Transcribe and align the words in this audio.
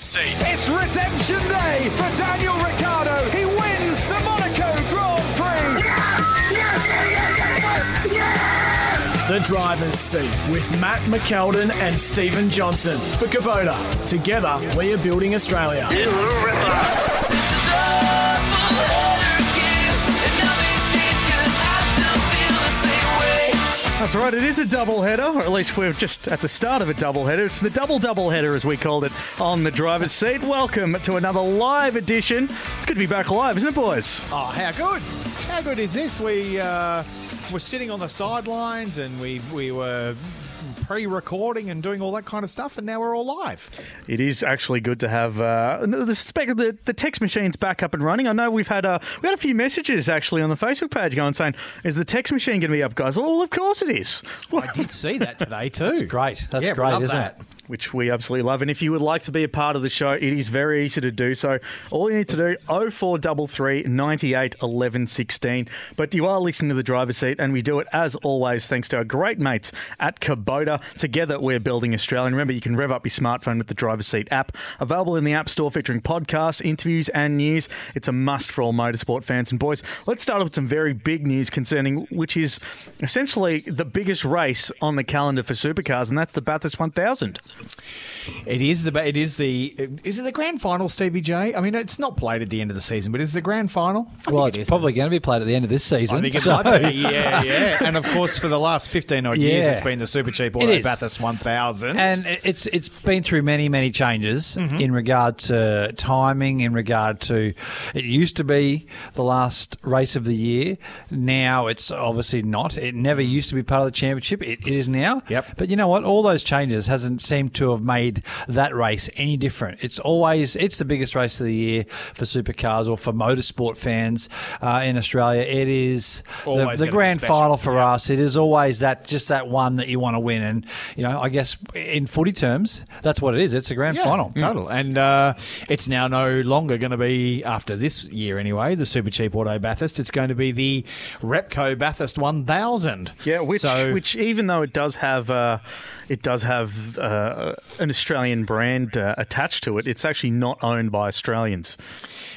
seat. 0.00 0.34
It's 0.48 0.68
redemption 0.70 1.38
day 1.48 1.90
for 1.90 2.16
Daniel 2.16 2.54
Ricciardo. 2.56 3.16
He 3.30 3.44
wins 3.44 4.06
the 4.06 4.18
Monaco 4.20 4.72
Grand 4.88 5.24
Prix. 5.36 5.82
The 9.28 9.40
driver's 9.44 9.98
seat 9.98 10.52
with 10.52 10.68
Matt 10.80 11.02
McKeldin 11.02 11.70
and 11.82 12.00
Stephen 12.00 12.48
Johnson 12.48 12.98
for 12.98 13.26
Kubota. 13.26 13.76
Together, 14.06 14.58
we 14.76 14.94
are 14.94 14.98
building 14.98 15.34
Australia. 15.34 15.86
That's 24.00 24.14
right, 24.14 24.32
it 24.32 24.44
is 24.44 24.58
a 24.58 24.64
double 24.64 25.02
header, 25.02 25.24
or 25.24 25.42
at 25.42 25.52
least 25.52 25.76
we're 25.76 25.92
just 25.92 26.26
at 26.26 26.40
the 26.40 26.48
start 26.48 26.80
of 26.80 26.88
a 26.88 26.94
double 26.94 27.26
header. 27.26 27.44
It's 27.44 27.60
the 27.60 27.68
double 27.68 27.98
double 27.98 28.30
header, 28.30 28.54
as 28.54 28.64
we 28.64 28.78
called 28.78 29.04
it, 29.04 29.12
on 29.38 29.62
the 29.62 29.70
driver's 29.70 30.10
seat. 30.12 30.42
Welcome 30.42 30.94
to 31.02 31.16
another 31.16 31.42
live 31.42 31.96
edition. 31.96 32.44
It's 32.44 32.86
good 32.86 32.94
to 32.94 33.00
be 33.00 33.04
back 33.04 33.30
live, 33.30 33.58
isn't 33.58 33.68
it, 33.68 33.74
boys? 33.74 34.22
Oh, 34.32 34.46
how 34.46 34.72
good! 34.72 35.02
How 35.48 35.60
good 35.60 35.78
is 35.78 35.92
this? 35.92 36.18
We 36.18 36.58
uh, 36.58 37.04
were 37.52 37.58
sitting 37.58 37.90
on 37.90 38.00
the 38.00 38.08
sidelines 38.08 38.96
and 38.96 39.20
we 39.20 39.42
we 39.52 39.70
were 39.70 40.16
pre-recording 40.94 41.70
and 41.70 41.84
doing 41.84 42.00
all 42.02 42.10
that 42.10 42.24
kind 42.24 42.42
of 42.42 42.50
stuff, 42.50 42.76
and 42.76 42.84
now 42.84 42.98
we're 42.98 43.16
all 43.16 43.24
live. 43.24 43.70
It 44.08 44.20
is 44.20 44.42
actually 44.42 44.80
good 44.80 44.98
to 45.00 45.08
have 45.08 45.40
uh, 45.40 45.86
the, 45.86 46.16
spec- 46.16 46.56
the 46.56 46.76
the 46.84 46.92
text 46.92 47.20
machine's 47.20 47.56
back 47.56 47.84
up 47.84 47.94
and 47.94 48.02
running. 48.02 48.26
I 48.26 48.32
know 48.32 48.50
we've 48.50 48.66
had 48.66 48.84
uh, 48.84 48.98
we 49.22 49.28
had 49.28 49.34
a 49.38 49.40
few 49.40 49.54
messages 49.54 50.08
actually 50.08 50.42
on 50.42 50.50
the 50.50 50.56
Facebook 50.56 50.90
page 50.90 51.14
going 51.14 51.32
saying, 51.34 51.54
"Is 51.84 51.94
the 51.94 52.04
text 52.04 52.32
machine 52.32 52.54
going 52.54 52.72
to 52.72 52.76
be 52.76 52.82
up, 52.82 52.96
guys?" 52.96 53.16
Well, 53.16 53.40
of 53.40 53.50
course 53.50 53.82
it 53.82 53.88
is. 53.90 54.24
I 54.52 54.66
did 54.72 54.90
see 54.90 55.18
that 55.18 55.38
today 55.38 55.68
too. 55.68 56.06
Great. 56.06 56.48
That's 56.50 56.66
Yeah, 56.66 56.74
great, 56.74 56.90
love 56.90 57.04
isn't 57.04 57.16
that. 57.16 57.38
it? 57.38 57.46
Which 57.70 57.94
we 57.94 58.10
absolutely 58.10 58.42
love. 58.42 58.62
And 58.62 58.70
if 58.70 58.82
you 58.82 58.92
would 58.92 59.00
like 59.00 59.22
to 59.22 59.32
be 59.32 59.44
a 59.44 59.48
part 59.48 59.76
of 59.76 59.82
the 59.82 59.88
show, 59.88 60.10
it 60.12 60.22
is 60.22 60.48
very 60.48 60.84
easy 60.84 61.00
to 61.00 61.10
do 61.10 61.34
so. 61.34 61.58
All 61.90 62.10
you 62.10 62.18
need 62.18 62.28
to 62.28 62.36
do 62.36 62.56
0433 62.66 63.84
98 63.84 64.56
11 64.62 65.06
16. 65.06 65.68
But 65.96 66.14
you 66.14 66.26
are 66.26 66.40
listening 66.40 66.70
to 66.70 66.74
the 66.74 66.82
driver's 66.82 67.16
seat, 67.16 67.38
and 67.38 67.52
we 67.52 67.62
do 67.62 67.78
it 67.78 67.86
as 67.92 68.16
always 68.16 68.68
thanks 68.68 68.88
to 68.90 68.98
our 68.98 69.04
great 69.04 69.38
mates 69.38 69.72
at 69.98 70.20
Kubota. 70.20 70.80
Together, 70.94 71.38
we're 71.40 71.60
building 71.60 71.94
Australia. 71.94 72.26
And 72.26 72.36
remember, 72.36 72.52
you 72.52 72.60
can 72.60 72.76
rev 72.76 72.90
up 72.90 73.06
your 73.06 73.10
smartphone 73.10 73.58
with 73.58 73.68
the 73.68 73.74
driver's 73.74 74.06
seat 74.06 74.28
app, 74.30 74.56
available 74.80 75.16
in 75.16 75.24
the 75.24 75.32
App 75.32 75.48
Store, 75.48 75.70
featuring 75.70 76.00
podcasts, 76.00 76.60
interviews, 76.64 77.08
and 77.10 77.36
news. 77.36 77.68
It's 77.94 78.08
a 78.08 78.12
must 78.12 78.50
for 78.50 78.62
all 78.62 78.72
motorsport 78.72 79.24
fans. 79.24 79.50
And 79.50 79.60
boys, 79.60 79.82
let's 80.06 80.22
start 80.22 80.40
off 80.40 80.46
with 80.46 80.54
some 80.54 80.66
very 80.66 80.92
big 80.92 81.26
news 81.26 81.50
concerning 81.50 82.06
which 82.10 82.36
is 82.36 82.58
essentially 83.00 83.60
the 83.60 83.84
biggest 83.84 84.24
race 84.24 84.72
on 84.82 84.96
the 84.96 85.04
calendar 85.04 85.42
for 85.42 85.54
supercars, 85.54 86.08
and 86.08 86.18
that's 86.18 86.32
the 86.32 86.42
Bathurst 86.42 86.78
1000. 86.78 87.38
It 88.46 88.60
is 88.60 88.84
the 88.84 89.06
it 89.06 89.16
is 89.16 89.36
the 89.36 89.74
is 90.04 90.18
it 90.18 90.22
the 90.22 90.32
grand 90.32 90.60
final, 90.60 90.88
Stevie 90.88 91.20
J? 91.20 91.54
I 91.54 91.60
mean, 91.60 91.74
it's 91.74 91.98
not 91.98 92.16
played 92.16 92.42
at 92.42 92.50
the 92.50 92.60
end 92.60 92.70
of 92.70 92.74
the 92.74 92.80
season, 92.80 93.12
but 93.12 93.20
is 93.20 93.30
it 93.30 93.34
the 93.34 93.40
grand 93.40 93.72
final? 93.72 94.08
I 94.26 94.30
Well, 94.30 94.46
it's 94.46 94.56
it 94.56 94.68
probably 94.68 94.92
going 94.92 95.06
to 95.06 95.10
be 95.10 95.20
played 95.20 95.40
at 95.42 95.46
the 95.48 95.54
end 95.54 95.64
of 95.64 95.68
this 95.70 95.82
season. 95.84 96.18
I 96.18 96.20
think 96.20 96.34
it 96.34 96.42
so- 96.42 96.62
might 96.62 96.78
be. 96.82 96.90
Yeah, 97.10 97.42
yeah. 97.42 97.78
And 97.82 97.96
of 97.96 98.04
course, 98.08 98.38
for 98.38 98.48
the 98.48 98.58
last 98.58 98.90
fifteen 98.90 99.26
odd 99.26 99.38
years, 99.38 99.66
it's 99.66 99.80
been 99.80 99.98
the 99.98 100.06
super 100.06 100.30
cheap 100.30 100.54
auto. 100.54 100.82
Bathurst 100.82 101.20
one 101.20 101.36
thousand. 101.36 101.98
And 101.98 102.26
it- 102.26 102.40
it's 102.44 102.66
it's 102.66 102.88
been 102.88 103.22
through 103.22 103.42
many 103.42 103.68
many 103.68 103.90
changes 103.90 104.56
Mm-hmm. 104.60 104.76
in 104.76 104.92
regard 104.92 105.38
to 105.38 105.92
timing, 105.96 106.60
in 106.60 106.72
regard 106.72 107.20
to 107.22 107.52
it 107.94 108.04
used 108.04 108.36
to 108.36 108.44
be 108.44 108.86
the 109.14 109.24
last 109.24 109.76
race 109.82 110.14
of 110.16 110.24
the 110.24 110.34
year. 110.34 110.76
Now 111.10 111.66
it's 111.68 111.90
obviously 111.90 112.42
not. 112.42 112.76
It 112.76 112.94
never 112.94 113.22
used 113.22 113.48
to 113.50 113.54
be 113.54 113.62
part 113.62 113.82
of 113.82 113.86
the 113.86 113.92
championship. 113.92 114.42
It, 114.42 114.60
it 114.66 114.68
is 114.68 114.88
now. 114.88 115.22
Yep. 115.28 115.56
But 115.56 115.68
you 115.70 115.76
know 115.76 115.88
what? 115.88 116.04
All 116.04 116.22
those 116.22 116.42
changes 116.42 116.86
hasn't 116.86 117.22
seemed 117.22 117.49
to 117.54 117.70
have 117.72 117.82
made 117.82 118.22
that 118.48 118.74
race 118.74 119.08
any 119.16 119.36
different. 119.36 119.82
It's 119.84 119.98
always 119.98 120.56
it's 120.56 120.78
the 120.78 120.84
biggest 120.84 121.14
race 121.14 121.40
of 121.40 121.46
the 121.46 121.54
year 121.54 121.84
for 122.14 122.24
supercars 122.24 122.88
or 122.88 122.96
for 122.98 123.12
motorsport 123.12 123.76
fans 123.78 124.28
uh, 124.62 124.82
in 124.84 124.96
Australia. 124.96 125.42
It 125.42 125.68
is 125.68 126.22
the, 126.44 126.50
Always 126.50 126.78
the 126.80 126.86
gonna 126.86 126.96
grand 126.96 127.20
final 127.20 127.56
for 127.56 127.78
us. 127.78 128.10
It 128.10 128.18
is 128.18 128.36
always 128.36 128.80
that 128.80 129.04
just 129.06 129.28
that 129.28 129.48
one 129.48 129.76
that 129.76 129.88
you 129.88 129.98
want 130.00 130.14
to 130.16 130.20
win. 130.20 130.42
And 130.42 130.66
you 130.96 131.02
know, 131.02 131.20
I 131.20 131.28
guess 131.28 131.56
in 131.74 132.06
footy 132.06 132.32
terms, 132.32 132.84
that's 133.02 133.20
what 133.22 133.34
it 133.34 133.40
is. 133.40 133.54
It's 133.54 133.70
a 133.70 133.74
grand 133.74 133.96
Yeah, 133.96 134.04
final. 134.04 134.32
total. 134.36 134.68
And 134.68 134.96
uh, 134.98 135.34
it's 135.68 135.88
now 135.88 136.08
no 136.08 136.40
longer 136.40 136.78
going 136.78 136.90
to 136.92 136.96
be, 136.96 137.42
after 137.44 137.76
this 137.76 138.04
year 138.06 138.38
anyway, 138.38 138.74
the 138.74 138.86
Super 138.86 139.10
Cheap 139.10 139.34
Auto 139.36 139.58
Bathurst. 139.58 139.98
It's 140.00 140.10
going 140.10 140.28
to 140.28 140.34
be 140.34 140.52
the 140.52 140.84
Repco 141.20 141.76
Bathurst 141.78 142.18
1000. 142.18 143.12
Yeah, 143.24 143.40
which 143.40 143.62
So- 143.62 143.92
which 143.92 144.16
even 144.16 144.46
though 144.46 144.62
it 144.62 144.72
does 144.72 144.96
have 144.96 145.30
uh, 145.30 145.58
it 146.08 146.22
does 146.22 146.42
have 146.42 146.98
uh, 146.98 147.34
an 147.78 147.90
Australian 147.90 148.44
brand 148.44 148.96
uh, 148.96 149.14
attached 149.18 149.64
to 149.64 149.78
it, 149.78 149.86
it's 149.86 150.04
actually 150.04 150.30
not 150.30 150.62
owned 150.62 150.90
by 150.92 151.08
Australians. 151.08 151.76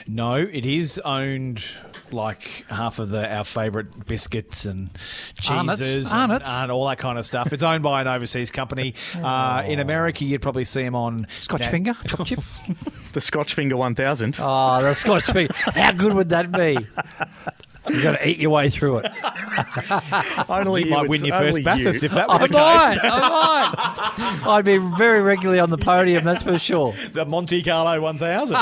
No, 0.07 0.35
it 0.35 0.65
is 0.65 0.99
owned 0.99 1.63
like 2.11 2.65
half 2.69 2.99
of 2.99 3.09
the 3.09 3.27
our 3.33 3.43
favourite 3.43 4.05
biscuits 4.05 4.65
and 4.65 4.93
cheeses 5.39 6.11
Arnott's. 6.13 6.47
And, 6.47 6.63
and 6.63 6.71
all 6.71 6.87
that 6.87 6.97
kind 6.99 7.17
of 7.17 7.25
stuff. 7.25 7.51
It's 7.53 7.63
owned 7.63 7.83
by 7.83 8.01
an 8.01 8.07
overseas 8.07 8.51
company. 8.51 8.93
Uh, 9.23 9.63
in 9.65 9.79
America, 9.79 10.25
you'd 10.25 10.41
probably 10.41 10.65
see 10.65 10.83
them 10.83 10.95
on 10.95 11.27
Scotch 11.37 11.61
that- 11.61 11.71
finger, 11.71 11.93
chop 12.05 12.27
chip. 12.27 12.39
The 13.13 13.21
Scotch 13.21 13.53
Finger 13.53 13.77
1000. 13.77 14.37
Oh, 14.39 14.81
the 14.81 14.93
Scotch 14.93 15.23
finger. 15.23 15.53
How 15.53 15.91
good 15.93 16.13
would 16.13 16.29
that 16.29 16.51
be? 16.51 16.77
You 17.89 18.01
got 18.01 18.19
to 18.19 18.27
eat 18.29 18.37
your 18.39 18.51
way 18.51 18.69
through 18.69 18.99
it. 19.03 19.11
only 20.49 20.85
You 20.85 20.89
might 20.89 21.09
win 21.09 21.25
your 21.25 21.37
first 21.37 21.63
Bathurst 21.63 22.01
you. 22.01 22.05
if 22.07 22.11
that 22.13 22.27
were 22.29 22.35
I 22.35 22.47
the 22.47 22.53
might. 22.53 22.93
case. 22.93 23.01
I 23.03 24.39
might. 24.43 24.47
I'd 24.47 24.65
be 24.65 24.77
very 24.77 25.21
regularly 25.21 25.59
on 25.59 25.69
the 25.69 25.77
podium. 25.77 26.23
That's 26.23 26.43
for 26.43 26.57
sure. 26.59 26.93
The 27.11 27.25
Monte 27.25 27.61
Carlo 27.63 27.99
1000. 28.01 28.55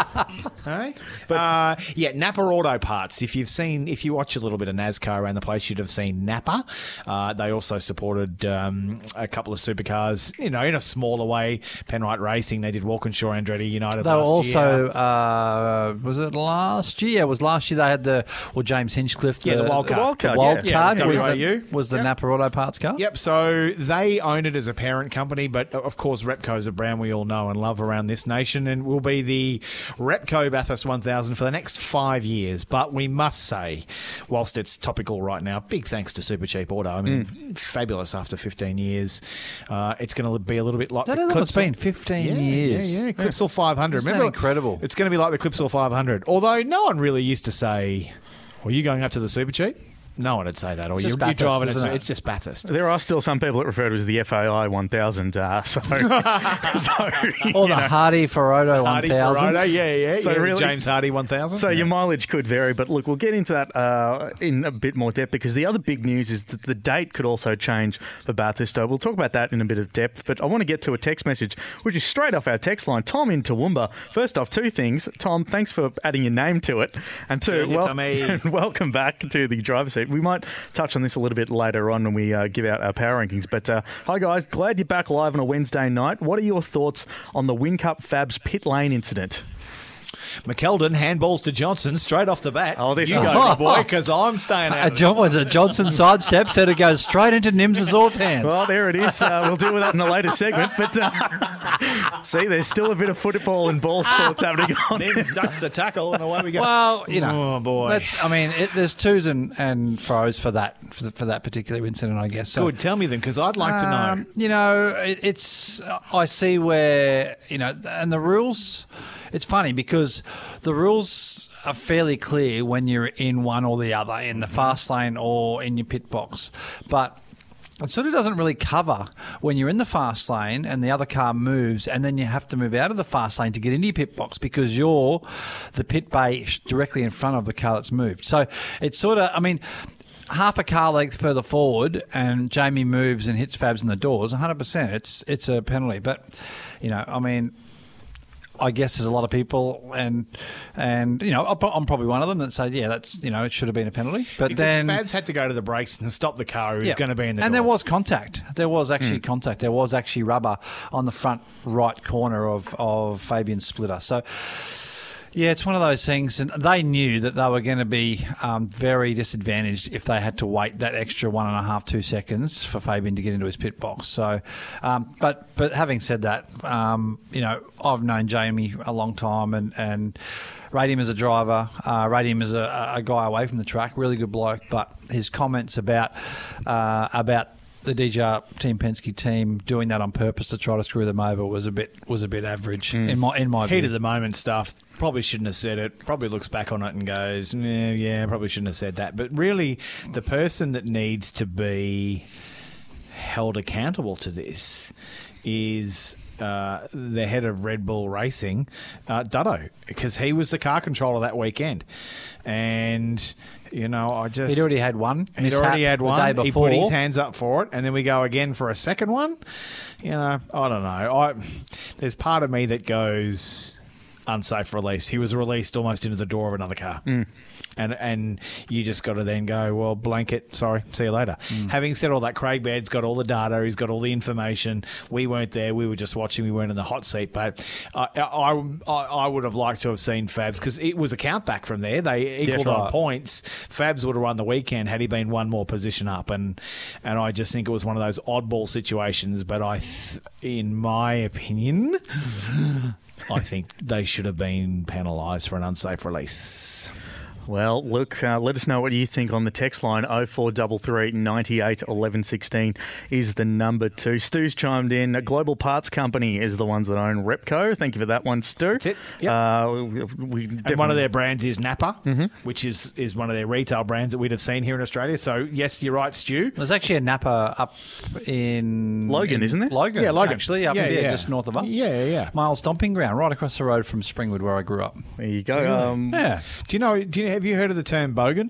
hey? 0.66 0.96
uh, 1.30 1.76
yeah, 1.96 2.12
Napa 2.16 2.42
Auto 2.42 2.78
Parts. 2.80 3.22
If 3.22 3.36
you've 3.36 3.50
seen, 3.50 3.88
if 3.88 4.04
you 4.06 4.14
watch 4.14 4.36
a 4.36 4.40
little 4.40 4.58
bit 4.58 4.68
of 4.68 4.76
NASCAR 4.76 5.20
around 5.22 5.36
the 5.36 5.42
place, 5.42 5.70
you'd 5.70 5.80
have 5.80 5.92
seen 5.92 6.26
Napa. 6.26 6.66
Uh, 7.06 7.34
they 7.34 7.52
also 7.52 7.78
supported 7.78 8.46
um, 8.46 9.00
a 9.16 9.28
couple 9.28 9.54
of 9.54 9.60
supercars, 9.60 10.38
you 10.40 10.50
know, 10.50 10.64
in 10.64 10.76
a 10.76 10.82
smaller 10.82 11.26
way. 11.26 11.60
Penrite 11.88 12.20
Racing, 12.20 12.62
they 12.62 12.72
did 12.72 12.84
Walkinshaw 12.84 13.32
Andretti 13.40 13.70
United 13.70 14.04
They 14.04 14.10
were 14.12 14.18
last 14.18 14.28
also, 14.28 14.84
year. 14.86 14.92
uh, 14.98 15.94
was 16.02 16.18
it 16.18 16.34
last 16.36 17.02
year? 17.02 17.12
Yeah, 17.12 17.22
it 17.22 17.28
was 17.28 17.42
last 17.42 17.70
year. 17.72 17.78
They 17.78 17.90
had 17.90 18.04
the, 18.04 18.26
well, 18.54 18.64
James 18.64 18.94
Hinchcliffe. 19.12 19.46
Yeah, 19.46 19.56
the 19.56 19.64
wild 19.64 19.88
card. 19.88 19.98
The 20.00 20.04
wild 20.04 20.20
card, 20.20 20.34
The 20.36 20.40
wild 20.40 20.66
yeah. 20.66 20.72
card 20.72 21.00
Yeah, 21.00 21.06
was, 21.06 21.22
the, 21.24 21.64
was 21.72 21.90
the 21.90 21.98
Yep. 21.98 22.04
Napa 22.04 22.26
Auto 22.28 22.50
Parts 22.50 22.80
car. 22.80 22.96
Yep, 22.98 23.18
so 23.18 23.72
they 23.78 24.20
own 24.20 24.46
it 24.46 24.56
as 24.56 24.68
a 24.68 24.74
parent 24.74 25.12
company, 25.12 25.48
but 25.48 25.74
uh, 25.76 25.80
of 25.82 25.98
course, 25.98 26.24
Repco 26.24 26.58
is 26.58 26.68
a 26.68 26.72
brand 26.72 27.00
we 27.00 27.14
all 27.14 27.26
know 27.26 27.50
and 27.50 27.60
love 27.60 27.82
around 27.82 28.08
this 28.08 28.26
nation 28.26 28.68
and 28.68 28.86
will 28.86 29.00
be 29.00 29.22
the 29.22 29.60
Repco 29.98 30.50
Bathurst 30.52 30.86
1000 30.86 31.36
for 31.36 31.44
the 31.44 31.52
next 31.52 31.78
five 31.80 32.26
years. 32.26 32.64
But 32.64 32.94
we 32.94 33.08
must 33.08 33.44
say, 33.46 33.86
whilst 34.30 34.58
it's 34.58 34.78
topical 34.78 35.22
right 35.22 35.44
now, 35.44 35.60
big 35.60 35.88
thanks 35.88 36.14
to 36.14 36.22
Super 36.22 36.46
Cheap 36.48 36.72
Auto. 36.72 36.90
I 36.90 37.02
mean, 37.02 37.26
Mm. 37.26 37.58
fabulous 37.58 38.16
after 38.16 38.38
15 38.38 38.78
years. 38.78 39.22
Uh, 39.70 39.96
it's 40.00 40.14
going 40.14 40.32
to 40.32 40.40
be 40.40 40.58
a 40.58 40.64
little 40.64 40.80
bit 40.80 40.92
like 40.92 41.06
That 41.06 41.16
the 41.16 41.22
how 41.22 41.28
long 41.30 41.38
it's 41.42 41.52
Clipsal- 41.52 41.56
been? 41.56 41.74
15 41.74 42.26
yeah, 42.26 42.34
years. 42.42 42.94
Yeah, 43.00 43.06
yeah, 43.08 43.12
Clipsal 43.12 43.50
500. 43.52 43.98
Isn't 43.98 44.06
that 44.06 44.12
Remember, 44.14 44.28
incredible? 44.28 44.80
It's 44.82 44.96
going 44.96 45.08
to 45.08 45.12
be 45.12 45.18
like 45.18 45.32
the 45.32 45.38
Clipsal 45.38 45.70
500. 45.70 46.24
Although 46.28 46.62
no 46.64 46.84
one 46.84 47.00
really 47.00 47.22
used 47.24 47.46
to 47.46 47.52
say, 47.52 48.14
"Well, 48.64 48.74
you 48.74 48.84
going 48.84 49.04
up 49.04 49.12
to 49.14 49.20
the 49.20 49.30
Super 49.30 49.52
Cheap?" 49.52 49.76
No 50.22 50.38
one 50.38 50.46
would 50.46 50.58
say 50.58 50.76
that. 50.76 50.92
Or 50.92 50.96
It's 50.96 51.04
you're, 51.04 51.10
just 51.18 51.20
you're 51.20 51.28
Bathurst, 51.28 51.40
driving. 51.40 51.70
isn't 51.70 51.88
it. 51.90 51.92
it? 51.92 51.96
It's 51.96 52.08
just 52.08 52.24
Bathurst. 52.24 52.68
There 52.68 52.90
are 52.90 53.00
still 53.00 53.22
some 53.22 53.40
people 53.40 53.60
that 53.60 53.66
refer 53.66 53.90
to 53.90 53.96
it 53.96 54.00
as 54.00 54.06
the 54.06 54.22
FAI 54.24 54.68
1000. 54.68 55.38
Uh, 55.38 55.62
so, 55.64 55.82
so 55.82 55.96
you 55.98 57.54
Or 57.54 57.68
the 57.68 57.76
know. 57.76 57.88
Hardie 57.88 58.26
Ferodo 58.30 58.84
1000. 58.84 59.10
Ferraro, 59.10 59.62
yeah, 59.64 59.94
yeah, 59.94 60.18
So 60.20 60.32
yeah. 60.32 60.38
really- 60.38 60.60
James 60.60 60.86
Hardie 60.86 61.12
1000. 61.12 61.58
So 61.58 61.70
yeah. 61.70 61.78
your 61.78 61.88
mileage 61.88 62.28
could 62.28 62.48
vary, 62.48 62.74
but 62.74 62.90
look, 62.90 63.08
we'll 63.08 63.16
get 63.16 63.34
into 63.34 63.54
that 63.54 63.76
uh, 63.76 64.30
in 64.40 64.64
a 64.66 64.72
bit 64.72 64.96
more 64.96 65.12
depth 65.12 65.32
because 65.32 65.54
the 65.56 65.66
other 65.66 65.80
big 65.80 66.06
news 66.06 66.30
is 66.32 66.44
that 66.46 66.64
the 66.64 66.76
date 66.76 67.14
could 67.14 67.26
also 67.26 67.56
change 67.56 68.00
for 68.26 68.34
Bathurst. 68.34 68.78
We'll 68.78 68.98
talk 68.98 69.14
about 69.14 69.34
that 69.34 69.52
in 69.52 69.62
a 69.62 69.66
bit 69.66 69.78
of 69.80 69.92
depth, 69.94 70.26
but 70.26 70.42
I 70.42 70.46
want 70.46 70.62
to 70.62 70.66
get 70.66 70.82
to 70.84 70.94
a 70.94 70.98
text 70.98 71.26
message, 71.26 71.56
which 71.84 71.96
is 71.96 72.04
straight 72.04 72.34
off 72.34 72.48
our 72.48 72.58
text 72.58 72.88
line. 72.88 73.04
Tom 73.04 73.30
in 73.30 73.44
Toowoomba. 73.44 73.92
First 74.12 74.38
off, 74.38 74.50
two 74.50 74.70
things. 74.70 75.10
Tom, 75.18 75.44
thanks 75.46 75.72
for 75.72 75.92
adding 76.04 76.24
your 76.24 76.32
name 76.32 76.62
to 76.62 76.82
it, 76.82 76.96
and 77.30 77.42
two, 77.42 77.68
Good 77.68 77.78
on 78.46 78.52
welcome 78.52 78.92
back 78.92 79.20
to 79.30 79.48
the 79.48 79.62
driver's 79.62 79.94
seat. 79.94 80.10
We 80.12 80.22
might 80.22 80.46
touch 80.74 80.96
on 80.96 81.02
this 81.02 81.16
a 81.16 81.20
little 81.20 81.36
bit 81.36 81.50
later 81.50 81.90
on 81.92 82.04
when 82.04 82.14
we 82.14 82.34
uh, 82.34 82.48
give 82.48 82.66
out 82.66 82.82
our 82.82 82.94
power 82.94 83.26
rankings. 83.26 83.50
But 83.50 83.70
uh, 83.70 83.82
hi 84.06 84.20
guys, 84.20 84.46
glad 84.46 84.78
you're 84.78 84.86
back 84.86 85.10
live 85.10 85.34
on 85.34 85.40
a 85.40 85.46
Wednesday 85.46 85.90
night. 85.90 86.22
What 86.22 86.38
are 86.40 86.44
your 86.44 86.62
thoughts 86.62 87.06
on 87.34 87.48
the 87.48 87.56
Whincup 87.56 88.02
Fabs 88.02 88.42
pit 88.44 88.66
lane 88.66 88.92
incident? 88.92 89.44
McKeldin 90.44 90.96
handballs 90.96 91.44
to 91.44 91.52
Johnson 91.52 91.98
straight 91.98 92.28
off 92.30 92.42
the 92.42 92.52
bat. 92.52 92.76
Oh, 92.80 92.94
this 92.96 93.10
you 93.10 93.16
time. 93.16 93.34
go, 93.34 93.50
big 93.50 93.58
boy, 93.60 93.78
because 93.78 94.10
I'm 94.10 94.38
staying 94.38 94.74
A 94.74 94.76
out. 94.76 94.92
of 94.92 94.98
John 94.98 95.16
was 95.18 95.36
a 95.36 95.46
Johnson 95.46 95.90
sidestep, 95.92 96.50
said 96.50 96.70
it 96.70 96.78
goes 96.78 97.02
straight 97.02 97.34
into 97.34 97.52
Nims 97.52 97.80
Azor's 97.80 98.16
hands. 98.16 98.46
Well, 98.46 98.66
there 98.66 98.90
it 98.90 98.96
is. 98.96 99.22
Uh, 99.22 99.42
we'll 99.46 99.58
deal 99.58 99.74
with 99.74 99.82
that 99.82 99.94
in 99.94 100.00
a 100.02 100.06
later 100.10 100.30
segment. 100.30 100.72
But 100.78 100.98
uh, 100.98 101.12
see, 102.24 102.46
there's 102.48 102.68
still 102.68 102.92
a 102.92 102.96
bit 102.96 103.10
of 103.10 103.18
football 103.18 103.70
and 103.70 103.82
ball 103.82 104.04
sports 104.04 104.42
happening 104.42 104.76
on. 104.90 105.00
Nims 105.02 105.34
ducks 105.34 105.60
the 105.60 105.70
tackle, 105.70 106.14
and 106.14 106.24
away 106.24 106.42
we 106.44 106.52
go. 106.52 106.62
Well, 106.62 107.06
you 107.08 107.22
know, 107.22 107.56
Oh, 107.56 107.60
boy. 107.60 107.90
That's, 107.90 108.22
I 108.24 108.28
mean, 108.28 108.52
it, 108.52 108.70
there's 108.76 108.96
twos 108.96 109.26
and, 109.26 109.54
and 109.58 110.00
fro's 110.02 110.38
for 110.40 110.52
that 110.52 110.78
for, 110.94 111.06
the, 111.06 111.12
for 111.12 111.26
that 111.26 111.44
particular 111.44 111.86
incident, 111.86 112.20
I 112.20 112.28
guess. 112.28 112.50
So, 112.50 112.66
Good. 112.66 112.80
Tell 112.80 112.96
me 112.96 113.06
them, 113.06 113.20
because 113.20 113.38
I'd 113.38 113.58
like 113.58 113.80
to 113.80 113.90
know. 113.90 113.96
Um, 113.96 114.28
you 114.36 114.50
know, 114.50 114.88
it, 114.98 115.20
it's 115.24 115.82
I 116.14 116.26
see 116.26 116.58
where 116.60 117.38
you 117.50 117.58
know, 117.58 117.74
and 117.88 118.12
the 118.12 118.20
rules. 118.20 118.88
It's 119.34 119.46
funny 119.46 119.72
because 119.72 120.24
the 120.62 120.74
rules 120.76 121.50
are 121.66 121.74
fairly 121.74 122.18
clear 122.18 122.66
when 122.66 122.88
you're 122.88 123.06
in 123.06 123.44
one 123.44 123.64
or 123.64 123.80
the 123.82 123.94
other, 123.94 124.16
in 124.16 124.42
the 124.42 124.48
fast 124.48 124.90
lane 124.90 125.16
or 125.16 125.64
in 125.64 125.78
your 125.78 125.86
pit 125.86 126.10
box, 126.10 126.52
but. 126.90 127.18
It 127.82 127.90
sort 127.90 128.08
of 128.08 128.14
doesn't 128.14 128.38
really 128.38 128.54
cover 128.54 129.06
when 129.42 129.58
you're 129.58 129.70
in 129.70 129.78
the 129.78 129.86
fast 129.86 130.30
lane 130.30 130.66
and 130.66 130.84
the 130.84 130.92
other 130.92 131.06
car 131.06 131.34
moves, 131.34 131.88
and 131.88 132.06
then 132.06 132.18
you 132.18 132.26
have 132.26 132.48
to 132.50 132.58
move 132.58 132.74
out 132.76 132.92
of 132.92 132.98
the 132.98 133.04
fast 133.04 133.40
lane 133.40 133.52
to 133.54 133.60
get 133.60 133.74
into 133.74 133.88
your 133.88 133.94
pit 133.94 134.16
box 134.16 134.38
because 134.38 134.78
you're 134.78 135.22
the 135.74 135.84
pit 135.84 136.10
bay 136.10 136.46
directly 136.66 137.02
in 137.04 137.10
front 137.10 137.36
of 137.36 137.46
the 137.46 137.54
car 137.54 137.76
that's 137.76 137.92
moved. 137.92 138.24
So 138.26 138.46
it's 138.82 138.98
sort 138.98 139.18
of, 139.18 139.32
I 139.34 139.40
mean, 139.40 139.60
half 140.30 140.58
a 140.58 140.64
car 140.64 140.92
length 140.92 141.20
further 141.20 141.42
forward, 141.42 142.04
and 142.14 142.52
Jamie 142.52 142.84
moves 142.84 143.28
and 143.28 143.38
hits 143.38 143.58
Fabs 143.58 143.82
in 143.82 143.88
the 143.88 143.96
doors. 143.96 144.32
100. 144.32 144.56
percent 144.56 144.94
It's 144.94 145.24
it's 145.28 145.50
a 145.50 145.62
penalty, 145.62 146.00
but 146.00 146.24
you 146.82 146.90
know, 146.90 147.04
I 147.08 147.20
mean. 147.20 147.54
I 148.62 148.72
guess 148.72 148.98
there's 148.98 149.08
a 149.08 149.12
lot 149.12 149.24
of 149.24 149.30
people, 149.30 149.92
and 149.96 150.26
and 150.76 151.22
you 151.22 151.32
know, 151.32 151.46
I'm 151.46 151.86
probably 151.86 152.08
one 152.08 152.22
of 152.22 152.30
them 152.30 152.38
that 152.40 152.54
say, 152.54 152.70
yeah, 152.70 152.88
that's 152.88 153.22
you 153.24 153.32
know, 153.32 153.44
it 153.44 153.52
should 153.52 153.68
have 153.68 153.76
been 153.76 153.88
a 153.88 153.92
penalty. 153.92 154.28
But 154.38 154.50
Because 154.50 154.58
then 154.58 154.88
Fabs 154.88 155.12
had 155.12 155.26
to 155.26 155.34
go 155.34 155.48
to 155.48 155.54
the 155.54 155.62
brakes 155.62 156.00
and 156.00 156.12
stop 156.12 156.36
the 156.36 156.46
car. 156.46 156.80
He 156.80 156.88
was 156.88 156.96
going 156.96 157.10
to 157.10 157.16
be 157.16 157.28
in 157.28 157.36
the 157.36 157.44
and 157.44 157.52
door. 157.52 157.62
there 157.62 157.64
was 157.64 157.84
contact. 157.84 158.44
There 158.56 158.70
was 158.70 158.92
actually 158.92 159.18
hmm. 159.18 159.24
contact. 159.24 159.60
There 159.60 159.72
was 159.72 159.94
actually 159.94 160.24
rubber 160.24 160.58
on 160.92 161.06
the 161.06 161.12
front 161.12 161.42
right 161.66 162.02
corner 162.04 162.48
of 162.48 162.74
of 162.78 163.22
Fabian's 163.22 163.66
splitter. 163.66 164.00
So. 164.00 164.22
Yeah, 165.34 165.52
it's 165.52 165.66
one 165.66 165.76
of 165.76 165.82
those 165.82 166.06
things, 166.06 166.42
and 166.42 166.50
they 166.50 166.84
knew 166.84 167.22
that 167.22 167.36
they 167.36 167.48
were 167.48 167.62
going 167.62 167.78
to 167.78 167.86
be 167.86 168.28
um, 168.42 168.68
very 168.68 169.14
disadvantaged 169.14 169.94
if 169.94 170.04
they 170.04 170.20
had 170.20 170.40
to 170.40 170.46
wait 170.46 170.80
that 170.80 170.94
extra 170.94 171.30
one 171.30 171.48
and 171.48 171.56
a 171.56 171.64
half, 171.64 171.86
two 171.86 172.02
seconds 172.02 172.66
for 172.66 172.82
Fabian 172.82 173.16
to 173.16 173.22
get 173.22 173.34
into 173.34 173.46
his 173.46 173.56
pit 173.56 173.80
box. 173.80 174.08
So, 174.08 174.42
um, 174.84 175.16
but 175.22 175.48
but 175.56 175.72
having 175.72 176.02
said 176.02 176.24
that, 176.24 176.48
um, 176.66 177.18
you 177.32 177.40
know, 177.40 177.64
I've 177.82 178.04
known 178.04 178.28
Jamie 178.28 178.74
a 178.86 178.92
long 178.92 179.16
time, 179.16 179.54
and 179.54 179.74
and 179.78 180.20
rate 180.74 180.90
him 180.90 181.00
as 181.00 181.08
a 181.08 181.14
driver, 181.14 181.70
uh, 181.86 182.10
rate 182.12 182.26
him 182.26 182.42
as 182.42 182.54
a, 182.54 182.94
a 182.96 183.02
guy 183.02 183.26
away 183.26 183.48
from 183.48 183.58
the 183.58 183.64
track, 183.66 183.94
really 183.96 184.18
good 184.18 184.34
bloke. 184.34 184.64
But 184.70 184.94
his 185.10 185.30
comments 185.30 185.78
about 185.78 186.12
uh, 186.66 187.08
about 187.14 187.48
the 187.84 187.96
DJR 187.96 188.60
Team 188.60 188.78
Penske 188.78 189.16
team 189.16 189.58
doing 189.60 189.88
that 189.90 190.02
on 190.02 190.12
purpose 190.12 190.50
to 190.50 190.58
try 190.58 190.78
to 190.78 190.84
screw 190.84 191.06
them 191.06 191.20
over 191.20 191.46
was 191.46 191.66
a 191.66 191.72
bit 191.72 191.96
was 192.08 192.24
a 192.24 192.28
bit 192.28 192.44
average 192.46 192.94
in 192.94 193.18
my 193.20 193.36
in 193.38 193.50
my 193.50 193.68
heat 193.68 193.80
view. 193.82 193.86
of 193.88 193.92
the 193.92 194.00
moment 194.00 194.36
stuff. 194.36 194.76
Probably 194.98 195.22
shouldn't 195.22 195.48
have 195.48 195.56
said 195.56 195.80
it. 195.80 196.00
Probably 196.00 196.28
looks 196.28 196.48
back 196.48 196.72
on 196.72 196.84
it 196.84 196.94
and 196.94 197.08
goes, 197.08 197.54
yeah, 197.54 197.92
yeah, 197.92 198.26
probably 198.28 198.50
shouldn't 198.50 198.68
have 198.68 198.76
said 198.76 198.98
that. 198.98 199.16
But 199.16 199.36
really, 199.36 199.80
the 200.12 200.22
person 200.22 200.74
that 200.74 200.86
needs 200.86 201.32
to 201.34 201.46
be 201.46 202.26
held 203.14 203.58
accountable 203.58 204.16
to 204.18 204.32
this 204.32 204.94
is. 205.44 206.18
Uh, 206.40 206.88
the 206.92 207.28
head 207.28 207.46
of 207.46 207.64
Red 207.64 207.86
Bull 207.86 208.10
Racing, 208.10 208.68
uh, 209.08 209.24
Dutto, 209.24 209.70
because 209.86 210.18
he 210.18 210.34
was 210.34 210.50
the 210.50 210.58
car 210.58 210.82
controller 210.82 211.20
that 211.20 211.38
weekend, 211.38 211.86
and 212.46 213.36
you 213.72 213.88
know 213.88 214.14
I 214.14 214.28
just 214.28 214.54
He'd 214.54 214.60
already 214.60 214.78
had 214.78 214.96
one. 214.96 215.28
He'd 215.38 215.54
already 215.54 215.84
had 215.84 216.02
one. 216.02 216.38
He 216.38 216.52
put 216.52 216.74
his 216.74 216.90
hands 216.90 217.18
up 217.18 217.36
for 217.36 217.64
it, 217.64 217.70
and 217.72 217.86
then 217.86 217.94
we 217.94 218.04
go 218.04 218.24
again 218.24 218.54
for 218.54 218.70
a 218.70 218.76
second 218.76 219.12
one. 219.12 219.38
You 220.02 220.12
know, 220.12 220.40
I 220.54 220.70
don't 220.70 220.84
know. 220.84 220.90
I 220.90 221.34
there's 221.98 222.16
part 222.16 222.44
of 222.44 222.50
me 222.50 222.68
that 222.68 222.86
goes 222.86 223.80
unsafe 224.28 224.74
release. 224.74 225.08
He 225.08 225.18
was 225.18 225.36
released 225.36 225.76
almost 225.78 226.06
into 226.06 226.18
the 226.18 226.26
door 226.26 226.50
of 226.50 226.54
another 226.54 226.76
car. 226.76 227.02
Mm. 227.06 227.28
And 227.78 227.94
and 227.94 228.40
you 228.70 228.84
just 228.84 229.04
got 229.04 229.14
to 229.14 229.24
then 229.24 229.46
go, 229.46 229.74
well, 229.74 229.96
blanket, 229.96 230.56
sorry, 230.56 230.84
see 230.92 231.06
you 231.06 231.12
later. 231.12 231.38
Mm. 231.48 231.70
Having 231.70 231.96
said 231.96 232.12
all 232.12 232.20
that, 232.22 232.36
Craig 232.36 232.64
Baird's 232.64 232.90
got 232.90 233.04
all 233.04 233.16
the 233.16 233.24
data, 233.24 233.64
he's 233.64 233.76
got 233.76 233.90
all 233.90 234.02
the 234.02 234.12
information. 234.12 234.84
We 235.10 235.26
weren't 235.26 235.52
there, 235.52 235.74
we 235.74 235.88
were 235.88 235.96
just 235.96 236.16
watching, 236.16 236.44
we 236.44 236.52
weren't 236.52 236.70
in 236.70 236.76
the 236.76 236.84
hot 236.84 237.06
seat. 237.06 237.32
But 237.32 237.66
I, 237.96 238.08
I, 238.16 238.92
I, 238.92 239.28
would 239.28 239.46
have 239.46 239.56
liked 239.56 239.84
to 239.84 239.90
have 239.90 240.00
seen 240.00 240.28
Fabs 240.28 240.60
because 240.60 240.80
it 240.80 240.98
was 240.98 241.14
a 241.14 241.18
count 241.18 241.46
back 241.46 241.66
from 241.66 241.82
there. 241.82 242.02
They 242.02 242.42
equaled 242.42 242.68
on 242.68 242.92
points. 242.92 243.42
Fabs 243.42 244.04
would 244.06 244.16
have 244.16 244.24
won 244.24 244.36
the 244.36 244.44
weekend 244.44 244.90
had 244.90 245.00
he 245.00 245.08
been 245.08 245.30
one 245.30 245.50
more 245.50 245.66
position 245.66 246.08
up, 246.08 246.30
and 246.30 246.60
and 247.04 247.18
I 247.18 247.32
just 247.32 247.54
think 247.54 247.68
it 247.68 247.72
was 247.72 247.86
one 247.86 247.96
of 247.96 248.04
those 248.04 248.20
oddball 248.28 248.68
situations. 248.68 249.44
But 249.44 249.62
I, 249.62 249.80
th- 249.80 250.20
in 250.42 250.76
my 250.76 251.14
opinion, 251.14 251.98
I 253.32 253.40
think 253.40 253.74
they 253.82 254.04
should 254.04 254.26
have 254.26 254.38
been 254.38 254.86
penalised 254.86 255.48
for 255.50 255.56
an 255.56 255.64
unsafe 255.64 256.06
release. 256.06 256.92
Well, 257.48 257.84
look, 257.84 258.24
uh, 258.24 258.40
let 258.40 258.56
us 258.56 258.68
know 258.68 258.80
what 258.82 258.92
you 258.92 259.06
think 259.08 259.34
on 259.34 259.44
the 259.46 259.52
text 259.52 259.84
line 259.84 260.04
0433 260.04 261.12
98 261.12 261.84
11 261.88 262.24
16 262.24 262.74
is 263.10 263.34
the 263.34 263.46
number 263.46 263.90
two. 263.90 264.20
Stu's 264.20 264.56
chimed 264.56 264.92
in. 264.92 265.14
Global 265.26 265.56
Parts 265.56 265.90
Company 265.90 266.40
is 266.40 266.58
the 266.58 266.66
ones 266.66 266.88
that 266.88 266.98
own 266.98 267.24
Repco. 267.26 267.78
Thank 267.78 267.96
you 267.96 268.00
for 268.00 268.06
that 268.08 268.24
one, 268.24 268.42
Stu. 268.42 268.74
That's 268.74 268.86
it. 268.88 268.98
Yep. 269.20 269.32
Uh, 269.32 269.72
we, 269.74 270.04
we 270.04 270.44
And 270.66 270.78
one 270.78 270.90
of 270.90 270.96
their 270.98 271.10
brands 271.10 271.44
is 271.44 271.60
Napa, 271.60 271.94
which 272.44 272.64
is, 272.64 272.94
is 272.96 273.16
one 273.16 273.30
of 273.30 273.36
their 273.36 273.48
retail 273.48 273.84
brands 273.84 274.12
that 274.12 274.18
we'd 274.18 274.32
have 274.32 274.42
seen 274.42 274.64
here 274.64 274.76
in 274.76 274.82
Australia. 274.82 275.18
So, 275.18 275.48
yes, 275.52 275.82
you're 275.84 275.94
right, 275.94 276.14
Stu. 276.16 276.52
There's 276.52 276.72
actually 276.72 276.96
a 276.98 277.02
Napa 277.02 277.56
up 277.58 277.74
in 278.28 279.08
Logan, 279.10 279.36
in 279.36 279.44
isn't 279.44 279.60
there? 279.60 279.70
Logan, 279.70 280.04
Yeah, 280.04 280.12
Logan. 280.12 280.34
Actually, 280.34 280.66
up 280.68 280.76
Yeah, 280.76 280.88
yeah, 280.88 281.02
yeah. 281.02 281.12
just 281.12 281.30
north 281.30 281.48
of 281.48 281.58
us. 281.58 281.70
Yeah, 281.70 281.88
yeah, 281.88 282.06
yeah. 282.06 282.30
My 282.34 282.46
old 282.46 282.58
stomping 282.58 282.94
ground, 282.94 283.18
right 283.18 283.32
across 283.32 283.58
the 283.58 283.64
road 283.66 283.86
from 283.86 284.02
Springwood, 284.02 284.42
where 284.42 284.56
I 284.56 284.62
grew 284.62 284.84
up. 284.84 284.98
There 285.18 285.28
you 285.28 285.44
go. 285.44 285.92
Um, 285.92 286.12
Yeah, 286.14 286.42
Do 286.68 286.76
you 286.76 286.80
know? 286.80 287.02
Do 287.02 287.22
you 287.22 287.30
have 287.30 287.41
you 287.46 287.56
heard 287.56 287.70
of 287.70 287.78
the 287.78 287.84
term 287.84 288.14
bogan? 288.14 288.50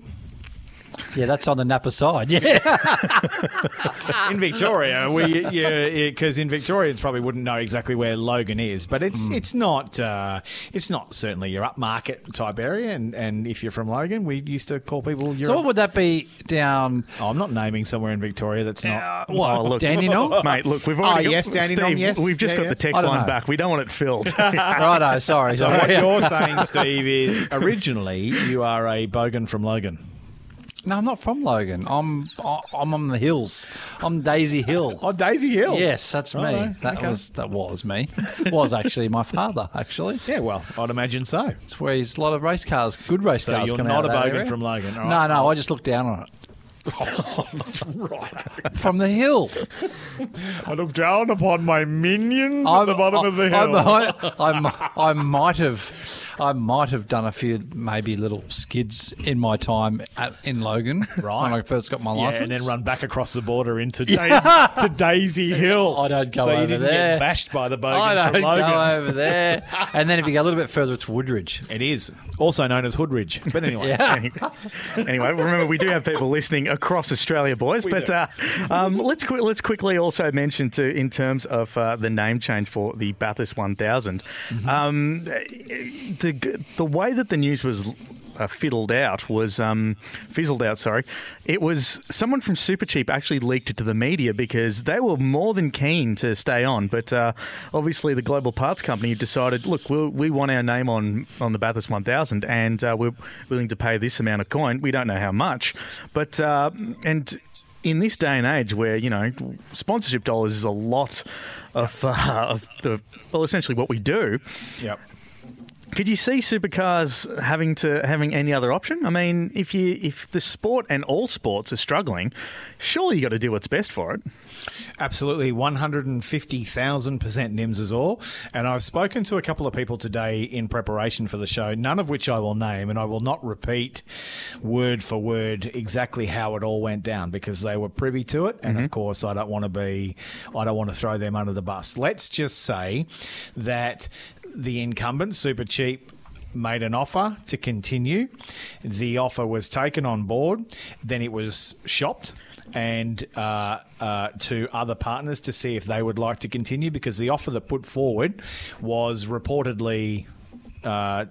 Yeah, 1.16 1.26
that's 1.26 1.48
on 1.48 1.56
the 1.56 1.64
Napa 1.64 1.90
side. 1.90 2.30
Yeah, 2.30 2.58
in 4.30 4.40
Victoria, 4.40 5.10
we 5.10 5.46
yeah, 5.50 5.88
because 6.10 6.38
in 6.38 6.48
Victorians 6.48 7.00
probably 7.00 7.20
wouldn't 7.20 7.44
know 7.44 7.56
exactly 7.56 7.94
where 7.94 8.16
Logan 8.16 8.60
is, 8.60 8.86
but 8.86 9.02
it's 9.02 9.30
it's 9.30 9.54
not 9.54 9.98
uh, 10.00 10.40
it's 10.72 10.90
not 10.90 11.14
certainly 11.14 11.50
your 11.50 11.64
upmarket 11.64 12.32
type 12.32 12.58
area. 12.58 12.92
And, 12.94 13.14
and 13.14 13.46
if 13.46 13.62
you're 13.62 13.72
from 13.72 13.88
Logan, 13.88 14.24
we 14.24 14.40
used 14.46 14.68
to 14.68 14.80
call 14.80 15.02
people. 15.02 15.34
You're 15.34 15.46
so 15.46 15.54
what 15.56 15.64
would 15.66 15.76
that 15.76 15.94
be 15.94 16.28
down? 16.46 17.04
oh, 17.20 17.28
I'm 17.28 17.38
not 17.38 17.52
naming 17.52 17.84
somewhere 17.84 18.12
in 18.12 18.20
Victoria 18.20 18.64
that's 18.64 18.84
not. 18.84 19.02
Uh, 19.02 19.24
what, 19.28 19.52
Oh, 19.52 19.64
look. 19.64 19.80
Dandenong? 19.80 20.42
Mate, 20.44 20.64
look, 20.64 20.86
we've 20.86 20.98
already 20.98 21.26
Oh, 21.26 21.30
yes, 21.30 21.50
Danny 21.50 21.76
Steve, 21.76 21.98
yes. 21.98 22.18
We've 22.18 22.36
just 22.36 22.52
Yeah, 22.52 22.58
got 22.58 22.62
yeah. 22.64 22.68
the 22.70 22.74
text 22.74 23.04
line 23.04 23.20
know. 23.20 23.26
back. 23.26 23.48
We 23.48 23.56
don't 23.56 23.70
want 23.70 23.82
it 23.82 23.90
filled. 23.90 24.32
Righto, 24.38 25.18
sorry. 25.18 25.52
So 25.52 25.68
sorry. 25.68 25.78
what 25.78 25.90
you're 25.90 26.22
saying, 26.22 26.64
Steve, 26.64 27.06
is 27.06 27.48
originally 27.52 28.20
you 28.20 28.62
are 28.62 28.86
a 28.88 29.06
bogan 29.06 29.48
from 29.48 29.62
Logan. 29.62 29.98
No, 30.84 30.96
I'm 30.96 31.04
not 31.04 31.20
from 31.20 31.42
Logan. 31.44 31.86
I'm 31.88 32.28
I'm 32.74 32.92
on 32.92 33.06
the 33.08 33.18
hills. 33.18 33.66
I'm 34.00 34.20
Daisy 34.20 34.62
Hill. 34.62 34.98
Oh, 35.02 35.12
Daisy 35.12 35.50
Hill. 35.50 35.78
Yes, 35.78 36.10
that's 36.10 36.34
me. 36.34 36.74
That 36.82 36.96
okay. 36.98 37.06
was 37.08 37.30
that 37.30 37.50
was 37.50 37.84
me. 37.84 38.08
was 38.46 38.72
actually 38.72 39.08
my 39.08 39.22
father. 39.22 39.68
Actually, 39.74 40.18
Yeah, 40.26 40.40
well, 40.40 40.64
I'd 40.76 40.90
imagine 40.90 41.24
so. 41.24 41.46
it's 41.62 41.78
where 41.80 41.94
there's 41.94 42.16
a 42.16 42.20
lot 42.20 42.32
of 42.32 42.42
race 42.42 42.64
cars, 42.64 42.96
good 43.08 43.22
race 43.24 43.44
So 43.44 43.52
cars. 43.54 43.68
you're 43.68 43.76
come 43.76 43.86
not 43.86 43.98
out 43.98 44.04
of 44.06 44.10
a 44.10 44.14
that 44.14 44.24
bogan 44.26 44.34
area. 44.34 44.46
from 44.46 44.60
Logan, 44.60 44.98
all 44.98 45.04
No, 45.08 45.16
right. 45.16 45.26
no, 45.28 45.48
I 45.48 45.54
just 45.54 45.70
looked 45.70 45.84
down 45.84 46.06
on 46.06 46.22
it. 46.24 46.28
From 48.74 48.98
the 48.98 49.08
hill. 49.08 49.50
I 50.66 50.74
look 50.74 50.92
down 50.92 51.30
upon 51.30 51.64
my 51.64 51.84
minions 51.84 52.68
at 52.68 52.86
the 52.86 52.94
bottom 52.94 53.24
of 53.24 53.36
the 53.36 53.48
hill. 53.50 53.76
I, 53.76 54.12
I, 54.40 54.50
I, 54.96 55.10
I 55.10 55.12
might 55.12 55.58
have, 55.58 55.92
I 56.40 56.52
might 56.52 56.90
have 56.90 57.08
done 57.08 57.24
a 57.26 57.32
few 57.32 57.60
maybe 57.74 58.16
little 58.16 58.42
skids 58.48 59.12
in 59.24 59.38
my 59.38 59.56
time 59.56 60.02
at, 60.16 60.34
in 60.44 60.60
Logan 60.60 61.06
Right. 61.18 61.42
when 61.42 61.52
I 61.52 61.62
first 61.62 61.90
got 61.90 62.02
my 62.02 62.14
Yeah, 62.14 62.22
license. 62.22 62.42
and 62.42 62.52
then 62.52 62.64
run 62.66 62.82
back 62.82 63.02
across 63.02 63.32
the 63.32 63.42
border 63.42 63.78
into 63.80 64.04
Daisy, 64.04 64.18
to 64.80 64.92
Daisy 64.96 65.54
Hill. 65.54 65.96
I 65.98 66.08
don't 66.08 66.32
go 66.34 66.44
so 66.44 66.50
over 66.50 66.60
you 66.62 66.66
didn't 66.66 66.82
there. 66.82 67.14
get 67.14 67.18
bashed 67.20 67.52
by 67.52 67.68
the 67.68 67.76
I 67.76 67.78
bogans 67.78 68.22
don't 68.22 68.32
from 68.32 68.42
go 68.42 68.84
over 69.02 69.12
there. 69.12 69.62
and 69.92 70.08
then 70.08 70.18
if 70.18 70.26
you 70.26 70.32
go 70.32 70.42
a 70.42 70.44
little 70.44 70.58
bit 70.58 70.70
further, 70.70 70.94
it's 70.94 71.08
Woodridge. 71.08 71.62
It 71.70 71.82
is 71.82 72.12
also 72.38 72.66
known 72.66 72.84
as 72.84 72.96
Hoodridge. 72.96 73.52
But 73.52 73.64
anyway, 73.64 73.88
Yeah. 73.92 74.50
anyway, 74.96 75.28
remember 75.32 75.66
we 75.66 75.78
do 75.78 75.88
have 75.88 76.04
people 76.04 76.28
listening 76.30 76.68
across 76.68 77.12
Australia, 77.12 77.56
boys. 77.56 77.84
but 77.84 78.08
uh, 78.10 78.26
um, 78.70 78.96
let's 78.98 79.24
qu- 79.24 79.40
let's 79.42 79.60
quickly 79.60 79.98
also 79.98 80.30
mention 80.32 80.70
too, 80.70 80.84
in 80.84 81.10
terms 81.10 81.44
of 81.46 81.76
uh, 81.76 81.96
the 81.96 82.10
name 82.10 82.38
change 82.40 82.68
for 82.68 82.94
the 82.94 83.12
Bathurst 83.12 83.56
1000, 83.56 84.22
um, 84.66 85.24
the 86.22 86.64
the 86.76 86.84
way 86.84 87.12
that 87.12 87.28
the 87.28 87.36
news 87.36 87.62
was 87.62 87.94
uh, 88.38 88.46
fiddled 88.46 88.90
out 88.90 89.28
was 89.28 89.60
um, 89.60 89.96
fizzled 90.30 90.62
out. 90.62 90.78
Sorry, 90.78 91.04
it 91.44 91.60
was 91.60 92.00
someone 92.10 92.40
from 92.40 92.54
Supercheap 92.54 93.10
actually 93.10 93.40
leaked 93.40 93.70
it 93.70 93.76
to 93.78 93.84
the 93.84 93.94
media 93.94 94.32
because 94.32 94.84
they 94.84 95.00
were 95.00 95.16
more 95.16 95.54
than 95.54 95.70
keen 95.70 96.14
to 96.16 96.34
stay 96.34 96.64
on, 96.64 96.88
but 96.88 97.12
uh, 97.12 97.32
obviously 97.74 98.14
the 98.14 98.22
global 98.22 98.52
parts 98.52 98.82
company 98.82 99.14
decided, 99.14 99.66
look, 99.66 99.90
we'll, 99.90 100.08
we 100.08 100.30
want 100.30 100.50
our 100.50 100.62
name 100.62 100.88
on 100.88 101.26
on 101.40 101.52
the 101.52 101.58
Bathurst 101.58 101.90
1000, 101.90 102.44
and 102.44 102.82
uh, 102.82 102.96
we're 102.98 103.12
willing 103.48 103.68
to 103.68 103.76
pay 103.76 103.98
this 103.98 104.18
amount 104.20 104.40
of 104.40 104.48
coin. 104.48 104.80
We 104.80 104.90
don't 104.90 105.06
know 105.06 105.20
how 105.20 105.32
much, 105.32 105.74
but 106.12 106.40
uh, 106.40 106.70
and 107.04 107.38
in 107.82 107.98
this 107.98 108.16
day 108.16 108.38
and 108.38 108.46
age 108.46 108.72
where 108.74 108.96
you 108.96 109.10
know 109.10 109.32
sponsorship 109.72 110.22
dollars 110.24 110.52
is 110.52 110.64
a 110.64 110.70
lot 110.70 111.24
of, 111.74 112.04
uh, 112.04 112.46
of 112.48 112.68
the 112.82 113.00
well 113.32 113.42
essentially 113.42 113.74
what 113.74 113.88
we 113.88 113.98
do 113.98 114.38
Yep. 114.80 115.00
Could 115.94 116.08
you 116.08 116.16
see 116.16 116.38
supercars 116.38 117.40
having 117.40 117.74
to 117.74 118.04
having 118.06 118.34
any 118.34 118.52
other 118.52 118.72
option 118.72 119.04
i 119.04 119.10
mean 119.10 119.50
if 119.54 119.74
you 119.74 119.98
if 120.02 120.30
the 120.32 120.40
sport 120.40 120.86
and 120.88 121.04
all 121.04 121.26
sports 121.26 121.72
are 121.72 121.76
struggling 121.76 122.32
surely 122.78 123.16
you 123.16 123.22
got 123.22 123.28
to 123.28 123.38
do 123.38 123.50
what's 123.50 123.66
best 123.66 123.92
for 123.92 124.14
it 124.14 124.22
Absolutely, 124.98 125.52
150,000% 125.52 127.54
NIMS 127.54 127.80
is 127.80 127.92
all. 127.92 128.20
And 128.54 128.66
I've 128.66 128.82
spoken 128.82 129.24
to 129.24 129.36
a 129.36 129.42
couple 129.42 129.66
of 129.66 129.74
people 129.74 129.98
today 129.98 130.42
in 130.42 130.68
preparation 130.68 131.26
for 131.26 131.36
the 131.36 131.46
show, 131.46 131.74
none 131.74 131.98
of 131.98 132.08
which 132.08 132.28
I 132.28 132.38
will 132.38 132.54
name, 132.54 132.90
and 132.90 132.98
I 132.98 133.04
will 133.04 133.20
not 133.20 133.44
repeat 133.44 134.02
word 134.62 135.02
for 135.02 135.20
word 135.20 135.70
exactly 135.74 136.26
how 136.26 136.56
it 136.56 136.62
all 136.62 136.80
went 136.80 137.02
down 137.02 137.30
because 137.30 137.62
they 137.62 137.76
were 137.76 137.88
privy 137.88 138.24
to 138.24 138.46
it. 138.46 138.58
And 138.62 138.76
of 138.76 138.84
mm-hmm. 138.84 138.90
course, 138.90 139.24
I 139.24 139.34
don't 139.34 139.48
want 139.48 139.64
to 139.64 139.68
be, 139.68 140.16
I 140.56 140.64
don't 140.64 140.76
want 140.76 140.90
to 140.90 140.96
throw 140.96 141.18
them 141.18 141.34
under 141.34 141.52
the 141.52 141.62
bus. 141.62 141.96
Let's 141.96 142.28
just 142.28 142.60
say 142.60 143.06
that 143.56 144.08
the 144.54 144.80
incumbent, 144.80 145.36
Super 145.36 145.64
Cheap, 145.64 146.12
made 146.54 146.82
an 146.82 146.94
offer 146.94 147.36
to 147.46 147.56
continue. 147.56 148.28
The 148.82 149.18
offer 149.18 149.46
was 149.46 149.68
taken 149.68 150.04
on 150.04 150.24
board, 150.24 150.64
then 151.02 151.22
it 151.22 151.32
was 151.32 151.76
shopped 151.86 152.34
and 152.74 153.26
uh, 153.36 153.78
uh, 154.00 154.28
to 154.38 154.68
other 154.72 154.94
partners 154.94 155.40
to 155.40 155.52
see 155.52 155.76
if 155.76 155.84
they 155.84 156.02
would 156.02 156.18
like 156.18 156.40
to 156.40 156.48
continue 156.48 156.90
because 156.90 157.18
the 157.18 157.30
offer 157.30 157.50
that 157.50 157.68
put 157.68 157.86
forward 157.86 158.42
was 158.80 159.26
reportedly. 159.26 160.26
Uh, 160.84 161.26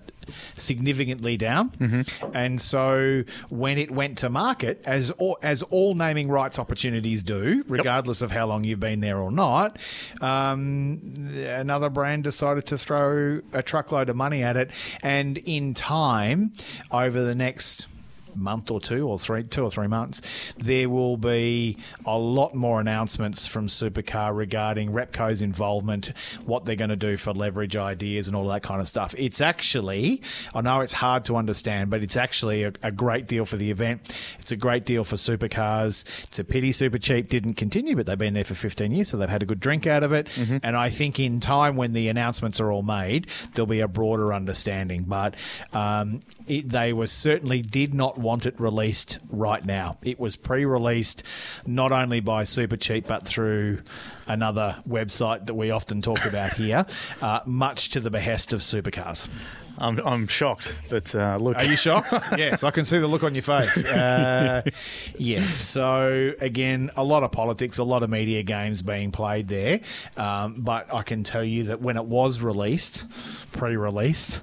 significantly 0.55 1.35
down, 1.35 2.05
and 2.33 2.61
so 2.61 3.23
when 3.49 3.77
it 3.77 3.91
went 3.91 4.19
to 4.19 4.29
market, 4.29 4.81
as 4.85 5.11
all, 5.11 5.37
as 5.41 5.61
all 5.63 5.93
naming 5.93 6.29
rights 6.29 6.57
opportunities 6.57 7.23
do, 7.23 7.63
regardless 7.67 8.21
of 8.21 8.31
how 8.31 8.45
long 8.45 8.63
you've 8.63 8.79
been 8.79 9.01
there 9.01 9.17
or 9.17 9.31
not, 9.31 9.77
um, 10.21 11.13
another 11.35 11.89
brand 11.89 12.23
decided 12.23 12.65
to 12.67 12.77
throw 12.77 13.41
a 13.51 13.61
truckload 13.61 14.07
of 14.09 14.15
money 14.15 14.41
at 14.41 14.55
it, 14.55 14.71
and 15.03 15.37
in 15.39 15.73
time, 15.73 16.53
over 16.91 17.21
the 17.21 17.35
next 17.35 17.87
month 18.35 18.71
or 18.71 18.79
two 18.79 19.07
or 19.07 19.19
three 19.19 19.43
two 19.43 19.63
or 19.63 19.69
three 19.69 19.87
months 19.87 20.21
there 20.57 20.89
will 20.89 21.17
be 21.17 21.77
a 22.05 22.17
lot 22.17 22.53
more 22.55 22.79
announcements 22.79 23.47
from 23.47 23.67
supercar 23.67 24.35
regarding 24.35 24.91
repco's 24.91 25.41
involvement 25.41 26.11
what 26.45 26.65
they're 26.65 26.75
going 26.75 26.89
to 26.89 26.95
do 26.95 27.17
for 27.17 27.33
leverage 27.33 27.75
ideas 27.75 28.27
and 28.27 28.35
all 28.35 28.47
that 28.47 28.63
kind 28.63 28.81
of 28.81 28.87
stuff. 28.87 29.13
It's 29.17 29.41
actually 29.41 30.21
i 30.53 30.61
know 30.61 30.81
it's 30.81 30.93
hard 30.93 31.25
to 31.25 31.35
understand 31.35 31.89
but 31.89 32.01
it's 32.01 32.17
actually 32.17 32.63
a, 32.63 32.73
a 32.83 32.91
great 32.91 33.27
deal 33.27 33.45
for 33.45 33.57
the 33.57 33.71
event. 33.71 34.01
It's 34.39 34.51
a 34.51 34.57
great 34.57 34.85
deal 34.85 35.03
for 35.03 35.15
supercars. 35.15 36.05
It's 36.25 36.39
a 36.39 36.43
pity 36.43 36.71
super 36.71 36.97
cheap 36.97 37.27
didn't 37.29 37.55
continue 37.55 37.95
but 37.95 38.05
they've 38.05 38.17
been 38.17 38.33
there 38.33 38.43
for 38.43 38.55
15 38.55 38.91
years 38.91 39.09
so 39.09 39.17
they've 39.17 39.29
had 39.29 39.43
a 39.43 39.45
good 39.45 39.59
drink 39.59 39.87
out 39.87 40.03
of 40.03 40.11
it. 40.13 40.27
And 40.63 40.75
i 40.75 40.89
think 40.89 41.19
in 41.19 41.39
time 41.39 41.75
when 41.75 41.93
the 41.93 42.07
announcements 42.07 42.59
are 42.59 42.71
all 42.71 42.83
made 42.83 43.27
there'll 43.53 43.67
be 43.67 43.79
a 43.79 43.87
broader 43.87 44.33
understanding. 44.33 45.03
But 45.07 45.35
um, 45.73 46.19
it, 46.51 46.67
they 46.67 46.91
were 46.91 47.07
certainly 47.07 47.61
did 47.61 47.93
not 47.93 48.17
want 48.17 48.45
it 48.45 48.59
released 48.59 49.19
right 49.29 49.65
now. 49.65 49.97
It 50.03 50.19
was 50.19 50.35
pre-released 50.35 51.23
not 51.65 51.93
only 51.93 52.19
by 52.19 52.43
Super 52.43 52.75
Cheap 52.75 53.07
but 53.07 53.25
through 53.25 53.79
another 54.27 54.75
website 54.87 55.45
that 55.45 55.53
we 55.53 55.71
often 55.71 56.01
talk 56.01 56.25
about 56.25 56.53
here, 56.53 56.85
uh, 57.21 57.39
much 57.45 57.89
to 57.91 58.01
the 58.01 58.11
behest 58.11 58.51
of 58.51 58.59
supercars. 58.59 59.29
i'm, 59.77 59.97
I'm 59.99 60.27
shocked 60.27 60.77
but 60.89 61.15
uh, 61.15 61.37
look 61.37 61.55
Are 61.57 61.63
you 61.63 61.77
shocked? 61.77 62.11
yes, 62.37 62.65
I 62.65 62.71
can 62.71 62.83
see 62.83 62.97
the 62.99 63.07
look 63.07 63.23
on 63.23 63.33
your 63.33 63.43
face. 63.43 63.85
Uh, 63.85 64.61
yeah. 65.17 65.41
So 65.41 66.33
again, 66.41 66.91
a 66.97 67.03
lot 67.03 67.23
of 67.23 67.31
politics, 67.31 67.77
a 67.77 67.85
lot 67.85 68.03
of 68.03 68.09
media 68.09 68.43
games 68.43 68.81
being 68.81 69.11
played 69.11 69.47
there. 69.47 69.79
Um, 70.17 70.55
but 70.57 70.93
I 70.93 71.03
can 71.03 71.23
tell 71.23 71.45
you 71.45 71.63
that 71.65 71.81
when 71.81 71.95
it 71.95 72.05
was 72.05 72.41
released, 72.41 73.07
pre-released, 73.53 74.41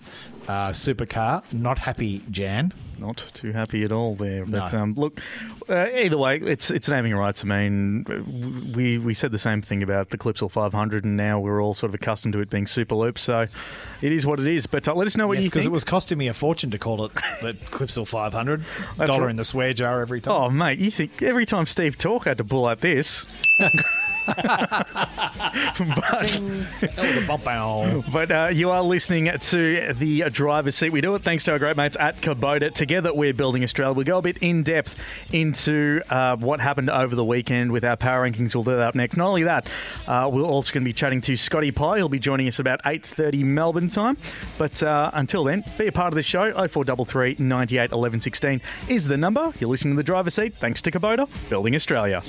uh, 0.49 0.71
Supercar 0.71 1.43
not 1.52 1.78
happy, 1.78 2.23
Jan. 2.31 2.73
not 2.99 3.19
too 3.35 3.52
happy 3.52 3.85
at 3.85 3.93
all 3.93 4.14
there. 4.17 4.45
But 4.47 4.73
No. 4.73 4.78
um, 4.81 4.95
look, 4.95 5.21
uh, 5.69 5.87
either 5.95 6.17
way, 6.19 6.38
it's 6.38 6.71
it's 6.71 6.88
naming 6.88 7.14
rights. 7.14 7.45
I 7.45 7.47
mean, 7.47 8.73
we 8.75 8.97
we 8.99 9.12
said 9.14 9.31
the 9.31 9.38
same 9.38 9.61
thing 9.62 9.83
about 9.83 10.11
the 10.11 10.19
Clipsal 10.19 10.50
500, 10.50 11.05
and 11.05 11.17
now 11.17 11.38
we're 11.38 11.62
all 11.62 11.75
sort 11.75 11.90
of 11.90 11.95
accustomed 11.95 12.33
to 12.33 12.40
it 12.40 12.49
being 12.50 12.64
Superloop. 12.64 13.19
So 13.19 13.47
it 14.02 14.11
is 14.12 14.25
what 14.26 14.40
it 14.40 14.47
is. 14.47 14.67
But 14.67 14.88
uh, 14.88 14.95
let 14.95 15.07
us 15.07 15.17
know 15.17 15.26
what 15.28 15.37
Yes, 15.37 15.45
you 15.45 15.50
because 15.50 15.61
think. 15.64 15.71
it 15.71 15.73
was 15.73 15.85
costing 15.85 16.17
me 16.19 16.28
a 16.28 16.35
fortune 16.35 16.71
to 16.71 16.78
call 16.78 17.05
it 17.05 17.12
the 17.43 17.52
Clipsal 17.71 18.07
500 18.09 18.61
That's 18.97 19.11
dollar 19.11 19.25
right. 19.25 19.31
in 19.31 19.37
the 19.37 19.45
swear 19.45 19.75
jar 19.75 20.00
every 20.00 20.21
time. 20.21 20.35
Oh, 20.35 20.50
mate, 20.50 20.78
you 20.78 20.90
think 20.90 21.23
every 21.23 21.45
time 21.47 21.67
Steve 21.67 21.99
Talk 21.99 22.25
had 22.25 22.38
to 22.38 22.45
pull 22.45 22.64
out 22.67 22.81
this. 22.81 23.26
Oh, 25.81 27.13
the 27.15 27.25
bump 27.27 27.45
bow. 27.45 28.03
But 28.13 28.31
uh, 28.31 28.51
you 28.53 28.71
are 28.71 28.83
listening 28.83 29.31
to 29.39 29.93
the 29.95 30.31
driver's 30.31 30.75
seat. 30.77 30.91
We 30.91 31.01
do 31.01 31.15
it 31.15 31.23
thanks 31.23 31.45
to 31.45 31.53
our 31.53 31.59
great 31.59 31.77
mates 31.77 31.97
at 31.99 32.21
Kubota. 32.21 32.73
Together, 32.73 33.13
we're 33.13 33.35
building 33.35 33.63
Australia. 33.63 33.95
We 33.95 34.05
go 34.05 34.19
a 34.19 34.23
bit 34.23 34.39
in 34.39 34.63
depth 34.63 34.97
into 35.33 36.03
uh, 36.11 36.37
what 36.37 36.61
happened 36.61 36.91
over 36.91 37.15
the 37.15 37.25
weekend 37.25 37.73
with 37.73 37.85
our 37.85 37.97
power 37.97 38.29
rankings. 38.29 38.55
We'll 38.55 38.65
do 38.65 38.73
that 38.73 38.81
up 38.81 38.95
next. 38.95 39.17
Not 39.17 39.29
only 39.29 39.45
that, 39.45 39.69
uh, 40.07 40.29
we're 40.33 40.43
also 40.43 40.73
going 40.73 40.83
to 40.85 40.89
be 40.89 40.93
chatting 40.93 41.21
to 41.23 41.37
Scotty 41.37 41.71
Pye. 41.71 41.97
He'll 41.99 42.09
be 42.09 42.19
joining 42.19 42.49
us 42.49 42.59
about 42.59 42.83
8.30 42.83 43.45
Melbourne 43.45 43.89
time. 43.89 44.17
But 44.57 44.83
uh, 44.83 45.11
until 45.15 45.45
then, 45.45 45.65
be 45.77 45.87
a 45.87 45.93
part 45.93 46.09
of 46.13 46.17
the 46.17 46.23
show. 46.23 46.53
0433 46.53 47.37
98 47.39 47.93
11 47.93 48.21
16 48.21 48.61
is 48.89 49.09
the 49.09 49.17
number. 49.17 49.53
You're 49.59 49.71
listening 49.71 49.95
to 49.95 49.97
the 49.99 50.03
driver's 50.05 50.35
seat 50.35 50.55
thanks 50.55 50.83
to 50.83 50.91
Kubota, 50.91 51.29
building 51.49 51.75
Australia. 51.75 52.23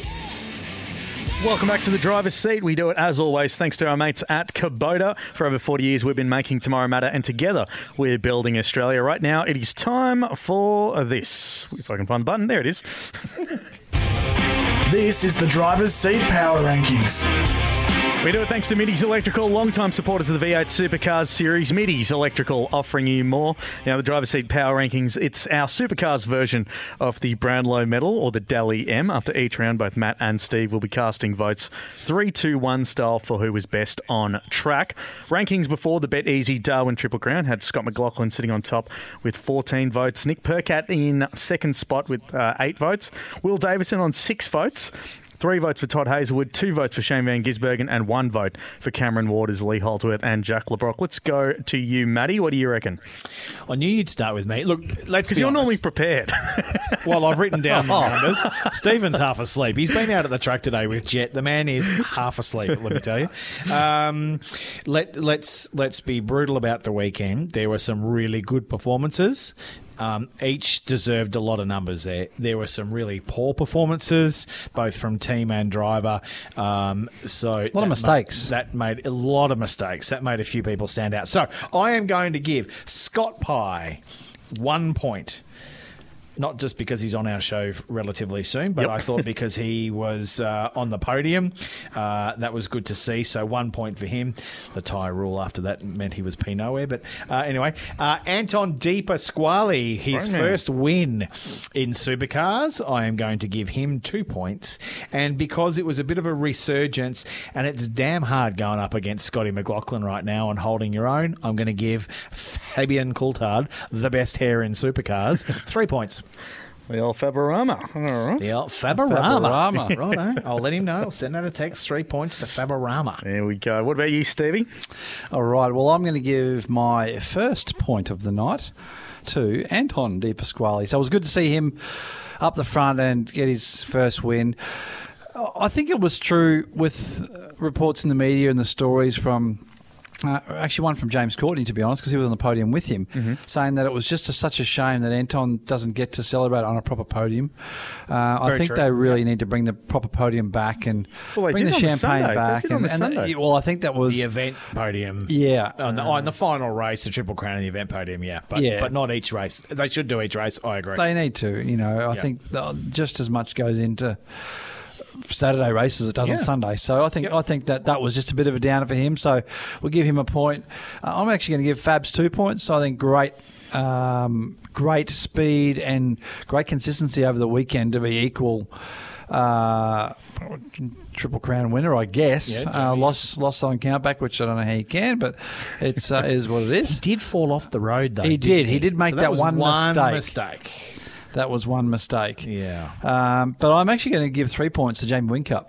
Welcome 1.45 1.69
back 1.69 1.81
to 1.83 1.89
the 1.89 1.97
driver's 1.97 2.35
seat. 2.35 2.63
We 2.63 2.75
do 2.75 2.89
it 2.89 2.97
as 2.97 3.17
always 3.17 3.55
thanks 3.55 3.77
to 3.77 3.87
our 3.87 3.95
mates 3.95 4.25
at 4.27 4.53
Kubota. 4.53 5.17
For 5.33 5.47
over 5.47 5.57
40 5.57 5.85
years, 5.85 6.03
we've 6.03 6.15
been 6.15 6.27
making 6.27 6.59
tomorrow 6.59 6.89
matter, 6.89 7.07
and 7.07 7.23
together 7.23 7.65
we're 7.95 8.19
building 8.19 8.57
Australia. 8.57 9.01
Right 9.01 9.21
now, 9.21 9.43
it 9.43 9.55
is 9.55 9.73
time 9.73 10.25
for 10.35 11.01
this. 11.05 11.65
If 11.77 11.89
I 11.89 11.95
can 11.95 12.05
find 12.05 12.21
the 12.21 12.25
button, 12.25 12.47
there 12.47 12.59
it 12.59 12.67
is. 12.67 12.83
This 14.91 15.23
is 15.23 15.35
the 15.35 15.45
driver's 15.45 15.93
seat 15.93 16.19
power 16.21 16.57
rankings. 16.63 17.23
We 18.25 18.33
do 18.33 18.41
it 18.41 18.49
thanks 18.49 18.67
to 18.67 18.75
Middy's 18.75 19.01
Electrical, 19.01 19.47
long-time 19.47 19.93
supporters 19.93 20.29
of 20.29 20.41
the 20.41 20.45
V8 20.47 20.65
Supercars 20.65 21.27
series. 21.27 21.71
Middy's 21.71 22.11
Electrical 22.11 22.67
offering 22.73 23.07
you 23.07 23.23
more. 23.23 23.55
Now, 23.85 23.95
the 23.95 24.03
driver's 24.03 24.29
seat 24.29 24.49
power 24.49 24.75
rankings, 24.75 25.15
it's 25.15 25.47
our 25.47 25.67
Supercars 25.67 26.25
version 26.25 26.67
of 26.99 27.21
the 27.21 27.35
Brownlow 27.35 27.85
medal 27.85 28.09
or 28.09 28.33
the 28.33 28.41
Dally 28.41 28.89
M. 28.89 29.09
After 29.09 29.35
each 29.37 29.57
round, 29.57 29.79
both 29.79 29.95
Matt 29.95 30.17
and 30.19 30.41
Steve 30.41 30.73
will 30.73 30.81
be 30.81 30.89
casting 30.89 31.33
votes 31.33 31.69
3 31.93 32.29
2 32.29 32.59
1 32.59 32.83
style 32.83 33.19
for 33.19 33.39
who 33.39 33.53
was 33.53 33.65
best 33.65 34.01
on 34.09 34.41
track. 34.49 34.95
Rankings 35.29 35.69
before 35.69 36.01
the 36.01 36.09
BetEasy 36.09 36.61
Darwin 36.61 36.97
Triple 36.97 37.19
Crown 37.19 37.45
had 37.45 37.63
Scott 37.63 37.85
McLaughlin 37.85 38.31
sitting 38.31 38.51
on 38.51 38.61
top 38.61 38.89
with 39.23 39.37
14 39.37 39.93
votes, 39.93 40.25
Nick 40.25 40.43
Percat 40.43 40.89
in 40.89 41.25
second 41.33 41.77
spot 41.77 42.09
with 42.09 42.35
uh, 42.35 42.53
8 42.59 42.77
votes, 42.77 43.11
Will 43.43 43.57
Davison 43.57 44.01
on 44.01 44.11
6 44.11 44.47
votes. 44.49 44.91
Three 45.39 45.59
votes 45.59 45.79
for 45.79 45.87
Todd 45.87 46.07
Hazelwood, 46.07 46.51
two 46.51 46.73
votes 46.73 46.95
for 46.95 47.01
Shane 47.01 47.25
Van 47.25 47.43
Gisbergen, 47.43 47.87
and 47.89 48.07
one 48.07 48.29
vote 48.29 48.57
for 48.57 48.91
Cameron 48.91 49.29
Waters, 49.29 49.61
Lee 49.61 49.79
Holdsworth, 49.79 50.23
and 50.23 50.43
Jack 50.43 50.69
Le 50.69 50.77
Brocq. 50.77 50.95
Let's 50.99 51.19
go 51.19 51.53
to 51.53 51.77
you, 51.77 52.05
Matty. 52.05 52.39
What 52.39 52.51
do 52.51 52.59
you 52.59 52.67
reckon? 52.69 52.99
I 53.69 53.75
knew 53.75 53.87
you'd 53.87 54.09
start 54.09 54.35
with 54.35 54.45
me. 54.45 54.65
Look, 54.65 54.81
let's 55.07 55.29
Because 55.29 55.31
be 55.31 55.39
you're 55.41 55.51
normally 55.51 55.77
prepared. 55.77 56.31
Well, 57.05 57.25
I've 57.25 57.39
written 57.39 57.61
down 57.61 57.87
the 57.87 58.09
numbers. 58.09 58.37
Stephen's 58.73 59.15
half 59.15 59.39
asleep. 59.39 59.77
He's 59.77 59.91
been 59.93 60.11
out 60.11 60.25
at 60.25 60.31
the 60.31 60.37
track 60.37 60.61
today 60.61 60.85
with 60.85 61.05
Jet. 61.05 61.33
The 61.33 61.41
man 61.41 61.69
is 61.69 61.87
half 62.05 62.39
asleep. 62.39 62.69
Let 62.83 62.93
me 62.93 62.99
tell 62.99 63.19
you. 63.19 63.29
Um, 63.73 64.41
let 64.85 65.15
let's 65.15 65.73
let's 65.73 66.01
be 66.01 66.19
brutal 66.19 66.57
about 66.57 66.83
the 66.83 66.91
weekend. 66.91 67.51
There 67.51 67.69
were 67.69 67.77
some 67.77 68.03
really 68.03 68.41
good 68.41 68.69
performances. 68.69 69.53
Um, 69.99 70.29
each 70.41 70.85
deserved 70.85 71.35
a 71.35 71.39
lot 71.39 71.59
of 71.59 71.67
numbers 71.67 72.03
there. 72.03 72.29
There 72.37 72.57
were 72.57 72.67
some 72.67 72.93
really 72.93 73.19
poor 73.19 73.53
performances, 73.53 74.47
both 74.73 74.97
from 74.97 75.19
team 75.19 75.51
and 75.51 75.71
driver. 75.71 76.21
Um, 76.57 77.09
so 77.25 77.53
a 77.65 77.71
lot 77.73 77.83
of 77.83 77.89
mistakes. 77.89 78.49
that 78.49 78.73
made 78.73 79.05
a 79.05 79.11
lot 79.11 79.51
of 79.51 79.57
mistakes. 79.57 80.09
That 80.09 80.23
made 80.23 80.39
a 80.39 80.43
few 80.45 80.63
people 80.63 80.87
stand 80.87 81.13
out. 81.13 81.27
So 81.27 81.47
I 81.73 81.91
am 81.91 82.07
going 82.07 82.33
to 82.33 82.39
give 82.39 82.71
Scott 82.85 83.41
Pye 83.41 84.01
one 84.57 84.93
point. 84.93 85.41
Not 86.39 86.57
just 86.57 86.77
because 86.77 87.01
he's 87.01 87.13
on 87.13 87.27
our 87.27 87.41
show 87.41 87.73
relatively 87.89 88.43
soon, 88.43 88.71
but 88.71 88.89
I 88.89 88.99
thought 88.99 89.25
because 89.25 89.55
he 89.55 89.91
was 89.91 90.39
uh, 90.39 90.71
on 90.73 90.89
the 90.89 90.97
podium, 90.97 91.51
uh, 91.95 92.35
that 92.37 92.53
was 92.53 92.67
good 92.69 92.85
to 92.87 92.95
see. 92.95 93.23
So 93.23 93.45
one 93.45 93.71
point 93.71 93.99
for 93.99 94.05
him. 94.05 94.33
The 94.73 94.81
tie 94.81 95.09
rule 95.09 95.41
after 95.41 95.61
that 95.61 95.83
meant 95.83 96.13
he 96.13 96.21
was 96.21 96.37
P 96.37 96.55
nowhere. 96.55 96.87
But 96.87 97.01
uh, 97.29 97.39
anyway, 97.39 97.73
uh, 97.99 98.19
Anton 98.25 98.77
Di 98.77 99.01
Pasquale, 99.01 99.97
his 99.97 100.29
Right 100.31 100.39
first 100.39 100.69
win 100.69 101.27
in 101.73 101.91
supercars. 101.91 102.81
I 102.89 103.05
am 103.05 103.17
going 103.17 103.39
to 103.39 103.47
give 103.47 103.69
him 103.69 103.99
two 103.99 104.23
points. 104.23 104.79
And 105.11 105.37
because 105.37 105.77
it 105.77 105.85
was 105.85 105.99
a 105.99 106.05
bit 106.05 106.17
of 106.17 106.25
a 106.25 106.33
resurgence 106.33 107.25
and 107.53 107.67
it's 107.67 107.87
damn 107.87 108.23
hard 108.23 108.55
going 108.55 108.79
up 108.79 108.93
against 108.93 109.25
Scotty 109.25 109.51
McLaughlin 109.51 110.05
right 110.05 110.23
now 110.23 110.49
and 110.49 110.59
holding 110.59 110.93
your 110.93 111.07
own, 111.07 111.35
I'm 111.43 111.57
going 111.57 111.67
to 111.67 111.73
give 111.73 112.05
Fabian 112.31 113.13
Coulthard, 113.13 113.69
the 113.91 114.09
best 114.09 114.37
hair 114.37 114.63
in 114.63 114.71
supercars, 114.71 115.43
three 115.65 115.87
points. 115.87 116.23
The 116.89 116.97
old 116.97 117.17
Faborama. 117.17 117.95
All 117.95 118.27
right. 118.27 118.39
The 118.39 118.51
old 118.51 118.69
Faborama. 118.69 119.39
Faborama. 119.87 120.15
right, 120.35 120.45
I'll 120.45 120.57
let 120.57 120.73
him 120.73 120.85
know. 120.85 121.01
I'll 121.01 121.11
send 121.11 121.35
out 121.35 121.45
a 121.45 121.51
text, 121.51 121.85
three 121.85 122.03
points 122.03 122.39
to 122.39 122.47
Faborama. 122.47 123.21
There 123.21 123.45
we 123.45 123.57
go. 123.57 123.83
What 123.83 123.93
about 123.93 124.09
you, 124.11 124.23
Stevie? 124.23 124.65
All 125.31 125.43
right. 125.43 125.71
Well, 125.71 125.89
I'm 125.89 126.01
going 126.01 126.15
to 126.15 126.19
give 126.19 126.67
my 126.67 127.19
first 127.19 127.77
point 127.77 128.09
of 128.09 128.23
the 128.23 128.31
night 128.31 128.71
to 129.27 129.65
Anton 129.69 130.19
Di 130.19 130.33
Pasquale. 130.33 130.87
So 130.87 130.97
it 130.97 130.99
was 130.99 131.09
good 131.09 131.21
to 131.23 131.29
see 131.29 131.55
him 131.55 131.77
up 132.41 132.55
the 132.55 132.63
front 132.63 132.99
and 132.99 133.31
get 133.31 133.47
his 133.47 133.83
first 133.83 134.23
win. 134.23 134.55
I 135.55 135.67
think 135.67 135.91
it 135.91 135.99
was 135.99 136.17
true 136.17 136.67
with 136.73 137.29
reports 137.59 138.03
in 138.03 138.09
the 138.09 138.15
media 138.15 138.49
and 138.49 138.57
the 138.57 138.65
stories 138.65 139.15
from. 139.15 139.59
Uh, 140.23 140.39
actually, 140.49 140.83
one 140.83 140.95
from 140.95 141.09
James 141.09 141.35
Courtney, 141.35 141.63
to 141.65 141.73
be 141.73 141.81
honest, 141.81 142.01
because 142.01 142.11
he 142.11 142.17
was 142.17 142.25
on 142.25 142.31
the 142.31 142.37
podium 142.37 142.71
with 142.71 142.85
him, 142.85 143.07
Mm-hmm. 143.13 143.33
saying 143.47 143.75
that 143.75 143.85
it 143.85 143.93
was 143.93 144.05
just 144.07 144.27
a, 144.29 144.33
such 144.33 144.59
a 144.59 144.63
shame 144.63 145.01
that 145.01 145.11
Anton 145.11 145.59
doesn't 145.65 145.93
get 145.93 146.11
to 146.13 146.23
celebrate 146.23 146.63
on 146.63 146.77
a 146.77 146.81
proper 146.81 147.03
podium. 147.03 147.51
Uh, 148.09 148.37
I 148.41 148.57
think 148.57 148.67
true. 148.67 148.75
they 148.75 148.91
really 148.91 149.23
need 149.23 149.39
to 149.39 149.45
bring 149.45 149.65
the 149.65 149.73
proper 149.73 150.07
podium 150.07 150.49
back 150.51 150.85
and 150.87 151.07
Well, 151.35 151.51
bring 151.51 151.65
the 151.65 151.71
did 151.71 151.75
on 151.75 151.81
the 151.81 151.97
champagne 151.97 152.35
back. 152.35 152.61
did 152.63 152.71
and, 152.71 152.85
the 152.85 152.91
and 152.91 152.99
Sunday. 153.01 153.35
well, 153.35 153.53
I 153.55 153.61
think 153.61 153.81
that 153.81 153.95
was 153.95 154.15
The 154.15 154.21
event 154.23 154.55
podium. 154.73 155.25
yeah. 155.29 155.71
On 155.79 155.95
the, 155.95 156.01
on 156.01 156.23
the 156.25 156.31
final 156.31 156.69
race, 156.69 157.03
the 157.03 157.09
Triple 157.11 157.35
Crown 157.35 157.55
and 157.55 157.63
the 157.63 157.67
event 157.67 157.89
podium, 157.89 158.23
yeah. 158.23 158.41
But, 158.49 158.61
Yeah. 158.61 158.79
but 158.81 158.91
not 158.93 159.11
each 159.11 159.31
race. 159.31 159.57
They 159.59 159.87
should 159.87 160.07
do 160.07 160.21
each 160.21 160.35
race, 160.35 160.59
I 160.63 160.77
agree. 160.79 160.95
They 160.97 161.13
need 161.13 161.35
to, 161.35 161.63
you 161.65 161.77
know. 161.77 162.09
I 162.09 162.15
Yeah. 162.15 162.21
think 162.21 162.41
uh, 162.53 162.73
just 162.89 163.19
as 163.19 163.29
much 163.29 163.55
goes 163.55 163.79
into 163.79 164.17
Saturday 165.25 165.71
race 165.71 166.01
as 166.01 166.09
it 166.09 166.15
does 166.15 166.29
Yeah. 166.29 166.35
on 166.35 166.39
Sunday. 166.41 166.75
So 166.75 167.03
I 167.03 167.09
think 167.09 167.25
Yep. 167.25 167.33
I 167.33 167.41
think 167.41 167.65
that 167.65 167.85
that 167.85 168.01
was 168.01 168.15
just 168.15 168.31
a 168.31 168.35
bit 168.35 168.47
of 168.47 168.55
a 168.55 168.59
downer 168.59 168.85
for 168.85 168.95
him. 168.95 169.17
So 169.17 169.41
we'll 169.81 169.89
give 169.91 170.05
him 170.05 170.17
a 170.17 170.25
point. 170.25 170.65
Uh, 171.03 171.13
I'm 171.21 171.29
actually 171.29 171.53
going 171.53 171.61
to 171.65 171.69
give 171.69 171.79
Fabs 171.79 172.11
two 172.13 172.29
points. 172.29 172.63
So 172.63 172.75
I 172.75 172.79
think 172.81 172.97
great. 172.97 173.33
Um, 173.73 174.57
great 174.73 175.11
speed 175.11 175.77
and 175.77 176.17
great 176.47 176.65
consistency 176.65 177.23
over 177.23 177.37
the 177.37 177.47
weekend 177.47 177.93
to 177.93 177.99
be 177.99 178.17
equal 178.19 178.67
uh, 179.29 180.13
triple 181.13 181.39
crown 181.39 181.69
winner, 181.69 181.95
I 181.95 182.05
guess. 182.05 182.63
Yeah, 182.63 182.89
uh, 182.91 182.95
lost 182.95 183.37
lost 183.37 183.63
on 183.63 183.77
countback, 183.77 184.21
which 184.21 184.41
I 184.41 184.45
don't 184.47 184.57
know 184.57 184.63
how 184.63 184.71
you 184.71 184.83
can, 184.85 185.19
but 185.19 185.35
it's 185.81 186.11
uh, 186.11 186.23
is 186.25 186.47
what 186.49 186.63
it 186.63 186.71
is. 186.71 186.99
did 186.99 187.21
fall 187.21 187.51
off 187.51 187.69
the 187.69 187.79
road, 187.79 188.15
though. 188.15 188.23
He 188.23 188.37
didn't 188.37 188.43
did. 188.43 188.65
He 188.67 188.79
did 188.79 188.97
make 188.97 189.13
So 189.13 189.19
that 189.21 189.29
was 189.29 189.39
one 189.39 189.57
mistake. 189.57 190.13
mistake. 190.15 190.71
That 191.33 191.49
was 191.49 191.67
one 191.67 191.89
mistake. 191.89 192.45
Yeah. 192.45 192.91
Um, 193.03 193.55
but 193.59 193.71
I'm 193.75 193.89
actually 193.89 194.11
going 194.13 194.25
to 194.25 194.29
give 194.29 194.49
three 194.49 194.69
points 194.69 194.99
to 195.01 195.05
Jamie 195.07 195.29
Whincup 195.29 195.67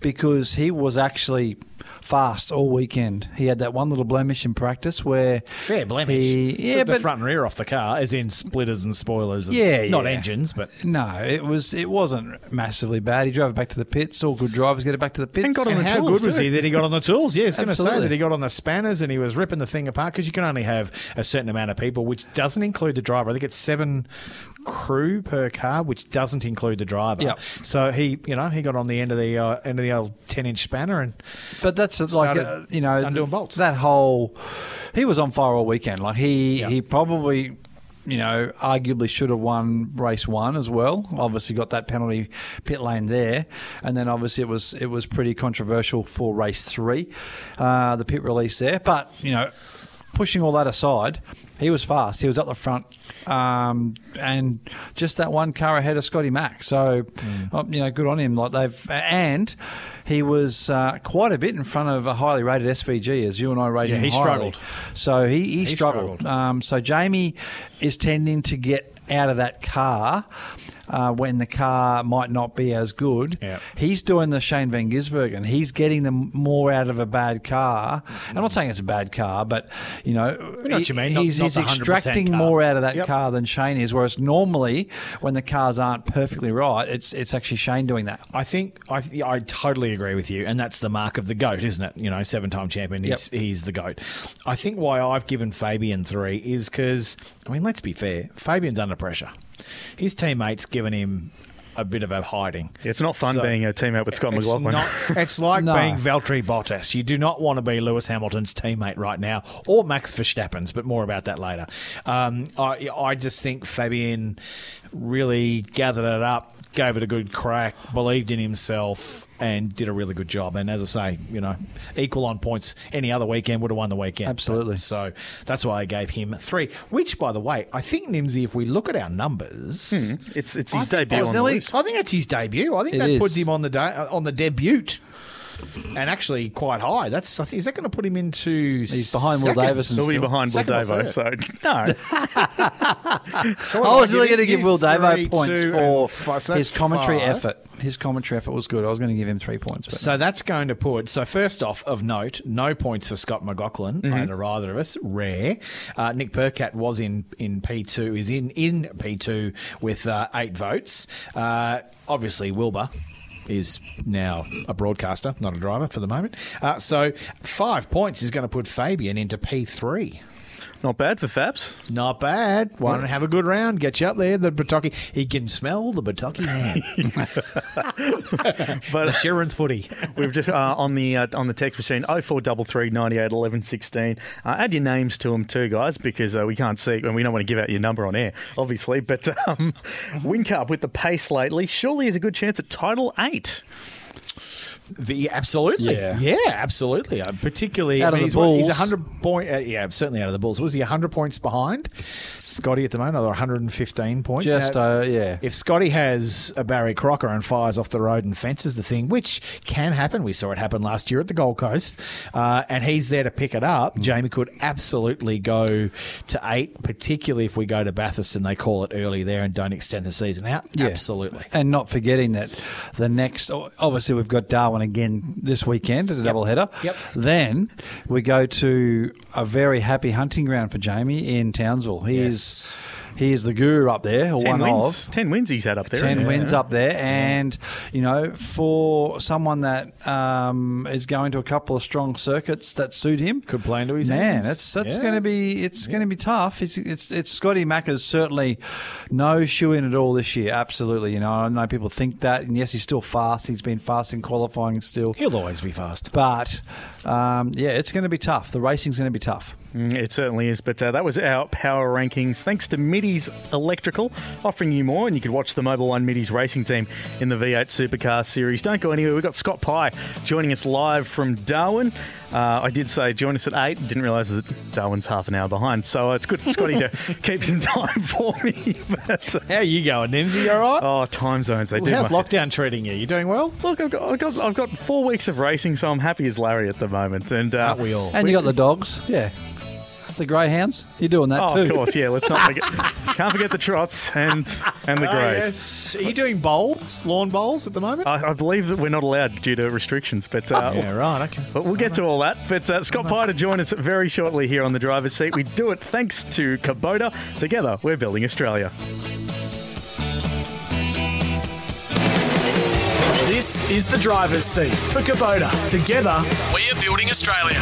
because 0.00 0.54
he 0.54 0.70
was 0.70 0.98
actually 0.98 1.56
fast 2.02 2.50
all 2.50 2.70
weekend. 2.70 3.28
He 3.36 3.46
had 3.46 3.60
that 3.60 3.72
one 3.72 3.88
little 3.88 4.04
blemish 4.04 4.44
in 4.44 4.52
practice 4.52 5.04
where 5.04 5.42
Fair 5.46 5.86
blemish. 5.86 6.16
He, 6.16 6.70
yeah, 6.70 6.78
Took 6.78 6.86
the 6.86 6.92
but 6.94 7.02
front 7.02 7.18
and 7.18 7.24
rear 7.24 7.44
off 7.44 7.54
the 7.54 7.64
car, 7.64 7.98
as 7.98 8.12
in 8.12 8.30
splitters 8.30 8.84
and 8.84 8.96
spoilers. 8.96 9.46
And 9.46 9.56
Yeah, 9.56 9.86
Not 9.88 10.04
yeah. 10.04 10.10
engines, 10.10 10.52
but. 10.52 10.70
no, 10.82 11.06
it 11.22 11.44
was 11.44 11.72
it 11.72 11.88
wasn't 11.88 12.52
massively 12.52 12.98
bad. 12.98 13.26
He 13.26 13.32
drove 13.32 13.50
it 13.50 13.54
back 13.54 13.68
to 13.70 13.78
the 13.78 13.84
pits. 13.84 14.24
All 14.24 14.34
good 14.34 14.50
drivers 14.52 14.82
get 14.82 14.94
it 14.94 14.98
back 14.98 15.12
to 15.14 15.20
the 15.20 15.26
pits. 15.28 15.44
And 15.44 15.54
got 15.54 15.66
on 15.68 15.74
And 15.74 15.86
the 15.86 15.88
how 15.88 15.96
tools 15.96 16.18
good 16.20 16.26
was 16.26 16.36
too. 16.38 16.42
he 16.44 16.48
that 16.50 16.64
he 16.64 16.70
got 16.70 16.82
on 16.82 16.90
the 16.90 17.00
tools? 17.00 17.36
Yeah, 17.36 17.44
I 17.44 17.46
was 17.48 17.56
going 17.58 17.68
to 17.68 17.76
say 17.76 18.00
that 18.00 18.10
he 18.10 18.18
got 18.18 18.32
on 18.32 18.40
the 18.40 18.50
spanners 18.50 19.02
and 19.02 19.12
he 19.12 19.18
was 19.18 19.36
ripping 19.36 19.60
the 19.60 19.66
thing 19.66 19.86
apart 19.86 20.12
because 20.14 20.26
you 20.26 20.32
can 20.32 20.42
only 20.44 20.62
have 20.64 20.90
a 21.16 21.22
certain 21.22 21.48
amount 21.48 21.70
of 21.70 21.76
people, 21.76 22.06
which 22.06 22.24
doesn't 22.34 22.62
include 22.62 22.96
the 22.96 23.02
driver. 23.02 23.30
I 23.30 23.34
think 23.34 23.44
it's 23.44 23.56
seven 23.56 24.06
crew 24.64 25.22
per 25.22 25.50
car, 25.50 25.82
which 25.82 26.10
doesn't 26.10 26.44
include 26.44 26.78
the 26.78 26.84
driver. 26.84 27.22
Yep. 27.22 27.40
So 27.62 27.90
he, 27.92 28.18
you 28.26 28.36
know, 28.36 28.48
he 28.48 28.62
got 28.62 28.76
on 28.76 28.86
the 28.86 29.00
end 29.00 29.12
of 29.12 29.18
the 29.18 29.38
uh, 29.38 29.60
end 29.64 29.78
of 29.78 29.82
the 29.84 29.92
old 29.92 30.26
ten 30.28 30.46
inch 30.46 30.62
spanner 30.62 31.00
and 31.00 31.14
But 31.62 31.76
that's 31.76 32.00
like 32.12 32.36
uh, 32.38 32.62
you 32.68 32.80
know 32.80 32.96
undoing 32.98 33.30
bolts. 33.30 33.56
that 33.56 33.76
whole. 33.76 34.36
He 34.94 35.04
was 35.04 35.18
on 35.18 35.30
fire 35.30 35.54
all 35.54 35.66
weekend. 35.66 36.00
Like 36.00 36.16
he 36.16 36.60
Yeah. 36.60 36.68
he 36.68 36.82
probably. 36.82 37.56
You 38.06 38.16
know, 38.16 38.50
arguably 38.58 39.10
should 39.10 39.28
have 39.28 39.38
won 39.40 39.92
race 39.94 40.26
one 40.26 40.56
as 40.56 40.70
well. 40.70 41.04
Obviously, 41.18 41.54
got 41.54 41.70
that 41.70 41.86
penalty 41.86 42.30
pit 42.64 42.80
lane 42.80 43.04
there, 43.06 43.44
and 43.84 43.94
then 43.94 44.08
obviously 44.08 44.40
it 44.42 44.48
was 44.48 44.72
it 44.72 44.86
was 44.86 45.04
pretty 45.04 45.34
controversial 45.34 46.02
for 46.02 46.34
race 46.34 46.64
three, 46.64 47.08
uh, 47.58 47.96
the 47.96 48.06
pit 48.06 48.22
release 48.22 48.58
there. 48.58 48.80
But 48.80 49.12
you 49.20 49.32
know, 49.32 49.50
pushing 50.14 50.40
all 50.40 50.52
that 50.52 50.66
aside, 50.66 51.20
he 51.60 51.70
was 51.70 51.84
fast. 51.84 52.20
He 52.22 52.26
was 52.28 52.38
up 52.38 52.46
the 52.46 52.54
front, 52.54 52.86
um, 53.28 53.94
and 54.18 54.58
just 54.94 55.18
that 55.18 55.30
one 55.30 55.52
car 55.52 55.76
ahead 55.76 55.96
of 55.96 56.04
Scotty 56.04 56.30
Mack. 56.30 56.62
So, 56.64 57.02
Mm. 57.02 57.54
uh, 57.54 57.64
you 57.70 57.80
know, 57.80 57.90
good 57.90 58.06
on 58.06 58.18
him. 58.18 58.34
Like 58.34 58.52
they've 58.52 58.90
and 58.90 59.54
he 60.04 60.22
was 60.22 60.70
uh, 60.70 60.98
quite 61.04 61.32
a 61.32 61.38
bit 61.38 61.54
in 61.54 61.62
front 61.64 61.90
of 61.90 62.06
a 62.06 62.14
highly 62.14 62.42
rated 62.42 62.66
SVG, 62.68 63.26
as 63.26 63.40
you 63.40 63.52
and 63.52 63.60
I 63.60 63.68
rated 63.68 63.90
Yeah, 63.90 63.96
him 63.98 64.04
he 64.04 64.10
highly. 64.10 64.22
struggled. 64.22 64.58
So 64.94 65.26
he, 65.26 65.44
he, 65.58 65.64
struggled. 65.66 66.20
struggled. 66.20 66.26
Um, 66.26 66.62
so 66.62 66.80
Jamie 66.80 67.34
is 67.80 67.96
tending 67.96 68.42
to 68.42 68.56
get 68.56 68.96
out 69.10 69.28
of 69.28 69.36
that 69.36 69.60
car. 69.62 70.24
Uh, 70.90 71.12
when 71.12 71.38
the 71.38 71.46
car 71.46 72.02
might 72.02 72.30
not 72.30 72.56
be 72.56 72.74
as 72.74 72.90
good, 72.90 73.38
Yeah. 73.40 73.60
he's 73.76 74.02
doing 74.02 74.30
the 74.30 74.40
Shane 74.40 74.70
Van 74.72 74.90
Gisbergen. 74.90 75.46
He's 75.46 75.70
getting 75.70 76.02
them 76.02 76.30
more 76.34 76.72
out 76.72 76.88
of 76.88 76.98
a 76.98 77.06
bad 77.06 77.44
car. 77.44 78.02
I'm 78.28 78.34
not 78.34 78.50
saying 78.50 78.70
it's 78.70 78.80
a 78.80 78.82
bad 78.82 79.12
car, 79.12 79.44
but 79.44 79.68
you 80.04 80.14
know, 80.14 80.32
know 80.64 80.76
what 80.78 80.88
you 80.88 80.94
mean. 80.96 81.14
Not- 81.14 81.22
he's, 81.24 81.38
not 81.38 81.44
he's 81.44 81.54
the 81.54 81.60
100% 81.62 81.76
extracting 81.78 82.26
car. 82.28 82.36
more 82.36 82.62
out 82.62 82.74
of 82.76 82.82
that 82.82 82.96
Yep. 82.96 83.06
car 83.06 83.30
than 83.30 83.44
Shane 83.44 83.76
is. 83.78 83.94
Whereas 83.94 84.18
normally, 84.18 84.88
when 85.20 85.34
the 85.34 85.42
cars 85.42 85.78
aren't 85.78 86.06
perfectly 86.06 86.50
right, 86.50 86.88
it's 86.88 87.12
it's 87.12 87.34
actually 87.34 87.58
Shane 87.58 87.86
doing 87.86 88.06
that. 88.06 88.20
I 88.34 88.42
think 88.44 88.80
I 88.90 89.02
I 89.24 89.38
totally 89.40 89.92
agree 89.92 90.14
with 90.16 90.28
you, 90.30 90.44
and 90.44 90.58
that's 90.58 90.80
the 90.80 90.88
mark 90.88 91.18
of 91.18 91.28
the 91.28 91.34
goat, 91.34 91.62
isn't 91.62 91.84
it? 91.84 91.92
You 91.96 92.10
know, 92.10 92.22
seven-time 92.24 92.68
champion. 92.68 93.04
He's, 93.04 93.28
he's 93.28 93.62
the 93.62 93.72
goat. 93.72 94.00
I 94.44 94.56
think 94.56 94.76
why 94.76 95.00
I've 95.00 95.26
given 95.28 95.52
Fabian 95.52 96.04
three 96.04 96.38
is 96.38 96.68
because 96.68 97.16
I 97.46 97.52
mean, 97.52 97.62
let's 97.62 97.80
be 97.80 97.92
fair. 97.92 98.28
Fabian's 98.34 98.78
under 98.80 98.96
pressure. 98.96 99.30
His 99.96 100.14
teammates 100.14 100.66
given 100.66 100.92
him 100.92 101.30
a 101.76 101.84
bit 101.84 102.02
of 102.02 102.10
a 102.10 102.20
hiding. 102.20 102.68
It's 102.82 103.00
not 103.00 103.14
fun 103.16 103.36
So- 103.36 103.42
being 103.42 103.64
a 103.64 103.72
teammate 103.72 104.04
with 104.04 104.16
Scott 104.16 104.34
It's 104.34 104.46
McLaughlin. 104.46 104.72
not- 104.72 104.88
it's 105.16 105.38
like 105.38 105.64
No. 105.64 105.74
being 105.76 105.96
Valtteri 105.96 106.42
Bottas. 106.44 106.94
You 106.94 107.02
do 107.02 107.16
not 107.16 107.40
want 107.40 107.58
to 107.58 107.62
be 107.62 107.80
Lewis 107.80 108.08
Hamilton's 108.08 108.52
teammate 108.52 108.98
right 108.98 109.18
now, 109.20 109.44
or 109.66 109.84
Max 109.84 110.12
Verstappen's, 110.12 110.72
but 110.72 110.84
more 110.84 111.04
about 111.04 111.26
that 111.26 111.38
later. 111.38 111.66
Um, 112.04 112.44
I, 112.58 112.88
I 112.94 113.14
just 113.14 113.40
think 113.40 113.64
Fabian 113.64 114.38
really 114.92 115.62
gathered 115.62 116.04
it 116.04 116.22
up, 116.22 116.54
gave 116.72 116.96
it 116.96 117.02
a 117.02 117.06
good 117.06 117.32
crack, 117.32 117.74
believed 117.92 118.30
in 118.30 118.38
himself, 118.38 119.26
and 119.40 119.74
did 119.74 119.88
a 119.88 119.92
really 119.92 120.14
good 120.14 120.28
job. 120.28 120.54
And 120.56 120.70
as 120.70 120.82
I 120.82 120.84
say, 121.14 121.18
you 121.30 121.40
know, 121.40 121.56
equal 121.96 122.24
on 122.26 122.38
points. 122.38 122.74
Any 122.92 123.10
other 123.10 123.26
weekend 123.26 123.62
would 123.62 123.70
have 123.70 123.78
won 123.78 123.88
the 123.88 123.96
weekend. 123.96 124.28
Absolutely. 124.30 124.76
So 124.76 125.12
that's 125.46 125.64
why 125.64 125.80
I 125.80 125.84
gave 125.86 126.10
him 126.10 126.34
three. 126.38 126.70
Which, 126.90 127.18
by 127.18 127.32
the 127.32 127.40
way, 127.40 127.66
I 127.72 127.80
think 127.80 128.08
Nimsy, 128.08 128.44
if 128.44 128.54
we 128.54 128.64
look 128.66 128.88
at 128.88 128.96
our 128.96 129.10
numbers, 129.10 129.92
It's 129.92 130.56
it's 130.56 130.72
his 130.72 130.88
think 130.88 131.08
debut 131.08 131.24
that's 131.24 131.36
on 131.36 131.44
the. 131.44 131.70
I 131.74 131.82
think 131.82 131.98
it's 131.98 132.10
his 132.12 132.26
debut. 132.26 132.76
I 132.76 132.82
think 132.84 132.96
It 132.96 132.98
that 132.98 133.10
is. 133.10 133.18
puts 133.20 133.34
him 133.34 133.48
on 133.48 133.62
the 133.62 133.70
day, 133.70 133.78
uh, 133.80 134.14
on 134.14 134.24
the 134.24 134.32
debut, 134.32 134.84
and 135.86 135.98
actually 136.10 136.50
quite 136.50 136.80
high. 136.80 137.08
That's 137.08 137.40
I 137.40 137.44
think 137.44 137.58
is 137.58 137.64
that 137.66 137.74
going 137.74 137.84
to 137.84 137.90
put 137.90 138.04
him 138.06 138.16
into? 138.16 138.80
He's 138.80 139.12
behind 139.12 139.42
Will 139.42 139.54
second? 139.54 139.62
Davis 139.64 139.90
and 139.90 140.00
He'll 140.00 140.08
be 140.08 140.18
behind 140.18 140.52
Will 140.54 140.64
second 140.64 140.74
or 140.74 140.84
Davo, 141.02 141.06
so 141.06 141.22
no. 141.64 143.54
So 143.58 143.84
I 143.84 144.00
was 144.00 144.10
give 144.10 144.14
really 144.14 144.28
going 144.28 144.40
to 144.40 144.46
give 144.46 144.62
Will 144.62 144.78
three, 144.78 144.88
Davo 144.88 145.30
points 145.30 145.60
two, 145.60 145.72
for 145.72 146.08
five. 146.08 146.42
So 146.42 146.54
his 146.54 146.70
commentary 146.70 147.18
five. 147.18 147.28
effort. 147.36 147.56
His 147.80 147.96
commentary 147.96 148.36
effort 148.36 148.50
was 148.52 148.66
good. 148.66 148.84
I 148.84 148.88
was 148.90 148.98
going 148.98 149.10
to 149.10 149.16
give 149.16 149.26
him 149.28 149.38
three 149.38 149.56
points. 149.56 149.86
But 149.88 149.96
So 149.98 150.16
that's 150.18 150.42
going 150.42 150.68
to 150.68 150.74
put. 150.74 151.08
So 151.08 151.24
first 151.24 151.62
off, 151.62 151.82
of 151.84 152.02
note, 152.02 152.42
no 152.44 152.74
points 152.74 153.08
for 153.08 153.16
Scott 153.16 153.44
McLaughlin 153.44 154.02
Mm-hmm. 154.02 154.30
over 154.32 154.44
either 154.44 154.70
of 154.72 154.76
us. 154.76 154.96
Rare. 155.02 155.56
Uh, 155.96 156.12
Nick 156.12 156.32
Percat 156.32 156.74
was 156.74 157.00
in 157.00 157.24
in 157.38 157.60
P 157.60 157.82
two. 157.84 158.14
Is 158.16 158.28
in 158.30 158.50
in 158.50 158.88
P 158.98 159.16
two 159.16 159.52
with 159.80 160.06
uh, 160.06 160.28
eight 160.34 160.56
votes. 160.56 161.06
Uh, 161.34 161.80
obviously, 162.08 162.50
Wilbur. 162.50 162.90
Is 163.50 163.80
now 164.06 164.46
a 164.68 164.74
broadcaster, 164.74 165.34
not 165.40 165.56
a 165.56 165.58
driver 165.58 165.88
for 165.88 165.98
the 165.98 166.06
moment. 166.06 166.36
Uh, 166.62 166.78
so 166.78 167.10
five 167.42 167.90
points 167.90 168.22
is 168.22 168.30
going 168.30 168.44
to 168.44 168.48
put 168.48 168.68
Fabian 168.68 169.18
into 169.18 169.36
P 169.36 169.64
three. 169.64 170.22
Not 170.82 170.96
bad 170.96 171.20
for 171.20 171.26
Fabs. 171.26 171.74
Not 171.90 172.20
bad. 172.20 172.70
Why 172.78 172.96
don't 172.96 173.06
have 173.06 173.22
a 173.22 173.28
good 173.28 173.44
round? 173.44 173.80
Get 173.80 174.00
you 174.00 174.06
up 174.06 174.16
there. 174.16 174.38
The 174.38 174.50
Bataki. 174.50 174.94
He 175.14 175.26
can 175.26 175.46
smell 175.46 175.92
the 175.92 176.02
Bataki 176.02 176.46
man. 176.46 176.82
But 178.92 179.06
the 179.06 179.12
Sheeran's 179.12 179.52
footy. 179.52 179.90
We've 180.16 180.32
just 180.32 180.48
uh, 180.48 180.74
on 180.76 180.94
the 180.94 181.16
uh, 181.18 181.26
on 181.34 181.48
the 181.48 181.52
text 181.52 181.78
machine 181.78 182.02
0433 182.04 182.90
98 182.90 183.32
11 183.32 183.62
16. 183.62 184.16
Uh, 184.44 184.56
add 184.58 184.72
your 184.72 184.82
names 184.82 185.18
to 185.18 185.30
them 185.30 185.44
too, 185.44 185.68
guys, 185.68 185.98
because 185.98 186.34
uh, 186.34 186.46
we 186.46 186.56
can't 186.56 186.78
see 186.78 186.94
and 186.94 187.14
we 187.14 187.22
don't 187.22 187.32
want 187.32 187.46
to 187.46 187.52
give 187.52 187.58
out 187.58 187.68
your 187.68 187.80
number 187.80 188.06
on 188.06 188.16
air, 188.16 188.32
obviously. 188.56 189.00
But 189.00 189.28
um, 189.48 189.72
Whincup 190.22 190.68
with 190.70 190.80
the 190.80 190.88
pace 190.88 191.30
lately 191.30 191.66
surely 191.66 192.06
is 192.06 192.14
a 192.14 192.20
good 192.20 192.34
chance 192.34 192.58
at 192.58 192.70
title 192.70 193.12
eight. 193.18 193.62
The, 194.98 195.30
absolutely. 195.30 195.94
Yeah. 195.94 196.18
Yeah, 196.18 196.36
absolutely. 196.48 197.22
Uh, 197.22 197.32
particularly, 197.40 198.02
Out 198.02 198.14
I 198.14 198.18
of 198.18 198.32
the 198.32 198.40
he's, 198.56 198.66
he's 198.66 198.68
100 198.68 199.22
point. 199.22 199.50
Uh, 199.50 199.58
yeah, 199.58 199.88
certainly 199.88 200.20
out 200.20 200.26
of 200.28 200.32
the 200.32 200.38
Bulls. 200.38 200.60
Was 200.60 200.72
he 200.72 200.80
100 200.80 201.10
points 201.10 201.38
behind? 201.38 201.88
Scotty 202.38 202.84
at 202.84 202.90
the 202.90 202.98
moment, 202.98 203.14
another 203.16 203.28
115 203.28 204.22
points. 204.22 204.46
Just, 204.46 204.74
Now, 204.74 204.98
uh, 204.98 205.02
yeah. 205.02 205.38
If 205.42 205.54
Scotty 205.54 205.90
has 205.90 206.52
a 206.56 206.64
Barry 206.64 206.94
Crocker 206.94 207.28
and 207.28 207.44
fires 207.44 207.78
off 207.78 207.88
the 207.90 208.00
road 208.00 208.24
and 208.24 208.36
fences 208.36 208.74
the 208.74 208.82
thing, 208.82 209.08
which 209.08 209.40
can 209.64 209.92
happen, 209.92 210.22
we 210.24 210.32
saw 210.32 210.50
it 210.52 210.58
happen 210.58 210.82
last 210.82 211.10
year 211.10 211.20
at 211.20 211.28
the 211.28 211.34
Gold 211.34 211.58
Coast, 211.58 211.98
uh, 212.34 212.64
and 212.68 212.84
he's 212.84 213.08
there 213.08 213.22
to 213.22 213.30
pick 213.30 213.54
it 213.54 213.64
up, 213.64 213.96
Mm. 213.96 214.02
Jamie 214.02 214.28
could 214.28 214.50
absolutely 214.60 215.38
go 215.38 215.66
to 216.28 216.40
eight, 216.44 216.80
particularly 216.82 217.44
if 217.44 217.56
we 217.56 217.66
go 217.66 217.82
to 217.82 217.92
Bathurst 217.92 218.36
and 218.36 218.44
they 218.44 218.54
call 218.54 218.84
it 218.84 218.92
early 218.94 219.22
there 219.22 219.42
and 219.42 219.52
don't 219.54 219.72
extend 219.72 220.06
the 220.06 220.12
season 220.12 220.46
out. 220.46 220.64
Yeah. 220.74 220.86
Absolutely. 220.86 221.44
And 221.52 221.70
not 221.70 221.88
forgetting 221.88 222.32
that 222.32 222.50
the 222.96 223.08
next, 223.08 223.50
obviously, 223.50 224.14
we've 224.14 224.28
got 224.28 224.48
Darwin 224.48 224.79
again 224.80 225.34
this 225.36 225.66
weekend 225.66 226.10
at 226.10 226.18
a 226.18 226.22
double 226.22 226.44
header. 226.44 226.68
Yep. 226.82 226.96
Then 227.14 227.70
we 228.08 228.22
go 228.22 228.46
to 228.46 229.12
a 229.34 229.44
very 229.44 229.80
happy 229.80 230.10
hunting 230.10 230.44
ground 230.44 230.72
for 230.72 230.78
Jamie 230.78 231.36
in 231.38 231.52
Townsville. 231.52 232.00
He 232.00 232.18
is 232.18 232.94
he 233.20 233.32
is 233.32 233.44
the 233.44 233.52
guru 233.52 233.90
up 233.90 234.02
there, 234.02 234.32
or 234.32 234.40
10 234.40 234.58
one 234.58 234.80
wins. 234.80 235.06
of. 235.06 235.12
10 235.12 235.28
wins 235.30 235.50
he's 235.50 235.64
had 235.64 235.76
up 235.78 235.88
there. 235.90 236.00
10 236.00 236.20
Yeah. 236.20 236.26
wins 236.26 236.52
up 236.54 236.70
there. 236.70 236.96
And, 236.96 237.56
you 237.92 238.00
know, 238.00 238.30
for 238.32 239.20
someone 239.20 239.60
that 239.60 240.06
um, 240.08 240.86
is 240.90 241.04
going 241.06 241.32
to 241.32 241.38
a 241.38 241.42
couple 241.42 241.76
of 241.76 241.82
strong 241.82 242.16
circuits 242.16 242.72
that 242.74 242.94
suit 242.94 243.20
him. 243.20 243.42
Could 243.42 243.62
play 243.62 243.82
into 243.82 243.94
his 243.94 244.08
Man, 244.08 244.18
hands. 244.22 244.46
that's 244.48 244.72
that's 244.72 244.96
Yeah. 244.96 245.02
going 245.02 245.14
to 245.14 245.20
be 245.20 245.62
it's 245.64 245.86
going 245.86 246.00
to 246.00 246.06
be 246.06 246.16
tough. 246.16 246.62
It's 246.62 246.78
it's 246.78 247.10
it's 247.12 247.30
Scotty 247.30 247.64
Macca's 247.64 248.02
certainly 248.04 248.58
no 249.10 249.44
shoe 249.44 249.72
in 249.72 249.84
at 249.84 249.94
all 249.94 250.12
this 250.14 250.34
year. 250.36 250.52
Absolutely, 250.52 251.12
you 251.12 251.20
know. 251.20 251.30
I 251.30 251.48
know 251.48 251.66
people 251.66 251.88
think 251.90 252.20
that, 252.20 252.42
and 252.42 252.56
yes, 252.56 252.72
he's 252.72 252.82
still 252.82 253.02
fast. 253.02 253.46
He's 253.48 253.62
been 253.62 253.78
fast 253.78 254.12
in 254.14 254.22
qualifying 254.22 254.80
still, 254.80 255.12
He'll 255.12 255.36
always 255.36 255.60
be 255.60 255.72
fast. 255.72 256.10
but 256.12 256.60
um, 257.04 257.52
yeah, 257.54 257.70
it's 257.70 257.92
going 257.92 258.04
to 258.04 258.08
be 258.08 258.18
tough. 258.18 258.50
The 258.50 258.60
racing's 258.60 258.96
going 258.98 259.08
to 259.12 259.12
be 259.12 259.18
tough. 259.18 259.56
Mm, 259.74 259.94
It 259.94 260.12
certainly 260.12 260.48
is. 260.48 260.60
But 260.60 260.82
uh, 260.82 260.90
that 260.92 261.04
was 261.04 261.16
our 261.18 261.46
power 261.48 261.92
rankings. 261.94 262.42
Thanks 262.42 262.66
to 262.68 262.76
Middy's 262.76 263.28
Electrical, 263.52 264.10
offering 264.44 264.72
you 264.72 264.84
more. 264.84 265.06
And 265.06 265.14
you 265.16 265.22
can 265.22 265.32
watch 265.32 265.54
the 265.54 265.62
Mobil 265.62 265.86
One 265.88 266.04
Middy's 266.04 266.30
racing 266.30 266.64
team 266.64 266.86
in 267.20 267.28
the 267.28 267.36
V8 267.36 267.66
Supercar 267.66 268.24
Series. 268.26 268.62
Don't 268.62 268.80
go 268.80 268.90
anywhere. 268.92 269.14
We've 269.14 269.22
got 269.22 269.36
Scott 269.36 269.60
Pye 269.60 269.90
joining 270.24 270.52
us 270.52 270.66
live 270.66 271.06
from 271.06 271.36
Darwin. 271.36 271.92
Uh, 272.32 272.60
I 272.62 272.70
did 272.70 272.88
say 272.88 273.12
join 273.12 273.34
us 273.34 273.46
at 273.48 273.54
8. 273.54 273.88
Didn't 273.88 274.02
realise 274.04 274.28
that 274.30 274.44
Darwin's 274.72 275.06
half 275.06 275.26
an 275.28 275.34
hour 275.34 275.48
behind. 275.48 275.84
So 275.84 276.10
uh, 276.12 276.14
it's 276.14 276.26
good 276.26 276.40
for 276.40 276.52
Scotty 276.52 276.78
to 276.78 276.88
keep 277.22 277.42
some 277.42 277.60
time 277.60 278.00
for 278.02 278.34
me. 278.44 278.76
But, 279.06 279.34
uh, 279.34 279.40
How 279.48 279.54
are 279.56 279.62
you 279.62 279.84
going, 279.84 280.10
Nimsy? 280.12 280.44
You 280.44 280.52
all 280.52 280.60
right? 280.60 280.80
oh, 280.82 281.06
time 281.06 281.42
zones. 281.42 281.70
They 281.70 281.80
do. 281.80 281.90
How's 281.90 282.10
my- 282.10 282.22
lockdown 282.22 282.50
treating 282.52 282.84
you? 282.84 282.92
You 282.92 283.06
doing 283.06 283.26
well? 283.28 283.52
Look, 283.62 283.80
I've 283.80 283.90
got, 283.90 284.02
I've, 284.02 284.18
got, 284.18 284.36
I've 284.38 284.54
got 284.54 284.70
four 284.70 285.04
weeks 285.04 285.26
of 285.26 285.38
racing, 285.40 285.76
so 285.76 285.90
I'm 285.90 285.98
happy 285.98 286.26
as 286.26 286.38
Larry 286.38 286.68
at 286.68 286.78
the 286.78 286.86
moment. 286.88 287.32
And 287.32 287.52
uh, 287.54 287.68
Aren't 287.68 287.80
we 287.80 287.92
all? 287.94 288.10
And 288.14 288.28
you 288.28 288.34
got 288.36 288.44
the 288.44 288.52
dogs, 288.52 289.00
yeah, 289.08 289.30
the 290.16 290.26
greyhounds. 290.26 290.84
You're 290.98 291.08
doing 291.08 291.28
that 291.30 291.40
Oh, 291.42 291.54
too. 291.54 291.60
of 291.62 291.70
course, 291.70 291.94
yeah. 291.96 292.08
Let's 292.08 292.28
not 292.28 292.40
forget. 292.46 292.62
can't 293.14 293.32
forget 293.32 293.50
the 293.50 293.58
trots 293.58 294.14
and 294.16 294.46
and 294.86 295.02
the 295.02 295.08
Oh, 295.08 295.12
greys. 295.12 295.44
yes. 295.44 295.96
Are 295.96 296.02
you 296.02 296.12
doing 296.14 296.38
bowls, 296.38 297.04
lawn 297.06 297.28
bowls 297.30 297.66
at 297.66 297.72
the 297.72 297.80
moment? 297.80 298.06
I, 298.08 298.30
I 298.30 298.32
believe 298.34 298.68
that 298.68 298.78
we're 298.78 298.88
not 298.88 299.02
allowed 299.02 299.40
due 299.42 299.56
to 299.56 299.68
restrictions, 299.70 300.26
but 300.26 300.50
uh, 300.52 300.72
yeah, 300.74 300.92
right. 300.92 301.22
Okay. 301.28 301.42
but 301.52 301.64
we'll 301.64 301.74
get 301.76 301.92
to 301.94 302.02
all 302.04 302.18
that. 302.20 302.36
But 302.48 302.68
uh, 302.70 302.82
Scott 302.82 303.06
Pye 303.06 303.26
to 303.26 303.34
join 303.34 303.60
us 303.60 303.72
very 303.72 304.08
shortly 304.08 304.46
here 304.48 304.62
on 304.62 304.72
the 304.72 304.78
driver's 304.78 305.14
seat. 305.14 305.34
We 305.34 305.42
do 305.42 305.70
it 305.70 305.78
thanks 305.80 306.24
to 306.36 306.58
Kubota. 306.58 307.12
Together, 307.38 307.78
we're 307.82 307.96
building 307.96 308.24
Australia. 308.24 308.70
This 313.26 313.70
is 313.70 313.90
the 313.90 313.96
driver's 313.98 314.44
seat 314.44 314.72
for 314.74 315.00
Kubota. 315.00 315.50
Together, 315.70 316.20
We 316.54 316.68
are 316.70 316.82
building 316.82 317.08
Australia. 317.10 317.60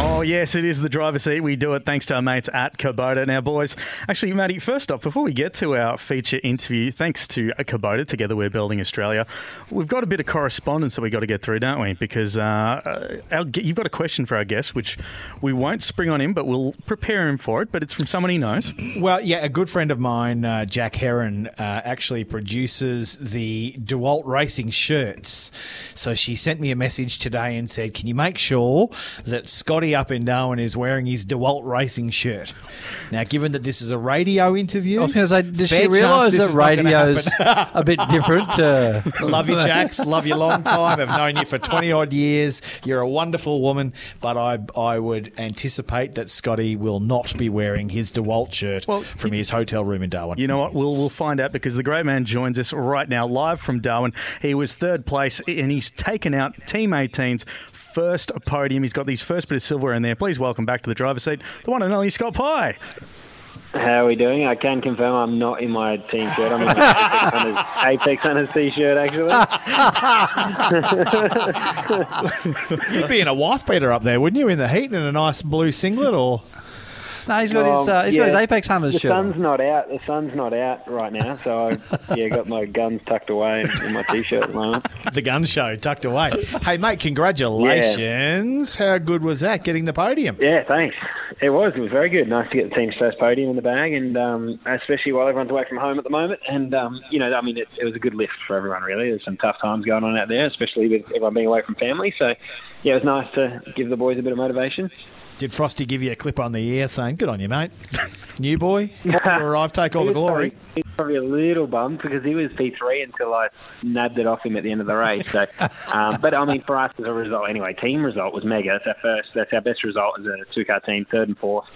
Oh, 0.00 0.20
yes, 0.20 0.54
it 0.54 0.64
is 0.64 0.80
the 0.80 0.88
driver's 0.88 1.24
seat. 1.24 1.40
We 1.40 1.56
do 1.56 1.74
it 1.74 1.84
thanks 1.84 2.06
to 2.06 2.14
our 2.14 2.22
mates 2.22 2.48
at 2.52 2.78
Kubota. 2.78 3.26
Now, 3.26 3.40
boys, 3.40 3.74
actually, 4.08 4.32
Matty, 4.32 4.60
first 4.60 4.92
off, 4.92 5.02
before 5.02 5.24
we 5.24 5.32
get 5.32 5.54
to 5.54 5.76
our 5.76 5.98
feature 5.98 6.38
interview, 6.44 6.92
thanks 6.92 7.26
to 7.28 7.48
Kubota, 7.58 8.06
Together 8.06 8.36
We're 8.36 8.48
Building 8.48 8.80
Australia, 8.80 9.26
we've 9.72 9.88
got 9.88 10.04
a 10.04 10.06
bit 10.06 10.20
of 10.20 10.26
correspondence 10.26 10.94
that 10.94 11.02
we've 11.02 11.10
got 11.10 11.20
to 11.20 11.26
get 11.26 11.42
through, 11.42 11.58
don't 11.58 11.80
we? 11.80 11.94
Because 11.94 12.38
uh, 12.38 13.20
our, 13.32 13.44
you've 13.54 13.74
got 13.74 13.86
a 13.86 13.90
question 13.90 14.24
for 14.24 14.36
our 14.36 14.44
guest, 14.44 14.76
which 14.76 14.98
we 15.40 15.52
won't 15.52 15.82
spring 15.82 16.10
on 16.10 16.20
him, 16.20 16.32
but 16.32 16.46
we'll 16.46 16.74
prepare 16.86 17.26
him 17.26 17.36
for 17.36 17.62
it. 17.62 17.72
But 17.72 17.82
it's 17.82 17.94
from 17.94 18.06
someone 18.06 18.30
he 18.30 18.38
knows. 18.38 18.72
Well, 18.96 19.20
yeah, 19.20 19.44
a 19.44 19.48
good 19.48 19.68
friend 19.68 19.90
of 19.90 19.98
mine, 19.98 20.44
uh, 20.44 20.64
Jack 20.64 20.94
Heron, 20.94 21.48
uh, 21.58 21.82
actually 21.84 22.22
produces 22.22 23.18
the 23.18 23.72
DeWalt 23.78 24.26
Racing 24.26 24.70
shirts. 24.70 25.50
So 25.96 26.14
she 26.14 26.36
sent 26.36 26.60
me 26.60 26.70
a 26.70 26.76
message 26.76 27.18
today 27.18 27.56
and 27.56 27.68
said, 27.68 27.94
"Can 27.94 28.06
you 28.06 28.14
make 28.14 28.38
sure 28.38 28.90
that 29.24 29.48
Scotty 29.48 29.87
up 29.94 30.10
in 30.10 30.24
Darwin 30.24 30.58
is 30.58 30.76
wearing 30.76 31.06
his 31.06 31.24
DeWalt 31.24 31.64
Racing 31.64 32.10
shirt?" 32.10 32.54
Now, 33.10 33.24
given 33.24 33.52
that 33.52 33.62
this 33.62 33.80
is 33.82 33.90
a 33.90 33.98
radio 33.98 34.54
interview, 34.56 35.00
I 35.00 35.02
was 35.02 35.14
going 35.14 35.24
to 35.26 35.28
say, 35.28 35.42
does 35.42 35.68
she 35.68 35.76
chance 35.78 35.88
realise 35.88 36.32
this 36.32 36.42
that 36.42 36.50
is 36.50 36.54
radio's 36.56 37.26
happen. 37.26 37.80
a 37.80 37.84
bit 37.84 38.00
different? 38.10 38.58
Uh, 38.58 39.02
Love 39.22 39.48
you, 39.48 39.60
Jax. 39.60 40.04
Love 40.04 40.26
you 40.26 40.34
long 40.36 40.62
time. 40.62 41.00
I've 41.00 41.08
known 41.08 41.36
you 41.36 41.44
for 41.44 41.58
20 41.58 41.92
odd 41.92 42.12
years. 42.12 42.60
You're 42.84 43.00
a 43.00 43.08
wonderful 43.08 43.60
woman, 43.62 43.92
but 44.20 44.36
I 44.36 44.58
I 44.78 44.98
would 44.98 45.32
anticipate 45.38 46.14
that 46.14 46.30
Scotty 46.30 46.76
will 46.76 47.00
not 47.00 47.36
be 47.36 47.48
wearing 47.48 47.88
his 47.88 48.10
DeWalt 48.10 48.52
shirt 48.52 48.86
Well, 48.86 49.02
from 49.02 49.32
his 49.32 49.50
hotel 49.50 49.84
room 49.84 50.02
in 50.02 50.10
Darwin. 50.10 50.38
You 50.38 50.46
know 50.46 50.58
what? 50.58 50.74
We'll 50.74 50.96
we'll 50.96 51.08
find 51.08 51.40
out 51.40 51.52
because 51.52 51.74
the 51.74 51.82
great 51.82 52.04
man 52.06 52.24
joins 52.24 52.58
us 52.58 52.72
right 52.72 53.08
now, 53.08 53.26
live 53.26 53.60
from 53.60 53.80
Darwin. 53.80 54.12
He 54.42 54.54
was 54.54 54.74
third 54.74 55.06
place, 55.06 55.40
and 55.48 55.70
he's 55.70 55.90
taken 55.90 56.34
out 56.34 56.54
Team 56.66 56.90
18's 56.90 57.44
first 57.98 58.30
podium. 58.46 58.84
He's 58.84 58.92
got 58.92 59.08
these 59.08 59.22
first 59.22 59.48
bit 59.48 59.56
of 59.56 59.62
silverware 59.62 59.94
in 59.94 60.02
there. 60.02 60.14
Please 60.14 60.38
welcome 60.38 60.64
back 60.64 60.82
to 60.82 60.88
the 60.88 60.94
driver's 60.94 61.24
seat, 61.24 61.42
the 61.64 61.72
one 61.72 61.82
and 61.82 61.92
only 61.92 62.10
Scott 62.10 62.32
Pye. 62.32 62.78
How 63.72 64.04
are 64.04 64.06
we 64.06 64.14
doing? 64.14 64.46
I 64.46 64.54
can 64.54 64.80
confirm 64.80 65.16
I'm 65.16 65.36
not 65.40 65.60
in 65.60 65.72
my 65.72 65.96
team 65.96 66.32
shirt. 66.36 66.52
I'm 66.52 66.60
in 66.60 66.68
my 66.68 66.74
Apex 66.74 67.32
Hunters, 67.32 67.58
Apex 67.84 68.22
Hunters 68.22 68.50
t-shirt, 68.52 68.96
actually. 68.96 69.32
You'd 73.00 73.08
be 73.08 73.18
in 73.18 73.26
a 73.26 73.34
wife 73.34 73.66
beater 73.66 73.90
up 73.90 74.02
there, 74.02 74.20
wouldn't 74.20 74.38
you, 74.38 74.46
in 74.46 74.58
the 74.58 74.68
heat 74.68 74.92
in 74.92 74.94
a 74.94 75.10
nice 75.10 75.42
blue 75.42 75.72
singlet 75.72 76.14
or. 76.14 76.42
No, 77.28 77.40
he's 77.40 77.52
got 77.52 77.66
his 77.80 77.88
Um, 77.88 77.96
uh, 77.96 78.04
he's 78.04 78.16
got 78.16 78.26
his 78.26 78.34
Apex 78.34 78.66
Hunters 78.66 78.94
The 78.94 78.98
shirt. 79.00 79.10
sun's 79.10 79.34
on. 79.34 79.42
not 79.42 79.60
out. 79.60 79.88
The 79.88 80.00
sun's 80.06 80.34
not 80.34 80.52
out 80.52 80.90
right 80.90 81.12
now, 81.12 81.36
so 81.36 81.68
I 81.68 82.14
yeah 82.16 82.28
got 82.28 82.48
my 82.48 82.64
guns 82.64 83.00
tucked 83.06 83.30
away 83.30 83.64
in 83.84 83.92
my 83.92 84.02
t-shirt 84.02 84.42
at 84.44 84.48
the 84.50 84.54
moment. 84.54 84.86
The 85.12 85.22
gun 85.22 85.44
show 85.44 85.76
tucked 85.76 86.04
away. 86.04 86.30
hey, 86.62 86.76
mate, 86.78 87.00
congratulations. 87.00 88.74
How 88.76 88.98
good 88.98 89.22
was 89.22 89.40
that, 89.40 89.64
getting 89.64 89.84
the 89.84 89.92
podium? 89.92 90.36
Yeah, 90.40 90.64
thanks. 90.66 90.96
It 91.40 91.50
was. 91.50 91.72
It 91.76 91.80
was 91.80 91.90
very 91.90 92.08
good. 92.08 92.28
Nice 92.28 92.48
to 92.50 92.56
get 92.56 92.70
the 92.70 92.74
team's 92.74 92.94
first 92.98 93.18
podium 93.18 93.50
in 93.50 93.56
the 93.56 93.62
bag, 93.62 93.92
and 93.92 94.16
um, 94.16 94.58
especially 94.66 95.12
while 95.12 95.28
everyone's 95.28 95.50
away 95.50 95.64
from 95.68 95.78
home 95.78 95.98
at 95.98 96.04
the 96.04 96.10
moment. 96.10 96.40
And 96.48 96.74
um, 96.74 97.00
you 97.10 97.18
know, 97.18 97.32
I 97.32 97.40
mean, 97.42 97.56
it, 97.58 97.68
it 97.80 97.84
was 97.84 97.94
a 97.94 97.98
good 97.98 98.14
lift 98.14 98.32
for 98.46 98.56
everyone. 98.56 98.82
Really, 98.82 99.10
there's 99.10 99.24
some 99.24 99.36
tough 99.36 99.56
times 99.60 99.84
going 99.84 100.04
on 100.04 100.16
out 100.16 100.28
there, 100.28 100.46
especially 100.46 100.88
with 100.88 101.06
everyone 101.06 101.34
being 101.34 101.46
away 101.46 101.62
from 101.62 101.74
family. 101.76 102.14
So, 102.18 102.34
yeah, 102.82 102.92
it 102.96 103.04
was 103.04 103.04
nice 103.04 103.32
to 103.34 103.62
give 103.76 103.88
the 103.88 103.96
boys 103.96 104.18
a 104.18 104.22
bit 104.22 104.32
of 104.32 104.38
motivation. 104.38 104.90
Did 105.36 105.54
Frosty 105.54 105.86
give 105.86 106.02
you 106.02 106.10
a 106.10 106.16
clip 106.16 106.40
on 106.40 106.50
the 106.50 106.58
ear 106.58 106.88
saying, 106.88 107.14
good 107.18 107.28
on 107.28 107.40
you, 107.40 107.48
mate? 107.48 107.72
New 108.38 108.56
boy, 108.56 108.90
you 109.02 109.18
arrive, 109.24 109.72
take 109.72 109.96
all 109.96 110.04
the 110.06 110.12
glory. 110.12 110.50
Probably, 110.50 110.74
he 110.76 110.82
was 110.82 110.94
probably 110.94 111.16
a 111.16 111.22
little 111.22 111.66
bummed 111.66 112.00
because 112.00 112.22
he 112.24 112.36
was 112.36 112.52
P3 112.52 113.02
until 113.02 113.34
I 113.34 113.48
nabbed 113.82 114.18
it 114.18 114.26
off 114.26 114.46
him 114.46 114.56
at 114.56 114.62
the 114.62 114.70
end 114.70 114.80
of 114.80 114.86
the 114.86 114.94
race. 114.94 115.28
So, 115.30 115.46
um, 115.92 116.18
but 116.20 116.34
I 116.34 116.44
mean, 116.44 116.62
for 116.62 116.78
us 116.78 116.92
as 116.98 117.04
a 117.04 117.12
result, 117.12 117.50
anyway, 117.50 117.74
team 117.74 118.04
result 118.04 118.32
was 118.32 118.44
mega. 118.44 118.78
That's 118.78 118.86
our 118.86 119.02
first. 119.02 119.30
That's 119.34 119.52
our 119.52 119.60
best 119.60 119.82
result 119.82 120.20
as 120.20 120.26
a 120.26 120.54
two-car 120.54 120.80
team, 120.80 121.04
third 121.10 121.28
and 121.28 121.36
fourth. 121.36 121.66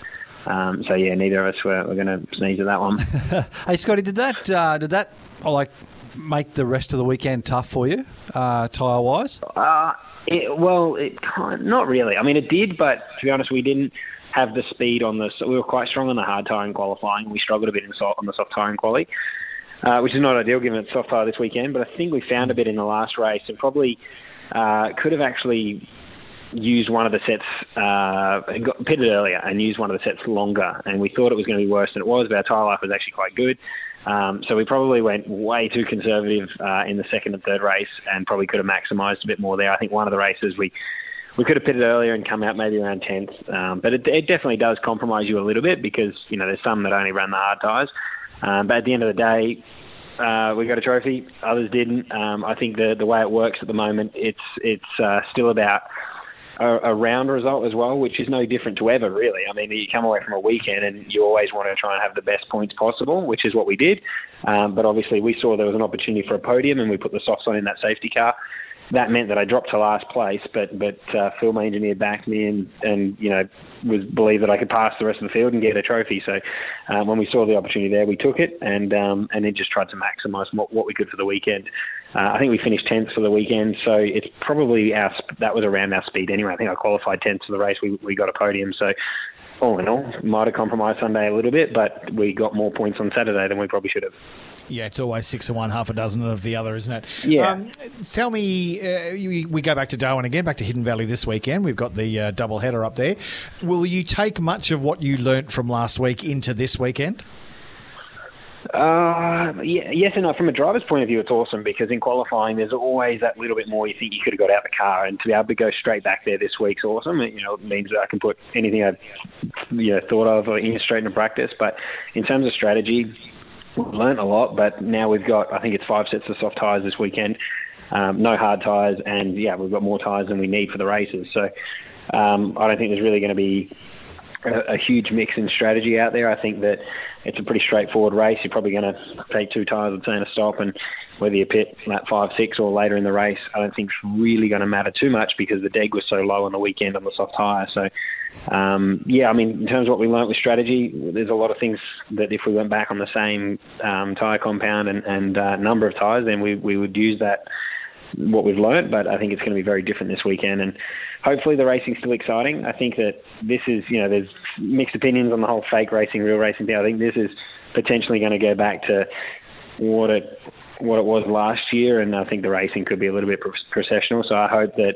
Um, 0.46 0.84
so 0.86 0.94
yeah, 0.94 1.14
neither 1.14 1.46
of 1.46 1.54
us 1.54 1.64
were, 1.64 1.84
were 1.86 1.94
going 1.94 2.06
to 2.06 2.22
sneeze 2.36 2.60
at 2.60 2.66
that 2.66 2.80
one. 2.80 2.98
Hey, 3.66 3.76
Scotty, 3.76 4.02
did 4.02 4.16
that 4.16 4.48
uh, 4.50 4.78
did 4.78 4.90
that 4.90 5.12
oh, 5.42 5.52
like 5.52 5.70
make 6.14 6.54
the 6.54 6.66
rest 6.66 6.92
of 6.92 6.98
the 6.98 7.04
weekend 7.04 7.44
tough 7.44 7.68
for 7.68 7.88
you, 7.88 8.04
uh, 8.34 8.68
tire 8.68 9.00
wise? 9.00 9.40
Uh, 9.56 9.92
it, 10.26 10.56
well, 10.56 10.94
it 10.94 11.16
not 11.60 11.88
really. 11.88 12.16
I 12.16 12.22
mean, 12.22 12.36
it 12.36 12.48
did, 12.48 12.76
but 12.76 12.98
to 13.18 13.26
be 13.26 13.30
honest, 13.30 13.50
we 13.50 13.62
didn't 13.62 13.92
have 14.32 14.54
the 14.54 14.62
speed 14.70 15.02
on 15.02 15.18
the. 15.18 15.30
So 15.38 15.48
we 15.48 15.56
were 15.56 15.62
quite 15.62 15.88
strong 15.88 16.08
on 16.08 16.16
the 16.16 16.22
hard 16.22 16.46
tire 16.46 16.66
in 16.66 16.74
qualifying. 16.74 17.30
We 17.30 17.38
struggled 17.38 17.68
a 17.68 17.72
bit 17.72 17.84
in 17.84 17.92
soft, 17.98 18.18
on 18.18 18.26
the 18.26 18.32
soft 18.32 18.52
tire 18.54 18.70
in 18.70 18.76
quali, 18.76 19.08
uh, 19.82 20.00
which 20.00 20.14
is 20.14 20.20
not 20.20 20.36
ideal 20.36 20.60
given 20.60 20.78
it's 20.78 20.92
soft 20.92 21.10
tire 21.10 21.26
this 21.26 21.38
weekend. 21.38 21.72
But 21.72 21.88
I 21.88 21.96
think 21.96 22.12
we 22.12 22.22
found 22.28 22.50
a 22.50 22.54
bit 22.54 22.66
in 22.66 22.76
the 22.76 22.84
last 22.84 23.18
race 23.18 23.42
and 23.48 23.58
probably 23.58 23.98
uh, 24.50 24.90
could 25.00 25.12
have 25.12 25.20
actually 25.20 25.88
used 26.52 26.90
one 26.90 27.06
of 27.06 27.12
the 27.12 27.20
sets, 27.26 27.44
uh, 27.76 28.40
got 28.58 28.84
pitted 28.84 29.10
earlier 29.10 29.38
and 29.38 29.60
used 29.60 29.78
one 29.78 29.90
of 29.90 29.98
the 29.98 30.04
sets 30.04 30.26
longer, 30.26 30.82
and 30.84 31.00
we 31.00 31.08
thought 31.08 31.32
it 31.32 31.36
was 31.36 31.46
going 31.46 31.58
to 31.58 31.64
be 31.64 31.70
worse 31.70 31.90
than 31.94 32.02
it 32.02 32.06
was. 32.06 32.28
But 32.28 32.36
our 32.36 32.42
tyre 32.42 32.64
life 32.64 32.80
was 32.82 32.90
actually 32.90 33.12
quite 33.12 33.34
good. 33.34 33.58
Um, 34.04 34.42
so 34.48 34.56
we 34.56 34.64
probably 34.64 35.00
went 35.00 35.28
way 35.28 35.68
too 35.68 35.84
conservative 35.84 36.48
uh, 36.60 36.84
in 36.86 36.96
the 36.96 37.04
second 37.10 37.34
and 37.34 37.42
third 37.42 37.62
race, 37.62 37.88
and 38.12 38.26
probably 38.26 38.46
could 38.46 38.58
have 38.58 38.66
maximised 38.66 39.22
a 39.24 39.26
bit 39.26 39.38
more 39.38 39.56
there. 39.56 39.72
I 39.72 39.78
think 39.78 39.92
one 39.92 40.06
of 40.06 40.10
the 40.10 40.18
races 40.18 40.56
we 40.58 40.72
we 41.36 41.44
could 41.44 41.56
have 41.56 41.64
pitted 41.64 41.82
earlier 41.82 42.14
and 42.14 42.28
come 42.28 42.42
out 42.42 42.56
maybe 42.56 42.76
around 42.78 43.02
tenth, 43.02 43.30
um, 43.48 43.80
but 43.80 43.94
it, 43.94 44.06
it 44.06 44.22
definitely 44.22 44.56
does 44.56 44.78
compromise 44.84 45.26
you 45.26 45.38
a 45.38 45.44
little 45.44 45.62
bit 45.62 45.80
because 45.80 46.14
you 46.28 46.36
know 46.36 46.46
there's 46.46 46.62
some 46.62 46.82
that 46.82 46.92
only 46.92 47.12
run 47.12 47.30
the 47.30 47.36
hard 47.36 47.58
tyres. 47.60 47.90
Um, 48.42 48.66
but 48.66 48.78
at 48.78 48.84
the 48.84 48.92
end 48.92 49.02
of 49.02 49.14
the 49.14 49.22
day, 49.22 49.64
uh, 50.18 50.54
we 50.56 50.66
got 50.66 50.78
a 50.78 50.82
trophy. 50.82 51.26
Others 51.42 51.70
didn't. 51.70 52.12
Um, 52.12 52.44
I 52.44 52.54
think 52.54 52.76
the 52.76 52.94
the 52.98 53.06
way 53.06 53.20
it 53.20 53.30
works 53.30 53.58
at 53.62 53.68
the 53.68 53.74
moment, 53.74 54.12
it's 54.14 54.38
it's 54.62 55.00
uh, 55.02 55.20
still 55.32 55.48
about 55.48 55.82
a, 56.60 56.90
a 56.90 56.94
round 56.94 57.30
result 57.30 57.64
as 57.66 57.74
well, 57.74 57.98
which 57.98 58.20
is 58.20 58.28
no 58.28 58.44
different 58.44 58.76
to 58.78 58.90
ever 58.90 59.10
really. 59.10 59.42
I 59.48 59.54
mean, 59.54 59.70
you 59.70 59.86
come 59.90 60.04
away 60.04 60.20
from 60.22 60.34
a 60.34 60.40
weekend 60.40 60.84
and 60.84 61.06
you 61.08 61.24
always 61.24 61.48
want 61.52 61.68
to 61.68 61.74
try 61.74 61.94
and 61.94 62.02
have 62.02 62.14
the 62.14 62.22
best 62.22 62.48
points 62.50 62.74
possible, 62.78 63.24
which 63.24 63.44
is 63.44 63.54
what 63.54 63.66
we 63.66 63.76
did. 63.76 64.02
Um, 64.46 64.74
but 64.74 64.84
obviously, 64.84 65.20
we 65.20 65.34
saw 65.40 65.56
there 65.56 65.66
was 65.66 65.74
an 65.74 65.82
opportunity 65.82 66.26
for 66.26 66.34
a 66.34 66.38
podium, 66.38 66.78
and 66.78 66.90
we 66.90 66.98
put 66.98 67.12
the 67.12 67.20
softs 67.24 67.44
on 67.46 67.56
in 67.56 67.64
that 67.64 67.76
safety 67.80 68.10
car 68.10 68.34
that 68.92 69.10
meant 69.10 69.28
that 69.28 69.38
I 69.38 69.44
dropped 69.44 69.70
to 69.70 69.78
last 69.78 70.06
place, 70.10 70.40
but 70.52 70.78
but 70.78 70.98
uh, 71.16 71.30
Phil, 71.40 71.52
my 71.52 71.64
engineer, 71.64 71.94
backed 71.94 72.28
me 72.28 72.46
and 72.46 72.70
and 72.82 73.16
you 73.18 73.30
know 73.30 73.42
was 73.84 74.04
believed 74.14 74.42
that 74.42 74.50
I 74.50 74.58
could 74.58 74.68
pass 74.68 74.92
the 75.00 75.06
rest 75.06 75.20
of 75.20 75.28
the 75.28 75.32
field 75.32 75.52
and 75.52 75.62
get 75.62 75.76
a 75.76 75.82
trophy. 75.82 76.22
So 76.24 76.38
um, 76.94 77.06
when 77.06 77.18
we 77.18 77.26
saw 77.32 77.46
the 77.46 77.56
opportunity 77.56 77.90
there, 77.90 78.06
we 78.06 78.16
took 78.16 78.38
it 78.38 78.58
and 78.60 78.92
um, 78.92 79.28
and 79.32 79.44
then 79.44 79.54
just 79.56 79.70
tried 79.70 79.88
to 79.90 79.96
maximise 79.96 80.46
what, 80.52 80.72
what 80.72 80.86
we 80.86 80.94
could 80.94 81.08
for 81.08 81.16
the 81.16 81.24
weekend. 81.24 81.68
Uh, 82.14 82.28
I 82.32 82.38
think 82.38 82.50
we 82.50 82.60
finished 82.62 82.86
tenth 82.86 83.08
for 83.14 83.22
the 83.22 83.30
weekend, 83.30 83.76
so 83.84 83.94
it's 83.94 84.26
probably 84.40 84.92
our 84.94 85.10
that 85.40 85.54
was 85.54 85.64
around 85.64 85.94
our 85.94 86.04
speed 86.06 86.30
anyway. 86.30 86.52
I 86.52 86.56
think 86.56 86.68
I 86.68 86.74
qualified 86.74 87.22
tenth 87.22 87.40
for 87.46 87.52
the 87.52 87.58
race. 87.58 87.78
We 87.82 87.98
we 88.02 88.14
got 88.14 88.28
a 88.28 88.38
podium, 88.38 88.72
so 88.78 88.92
all 89.62 89.78
in 89.78 89.88
all, 89.88 90.04
might 90.24 90.48
have 90.48 90.54
compromised 90.54 90.98
Sunday 90.98 91.28
a 91.28 91.34
little 91.34 91.52
bit, 91.52 91.72
but 91.72 92.12
we 92.14 92.34
got 92.34 92.54
more 92.54 92.72
points 92.72 92.98
on 93.00 93.12
Saturday 93.16 93.46
than 93.48 93.58
we 93.58 93.68
probably 93.68 93.88
should 93.90 94.02
have. 94.02 94.12
Yeah, 94.68 94.86
it's 94.86 94.98
always 94.98 95.26
six 95.26 95.48
of 95.48 95.56
one, 95.56 95.70
half 95.70 95.88
a 95.88 95.92
dozen 95.92 96.26
of 96.26 96.42
the 96.42 96.56
other, 96.56 96.74
isn't 96.74 96.92
it? 96.92 97.24
Yeah. 97.24 97.52
Um, 97.52 97.70
tell 98.02 98.30
me, 98.30 98.80
uh, 98.80 99.12
we 99.12 99.46
we 99.46 99.62
go 99.62 99.74
back 99.74 99.88
to 99.88 99.96
Darwin 99.96 100.24
again, 100.24 100.44
back 100.44 100.56
to 100.56 100.64
Hidden 100.64 100.82
Valley 100.82 101.06
this 101.06 101.26
weekend. 101.26 101.64
We've 101.64 101.76
got 101.76 101.94
the 101.94 102.18
uh, 102.18 102.30
double 102.32 102.58
header 102.58 102.84
up 102.84 102.96
there. 102.96 103.16
Will 103.62 103.86
you 103.86 104.02
take 104.02 104.40
much 104.40 104.72
of 104.72 104.82
what 104.82 105.00
you 105.00 105.16
learnt 105.16 105.52
from 105.52 105.68
last 105.68 106.00
week 106.00 106.24
into 106.24 106.54
this 106.54 106.78
weekend? 106.78 107.22
Uh, 108.72 109.52
yeah, 109.62 109.90
yes 109.90 110.12
and 110.14 110.22
no. 110.22 110.32
From 110.32 110.48
a 110.48 110.52
driver's 110.52 110.82
point 110.84 111.02
of 111.02 111.08
view, 111.08 111.20
it's 111.20 111.30
awesome 111.30 111.62
because 111.62 111.90
in 111.90 112.00
qualifying, 112.00 112.56
there's 112.56 112.72
always 112.72 113.20
that 113.20 113.36
little 113.36 113.56
bit 113.56 113.68
more 113.68 113.86
you 113.86 113.94
think 113.98 114.14
you 114.14 114.20
could 114.24 114.32
have 114.32 114.38
got 114.38 114.50
out 114.50 114.62
the 114.62 114.70
car, 114.70 115.04
and 115.04 115.20
to 115.20 115.28
be 115.28 115.34
able 115.34 115.48
to 115.48 115.54
go 115.54 115.70
straight 115.70 116.02
back 116.02 116.24
there 116.24 116.38
this 116.38 116.58
week's 116.58 116.82
awesome. 116.82 117.20
It, 117.20 117.34
you 117.34 117.42
know, 117.42 117.54
it 117.54 117.64
means 117.64 117.90
that 117.90 117.98
I 117.98 118.06
can 118.06 118.18
put 118.18 118.38
anything 118.54 118.82
I've 118.82 118.98
you 119.70 119.94
know, 119.94 120.00
thought 120.08 120.26
of 120.26 120.48
in 120.56 120.78
straight 120.78 120.98
into 120.98 121.10
practice. 121.10 121.50
But 121.58 121.76
in 122.14 122.24
terms 122.24 122.46
of 122.46 122.52
strategy, 122.54 123.12
we've 123.76 123.86
learnt 123.88 124.18
a 124.18 124.24
lot. 124.24 124.56
But 124.56 124.80
now 124.80 125.10
we've 125.10 125.26
got, 125.26 125.52
I 125.52 125.58
think 125.58 125.74
it's 125.74 125.84
five 125.84 126.06
sets 126.10 126.24
of 126.30 126.36
soft 126.38 126.56
tyres 126.56 126.82
this 126.82 126.98
weekend, 126.98 127.36
um, 127.90 128.22
no 128.22 128.36
hard 128.36 128.62
tyres, 128.62 129.00
and 129.04 129.36
yeah, 129.36 129.54
we've 129.56 129.70
got 129.70 129.82
more 129.82 129.98
tyres 129.98 130.28
than 130.28 130.38
we 130.38 130.46
need 130.46 130.70
for 130.70 130.78
the 130.78 130.86
races. 130.86 131.26
So 131.34 131.50
um, 132.14 132.56
I 132.56 132.68
don't 132.68 132.78
think 132.78 132.90
there's 132.90 133.02
really 133.02 133.20
going 133.20 133.28
to 133.28 133.34
be 133.34 133.70
a, 134.44 134.74
a 134.74 134.76
huge 134.76 135.10
mix 135.10 135.32
in 135.36 135.48
strategy 135.48 135.98
out 135.98 136.12
there. 136.12 136.30
I 136.30 136.40
think 136.40 136.60
that 136.60 136.78
it's 137.24 137.38
a 137.38 137.42
pretty 137.42 137.62
straightforward 137.64 138.14
race. 138.14 138.38
You're 138.42 138.50
probably 138.50 138.72
going 138.72 138.94
to 138.94 139.24
take 139.32 139.50
two 139.50 139.64
tyres 139.64 139.94
and 139.94 140.04
turn 140.04 140.22
a 140.22 140.30
stop, 140.32 140.60
and 140.60 140.76
whether 141.18 141.34
you 141.34 141.46
pit 141.46 141.76
lap 141.86 142.04
five, 142.08 142.30
six, 142.36 142.58
or 142.58 142.72
later 142.72 142.96
in 142.96 143.04
the 143.04 143.12
race, 143.12 143.38
I 143.54 143.60
don't 143.60 143.74
think 143.74 143.90
it's 143.90 144.20
really 144.20 144.48
going 144.48 144.60
to 144.60 144.66
matter 144.66 144.90
too 144.90 145.10
much 145.10 145.34
because 145.38 145.62
the 145.62 145.68
deg 145.68 145.94
was 145.94 146.04
so 146.08 146.16
low 146.16 146.44
on 146.44 146.52
the 146.52 146.58
weekend 146.58 146.96
on 146.96 147.04
the 147.04 147.12
soft 147.16 147.34
tyre. 147.36 147.68
So, 147.72 147.88
um, 148.54 149.04
yeah, 149.06 149.28
I 149.28 149.32
mean, 149.32 149.50
in 149.50 149.66
terms 149.66 149.88
of 149.88 149.90
what 149.90 150.00
we 150.00 150.08
learnt 150.08 150.28
with 150.28 150.36
strategy, 150.36 150.90
there's 150.94 151.28
a 151.28 151.34
lot 151.34 151.50
of 151.50 151.58
things 151.58 151.78
that 152.12 152.32
if 152.32 152.42
we 152.46 152.52
went 152.52 152.70
back 152.70 152.90
on 152.90 152.98
the 152.98 153.08
same 153.14 153.58
um, 153.82 154.14
tyre 154.14 154.38
compound 154.38 154.88
and, 154.88 155.04
and 155.04 155.38
uh, 155.38 155.56
number 155.56 155.86
of 155.86 155.94
tyres, 155.94 156.24
then 156.24 156.40
we, 156.40 156.56
we 156.56 156.76
would 156.76 156.96
use 156.96 157.20
that 157.20 157.44
what 158.16 158.44
we've 158.44 158.58
learnt, 158.58 158.90
but 158.90 159.06
I 159.06 159.18
think 159.18 159.32
it's 159.32 159.40
going 159.40 159.52
to 159.52 159.56
be 159.56 159.62
very 159.62 159.82
different 159.82 160.10
this 160.10 160.24
weekend. 160.24 160.60
And 160.60 160.76
hopefully 161.24 161.56
the 161.56 161.66
racing's 161.66 161.98
still 161.98 162.12
exciting. 162.12 162.64
I 162.64 162.72
think 162.72 162.96
that 162.96 163.22
this 163.42 163.60
is, 163.66 163.84
you 163.88 164.00
know, 164.00 164.08
there's 164.08 164.28
mixed 164.58 164.94
opinions 164.94 165.32
on 165.32 165.40
the 165.40 165.46
whole 165.46 165.64
fake 165.70 165.92
racing, 165.92 166.20
real 166.22 166.36
racing 166.36 166.66
thing. 166.66 166.76
I 166.76 166.82
think 166.82 166.98
this 166.98 167.16
is 167.16 167.30
potentially 167.74 168.18
going 168.18 168.32
to 168.32 168.38
go 168.38 168.54
back 168.54 168.82
to 168.84 169.04
what 169.78 170.10
it 170.10 170.38
what 170.80 170.98
it 170.98 171.04
was 171.04 171.24
last 171.28 171.72
year, 171.72 172.00
and 172.00 172.16
I 172.16 172.24
think 172.24 172.42
the 172.42 172.50
racing 172.50 172.84
could 172.84 172.98
be 172.98 173.06
a 173.06 173.12
little 173.12 173.30
bit 173.30 173.38
processional. 173.70 174.24
So 174.28 174.34
I 174.34 174.48
hope 174.48 174.74
that 174.76 174.94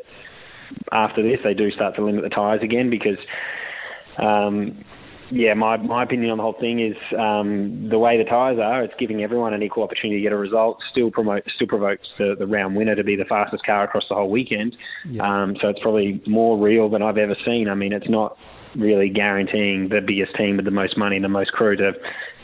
after 0.90 1.22
this 1.22 1.38
they 1.44 1.54
do 1.54 1.70
start 1.70 1.94
to 1.96 2.04
limit 2.04 2.22
the 2.22 2.30
tyres 2.30 2.62
again 2.62 2.90
because. 2.90 3.18
Um, 4.18 4.82
yeah, 5.30 5.54
my, 5.54 5.76
my 5.76 6.04
opinion 6.04 6.30
on 6.30 6.38
the 6.38 6.42
whole 6.42 6.56
thing 6.58 6.80
is 6.80 6.96
um, 7.18 7.88
the 7.88 7.98
way 7.98 8.16
the 8.16 8.24
tyres 8.24 8.58
are, 8.58 8.82
it's 8.84 8.94
giving 8.98 9.22
everyone 9.22 9.54
an 9.54 9.62
equal 9.62 9.82
opportunity 9.82 10.18
to 10.18 10.22
get 10.22 10.32
a 10.32 10.36
result. 10.36 10.78
Still 10.90 11.10
promote, 11.10 11.44
still 11.54 11.66
provokes 11.66 12.06
the, 12.18 12.36
the 12.38 12.46
round 12.46 12.76
winner 12.76 12.94
to 12.94 13.04
be 13.04 13.16
the 13.16 13.24
fastest 13.24 13.64
car 13.64 13.84
across 13.84 14.04
the 14.08 14.14
whole 14.14 14.30
weekend. 14.30 14.76
Yeah. 15.04 15.22
Um, 15.22 15.56
so 15.60 15.68
it's 15.68 15.80
probably 15.80 16.22
more 16.26 16.56
real 16.58 16.88
than 16.88 17.02
I've 17.02 17.18
ever 17.18 17.36
seen. 17.44 17.68
I 17.68 17.74
mean, 17.74 17.92
it's 17.92 18.08
not 18.08 18.38
really 18.76 19.08
guaranteeing 19.08 19.88
the 19.88 20.00
biggest 20.00 20.36
team 20.36 20.56
with 20.56 20.64
the 20.64 20.70
most 20.70 20.96
money 20.96 21.16
and 21.16 21.24
the 21.24 21.30
most 21.30 21.52
crew 21.52 21.76
to 21.76 21.92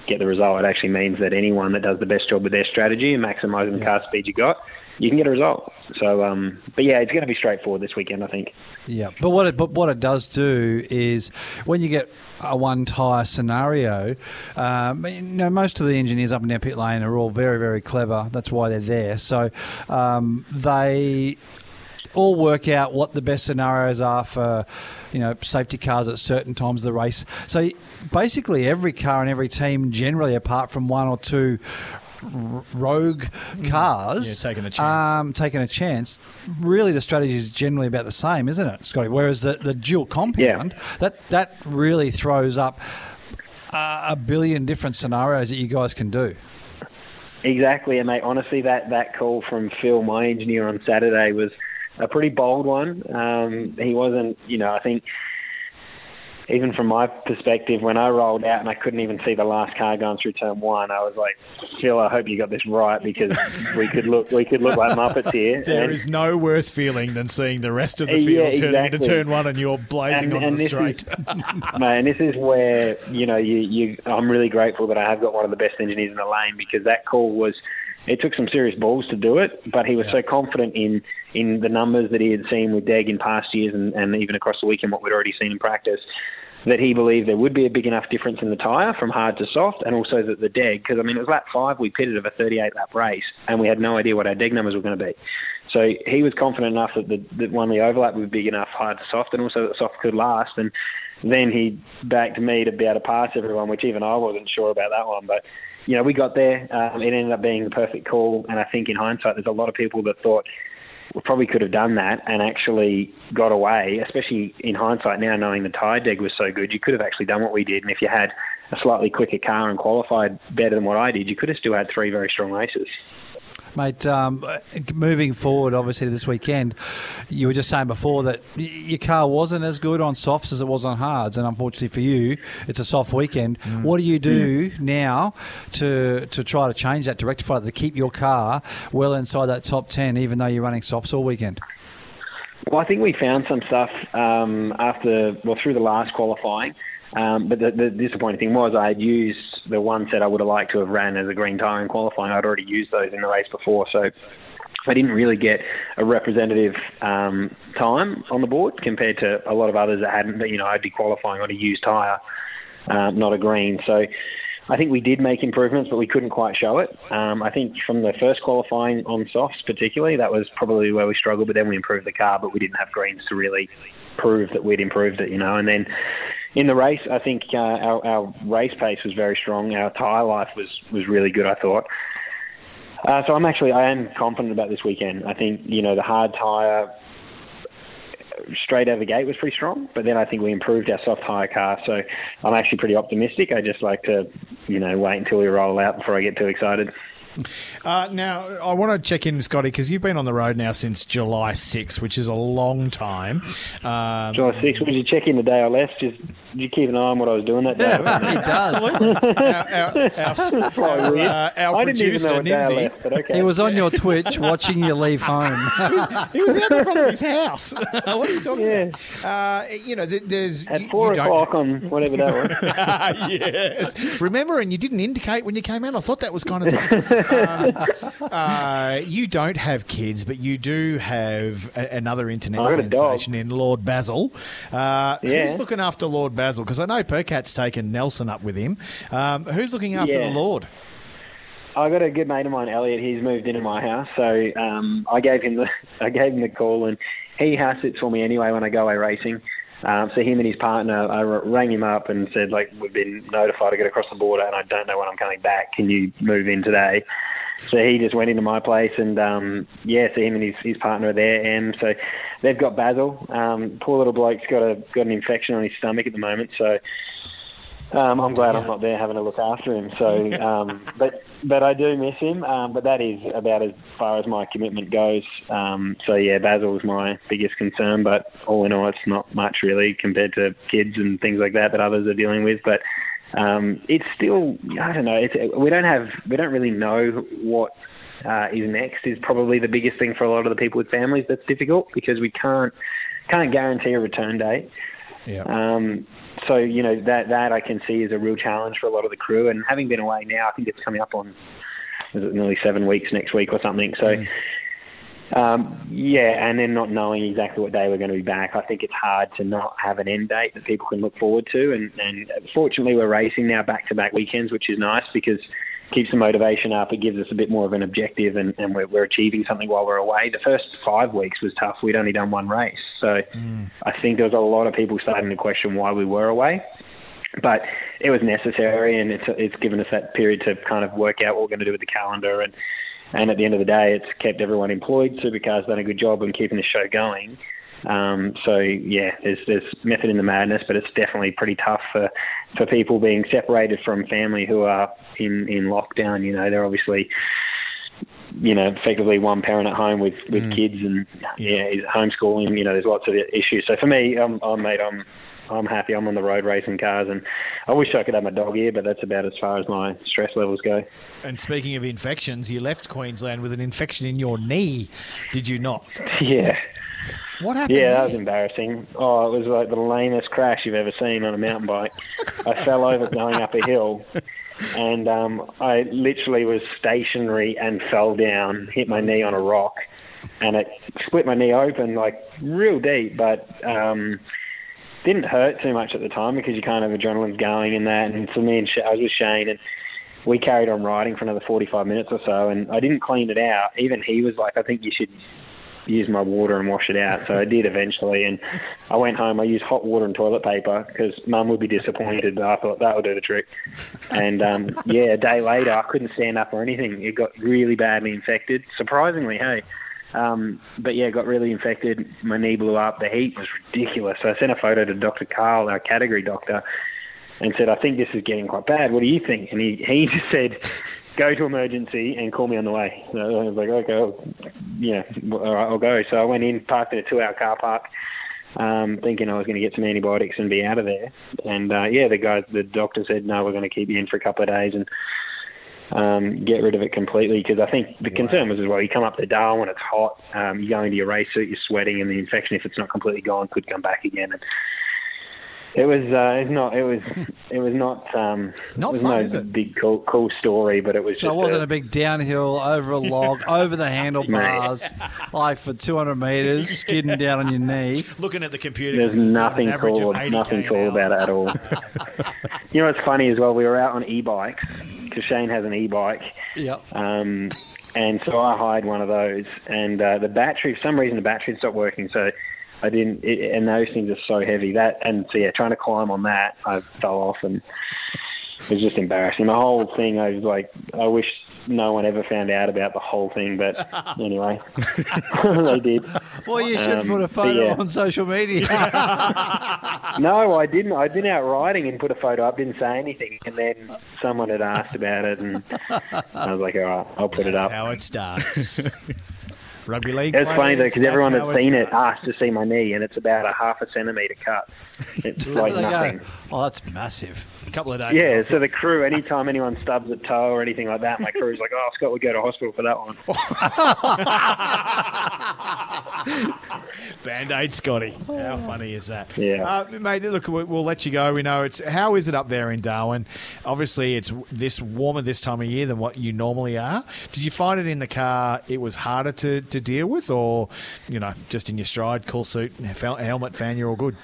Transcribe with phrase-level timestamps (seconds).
[0.08, 0.64] get the result.
[0.64, 3.78] It actually means that anyone that does the best job with their strategy and maximising
[3.78, 4.56] the car speed you got,
[4.98, 5.72] you can get a result.
[5.98, 8.52] So, um, but yeah, it's going to be straightforward this weekend, I think.
[8.86, 11.28] Yeah, but what it but what it does do is
[11.64, 14.16] when you get a one tyre scenario,
[14.56, 17.58] um, you know most of the engineers up in our pit lane are all very
[17.58, 18.28] very clever.
[18.32, 19.18] That's why they're there.
[19.18, 19.50] So
[19.88, 21.36] um, they
[22.14, 24.66] all work out what the best scenarios are for,
[25.12, 27.24] you know, safety cars at certain times of the race.
[27.46, 27.70] So
[28.12, 31.58] basically, every car and every team, generally, apart from one or two
[32.74, 33.24] rogue
[33.68, 34.80] cars, Yeah, taking a chance.
[34.80, 36.20] um, taking a chance.
[36.60, 39.08] Really, the strategy is generally about the same, isn't it, Scotty?
[39.08, 42.80] Whereas the, the dual compound that that really throws up
[43.72, 46.34] uh, a billion different scenarios that you guys can do.
[47.44, 48.22] Exactly, and mate.
[48.22, 51.50] Honestly, that that call from Phil, my engineer, on Saturday was
[51.98, 53.02] a pretty bold one.
[53.14, 55.02] Um, he wasn't, you know, I think
[56.52, 59.76] even from my perspective, when I rolled out and I couldn't even see the last
[59.78, 61.38] car going through turn one, I was like,
[61.80, 63.36] Phil, I hope you got this right because
[63.76, 65.62] we could look we could look like Muppets here.
[65.66, 68.84] There And- is no worse feeling than seeing the rest of the field yeah, turning
[68.84, 71.02] into turn one and you're blazing And- and the straight.
[71.04, 73.96] is- Man, this is where you know you, you.
[74.04, 76.56] I'm really grateful that I have got one of the best engineers in the lane
[76.56, 77.54] because that call was.
[78.08, 81.02] It took some serious balls to do it, but he was so confident in
[81.34, 84.34] in the numbers that he had seen with Deg in past years and, and even
[84.34, 86.00] across the weekend what we'd already seen in practice
[86.66, 89.36] that he believed there would be a big enough difference in the tyre from hard
[89.38, 91.90] to soft, and also that the deg, because I mean it was lap five we
[91.90, 94.74] pitted of a 38 lap race, and we had no idea what our deg numbers
[94.74, 95.12] were going to be.
[95.72, 98.68] So he was confident enough that the that one the overlap would be big enough
[98.68, 100.52] hard to soft, and also that soft could last.
[100.56, 100.70] And
[101.24, 104.70] then he backed me to be able to pass everyone, which even I wasn't sure
[104.70, 105.44] about that one, but.
[105.84, 106.68] You know, we got there.
[106.72, 109.50] Um, it ended up being the perfect call, and I think in hindsight, there's a
[109.50, 110.46] lot of people that thought
[111.14, 115.62] we probably could have done that and actually got away, especially in hindsight now knowing
[115.62, 116.72] the tyre deg was so good.
[116.72, 117.82] You could have actually done what we did.
[117.82, 118.30] And if you had
[118.72, 121.74] a slightly quicker car and qualified better than what I did, you could have still
[121.74, 122.88] had three very strong races.
[123.74, 124.44] Mate, um,
[124.94, 126.74] moving forward, obviously, this weekend,
[127.30, 130.68] you were just saying before that your car wasn't as good on softs as it
[130.68, 132.36] was on hards, and unfortunately for you,
[132.68, 133.58] it's a soft weekend.
[133.82, 135.34] What do you do now
[135.72, 138.62] to to try to change that, to rectify that, to keep your car
[138.92, 141.60] well inside that top 10, even though you're running softs all weekend?
[142.70, 146.74] Well, I think we found some stuff um, after, well, through the last qualifying.
[147.14, 150.40] Um, but the, the disappointing thing was I had used the one set I would
[150.40, 152.32] have liked to have ran as a green tyre in qualifying.
[152.32, 154.10] I'd already used those in the race before, so
[154.86, 155.60] I didn't really get
[155.96, 160.40] a representative um, time on the board compared to a lot of others that hadn't.
[160.40, 162.18] You know, I'd be qualifying on a used tyre,
[162.88, 163.78] um, not a green.
[163.86, 164.04] So
[164.68, 166.90] I think we did make improvements, but we couldn't quite show it.
[167.10, 171.14] Um, I think from the first qualifying on softs, particularly, that was probably where we
[171.14, 171.46] struggled.
[171.46, 173.68] But then we improved the car, but we didn't have greens to really
[174.18, 175.30] prove that we'd improved it.
[175.30, 175.86] You know, and then
[176.54, 179.74] in the race, I think uh, our, our race pace was very strong.
[179.74, 181.46] Our tyre life was was really good.
[181.46, 181.84] I thought.
[183.06, 185.24] Uh, so I'm actually I am confident about this weekend.
[185.26, 186.92] I think you know the hard tyre
[188.64, 190.98] straight out of the gate was pretty strong, but then I think we improved our
[191.04, 191.78] soft tyre car.
[191.86, 192.00] So
[192.44, 193.50] I'm actually pretty optimistic.
[193.52, 194.24] I just like to
[194.66, 196.92] you know wait until we roll out before I get too excited.
[197.84, 200.72] Uh, now, I want to check in, Scotty, because you've been on the road now
[200.72, 203.42] since July 6th, which is a long time.
[203.82, 205.94] Um, July 6, would you check in the day I left?
[205.98, 206.18] Just
[206.52, 207.96] did you keep an eye on what I was doing that day?
[207.96, 208.84] he does.
[210.22, 211.26] our, our, Probably our, weird.
[211.28, 213.34] uh, our I didn't even know what day Nimsy, left, but okay.
[213.36, 215.44] He was on your Twitch watching you leave home.
[216.32, 217.72] he was out the front of his house.
[217.72, 218.90] what are you talking Yeah.
[219.22, 219.24] about?
[219.24, 220.66] Uh, you know, th- there's.
[220.66, 223.30] At you- four you don't- o'clock on whatever that was.
[223.32, 224.20] yes.
[224.20, 225.94] Remember, and you didn't indicate when you came out.
[225.94, 226.74] I thought that was kind of.
[227.32, 232.78] um, uh, you don't have kids, but you do have a- another internet I got
[232.80, 233.10] a dog.
[233.18, 234.32] sensation in Lord Basil.
[234.70, 235.44] Uh, Yeah.
[235.48, 236.41] Who's looking after Lord Basil?
[236.64, 238.78] Because I know Percat's taken Nelson up with him.
[239.10, 240.28] Um, who's looking after Yeah.
[240.28, 240.66] the Lord?
[241.74, 243.00] I got a good mate of mine, Elliot.
[243.00, 245.66] He's moved into my house, so um, I gave him the
[246.00, 246.98] I gave him the call, and
[247.38, 249.40] he house sits for me anyway when I go away racing.
[249.84, 253.26] Um, so him and his partner, I rang him up and said, like, we've been
[253.32, 255.72] notified to get across the border, and I don't know when I'm coming back.
[255.72, 257.04] Can you move in today?
[257.68, 260.76] So he just went into my place, and um, yeah, so him and his, his
[260.76, 261.94] partner are there, and so
[262.42, 263.26] they've got Basil.
[263.28, 266.50] Um, poor little bloke's got a got an infection on his stomach at the moment,
[266.58, 266.78] so.
[267.92, 269.90] Um, I'm glad I'm not there having to look after him.
[269.98, 272.44] So, um, but but I do miss him.
[272.44, 275.24] Um, but that is about as far as my commitment goes.
[275.50, 278.02] Um, so yeah, Basil's my biggest concern.
[278.02, 281.72] But all in all, it's not much really compared to kids and things like that
[281.72, 282.60] that others are dealing with.
[282.64, 282.80] But
[283.36, 285.16] um, it's still I don't know.
[285.16, 287.72] It's, we don't have we don't really know what
[288.24, 289.06] uh, is next.
[289.06, 291.26] Is probably the biggest thing for a lot of the people with families.
[291.28, 292.72] That's difficult because we can't
[293.30, 294.70] can't guarantee a return date.
[295.26, 295.42] Yeah.
[295.46, 296.06] Um,
[296.48, 299.04] so you know that that I can see is a real challenge for a lot
[299.04, 299.48] of the crew.
[299.48, 301.28] And having been away now, I think it's coming up on
[302.14, 303.94] is it nearly seven weeks next week or something.
[303.98, 304.24] So.
[305.34, 308.60] Um, yeah, and then not knowing exactly what day we're going to be back, I
[308.60, 311.72] think it's hard to not have an end date that people can look forward to.
[311.72, 315.40] And, and fortunately, we're racing now back to back weekends, which is nice because
[315.92, 316.92] keeps the motivation up.
[316.92, 319.68] It gives us a bit more of an objective, and, and we're, we're achieving something
[319.68, 320.30] while we're away.
[320.32, 321.76] The first five weeks was tough.
[321.82, 323.64] We'd only done one race, so hmm.
[323.84, 326.62] I think there was a lot of people starting to question why we were away
[327.40, 327.62] but
[328.00, 331.34] it was necessary, and it's it's given us that period to kind of work out
[331.34, 332.52] what we're going to do with the calendar, and
[333.14, 335.12] and at the end of the day, it's kept everyone employed.
[335.22, 337.38] Supercar's done a good job in keeping the show going.
[337.86, 342.08] Um, so yeah, there's there's method in the madness, but it's definitely pretty tough for
[342.56, 346.24] for people being separated from family who are in in lockdown.
[346.24, 347.08] You know, they're obviously
[348.40, 351.06] you know, effectively one parent at home with, with kids and
[351.38, 352.56] yeah, he's homeschooling.
[352.56, 353.64] You know, there's lots of issues.
[353.66, 355.04] So for me, I'm, I'm mate, I'm
[355.50, 355.92] I'm happy.
[355.92, 357.22] I'm on the road racing cars, and
[357.66, 359.96] I wish I could have my dog here, but that's about as far as my
[360.06, 360.82] stress levels go.
[361.24, 364.88] And speaking of infections, you left Queensland with an infection in your knee,
[365.32, 365.84] did you not?
[366.20, 366.56] Yeah.
[367.42, 367.78] What happened?
[367.78, 368.86] Yeah, that was embarrassing.
[368.94, 371.92] Oh, it was like the lamest crash you've ever seen on a mountain bike.
[372.46, 374.04] I fell over going up a hill,
[374.76, 379.74] and um, I literally was stationary and fell down, hit my knee on a rock,
[380.40, 380.68] and it
[381.06, 384.20] split my knee open like real deep, but um,
[385.04, 388.12] didn't hurt too much at the time because you kind of adrenaline's going and that.
[388.12, 389.58] And so me and Sh- I was with Shane and
[390.24, 393.38] we carried on riding for another 45 minutes or so, and I didn't clean it
[393.38, 393.70] out.
[393.76, 395.10] Even he was like, "I think you should
[395.86, 398.38] use my water and wash it out." So I did eventually, and
[398.90, 399.40] I went home.
[399.40, 402.78] I used hot water and toilet paper because Mum would be disappointed, but I thought
[402.80, 403.46] that would do the trick.
[404.10, 407.02] And um, yeah, a day later, I couldn't stand up or anything.
[407.02, 408.64] It got really badly infected.
[408.76, 409.62] Surprisingly, hey.
[410.14, 412.06] Um, but yeah, got really infected.
[412.22, 413.00] My knee blew up.
[413.00, 414.18] The heat was ridiculous.
[414.22, 415.24] So I sent a photo to Dr.
[415.24, 416.62] Carl, our category doctor,
[417.40, 418.92] and said, I think this is getting quite bad.
[418.92, 419.50] What do you think?
[419.52, 420.60] And he, he just said,
[421.16, 423.04] go to emergency and call me on the way.
[423.12, 424.24] So I was like, okay, well,
[424.78, 426.02] yeah, all right, I'll go.
[426.10, 427.84] So I went in, parked in a two-hour car park,
[428.56, 431.12] um, thinking I was going to get some antibiotics and be out of there.
[431.44, 434.06] And uh, yeah, the guy, the doctor said, no, we're going to keep you in
[434.06, 434.88] for a couple of days and
[435.92, 437.42] um, get rid of it completely.
[437.46, 439.80] Because I think the concern was as well, you come up to Darwin when it's
[439.80, 442.78] hot, um, you go into your race suit, you're sweating, and the infection, if it's
[442.78, 444.32] not completely gone, could come back again.
[444.32, 444.42] And
[445.74, 447.00] it was, uh, it's not, it was,
[447.50, 449.52] it was not, um, Not it was fun, no is it?
[449.52, 452.58] big cool, cool story, but it was So just it wasn't a, a big downhill
[452.60, 454.84] over a log, over the handlebars,
[455.32, 458.04] like for 200 metres, skidding down on your knee.
[458.18, 458.96] Looking at the computer.
[458.98, 461.48] There's 'cause it was doing nothing cool, nothing cool about it at all.
[462.72, 463.54] you know what's funny as well?
[463.54, 464.62] We were out on e-bikes
[465.04, 466.22] because Shane has an e-bike,
[466.56, 466.82] Yep.
[466.94, 467.50] um,
[467.94, 469.44] and so I hired one of those.
[469.66, 472.08] And uh, the battery, for some reason, the battery stopped working.
[472.12, 472.30] So
[472.82, 473.24] I didn't.
[473.24, 476.22] It, and those things are so heavy that, and so yeah, trying to climb on
[476.24, 477.62] that, I fell off, and
[478.60, 479.46] it was just embarrassing.
[479.46, 481.26] The whole thing, I was like, I wish
[481.68, 483.88] no one ever found out about the whole thing, but
[484.20, 484.60] anyway,
[485.44, 486.04] they did.
[486.46, 487.76] Well, you should Um, put a photo yeah.
[487.78, 488.66] on social media.
[490.18, 490.92] No, I didn't.
[490.92, 494.48] I'd been out riding and put a photo up, didn't say anything, and then someone
[494.48, 495.62] had asked about it, and
[496.34, 497.70] I was like, all right, I'll put it That's up.
[497.72, 498.80] how it starts.
[499.86, 500.34] Rugby league.
[500.34, 503.16] It's funny though because everyone that's seen it asked to see my knee, and it's
[503.16, 504.68] about a half a centimetre cut.
[505.24, 505.80] It's like go.
[505.80, 506.20] nothing.
[506.50, 507.46] Oh, that's massive.
[507.66, 508.20] A couple of days.
[508.20, 511.58] Yeah, so the crew, anytime anyone stubs a toe or anything like that, my crew's
[511.60, 513.16] like, "Oh, Scott, we go to hospital for that one."
[517.24, 518.10] Band Aid, Scotty.
[518.26, 519.36] How funny is that?
[519.36, 519.62] Yeah.
[519.64, 520.22] uh, mate.
[520.24, 521.32] Look, we- we'll let you go.
[521.34, 523.26] We know it's how is it up there in Darwin?
[523.64, 527.04] Obviously, it's this warmer this time of year than what you normally are.
[527.32, 528.60] Did you find it in the car?
[528.68, 530.68] It was harder to, to deal with, or
[531.08, 534.16] you know, just in your stride, cool suit, helmet, fan, you're all good.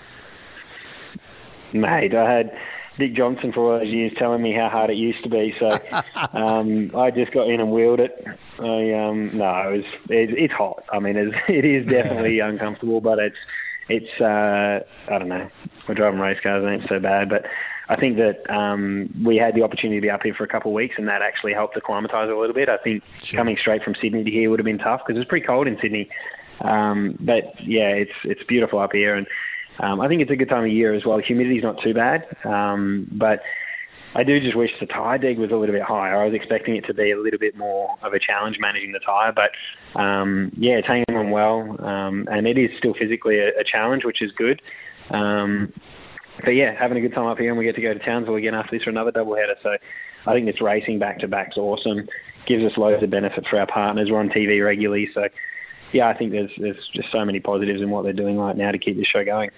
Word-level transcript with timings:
Mate, 1.72 2.14
I 2.14 2.30
had 2.30 2.58
Dick 2.98 3.14
Johnson 3.14 3.52
for 3.52 3.72
all 3.72 3.78
those 3.78 3.88
years 3.88 4.12
telling 4.18 4.42
me 4.42 4.52
how 4.52 4.68
hard 4.68 4.90
it 4.90 4.96
used 4.96 5.22
to 5.22 5.30
be. 5.30 5.54
So 5.58 5.70
um, 6.32 6.94
I 6.96 7.10
just 7.10 7.32
got 7.32 7.48
in 7.48 7.60
and 7.60 7.70
wheeled 7.70 8.00
it. 8.00 8.26
I 8.58 8.92
um, 8.92 9.36
no, 9.36 9.72
it 9.72 9.76
was 9.76 9.84
it, 10.08 10.30
it's 10.36 10.52
hot. 10.52 10.84
I 10.92 10.98
mean, 10.98 11.16
it's, 11.16 11.36
it 11.48 11.64
is 11.64 11.86
definitely 11.86 12.38
uncomfortable, 12.40 13.00
but 13.00 13.18
it's 13.18 13.38
it's 13.88 14.20
uh, 14.20 14.80
I 15.12 15.18
don't 15.18 15.28
know. 15.28 15.48
We're 15.88 15.94
driving 15.94 16.20
race 16.20 16.40
cars, 16.42 16.64
and 16.64 16.74
it's 16.74 16.88
so 16.88 17.00
bad, 17.00 17.28
but. 17.28 17.46
I 17.90 17.96
think 17.98 18.18
that 18.18 18.44
um, 18.54 19.08
we 19.24 19.38
had 19.38 19.54
the 19.54 19.62
opportunity 19.62 19.96
to 19.96 20.02
be 20.02 20.10
up 20.10 20.22
here 20.22 20.34
for 20.34 20.44
a 20.44 20.46
couple 20.46 20.72
of 20.72 20.74
weeks, 20.74 20.96
and 20.98 21.08
that 21.08 21.22
actually 21.22 21.54
helped 21.54 21.74
acclimatise 21.74 22.28
a 22.28 22.34
little 22.34 22.52
bit. 22.52 22.68
I 22.68 22.76
think 22.76 23.02
coming 23.32 23.56
straight 23.58 23.82
from 23.82 23.94
Sydney 23.94 24.24
to 24.24 24.30
here 24.30 24.50
would 24.50 24.58
have 24.58 24.66
been 24.66 24.76
tough 24.76 25.00
because 25.06 25.18
it's 25.18 25.26
pretty 25.26 25.46
cold 25.46 25.66
in 25.66 25.78
Sydney. 25.80 26.10
Um, 26.60 27.16
but 27.18 27.44
yeah, 27.66 27.88
it's 27.88 28.12
it's 28.24 28.42
beautiful 28.42 28.78
up 28.78 28.92
here, 28.92 29.14
and 29.14 29.26
um, 29.80 30.00
I 30.00 30.08
think 30.08 30.22
it's 30.22 30.30
a 30.30 30.36
good 30.36 30.48
time 30.48 30.64
of 30.64 30.70
year 30.70 30.94
as 30.94 31.04
well. 31.04 31.18
Humidity's 31.18 31.62
not 31.62 31.76
too 31.82 31.94
bad, 31.94 32.26
um, 32.44 33.08
but 33.12 33.40
I 34.14 34.24
do 34.24 34.40
just 34.40 34.56
wish 34.56 34.70
the 34.80 34.86
tyre 34.86 35.18
deg 35.18 35.38
was 35.38 35.50
a 35.50 35.56
little 35.56 35.74
bit 35.74 35.82
higher. 35.82 36.20
I 36.20 36.24
was 36.24 36.34
expecting 36.34 36.76
it 36.76 36.86
to 36.86 36.94
be 36.94 37.10
a 37.10 37.18
little 37.18 37.38
bit 37.38 37.56
more 37.56 37.96
of 38.02 38.12
a 38.12 38.18
challenge 38.18 38.56
managing 38.58 38.92
the 38.92 39.00
tyre, 39.00 39.32
but 39.32 40.00
um, 40.00 40.50
yeah, 40.56 40.74
it's 40.74 40.88
hanging 40.88 41.04
on 41.12 41.30
well, 41.30 41.76
um, 41.84 42.26
and 42.30 42.46
it 42.46 42.58
is 42.58 42.70
still 42.78 42.94
physically 42.94 43.38
a, 43.38 43.48
a 43.48 43.64
challenge, 43.70 44.04
which 44.04 44.22
is 44.22 44.32
good. 44.32 44.62
Um, 45.10 45.72
but 46.44 46.50
yeah, 46.50 46.74
having 46.78 46.98
a 46.98 47.00
good 47.00 47.14
time 47.14 47.26
up 47.26 47.38
here, 47.38 47.50
and 47.50 47.58
we 47.58 47.64
get 47.64 47.74
to 47.76 47.82
go 47.82 47.92
to 47.92 47.98
Townsville 47.98 48.36
again 48.36 48.54
after 48.54 48.76
this 48.76 48.84
for 48.84 48.90
another 48.90 49.12
doubleheader. 49.12 49.54
So 49.62 49.76
I 50.26 50.32
think 50.32 50.46
this 50.46 50.60
racing 50.60 50.98
back 50.98 51.18
to 51.20 51.28
back's 51.28 51.56
awesome. 51.56 52.08
Gives 52.46 52.64
us 52.64 52.78
loads 52.78 53.02
of 53.02 53.10
benefit 53.10 53.44
for 53.48 53.58
our 53.58 53.66
partners. 53.66 54.08
We're 54.10 54.20
on 54.20 54.30
TV 54.30 54.64
regularly, 54.64 55.08
so 55.12 55.28
yeah, 55.92 56.08
I 56.08 56.14
think 56.14 56.32
there's 56.32 56.50
there's 56.58 56.88
just 56.94 57.10
so 57.10 57.24
many 57.24 57.40
positives 57.40 57.80
in 57.80 57.90
what 57.90 58.04
they're 58.04 58.12
doing 58.12 58.38
right 58.38 58.56
now 58.56 58.70
to 58.70 58.78
keep 58.78 58.96
this 58.96 59.06
show 59.06 59.24
going. 59.24 59.50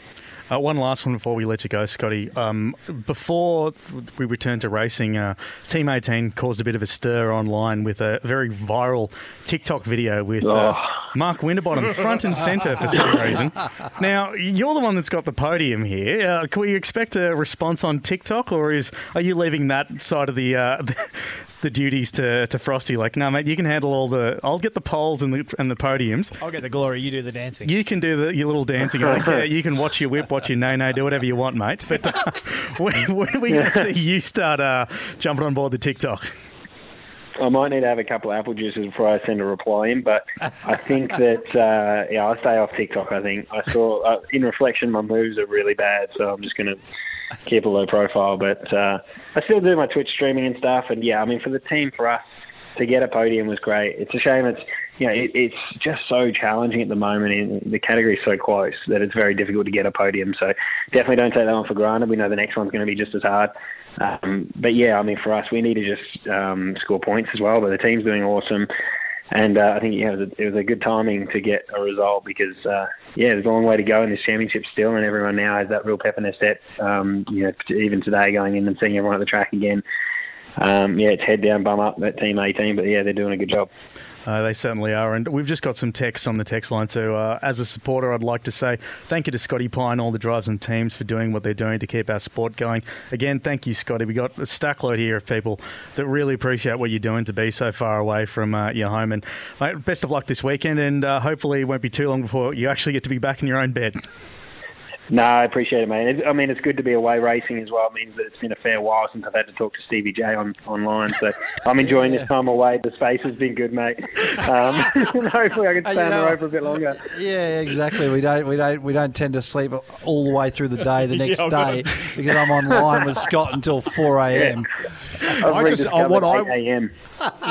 Uh, 0.50 0.58
one 0.58 0.76
last 0.76 1.06
one 1.06 1.14
before 1.14 1.34
we 1.34 1.44
let 1.44 1.62
you 1.62 1.68
go, 1.68 1.86
Scotty. 1.86 2.30
Um, 2.32 2.74
before 3.06 3.72
we 4.18 4.26
return 4.26 4.58
to 4.60 4.68
racing, 4.68 5.16
uh, 5.16 5.34
Team 5.66 5.88
18 5.88 6.32
caused 6.32 6.60
a 6.60 6.64
bit 6.64 6.74
of 6.74 6.82
a 6.82 6.86
stir 6.86 7.32
online 7.32 7.84
with 7.84 8.00
a 8.00 8.18
very 8.24 8.50
viral 8.50 9.12
TikTok 9.44 9.84
video 9.84 10.24
with 10.24 10.44
uh, 10.44 10.74
Mark 11.14 11.42
Winterbottom 11.42 11.92
front 11.94 12.24
and 12.24 12.36
centre 12.36 12.76
for 12.76 12.88
some 12.88 13.16
reason. 13.20 13.52
Now, 14.00 14.32
you're 14.32 14.74
the 14.74 14.80
one 14.80 14.94
that's 14.96 15.08
got 15.08 15.24
the 15.24 15.32
podium 15.32 15.84
here. 15.84 16.26
Uh, 16.26 16.46
can 16.46 16.62
we 16.62 16.74
expect 16.74 17.14
a 17.14 17.34
response 17.34 17.84
on 17.84 18.00
TikTok, 18.00 18.50
or 18.50 18.72
is 18.72 18.90
are 19.14 19.20
you 19.20 19.34
leaving 19.34 19.68
that 19.68 20.02
side 20.02 20.28
of 20.28 20.34
the 20.34 20.56
uh, 20.56 20.78
the, 20.82 21.10
the 21.60 21.70
duties 21.70 22.10
to, 22.12 22.46
to 22.48 22.58
Frosty? 22.58 22.96
Like, 22.96 23.16
no, 23.16 23.30
mate, 23.30 23.46
you 23.46 23.56
can 23.56 23.66
handle 23.66 23.92
all 23.92 24.08
the. 24.08 24.40
I'll 24.42 24.58
get 24.58 24.74
the 24.74 24.80
poles 24.80 25.22
and 25.22 25.32
the 25.32 25.54
and 25.58 25.70
the 25.70 25.76
podiums. 25.76 26.36
I'll 26.42 26.50
get 26.50 26.62
the 26.62 26.68
glory. 26.68 27.00
You 27.00 27.10
do 27.10 27.22
the 27.22 27.32
dancing. 27.32 27.68
You 27.68 27.84
can 27.84 28.00
do 28.00 28.16
the, 28.16 28.34
your 28.34 28.46
little 28.46 28.64
dancing. 28.64 29.04
I 29.04 29.14
don't 29.16 29.24
care. 29.24 29.44
You 29.50 29.62
can 29.64 29.76
watch 29.76 30.00
your 30.00 30.10
whip, 30.10 30.30
watch 30.30 30.39
your 30.48 30.58
no 30.58 30.76
no, 30.76 30.92
do 30.92 31.04
whatever 31.04 31.24
you 31.24 31.36
want, 31.36 31.56
mate. 31.56 31.84
But 31.88 32.06
uh, 32.06 32.30
when, 32.78 33.14
when 33.14 33.36
are 33.36 33.40
we 33.40 33.50
going 33.50 33.70
to 33.70 33.70
see 33.70 33.92
you 33.92 34.20
start 34.20 34.60
uh, 34.60 34.86
jumping 35.18 35.46
on 35.46 35.54
board 35.54 35.72
the 35.72 35.78
TikTok? 35.78 36.26
I 37.40 37.48
might 37.48 37.68
need 37.68 37.80
to 37.80 37.86
have 37.86 37.98
a 37.98 38.04
couple 38.04 38.30
of 38.30 38.36
apple 38.38 38.54
juices 38.54 38.84
before 38.84 39.08
I 39.08 39.24
send 39.24 39.40
a 39.40 39.44
reply 39.44 39.88
in, 39.88 40.02
but 40.02 40.24
I 40.40 40.76
think 40.76 41.10
that 41.12 41.46
uh, 41.54 42.10
yeah, 42.10 42.26
I'll 42.26 42.38
stay 42.40 42.56
off 42.58 42.70
TikTok. 42.76 43.12
I 43.12 43.22
think 43.22 43.48
I 43.50 43.68
saw 43.70 44.02
uh, 44.02 44.20
in 44.30 44.42
reflection 44.42 44.90
my 44.90 45.00
moves 45.00 45.38
are 45.38 45.46
really 45.46 45.74
bad, 45.74 46.10
so 46.16 46.30
I'm 46.30 46.42
just 46.42 46.56
going 46.56 46.66
to 46.66 47.36
keep 47.46 47.64
a 47.64 47.68
low 47.68 47.86
profile. 47.86 48.36
But 48.36 48.72
uh, 48.72 48.98
I 49.34 49.44
still 49.44 49.60
do 49.60 49.74
my 49.76 49.86
Twitch 49.86 50.08
streaming 50.14 50.46
and 50.46 50.56
stuff, 50.58 50.86
and 50.90 51.02
yeah, 51.02 51.22
I 51.22 51.24
mean 51.24 51.40
for 51.40 51.50
the 51.50 51.60
team 51.60 51.90
for 51.96 52.08
us 52.08 52.22
to 52.76 52.86
get 52.86 53.02
a 53.02 53.08
podium 53.08 53.46
was 53.46 53.58
great. 53.58 53.96
It's 53.98 54.14
a 54.14 54.18
shame 54.18 54.44
it's 54.44 54.60
you 55.00 55.06
know 55.06 55.12
it, 55.12 55.30
it's 55.34 55.82
just 55.82 56.02
so 56.08 56.30
challenging 56.30 56.82
at 56.82 56.88
the 56.88 56.94
moment. 56.94 57.32
In 57.32 57.70
the 57.70 57.78
category 57.78 58.14
is 58.14 58.20
so 58.24 58.36
close 58.36 58.74
that 58.88 59.00
it's 59.00 59.14
very 59.14 59.34
difficult 59.34 59.64
to 59.64 59.72
get 59.72 59.86
a 59.86 59.90
podium. 59.90 60.34
So 60.38 60.52
definitely 60.92 61.16
don't 61.16 61.30
take 61.30 61.46
that 61.46 61.52
one 61.52 61.66
for 61.66 61.74
granted. 61.74 62.10
We 62.10 62.16
know 62.16 62.28
the 62.28 62.36
next 62.36 62.56
one's 62.56 62.70
going 62.70 62.86
to 62.86 62.92
be 62.92 62.94
just 62.94 63.14
as 63.14 63.22
hard. 63.22 63.50
Um, 64.00 64.52
but 64.54 64.74
yeah, 64.74 64.98
I 64.98 65.02
mean 65.02 65.18
for 65.24 65.32
us, 65.32 65.46
we 65.50 65.62
need 65.62 65.74
to 65.74 65.96
just 65.96 66.28
um, 66.28 66.76
score 66.84 67.00
points 67.00 67.30
as 67.34 67.40
well. 67.40 67.60
But 67.60 67.70
the 67.70 67.78
team's 67.78 68.04
doing 68.04 68.22
awesome. 68.22 68.66
And 69.32 69.58
uh, 69.58 69.74
I 69.76 69.80
think 69.80 69.94
yeah, 69.94 70.12
it 70.12 70.18
was, 70.18 70.28
a, 70.28 70.42
it 70.42 70.46
was 70.52 70.60
a 70.60 70.64
good 70.64 70.82
timing 70.82 71.28
to 71.28 71.40
get 71.40 71.64
a 71.74 71.80
result 71.80 72.24
because 72.26 72.56
uh, 72.66 72.86
yeah, 73.14 73.30
there's 73.30 73.46
a 73.46 73.48
long 73.48 73.64
way 73.64 73.76
to 73.76 73.82
go 73.82 74.02
in 74.02 74.10
this 74.10 74.20
championship 74.26 74.64
still, 74.72 74.96
and 74.96 75.04
everyone 75.04 75.36
now 75.36 75.56
has 75.56 75.68
that 75.70 75.86
real 75.86 75.98
pep 75.98 76.18
in 76.18 76.24
their 76.24 76.34
step. 76.34 76.60
Um, 76.78 77.24
you 77.30 77.44
know, 77.44 77.52
even 77.70 78.02
today 78.02 78.32
going 78.32 78.56
in 78.56 78.68
and 78.68 78.76
seeing 78.78 78.98
everyone 78.98 79.16
at 79.16 79.20
the 79.20 79.26
track 79.26 79.52
again. 79.54 79.82
Um, 80.60 80.98
yeah, 80.98 81.10
it's 81.10 81.22
head 81.22 81.42
down, 81.42 81.62
bum 81.62 81.80
up 81.80 81.98
that 81.98 82.18
team 82.18 82.38
18, 82.38 82.76
but 82.76 82.82
yeah, 82.82 83.02
they're 83.02 83.12
doing 83.12 83.32
a 83.32 83.36
good 83.36 83.50
job. 83.50 83.70
Uh, 84.26 84.42
they 84.42 84.52
certainly 84.52 84.92
are. 84.92 85.14
And 85.14 85.26
we've 85.28 85.46
just 85.46 85.62
got 85.62 85.76
some 85.76 85.92
text 85.92 86.28
on 86.28 86.36
the 86.36 86.44
text 86.44 86.70
line. 86.70 86.88
So, 86.88 87.14
uh, 87.14 87.38
as 87.42 87.58
a 87.58 87.64
supporter, 87.66 88.12
I'd 88.12 88.22
like 88.22 88.42
to 88.44 88.52
say 88.52 88.78
thank 89.08 89.26
you 89.26 89.30
to 89.30 89.38
Scotty 89.38 89.68
Pye, 89.68 89.96
all 89.96 90.12
the 90.12 90.18
drives 90.18 90.48
and 90.48 90.60
teams 90.60 90.94
for 90.94 91.04
doing 91.04 91.32
what 91.32 91.42
they're 91.42 91.54
doing 91.54 91.78
to 91.78 91.86
keep 91.86 92.10
our 92.10 92.20
sport 92.20 92.56
going. 92.56 92.82
Again, 93.12 93.40
thank 93.40 93.66
you, 93.66 93.74
Scotty. 93.74 94.04
we 94.04 94.14
got 94.14 94.38
a 94.38 94.46
stack 94.46 94.82
load 94.82 94.98
here 94.98 95.16
of 95.16 95.26
people 95.26 95.60
that 95.94 96.06
really 96.06 96.34
appreciate 96.34 96.78
what 96.78 96.90
you're 96.90 96.98
doing 96.98 97.24
to 97.24 97.32
be 97.32 97.50
so 97.50 97.72
far 97.72 97.98
away 97.98 98.26
from 98.26 98.54
uh, 98.54 98.70
your 98.72 98.90
home. 98.90 99.12
And, 99.12 99.24
mate, 99.60 99.84
best 99.84 100.04
of 100.04 100.10
luck 100.10 100.26
this 100.26 100.44
weekend. 100.44 100.78
And 100.78 101.04
uh, 101.04 101.20
hopefully, 101.20 101.62
it 101.62 101.64
won't 101.64 101.82
be 101.82 101.90
too 101.90 102.08
long 102.08 102.22
before 102.22 102.54
you 102.54 102.68
actually 102.68 102.92
get 102.92 103.04
to 103.04 103.10
be 103.10 103.18
back 103.18 103.42
in 103.42 103.48
your 103.48 103.58
own 103.58 103.72
bed. 103.72 103.94
No, 105.10 105.22
I 105.24 105.44
appreciate 105.44 105.82
it, 105.82 105.88
mate. 105.88 106.06
It- 106.20 106.26
I 106.26 106.32
mean, 106.32 106.50
it's 106.50 106.60
good 106.60 106.76
to 106.76 106.82
be 106.82 106.92
away 106.92 107.18
racing 107.18 107.58
as 107.58 107.70
well. 107.70 107.88
It 107.88 107.94
means 107.94 108.16
that 108.16 108.26
it's 108.26 108.38
been 108.38 108.52
a 108.52 108.56
fair 108.56 108.80
while 108.80 109.08
since 109.12 109.24
I've 109.26 109.34
had 109.34 109.46
to 109.48 109.52
talk 109.52 109.74
to 109.74 109.80
Stevie 109.86 110.12
J 110.12 110.22
on 110.34 110.54
online. 110.66 111.08
So 111.10 111.32
I'm 111.66 111.78
enjoying 111.80 112.12
this 112.12 112.28
time 112.28 112.46
away. 112.48 112.78
The 112.82 112.92
space 112.92 113.20
has 113.22 113.34
been 113.34 113.54
good, 113.54 113.72
mate. 113.72 113.98
Um, 114.48 114.74
hopefully, 115.28 115.66
I 115.68 115.74
can 115.74 115.84
stay 115.84 116.00
on 116.02 116.10
the 116.10 116.16
road 116.26 116.38
for 116.38 116.46
a 116.46 116.48
bit 116.48 116.62
longer. 116.62 116.96
Yeah, 117.18 117.60
exactly. 117.60 118.08
We 118.08 118.20
don't, 118.20 118.46
we 118.46 118.56
don't, 118.56 118.82
we 118.82 118.92
don't 118.92 119.14
tend 119.14 119.34
to 119.34 119.42
sleep 119.42 119.72
all 120.04 120.24
the 120.24 120.30
way 120.32 120.50
through 120.50 120.68
the 120.68 120.82
day 120.84 121.06
the 121.06 121.16
next 121.26 121.40
Yeah, 121.40 121.48
day 121.48 121.82
because 122.16 122.36
I'm 122.36 122.50
online 122.50 123.04
with 123.04 123.16
Scott 123.16 123.52
until 123.52 123.80
four 123.80 124.18
a.m. 124.20 124.64
I've 125.22 125.44
I 125.44 125.68
just- 125.70 125.84
rediscovered 125.86 126.10
what 126.10 126.24
I- 126.24 126.56
a.m. 126.56 126.90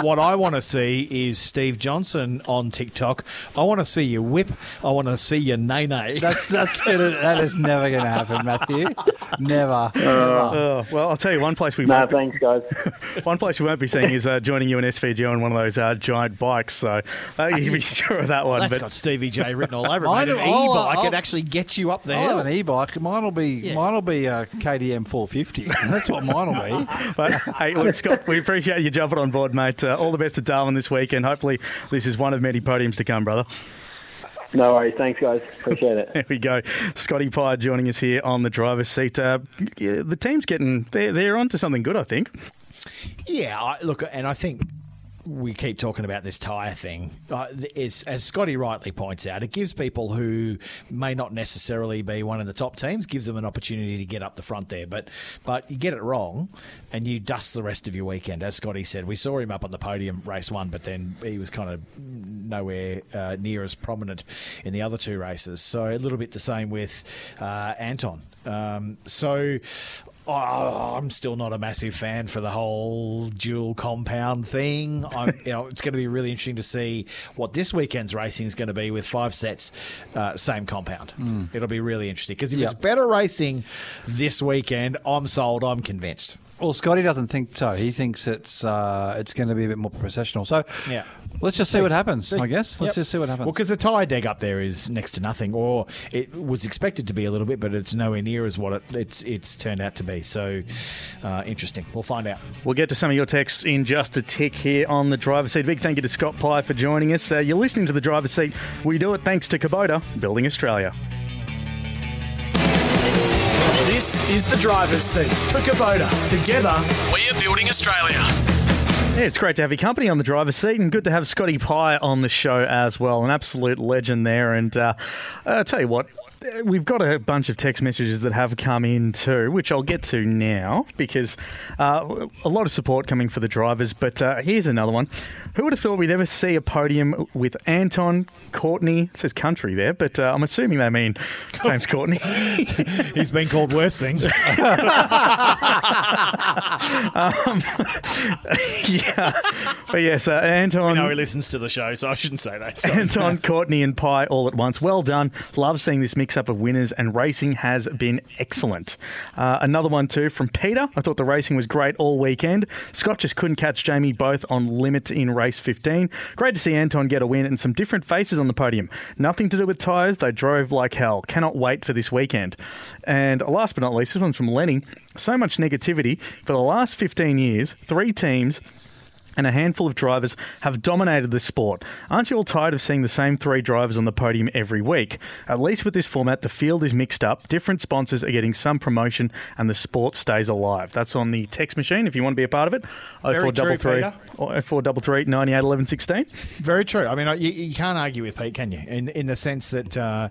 what 0.01 0.17
I 0.17 0.35
want 0.35 0.55
to 0.55 0.61
see 0.61 1.07
is 1.29 1.37
Steve 1.37 1.77
Johnson 1.77 2.41
on 2.47 2.71
TikTok. 2.71 3.23
I 3.55 3.63
want 3.63 3.79
to 3.79 3.85
see 3.85 4.03
you 4.03 4.23
whip. 4.23 4.49
I 4.83 4.89
want 4.91 5.07
to 5.07 5.17
see 5.17 5.37
you 5.37 5.57
nay 5.57 5.85
nay. 5.85 6.19
That's 6.19 6.47
that's 6.47 6.81
gonna, 6.81 7.09
that 7.09 7.39
is 7.39 7.48
never 7.57 7.89
going 7.89 8.03
to 8.03 8.09
happen, 8.09 8.45
Matthew. 8.45 8.85
Never. 9.39 9.91
never. 9.95 9.99
Oh, 10.05 10.85
well, 10.91 11.09
I'll 11.09 11.17
tell 11.17 11.31
you 11.31 11.39
one 11.39 11.55
place 11.55 11.77
we 11.77 11.85
No, 11.85 11.99
won't 11.99 12.09
be, 12.09 12.15
thanks, 12.15 12.37
guys. 12.39 13.23
one 13.23 13.37
place 13.37 13.59
we 13.59 13.65
won't 13.65 13.79
be 13.79 13.87
seeing 13.87 14.11
is 14.11 14.25
uh, 14.27 14.39
joining 14.39 14.69
you 14.69 14.77
in 14.77 14.85
SVG 14.85 15.29
on 15.29 15.41
one 15.41 15.51
of 15.51 15.57
those 15.57 15.77
uh, 15.77 15.95
giant 15.95 16.37
bikes. 16.39 16.75
So 16.75 17.01
uh, 17.37 17.45
you 17.47 17.63
can 17.65 17.73
be 17.73 17.79
sure 17.81 18.17
of 18.19 18.27
that 18.27 18.45
one. 18.45 18.61
That's 18.61 18.73
but 18.73 18.81
got 18.81 18.91
Stevie 18.91 19.29
J 19.29 19.53
written 19.55 19.75
all 19.75 19.91
over 19.91 20.05
it. 20.05 20.07
Mine 20.09 20.27
Mate, 20.27 20.33
an 20.37 20.39
I'll- 20.41 20.71
e-bike, 20.71 20.97
I'll- 20.99 21.05
it 21.07 21.13
actually 21.13 21.41
gets 21.43 21.77
you 21.77 21.91
up 21.91 22.07
I'll 22.07 22.13
have 22.13 22.37
there. 22.37 22.47
an 22.47 22.53
e-bike. 22.53 22.99
Mine 22.99 23.23
will 23.23 23.31
be 23.31 23.73
mine 23.73 23.93
will 23.93 24.01
be 24.01 24.25
a 24.25 24.45
KTM 24.57 25.07
450. 25.07 25.63
That's 25.89 26.09
what 26.09 26.23
mine 26.23 26.53
will 26.53 26.79
be. 26.79 26.87
But 27.15 27.41
hey, 27.57 27.73
look, 27.75 27.93
Scott, 27.93 28.27
we 28.27 28.39
appreciate 28.39 28.81
you 28.81 28.89
jumping 28.91 29.19
on 29.19 29.31
board, 29.31 29.53
mate. 29.53 29.83
Uh, 29.83 29.97
all 29.97 30.11
the 30.11 30.17
best 30.17 30.35
to 30.35 30.41
Darwin 30.41 30.73
this 30.73 30.89
weekend. 30.91 31.25
Hopefully, 31.25 31.59
this 31.91 32.05
is 32.05 32.17
one 32.17 32.33
of 32.33 32.41
many 32.41 32.61
podiums 32.61 32.95
to 32.97 33.03
come, 33.03 33.23
brother. 33.23 33.45
No 34.53 34.73
worries. 34.73 34.95
Thanks, 34.97 35.19
guys. 35.19 35.41
Appreciate 35.59 35.97
it. 35.97 36.09
There 36.13 36.25
we 36.27 36.39
go. 36.39 36.61
Scotty 36.95 37.29
Pye 37.29 37.55
joining 37.55 37.87
us 37.87 37.99
here 37.99 38.21
on 38.23 38.43
the 38.43 38.49
driver's 38.49 38.89
seat. 38.89 39.19
Uh, 39.19 39.39
yeah, 39.77 40.01
the 40.03 40.15
team's 40.15 40.45
getting 40.45 40.85
they're 40.91 41.11
they're 41.13 41.37
onto 41.37 41.57
something 41.57 41.83
good, 41.83 41.95
I 41.95 42.03
think. 42.03 42.31
Yeah, 43.27 43.61
I, 43.61 43.77
look, 43.81 44.03
and 44.11 44.25
I 44.25 44.33
think 44.33 44.61
we 45.29 45.53
keep 45.53 45.77
talking 45.77 46.05
about 46.05 46.23
this 46.23 46.39
tyre 46.39 46.73
thing. 46.73 47.15
Uh, 47.29 47.47
it's, 47.75 48.01
as 48.03 48.23
Scotty 48.23 48.57
rightly 48.57 48.91
points 48.91 49.27
out, 49.27 49.43
it 49.43 49.51
gives 49.51 49.73
people 49.73 50.11
who 50.11 50.57
may 50.89 51.13
not 51.13 51.31
necessarily 51.31 52.01
be 52.01 52.23
one 52.23 52.41
of 52.41 52.47
the 52.47 52.53
top 52.53 52.75
teams 52.75 53.05
gives 53.05 53.25
them 53.25 53.37
an 53.37 53.45
opportunity 53.45 53.97
to 53.97 54.05
get 54.05 54.23
up 54.23 54.35
the 54.35 54.41
front 54.41 54.69
there. 54.69 54.87
But 54.87 55.09
but 55.45 55.69
you 55.69 55.77
get 55.77 55.93
it 55.93 56.01
wrong, 56.01 56.49
and 56.91 57.07
you 57.07 57.19
dust 57.19 57.53
the 57.53 57.61
rest 57.61 57.87
of 57.87 57.95
your 57.95 58.05
weekend. 58.05 58.41
As 58.41 58.55
Scotty 58.55 58.83
said, 58.83 59.05
we 59.05 59.15
saw 59.15 59.37
him 59.37 59.51
up 59.51 59.63
on 59.63 59.71
the 59.71 59.77
podium 59.77 60.23
race 60.25 60.51
one, 60.51 60.69
but 60.69 60.83
then 60.83 61.15
he 61.23 61.37
was 61.37 61.49
kind 61.49 61.69
of 61.69 61.81
nowhere 61.97 63.01
uh, 63.13 63.37
near 63.39 63.63
as 63.63 63.75
prominent 63.75 64.23
in 64.65 64.73
the 64.73 64.81
other 64.81 64.97
two 64.97 65.19
races. 65.19 65.61
So 65.61 65.85
a 65.85 65.97
little 65.97 66.17
bit 66.17 66.31
the 66.31 66.39
same 66.39 66.69
with 66.69 67.03
uh, 67.39 67.75
Anton. 67.77 68.21
Um, 68.45 68.97
so 69.05 69.59
Oh, 70.31 70.95
I'm 70.97 71.09
still 71.09 71.35
not 71.35 71.53
a 71.53 71.57
massive 71.57 71.95
fan 71.95 72.27
for 72.27 72.41
the 72.41 72.49
whole 72.49 73.29
dual 73.29 73.73
compound 73.73 74.47
thing. 74.47 75.05
I'm, 75.15 75.33
you 75.45 75.51
know, 75.51 75.67
it's 75.67 75.81
going 75.81 75.93
to 75.93 75.97
be 75.97 76.07
really 76.07 76.31
interesting 76.31 76.55
to 76.57 76.63
see 76.63 77.05
what 77.35 77.53
this 77.53 77.73
weekend's 77.73 78.13
racing 78.15 78.45
is 78.47 78.55
going 78.55 78.67
to 78.67 78.73
be 78.73 78.91
with 78.91 79.05
five 79.05 79.33
sets, 79.33 79.71
uh, 80.15 80.35
same 80.37 80.65
compound. 80.65 81.13
It'll 81.53 81.67
be 81.67 81.79
really 81.79 82.09
interesting 82.09 82.35
because 82.35 82.53
if 82.53 82.59
Yep. 82.59 82.71
it's 82.71 82.81
better 82.81 83.07
racing 83.07 83.63
this 84.07 84.41
weekend, 84.41 84.97
I'm 85.05 85.27
sold. 85.27 85.63
I'm 85.63 85.81
convinced. 85.81 86.37
Well, 86.59 86.73
Scotty 86.73 87.01
doesn't 87.01 87.27
think 87.27 87.55
so. 87.55 87.71
He 87.73 87.91
thinks 87.91 88.27
it's 88.27 88.63
uh, 88.65 89.15
it's 89.17 89.33
going 89.33 89.47
to 89.49 89.55
be 89.55 89.65
a 89.65 89.67
bit 89.69 89.77
more 89.77 89.91
processional. 89.91 90.43
So 90.45 90.63
Yeah. 90.89 91.03
let's 91.41 91.55
just 91.57 91.71
see 91.71 91.79
what 91.79 91.91
happens. 91.91 92.33
I 92.33 92.47
guess 92.47 92.81
let's 92.81 92.91
Yep. 92.97 93.01
just 93.01 93.11
see 93.11 93.17
what 93.17 93.29
happens. 93.29 93.45
Well, 93.45 93.53
because 93.53 93.69
the 93.69 93.77
tyre 93.77 94.05
deg 94.05 94.25
up 94.25 94.39
there 94.39 94.59
is 94.59 94.89
next 94.89 95.11
to 95.11 95.21
nothing, 95.21 95.53
or 95.53 95.87
it 96.11 96.33
was 96.35 96.65
expected 96.65 97.07
to 97.07 97.13
be 97.13 97.23
a 97.25 97.31
little 97.31 97.47
bit, 97.47 97.59
but 97.61 97.73
it's 97.73 97.93
nowhere 97.93 98.21
near 98.21 98.45
as 98.45 98.57
what 98.57 98.73
it, 98.73 98.83
it's 98.91 99.21
it's 99.23 99.55
turned 99.55 99.79
out 99.79 99.95
to 99.95 100.03
be. 100.03 100.21
So 100.21 100.61
uh, 101.23 101.43
interesting. 101.45 101.85
We'll 101.93 102.03
find 102.03 102.27
out. 102.27 102.39
We'll 102.65 102.73
get 102.75 102.89
to 102.89 102.95
some 102.95 103.09
of 103.09 103.15
your 103.15 103.25
texts 103.25 103.63
in 103.63 103.85
just 103.85 104.17
a 104.17 104.21
tick 104.21 104.53
here 104.55 104.85
on 104.89 105.09
the 105.11 105.17
driver's 105.17 105.53
seat. 105.53 105.65
Big 105.65 105.79
thank 105.79 105.97
you 105.97 106.01
to 106.01 106.09
Scott 106.09 106.35
Pye 106.35 106.61
for 106.61 106.73
joining 106.73 107.13
us. 107.13 107.31
Uh, 107.31 107.37
you're 107.39 107.57
listening 107.57 107.85
to 107.85 107.93
the 107.93 108.01
driver's 108.01 108.31
seat. 108.31 108.53
We 108.83 108.97
do 108.97 109.13
it 109.13 109.23
thanks 109.23 109.47
to 109.49 109.59
Kubota, 109.59 110.01
Building 110.19 110.45
Australia. 110.45 110.93
This 113.85 114.29
is 114.29 114.49
the 114.49 114.57
driver's 114.57 115.03
seat 115.03 115.27
for 115.27 115.59
Kubota. 115.59 116.07
Together, 116.29 116.75
We 117.13 117.29
are 117.29 117.41
building 117.41 117.69
Australia. 117.69 118.17
Yeah, 119.15 119.25
it's 119.25 119.37
great 119.37 119.55
to 119.55 119.61
have 119.63 119.71
your 119.71 119.77
company 119.77 120.07
on 120.09 120.17
the 120.17 120.23
driver's 120.23 120.55
seat, 120.55 120.79
and 120.79 120.91
good 120.91 121.03
to 121.05 121.11
have 121.11 121.27
Scotty 121.27 121.57
Pye 121.57 121.97
on 121.97 122.21
the 122.21 122.29
show 122.29 122.59
as 122.59 122.99
well. 122.99 123.23
An 123.23 123.31
absolute 123.31 123.79
legend 123.79 124.27
there. 124.27 124.53
And 124.53 124.75
uh, 124.77 124.93
I'll 125.45 125.63
tell 125.63 125.79
you 125.79 125.87
what, 125.87 126.07
we've 126.63 126.85
got 126.85 127.01
a 127.01 127.19
bunch 127.19 127.49
of 127.49 127.57
text 127.57 127.81
messages 127.81 128.21
that 128.21 128.33
have 128.33 128.57
come 128.57 128.85
in 128.85 129.11
too, 129.11 129.51
which 129.51 129.71
I'll 129.71 129.83
get 129.83 130.03
to 130.03 130.23
now 130.25 130.85
because 130.97 131.37
uh, 131.79 132.27
a 132.43 132.49
lot 132.49 132.63
of 132.63 132.71
support 132.71 133.07
coming 133.07 133.29
for 133.29 133.39
the 133.39 133.47
drivers. 133.47 133.93
But 133.93 134.21
uh, 134.21 134.41
here's 134.41 134.67
another 134.67 134.91
one. 134.91 135.07
Who 135.55 135.63
would 135.63 135.73
have 135.73 135.79
thought 135.79 135.97
we'd 135.97 136.11
ever 136.11 136.25
see 136.25 136.55
a 136.55 136.61
podium 136.61 137.27
with 137.33 137.57
Anton, 137.65 138.27
Courtney? 138.51 139.03
It 139.03 139.17
says 139.17 139.33
country 139.33 139.73
there, 139.73 139.93
but 139.93 140.19
uh, 140.19 140.31
I'm 140.33 140.43
assuming 140.43 140.79
they 140.79 140.89
mean 140.89 141.15
James 141.63 141.85
Courtney. 141.85 142.17
He's 143.13 143.31
been 143.31 143.49
called 143.49 143.73
worse 143.73 143.97
things. 143.97 144.25
um, 144.25 144.31
yeah. 148.85 149.33
But 149.91 150.01
yes, 150.01 150.27
uh, 150.27 150.39
Anton. 150.43 150.95
no, 150.95 151.09
he 151.09 151.15
listens 151.15 151.47
to 151.49 151.59
the 151.59 151.69
show, 151.69 151.93
so 151.95 152.09
I 152.09 152.13
shouldn't 152.13 152.39
say 152.39 152.57
that. 152.57 152.79
So- 152.79 152.89
Anton, 152.89 153.37
Courtney, 153.39 153.83
and 153.83 153.95
Pye 153.95 154.25
all 154.27 154.47
at 154.47 154.55
once. 154.55 154.81
Well 154.81 155.01
done. 155.01 155.31
Love 155.55 155.81
seeing 155.81 156.01
this 156.01 156.15
mix 156.15 156.28
up 156.37 156.49
of 156.49 156.59
winners, 156.59 156.91
and 156.93 157.15
racing 157.15 157.53
has 157.53 157.87
been 157.89 158.21
excellent. 158.39 158.97
Uh, 159.37 159.59
another 159.61 159.89
one, 159.89 160.07
too, 160.07 160.29
from 160.29 160.49
Peter. 160.49 160.87
I 160.95 161.01
thought 161.01 161.17
the 161.17 161.25
racing 161.25 161.55
was 161.55 161.67
great 161.67 161.95
all 161.97 162.19
weekend. 162.19 162.65
Scott 162.91 163.19
just 163.19 163.35
couldn't 163.35 163.57
catch 163.57 163.83
Jamie 163.83 164.13
both 164.13 164.45
on 164.49 164.67
limits 164.67 165.11
in 165.11 165.31
race 165.31 165.59
15. 165.59 166.09
Great 166.35 166.55
to 166.55 166.61
see 166.61 166.75
Anton 166.75 167.07
get 167.07 167.21
a 167.21 167.27
win 167.27 167.45
and 167.45 167.59
some 167.59 167.73
different 167.73 168.05
faces 168.05 168.39
on 168.39 168.47
the 168.47 168.53
podium. 168.53 168.89
Nothing 169.17 169.49
to 169.49 169.57
do 169.57 169.65
with 169.65 169.77
tyres, 169.77 170.17
they 170.17 170.31
drove 170.31 170.71
like 170.71 170.93
hell. 170.93 171.21
Cannot 171.23 171.55
wait 171.55 171.85
for 171.85 171.93
this 171.93 172.11
weekend. 172.11 172.55
And 173.03 173.41
last 173.41 173.75
but 173.75 173.81
not 173.81 173.93
least, 173.93 174.13
this 174.13 174.21
one's 174.21 174.37
from 174.37 174.47
Lenny. 174.47 174.81
So 175.15 175.37
much 175.37 175.57
negativity. 175.57 176.19
For 176.45 176.53
the 176.53 176.59
last 176.59 176.95
15 176.95 177.37
years, 177.37 177.75
three 177.85 178.13
teams 178.13 178.61
and 179.37 179.47
a 179.47 179.51
handful 179.51 179.87
of 179.87 179.95
drivers 179.95 180.35
have 180.61 180.81
dominated 180.81 181.31
the 181.31 181.39
sport. 181.39 181.83
Aren't 182.09 182.29
you 182.29 182.37
all 182.37 182.43
tired 182.43 182.73
of 182.73 182.81
seeing 182.81 183.01
the 183.01 183.09
same 183.09 183.37
three 183.37 183.61
drivers 183.61 183.97
on 183.97 184.05
the 184.05 184.11
podium 184.11 184.49
every 184.53 184.81
week? 184.81 185.19
At 185.47 185.59
least 185.59 185.85
with 185.85 185.93
this 185.93 186.05
format, 186.05 186.41
the 186.41 186.49
field 186.49 186.83
is 186.83 186.93
mixed 186.93 187.23
up, 187.23 187.47
different 187.47 187.81
sponsors 187.81 188.23
are 188.23 188.31
getting 188.31 188.53
some 188.53 188.79
promotion, 188.79 189.31
and 189.57 189.69
the 189.69 189.73
sport 189.73 190.15
stays 190.15 190.49
alive. 190.49 190.91
That's 190.93 191.15
on 191.15 191.31
the 191.31 191.45
text 191.47 191.77
machine 191.77 192.07
if 192.07 192.15
you 192.15 192.23
want 192.23 192.33
to 192.33 192.37
be 192.37 192.43
a 192.43 192.49
part 192.49 192.67
of 192.67 192.73
it. 192.73 192.83
Very 193.23 193.51
true, 193.51 193.77
0433 193.77 193.93
Peter. 193.95 194.13
or 194.37 194.61
0433 194.61 195.25
98 195.25 195.57
11 195.57 195.87
16. 195.87 196.25
Very 196.59 196.85
true. 196.85 197.07
I 197.07 197.15
mean, 197.15 197.27
you, 197.39 197.51
you 197.51 197.75
can't 197.75 197.97
argue 197.97 198.23
with 198.23 198.37
Pete, 198.37 198.53
can 198.53 198.71
you? 198.71 198.81
In 198.87 199.09
in 199.09 199.25
the 199.25 199.35
sense 199.35 199.71
that, 199.71 199.97
uh, 199.97 200.29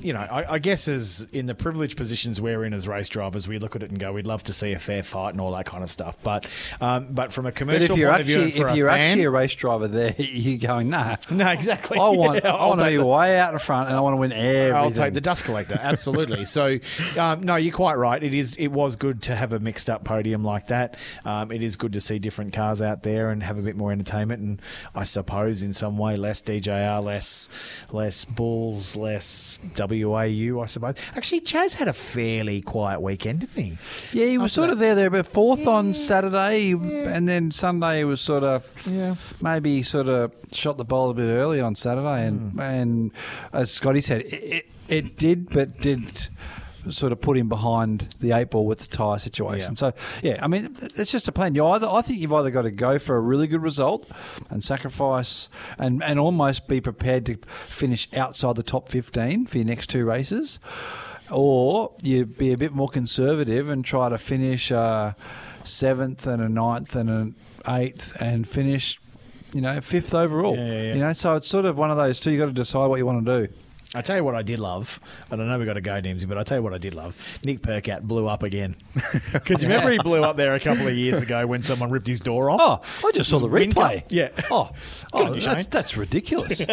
you 0.00 0.12
know, 0.12 0.20
I, 0.20 0.54
I 0.54 0.58
guess 0.58 0.88
as 0.88 1.26
in 1.32 1.46
the 1.46 1.54
privileged 1.54 1.96
positions 1.96 2.40
we're 2.40 2.64
in 2.64 2.72
as 2.72 2.88
race 2.88 3.08
drivers, 3.08 3.48
we 3.48 3.58
look 3.58 3.76
at 3.76 3.82
it 3.82 3.90
and 3.90 3.98
go, 3.98 4.12
we'd 4.12 4.26
love 4.26 4.42
to 4.44 4.52
see 4.52 4.72
a 4.72 4.78
fair 4.78 5.02
fight 5.02 5.30
and 5.30 5.40
all 5.40 5.52
that 5.52 5.66
kind 5.66 5.82
of 5.82 5.90
stuff. 5.90 6.16
But 6.22 6.50
um, 6.80 7.08
but 7.10 7.32
from 7.32 7.46
a 7.46 7.48
but 7.48 7.56
commercial 7.56 7.96
if 7.96 7.98
you're 8.10 8.16
point 8.16 8.20
of 8.20 8.26
view, 8.26 8.40
actually 8.44 8.70
if 8.70 8.76
you're 8.76 8.88
fan, 8.88 9.00
actually 9.00 9.24
a 9.24 9.30
race 9.30 9.54
driver 9.54 9.88
there, 9.88 10.14
you're 10.18 10.58
going 10.58 10.90
nah. 10.90 11.16
no, 11.30 11.48
exactly. 11.48 11.98
I 11.98 12.08
want 12.08 12.40
Yeah, 12.44 12.54
I 12.54 12.66
want 12.66 12.80
to 12.80 12.86
be 12.86 12.96
the- 12.96 13.04
way 13.04 13.38
out 13.38 13.52
in 13.52 13.58
front, 13.58 13.88
and 13.88 13.96
I 13.96 14.00
want 14.00 14.14
to 14.14 14.16
win 14.18 14.32
everything. 14.32 14.74
I'll 14.74 14.90
take 14.90 15.14
the 15.14 15.20
dust 15.20 15.44
collector, 15.44 15.78
absolutely. 15.80 16.44
so, 16.44 16.78
um, 17.18 17.42
no, 17.42 17.56
you're 17.56 17.74
quite 17.74 17.94
right. 17.94 18.22
It 18.22 18.34
is. 18.34 18.54
It 18.56 18.68
was 18.68 18.96
good 18.96 19.22
to 19.22 19.36
have 19.36 19.52
a 19.52 19.58
mixed 19.60 19.90
up 19.90 20.04
podium 20.04 20.44
like 20.44 20.68
that. 20.68 20.96
Um, 21.24 21.50
it 21.52 21.62
is 21.62 21.76
good 21.76 21.92
to 21.94 22.00
see 22.00 22.18
different 22.18 22.52
cars 22.52 22.80
out 22.80 23.02
there 23.02 23.30
and 23.30 23.42
have 23.42 23.58
a 23.58 23.62
bit 23.62 23.76
more 23.76 23.92
entertainment. 23.92 24.42
And 24.42 24.62
I 24.94 25.02
suppose 25.02 25.62
in 25.62 25.72
some 25.72 25.98
way 25.98 26.16
less 26.16 26.40
DJR, 26.40 27.02
less 27.02 27.48
less 27.90 28.24
bulls, 28.24 28.96
less 28.96 29.58
WAU. 29.76 30.60
I 30.60 30.66
suppose. 30.66 30.94
Actually, 31.14 31.40
Chaz 31.42 31.74
had 31.74 31.88
a 31.88 31.92
fairly 31.92 32.60
quiet 32.60 33.00
weekend, 33.00 33.40
didn't 33.40 33.62
he? 33.62 33.78
Yeah, 34.12 34.26
he 34.26 34.38
was 34.38 34.52
After 34.52 34.54
sort 34.54 34.66
that. 34.68 34.72
of 34.74 34.78
there, 34.78 34.94
there, 34.94 35.10
but 35.10 35.26
fourth 35.26 35.66
on 35.66 35.92
Saturday, 35.92 36.72
and 36.72 37.28
then 37.28 37.50
Sunday 37.50 37.99
was 38.04 38.20
sort 38.20 38.42
of, 38.44 38.64
Yeah. 38.86 39.14
maybe 39.40 39.82
sort 39.82 40.08
of 40.08 40.32
shot 40.52 40.76
the 40.78 40.84
ball 40.84 41.10
a 41.10 41.14
bit 41.14 41.30
early 41.30 41.60
on 41.60 41.74
Saturday, 41.74 42.26
and 42.26 42.52
Hmm. 42.52 42.60
and 42.60 43.10
as 43.52 43.70
Scotty 43.70 44.00
said, 44.00 44.22
it, 44.22 44.32
it, 44.32 44.66
it 44.88 45.16
did, 45.16 45.50
but 45.50 45.80
did 45.80 46.28
sort 46.88 47.12
of 47.12 47.20
put 47.20 47.36
him 47.36 47.46
behind 47.46 48.08
the 48.20 48.32
eight 48.32 48.48
ball 48.50 48.64
with 48.64 48.78
the 48.78 48.88
tyre 48.88 49.18
situation. 49.18 49.72
Yeah. 49.72 49.78
So 49.78 49.92
yeah, 50.22 50.38
I 50.42 50.48
mean, 50.48 50.74
it's 50.96 51.12
just 51.12 51.28
a 51.28 51.32
plan. 51.32 51.54
You 51.54 51.66
either 51.66 51.86
I 51.86 52.00
think 52.00 52.20
you've 52.20 52.32
either 52.32 52.50
got 52.50 52.62
to 52.62 52.70
go 52.70 52.98
for 52.98 53.16
a 53.16 53.20
really 53.20 53.46
good 53.46 53.62
result 53.62 54.06
and 54.48 54.64
sacrifice 54.64 55.50
and 55.78 56.02
and 56.02 56.18
almost 56.18 56.68
be 56.68 56.80
prepared 56.80 57.26
to 57.26 57.36
finish 57.68 58.08
outside 58.16 58.56
the 58.56 58.62
top 58.62 58.88
fifteen 58.88 59.44
for 59.44 59.58
your 59.58 59.66
next 59.66 59.90
two 59.90 60.06
races 60.06 60.58
or 61.30 61.92
you 62.02 62.24
be 62.26 62.50
a 62.52 62.56
bit 62.56 62.72
more 62.72 62.88
conservative 62.88 63.68
and 63.70 63.84
try 63.84 64.08
to 64.08 64.16
finish 64.18 64.72
uh, 64.72 65.12
seventh 65.62 66.26
and 66.26 66.42
a 66.42 66.48
ninth 66.48 66.96
and 66.96 67.10
an 67.10 67.34
eighth 67.68 68.16
and 68.20 68.46
finish, 68.46 69.00
you 69.52 69.60
know, 69.60 69.80
fifth 69.80 70.14
overall. 70.14 70.56
Yeah, 70.56 70.66
yeah, 70.66 70.82
yeah. 70.82 70.94
You 70.94 71.00
know, 71.00 71.12
so 71.12 71.34
it's 71.36 71.48
sort 71.48 71.64
of 71.64 71.76
one 71.76 71.90
of 71.90 71.96
those 71.96 72.20
two. 72.20 72.30
You 72.30 72.38
got 72.38 72.46
to 72.46 72.52
decide 72.52 72.86
what 72.86 72.96
you 72.96 73.06
want 73.06 73.24
to 73.26 73.46
do. 73.46 73.52
I 73.92 74.02
tell 74.02 74.16
you 74.16 74.22
what 74.22 74.36
I 74.36 74.42
did 74.42 74.60
love, 74.60 75.00
and 75.32 75.42
I 75.42 75.46
know 75.46 75.58
we 75.58 75.64
got 75.64 75.72
to 75.72 75.80
go, 75.80 76.00
Nimsy, 76.00 76.28
but 76.28 76.38
I 76.38 76.44
tell 76.44 76.58
you 76.58 76.62
what 76.62 76.72
I 76.72 76.78
did 76.78 76.94
love. 76.94 77.16
Nick 77.42 77.60
Percat 77.60 78.02
blew 78.02 78.28
up 78.28 78.44
again 78.44 78.76
because 79.32 79.64
remember 79.64 79.90
he 79.90 79.98
blew 79.98 80.22
up 80.22 80.36
there 80.36 80.54
a 80.54 80.60
couple 80.60 80.86
of 80.86 80.96
years 80.96 81.20
ago 81.20 81.44
when 81.44 81.64
someone 81.64 81.90
ripped 81.90 82.06
his 82.06 82.20
door 82.20 82.50
off. 82.50 83.00
Oh, 83.02 83.08
I 83.08 83.10
just 83.10 83.28
saw 83.28 83.40
the 83.40 83.48
Wind 83.48 83.74
replay. 83.74 84.04
Yeah. 84.08 84.28
Oh, 84.48 84.70
oh 85.12 85.26
on 85.26 85.34
you, 85.34 85.40
that's, 85.40 85.66
that's 85.66 85.96
ridiculous. 85.96 86.62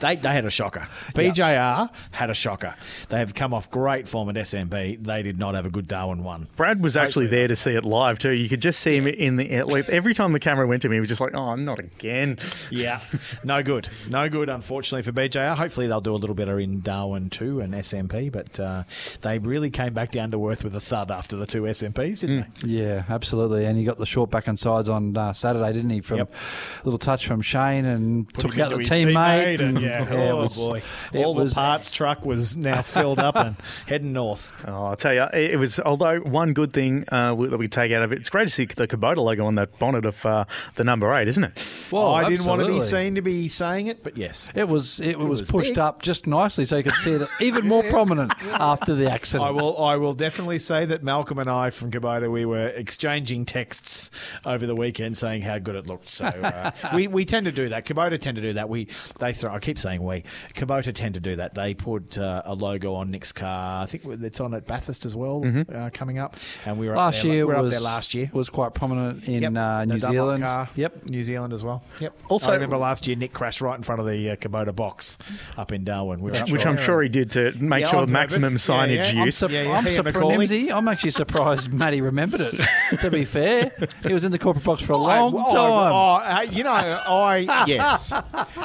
They, 0.00 0.16
they 0.16 0.28
had 0.28 0.44
a 0.44 0.50
shocker. 0.50 0.86
BJR 1.14 1.90
had 2.12 2.30
a 2.30 2.34
shocker. 2.34 2.74
They 3.08 3.18
have 3.18 3.34
come 3.34 3.52
off 3.52 3.70
great 3.70 4.06
form 4.06 4.28
at 4.28 4.36
SMP. 4.36 5.02
They 5.02 5.22
did 5.22 5.38
not 5.38 5.54
have 5.54 5.66
a 5.66 5.70
good 5.70 5.88
Darwin 5.88 6.22
one. 6.22 6.46
Brad 6.56 6.82
was 6.82 6.96
actually 6.96 7.26
there 7.26 7.48
to 7.48 7.56
see 7.56 7.72
it 7.72 7.84
live 7.84 8.18
too. 8.18 8.34
You 8.34 8.48
could 8.48 8.62
just 8.62 8.80
see 8.80 8.96
him 8.96 9.06
in 9.06 9.36
the 9.36 9.62
like, 9.62 9.88
every 9.88 10.14
time 10.14 10.32
the 10.32 10.40
camera 10.40 10.66
went 10.66 10.82
to 10.82 10.88
me, 10.88 10.96
he 10.96 11.00
was 11.00 11.08
just 11.08 11.20
like, 11.20 11.34
"Oh, 11.34 11.54
not 11.56 11.80
again." 11.80 12.38
Yeah, 12.70 13.00
no 13.44 13.62
good, 13.62 13.88
no 14.08 14.28
good. 14.28 14.48
Unfortunately 14.48 15.02
for 15.02 15.12
BJR. 15.12 15.47
Hopefully 15.54 15.86
they'll 15.86 16.00
do 16.00 16.14
a 16.14 16.16
little 16.16 16.34
better 16.34 16.58
in 16.60 16.80
Darwin 16.80 17.30
too 17.30 17.60
and 17.60 17.74
SMP. 17.74 18.30
But 18.30 18.58
uh, 18.60 18.84
they 19.22 19.38
really 19.38 19.70
came 19.70 19.92
back 19.94 20.10
down 20.10 20.30
to 20.32 20.48
earth 20.48 20.64
with 20.64 20.74
a 20.76 20.80
thud 20.80 21.10
after 21.10 21.36
the 21.36 21.46
two 21.46 21.62
SMPs, 21.62 22.20
didn't 22.20 22.46
they? 22.62 22.68
yeah, 22.68 23.04
absolutely. 23.08 23.64
And 23.64 23.76
he 23.78 23.84
got 23.84 23.98
the 23.98 24.06
short 24.06 24.30
back 24.30 24.48
and 24.48 24.58
sides 24.58 24.88
on 24.88 25.16
uh, 25.16 25.32
Saturday, 25.32 25.72
didn't 25.72 25.90
he? 25.90 26.00
From 26.00 26.18
Yep. 26.18 26.34
a 26.34 26.84
little 26.84 26.98
touch 26.98 27.26
from 27.26 27.42
Shane 27.42 27.84
and 27.84 28.28
Put 28.32 28.42
took 28.42 28.58
out 28.58 28.70
the 28.70 28.76
into 28.78 28.94
his 28.94 29.04
teammate. 29.04 29.60
and 29.60 29.80
yeah, 29.80 30.02
it 30.12 30.30
oh 30.30 30.42
was- 30.42 30.56
boy, 30.66 30.82
all 31.16 31.34
was- 31.34 31.54
the 31.54 31.60
parts 31.60 31.90
truck 31.90 32.24
was 32.24 32.56
now 32.56 32.82
filled 32.82 33.18
up 33.18 33.36
and 33.36 33.56
heading 33.86 34.12
north. 34.12 34.52
Oh, 34.66 34.86
I'll 34.86 34.96
tell 34.96 35.14
you, 35.14 35.22
it 35.32 35.52
it 35.52 35.56
was. 35.58 35.78
Although 35.80 36.20
one 36.20 36.52
good 36.52 36.72
thing 36.72 37.04
uh, 37.10 37.34
that 37.34 37.56
we 37.58 37.68
take 37.68 37.92
out 37.92 38.02
of 38.02 38.12
it, 38.12 38.18
it's 38.18 38.30
great 38.30 38.44
to 38.44 38.50
see 38.50 38.64
the 38.66 38.86
Kubota 38.88 39.16
logo 39.18 39.46
on 39.46 39.54
that 39.56 39.78
bonnet 39.78 40.04
of 40.04 40.24
uh, 40.26 40.44
the 40.76 40.84
number 40.84 41.12
eight, 41.14 41.28
isn't 41.28 41.44
it? 41.44 41.64
Well, 41.90 42.08
I 42.14 42.28
didn't 42.28 42.46
want 42.46 42.60
to 42.62 42.68
be 42.68 42.80
seen 42.80 43.14
to 43.14 43.22
be 43.22 43.48
saying 43.48 43.86
it, 43.86 44.02
but 44.02 44.16
yes. 44.16 44.48
It 44.54 44.68
was 44.68 45.00
it, 45.00 45.18
was, 45.18 45.37
was 45.40 45.50
pushed 45.50 45.70
big. 45.70 45.78
up 45.78 46.02
just 46.02 46.26
nicely 46.26 46.64
so 46.64 46.76
you 46.76 46.82
could 46.82 46.94
see 46.94 47.12
it 47.12 47.28
even 47.40 47.66
more 47.66 47.82
prominent 47.84 48.32
after 48.52 48.94
the 48.94 49.10
accident. 49.10 49.46
I 49.48 49.50
will. 49.50 49.82
I 49.82 49.96
will 49.96 50.14
definitely 50.14 50.58
say 50.58 50.84
that 50.86 51.02
Malcolm 51.02 51.38
and 51.38 51.48
I 51.50 51.70
from 51.70 51.90
Kubota 51.90 52.30
we 52.30 52.44
were 52.44 52.68
exchanging 52.68 53.44
texts 53.46 54.10
over 54.44 54.66
the 54.66 54.74
weekend 54.74 55.16
saying 55.18 55.42
how 55.42 55.58
good 55.58 55.74
it 55.76 55.86
looked. 55.86 56.08
So 56.08 56.26
uh, 56.26 56.70
we, 56.94 57.06
we 57.08 57.24
tend 57.24 57.46
to 57.46 57.52
do 57.52 57.68
that. 57.70 57.84
Kubota 57.84 58.18
tend 58.20 58.36
to 58.36 58.42
do 58.42 58.52
that. 58.54 58.68
We 58.68 58.88
they 59.18 59.32
throw. 59.32 59.52
I 59.52 59.58
keep 59.58 59.78
saying 59.78 60.02
we. 60.02 60.24
Kubota 60.54 60.94
tend 60.94 61.14
to 61.14 61.20
do 61.20 61.36
that. 61.36 61.54
They 61.54 61.74
put 61.74 62.18
uh, 62.18 62.42
a 62.44 62.54
logo 62.54 62.94
on 62.94 63.10
Nick's 63.10 63.32
car. 63.32 63.82
I 63.82 63.86
think 63.86 64.04
it's 64.22 64.40
on 64.40 64.54
at 64.54 64.66
Bathurst 64.66 65.04
as 65.06 65.14
well 65.16 65.44
uh, 65.72 65.90
coming 65.92 66.18
up. 66.18 66.36
And 66.66 66.78
we 66.78 66.88
were 66.88 66.96
last 66.96 67.18
up 67.18 67.22
there, 67.24 67.32
year 67.32 67.46
we 67.46 67.54
were 67.54 67.62
was 67.62 67.72
up 67.74 67.80
there 67.80 67.84
last 67.90 68.14
year. 68.14 68.30
was 68.32 68.50
quite 68.50 68.74
prominent 68.74 69.28
in 69.28 69.42
Yep. 69.42 69.56
uh, 69.56 69.84
New 69.84 69.98
Dunlop 69.98 70.12
Zealand. 70.12 70.44
car. 70.44 70.68
Yep. 70.76 71.06
New 71.06 71.24
Zealand 71.24 71.52
as 71.52 71.64
well. 71.64 71.82
Yep. 72.00 72.14
Also- 72.28 72.50
I 72.50 72.54
remember 72.54 72.76
last 72.76 73.06
year 73.06 73.16
Nick 73.16 73.32
crashed 73.32 73.60
right 73.60 73.76
in 73.76 73.82
front 73.82 74.00
of 74.00 74.06
the 74.06 74.30
uh, 74.30 74.36
Kubota 74.36 74.74
box 74.74 75.18
up 75.56 75.72
in 75.72 75.84
Darwin. 75.84 76.20
We 76.20 76.30
were 76.30 76.36
up 76.36 76.50
Which 76.50 76.62
there. 76.62 76.70
I'm 76.72 76.78
sure 76.78 77.02
he 77.02 77.08
did 77.08 77.30
to 77.32 77.52
make 77.52 77.82
Yeah, 77.82 77.88
sure 77.90 78.00
on 78.00 78.12
maximum 78.12 78.50
purpose. 78.50 78.68
Yeah, 78.68 78.86
signage 78.86 79.14
yeah. 79.14 79.20
I'm 79.20 79.26
use. 79.26 79.42
Yeah, 79.42 79.48
yeah, 79.48 79.72
I'm 79.72 79.84
he 79.84 79.90
surprised. 79.92 80.52
I'm 80.72 80.88
actually 80.88 81.10
surprised 81.10 81.72
Matty 81.72 82.00
remembered 82.00 82.40
it. 82.40 83.00
to 83.00 83.10
be 83.10 83.24
fair, 83.24 83.72
he 84.06 84.14
was 84.14 84.24
in 84.24 84.32
the 84.32 84.38
corporate 84.38 84.64
box 84.64 84.82
for 84.82 84.92
a 84.92 84.96
long 84.96 85.34
oh, 85.34 85.52
time. 85.52 85.92
Oh, 85.92 86.38
uh, 86.38 86.46
you 86.50 86.64
know, 86.64 86.70
I 86.72 87.64
yes, 87.66 88.12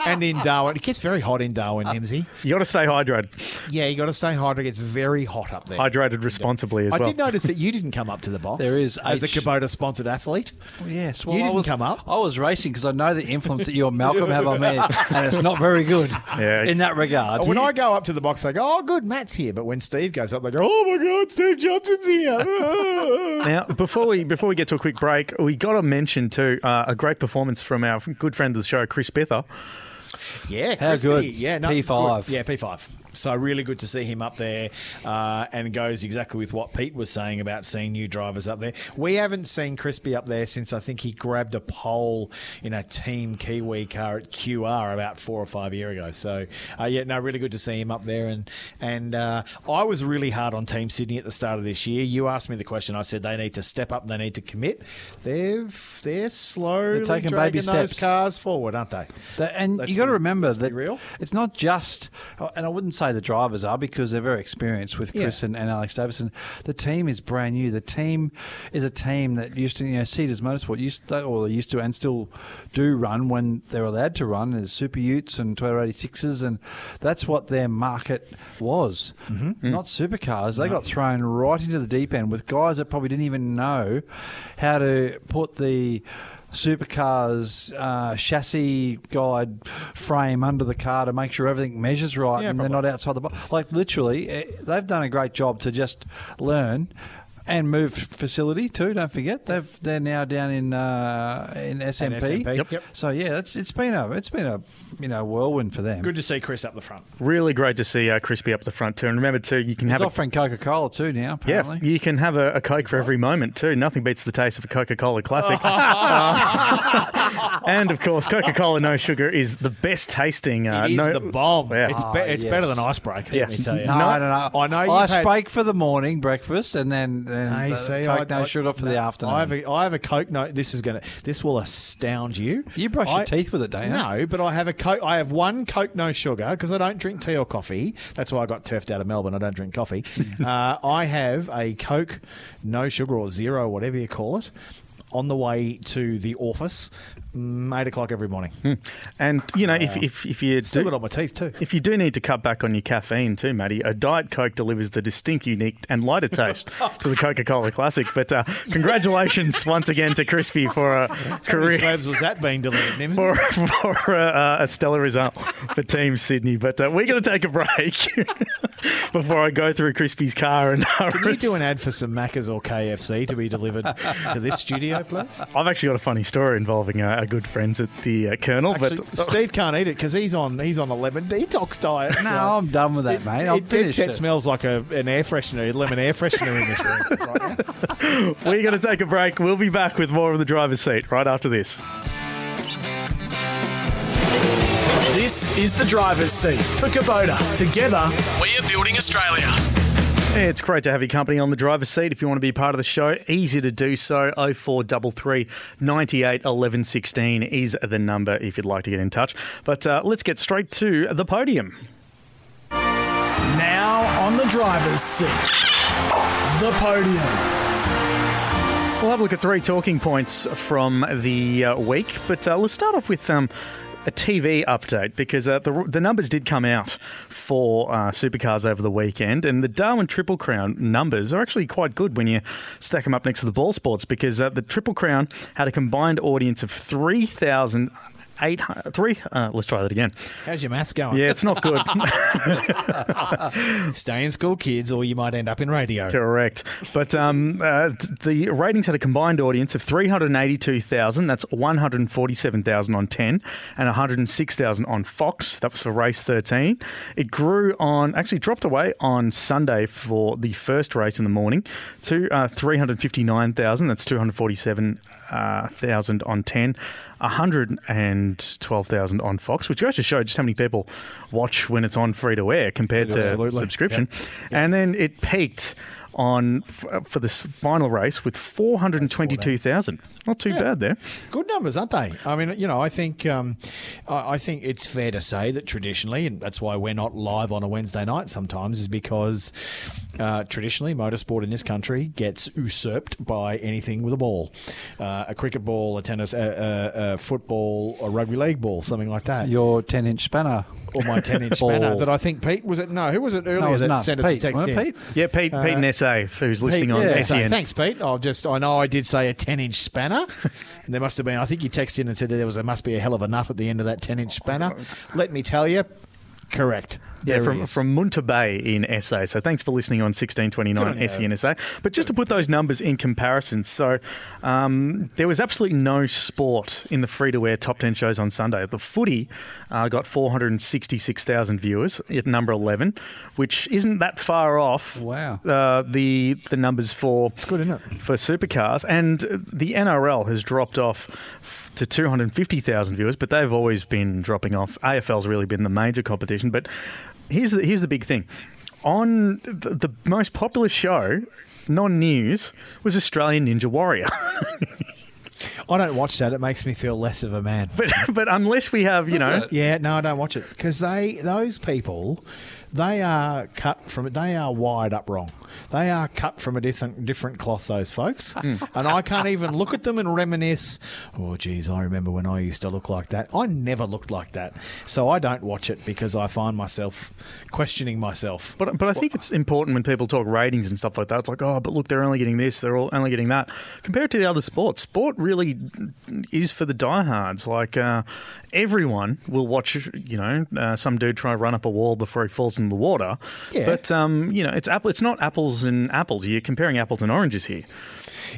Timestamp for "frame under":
89.96-90.64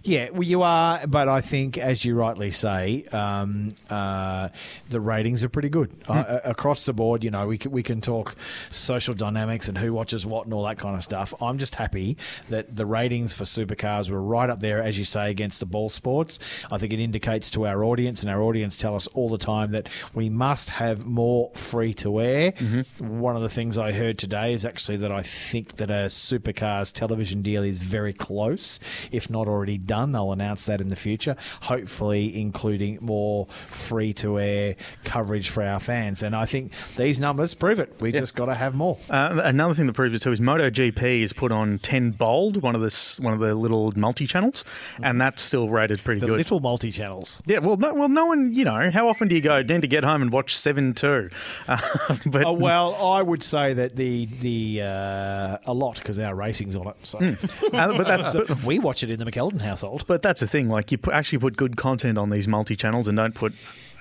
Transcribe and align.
Yeah, 0.03 0.30
well, 0.32 0.43
you 0.43 0.61
are, 0.61 1.05
but 1.07 1.28
I 1.30 1.41
think, 1.41 1.78
as 1.78 2.03
you 2.03 2.15
rightly 2.15 2.51
say, 2.51 3.05
um, 3.11 3.69
uh, 3.89 4.49
the 4.89 4.99
ratings 4.99 5.43
are 5.43 5.49
pretty 5.49 5.69
good 5.69 5.95
uh, 6.07 6.39
across 6.43 6.86
the 6.86 6.93
board. 6.93 7.23
You 7.23 7.32
know, 7.32 7.47
we 7.47 7.57
can, 7.57 7.71
we 7.71 7.84
can 7.84 8.01
talk 8.01 8.36
social 8.69 9.13
dynamics 9.13 9.69
and 9.69 9.78
who 9.78 9.93
watches 9.93 10.26
what 10.26 10.45
and 10.45 10.53
all 10.53 10.63
that 10.65 10.78
kind 10.78 10.95
of 10.95 11.03
stuff. 11.03 11.34
I'm 11.39 11.57
just 11.57 11.76
happy 11.76 12.17
that 12.49 12.76
the 12.76 12.86
ratings 12.86 13.34
for 13.34 13.43
supercars 13.45 14.09
were 14.09 14.21
right 14.21 14.49
up 14.49 14.59
there, 14.59 14.82
as 14.82 14.97
you 14.99 15.05
say, 15.05 15.30
against 15.30 15.59
the 15.59 15.65
ball 15.65 15.89
sports. 15.89 16.39
I 16.71 16.78
think 16.78 16.91
it 16.91 16.99
indicates 16.99 17.49
to 17.51 17.65
our 17.65 17.84
audience, 17.84 18.21
and 18.21 18.30
our 18.30 18.41
audience 18.41 18.76
tell 18.76 18.95
us 18.95 19.07
all 19.07 19.30
the 19.30 19.38
time 19.38 19.71
that 19.71 19.89
we 20.13 20.30
must 20.30 20.71
have 20.71 21.05
more 21.05 21.51
free 21.53 21.93
to 21.95 22.19
air. 22.19 22.53
One 22.99 23.36
of 23.36 23.41
the 23.41 23.49
things 23.49 23.78
I 23.78 23.91
heard 23.91 24.14
today 24.16 24.53
is 24.53 24.66
actually 24.66 24.97
that 24.97 25.11
I 25.11 25.22
think 25.22 25.76
that 25.78 25.89
a 25.89 26.07
supercars 26.07 26.91
television 26.93 27.41
deal 27.41 27.63
is 27.63 27.80
very 27.80 28.13
close, 28.13 28.80
if 29.11 29.30
not 29.30 29.47
already 29.47 29.78
done. 29.78 30.11
They'll 30.11 30.32
announce 30.32 30.66
that 30.66 30.82
in 30.82 30.88
the 30.89 30.95
future, 30.95 31.36
hopefully 31.61 32.39
including 32.39 32.97
more 33.01 33.47
free 33.70 34.13
to 34.13 34.39
air 34.39 34.76
coverage 35.03 35.49
for 35.49 35.63
our 35.63 35.80
fans. 35.80 36.24
And 36.24 36.36
I 36.36 36.45
think 36.45 36.72
these 36.97 37.20
numbers 37.20 37.53
prove 37.53 37.80
it. 37.80 37.93
We 37.99 38.11
just 38.11 38.36
got 38.36 38.45
to 38.45 38.55
have 38.55 38.74
more. 38.76 38.97
Uh, 39.09 39.41
another 39.43 39.74
thing 39.74 39.88
that 39.88 39.93
proves 39.93 40.16
it 40.16 40.22
too 40.22 40.32
is 40.32 40.39
MotoGP 40.39 41.22
is 41.22 41.34
put 41.34 41.51
on 41.51 41.80
10 41.80 42.11
Bold, 42.11 42.61
one 42.61 42.76
of 42.76 42.82
the 42.82 43.20
one 43.22 43.34
of 43.34 43.39
the 43.39 43.53
little 43.55 43.91
multi 43.97 44.26
channels, 44.28 44.63
and 45.01 45.20
that's 45.20 45.41
still 45.41 45.70
rated 45.70 46.03
pretty 46.03 46.20
The 46.22 46.28
good. 46.28 46.38
little 46.38 46.59
multi 46.59 46.91
channels. 46.91 47.41
Yeah, 47.45 47.59
well, 47.59 47.78
no, 47.78 47.93
well, 47.93 48.09
no 48.09 48.26
one, 48.26 48.53
you 48.53 48.63
know, 48.63 48.89
how 48.91 49.07
often 49.07 49.28
do 49.28 49.36
you 49.36 49.41
go 49.41 49.61
then 49.63 49.82
to 49.82 49.88
get 49.88 50.03
home 50.03 50.22
and 50.22 50.32
watch 50.32 50.55
seven 50.55 50.93
two? 50.93 51.30
Uh, 51.68 51.78
but 52.28 52.45
Oh, 52.45 52.53
well, 52.53 52.95
I 52.95 53.22
would 53.22 53.41
say 53.41 53.74
that 53.74 53.95
the 53.95 54.05
the 54.10 54.82
uh, 54.82 55.58
a 55.66 55.74
lot 55.74 55.95
because 55.95 56.20
our 56.20 56.36
racing's 56.36 56.76
on 56.76 56.88
it. 56.88 56.95
So. 57.03 57.18
uh, 57.74 57.97
but 57.97 58.08
that's 58.08 58.36
but, 58.36 58.64
we 58.64 58.80
watch 58.80 59.03
it 59.03 59.10
in 59.10 59.20
the 59.20 59.26
McKeldin 59.26 59.62
household. 59.62 60.06
but 60.08 60.22
that's 60.22 60.41
the 60.41 60.47
thing. 60.47 60.70
Like 60.70 60.91
you 60.91 60.97
put, 60.97 61.14
actually 61.14 61.39
put 61.39 61.58
good 61.58 61.78
content 61.78 62.18
on 62.18 62.30
these 62.30 62.47
multi 62.47 62.76
channels 62.76 63.08
and 63.08 63.18
don't 63.18 63.36
put 63.36 63.53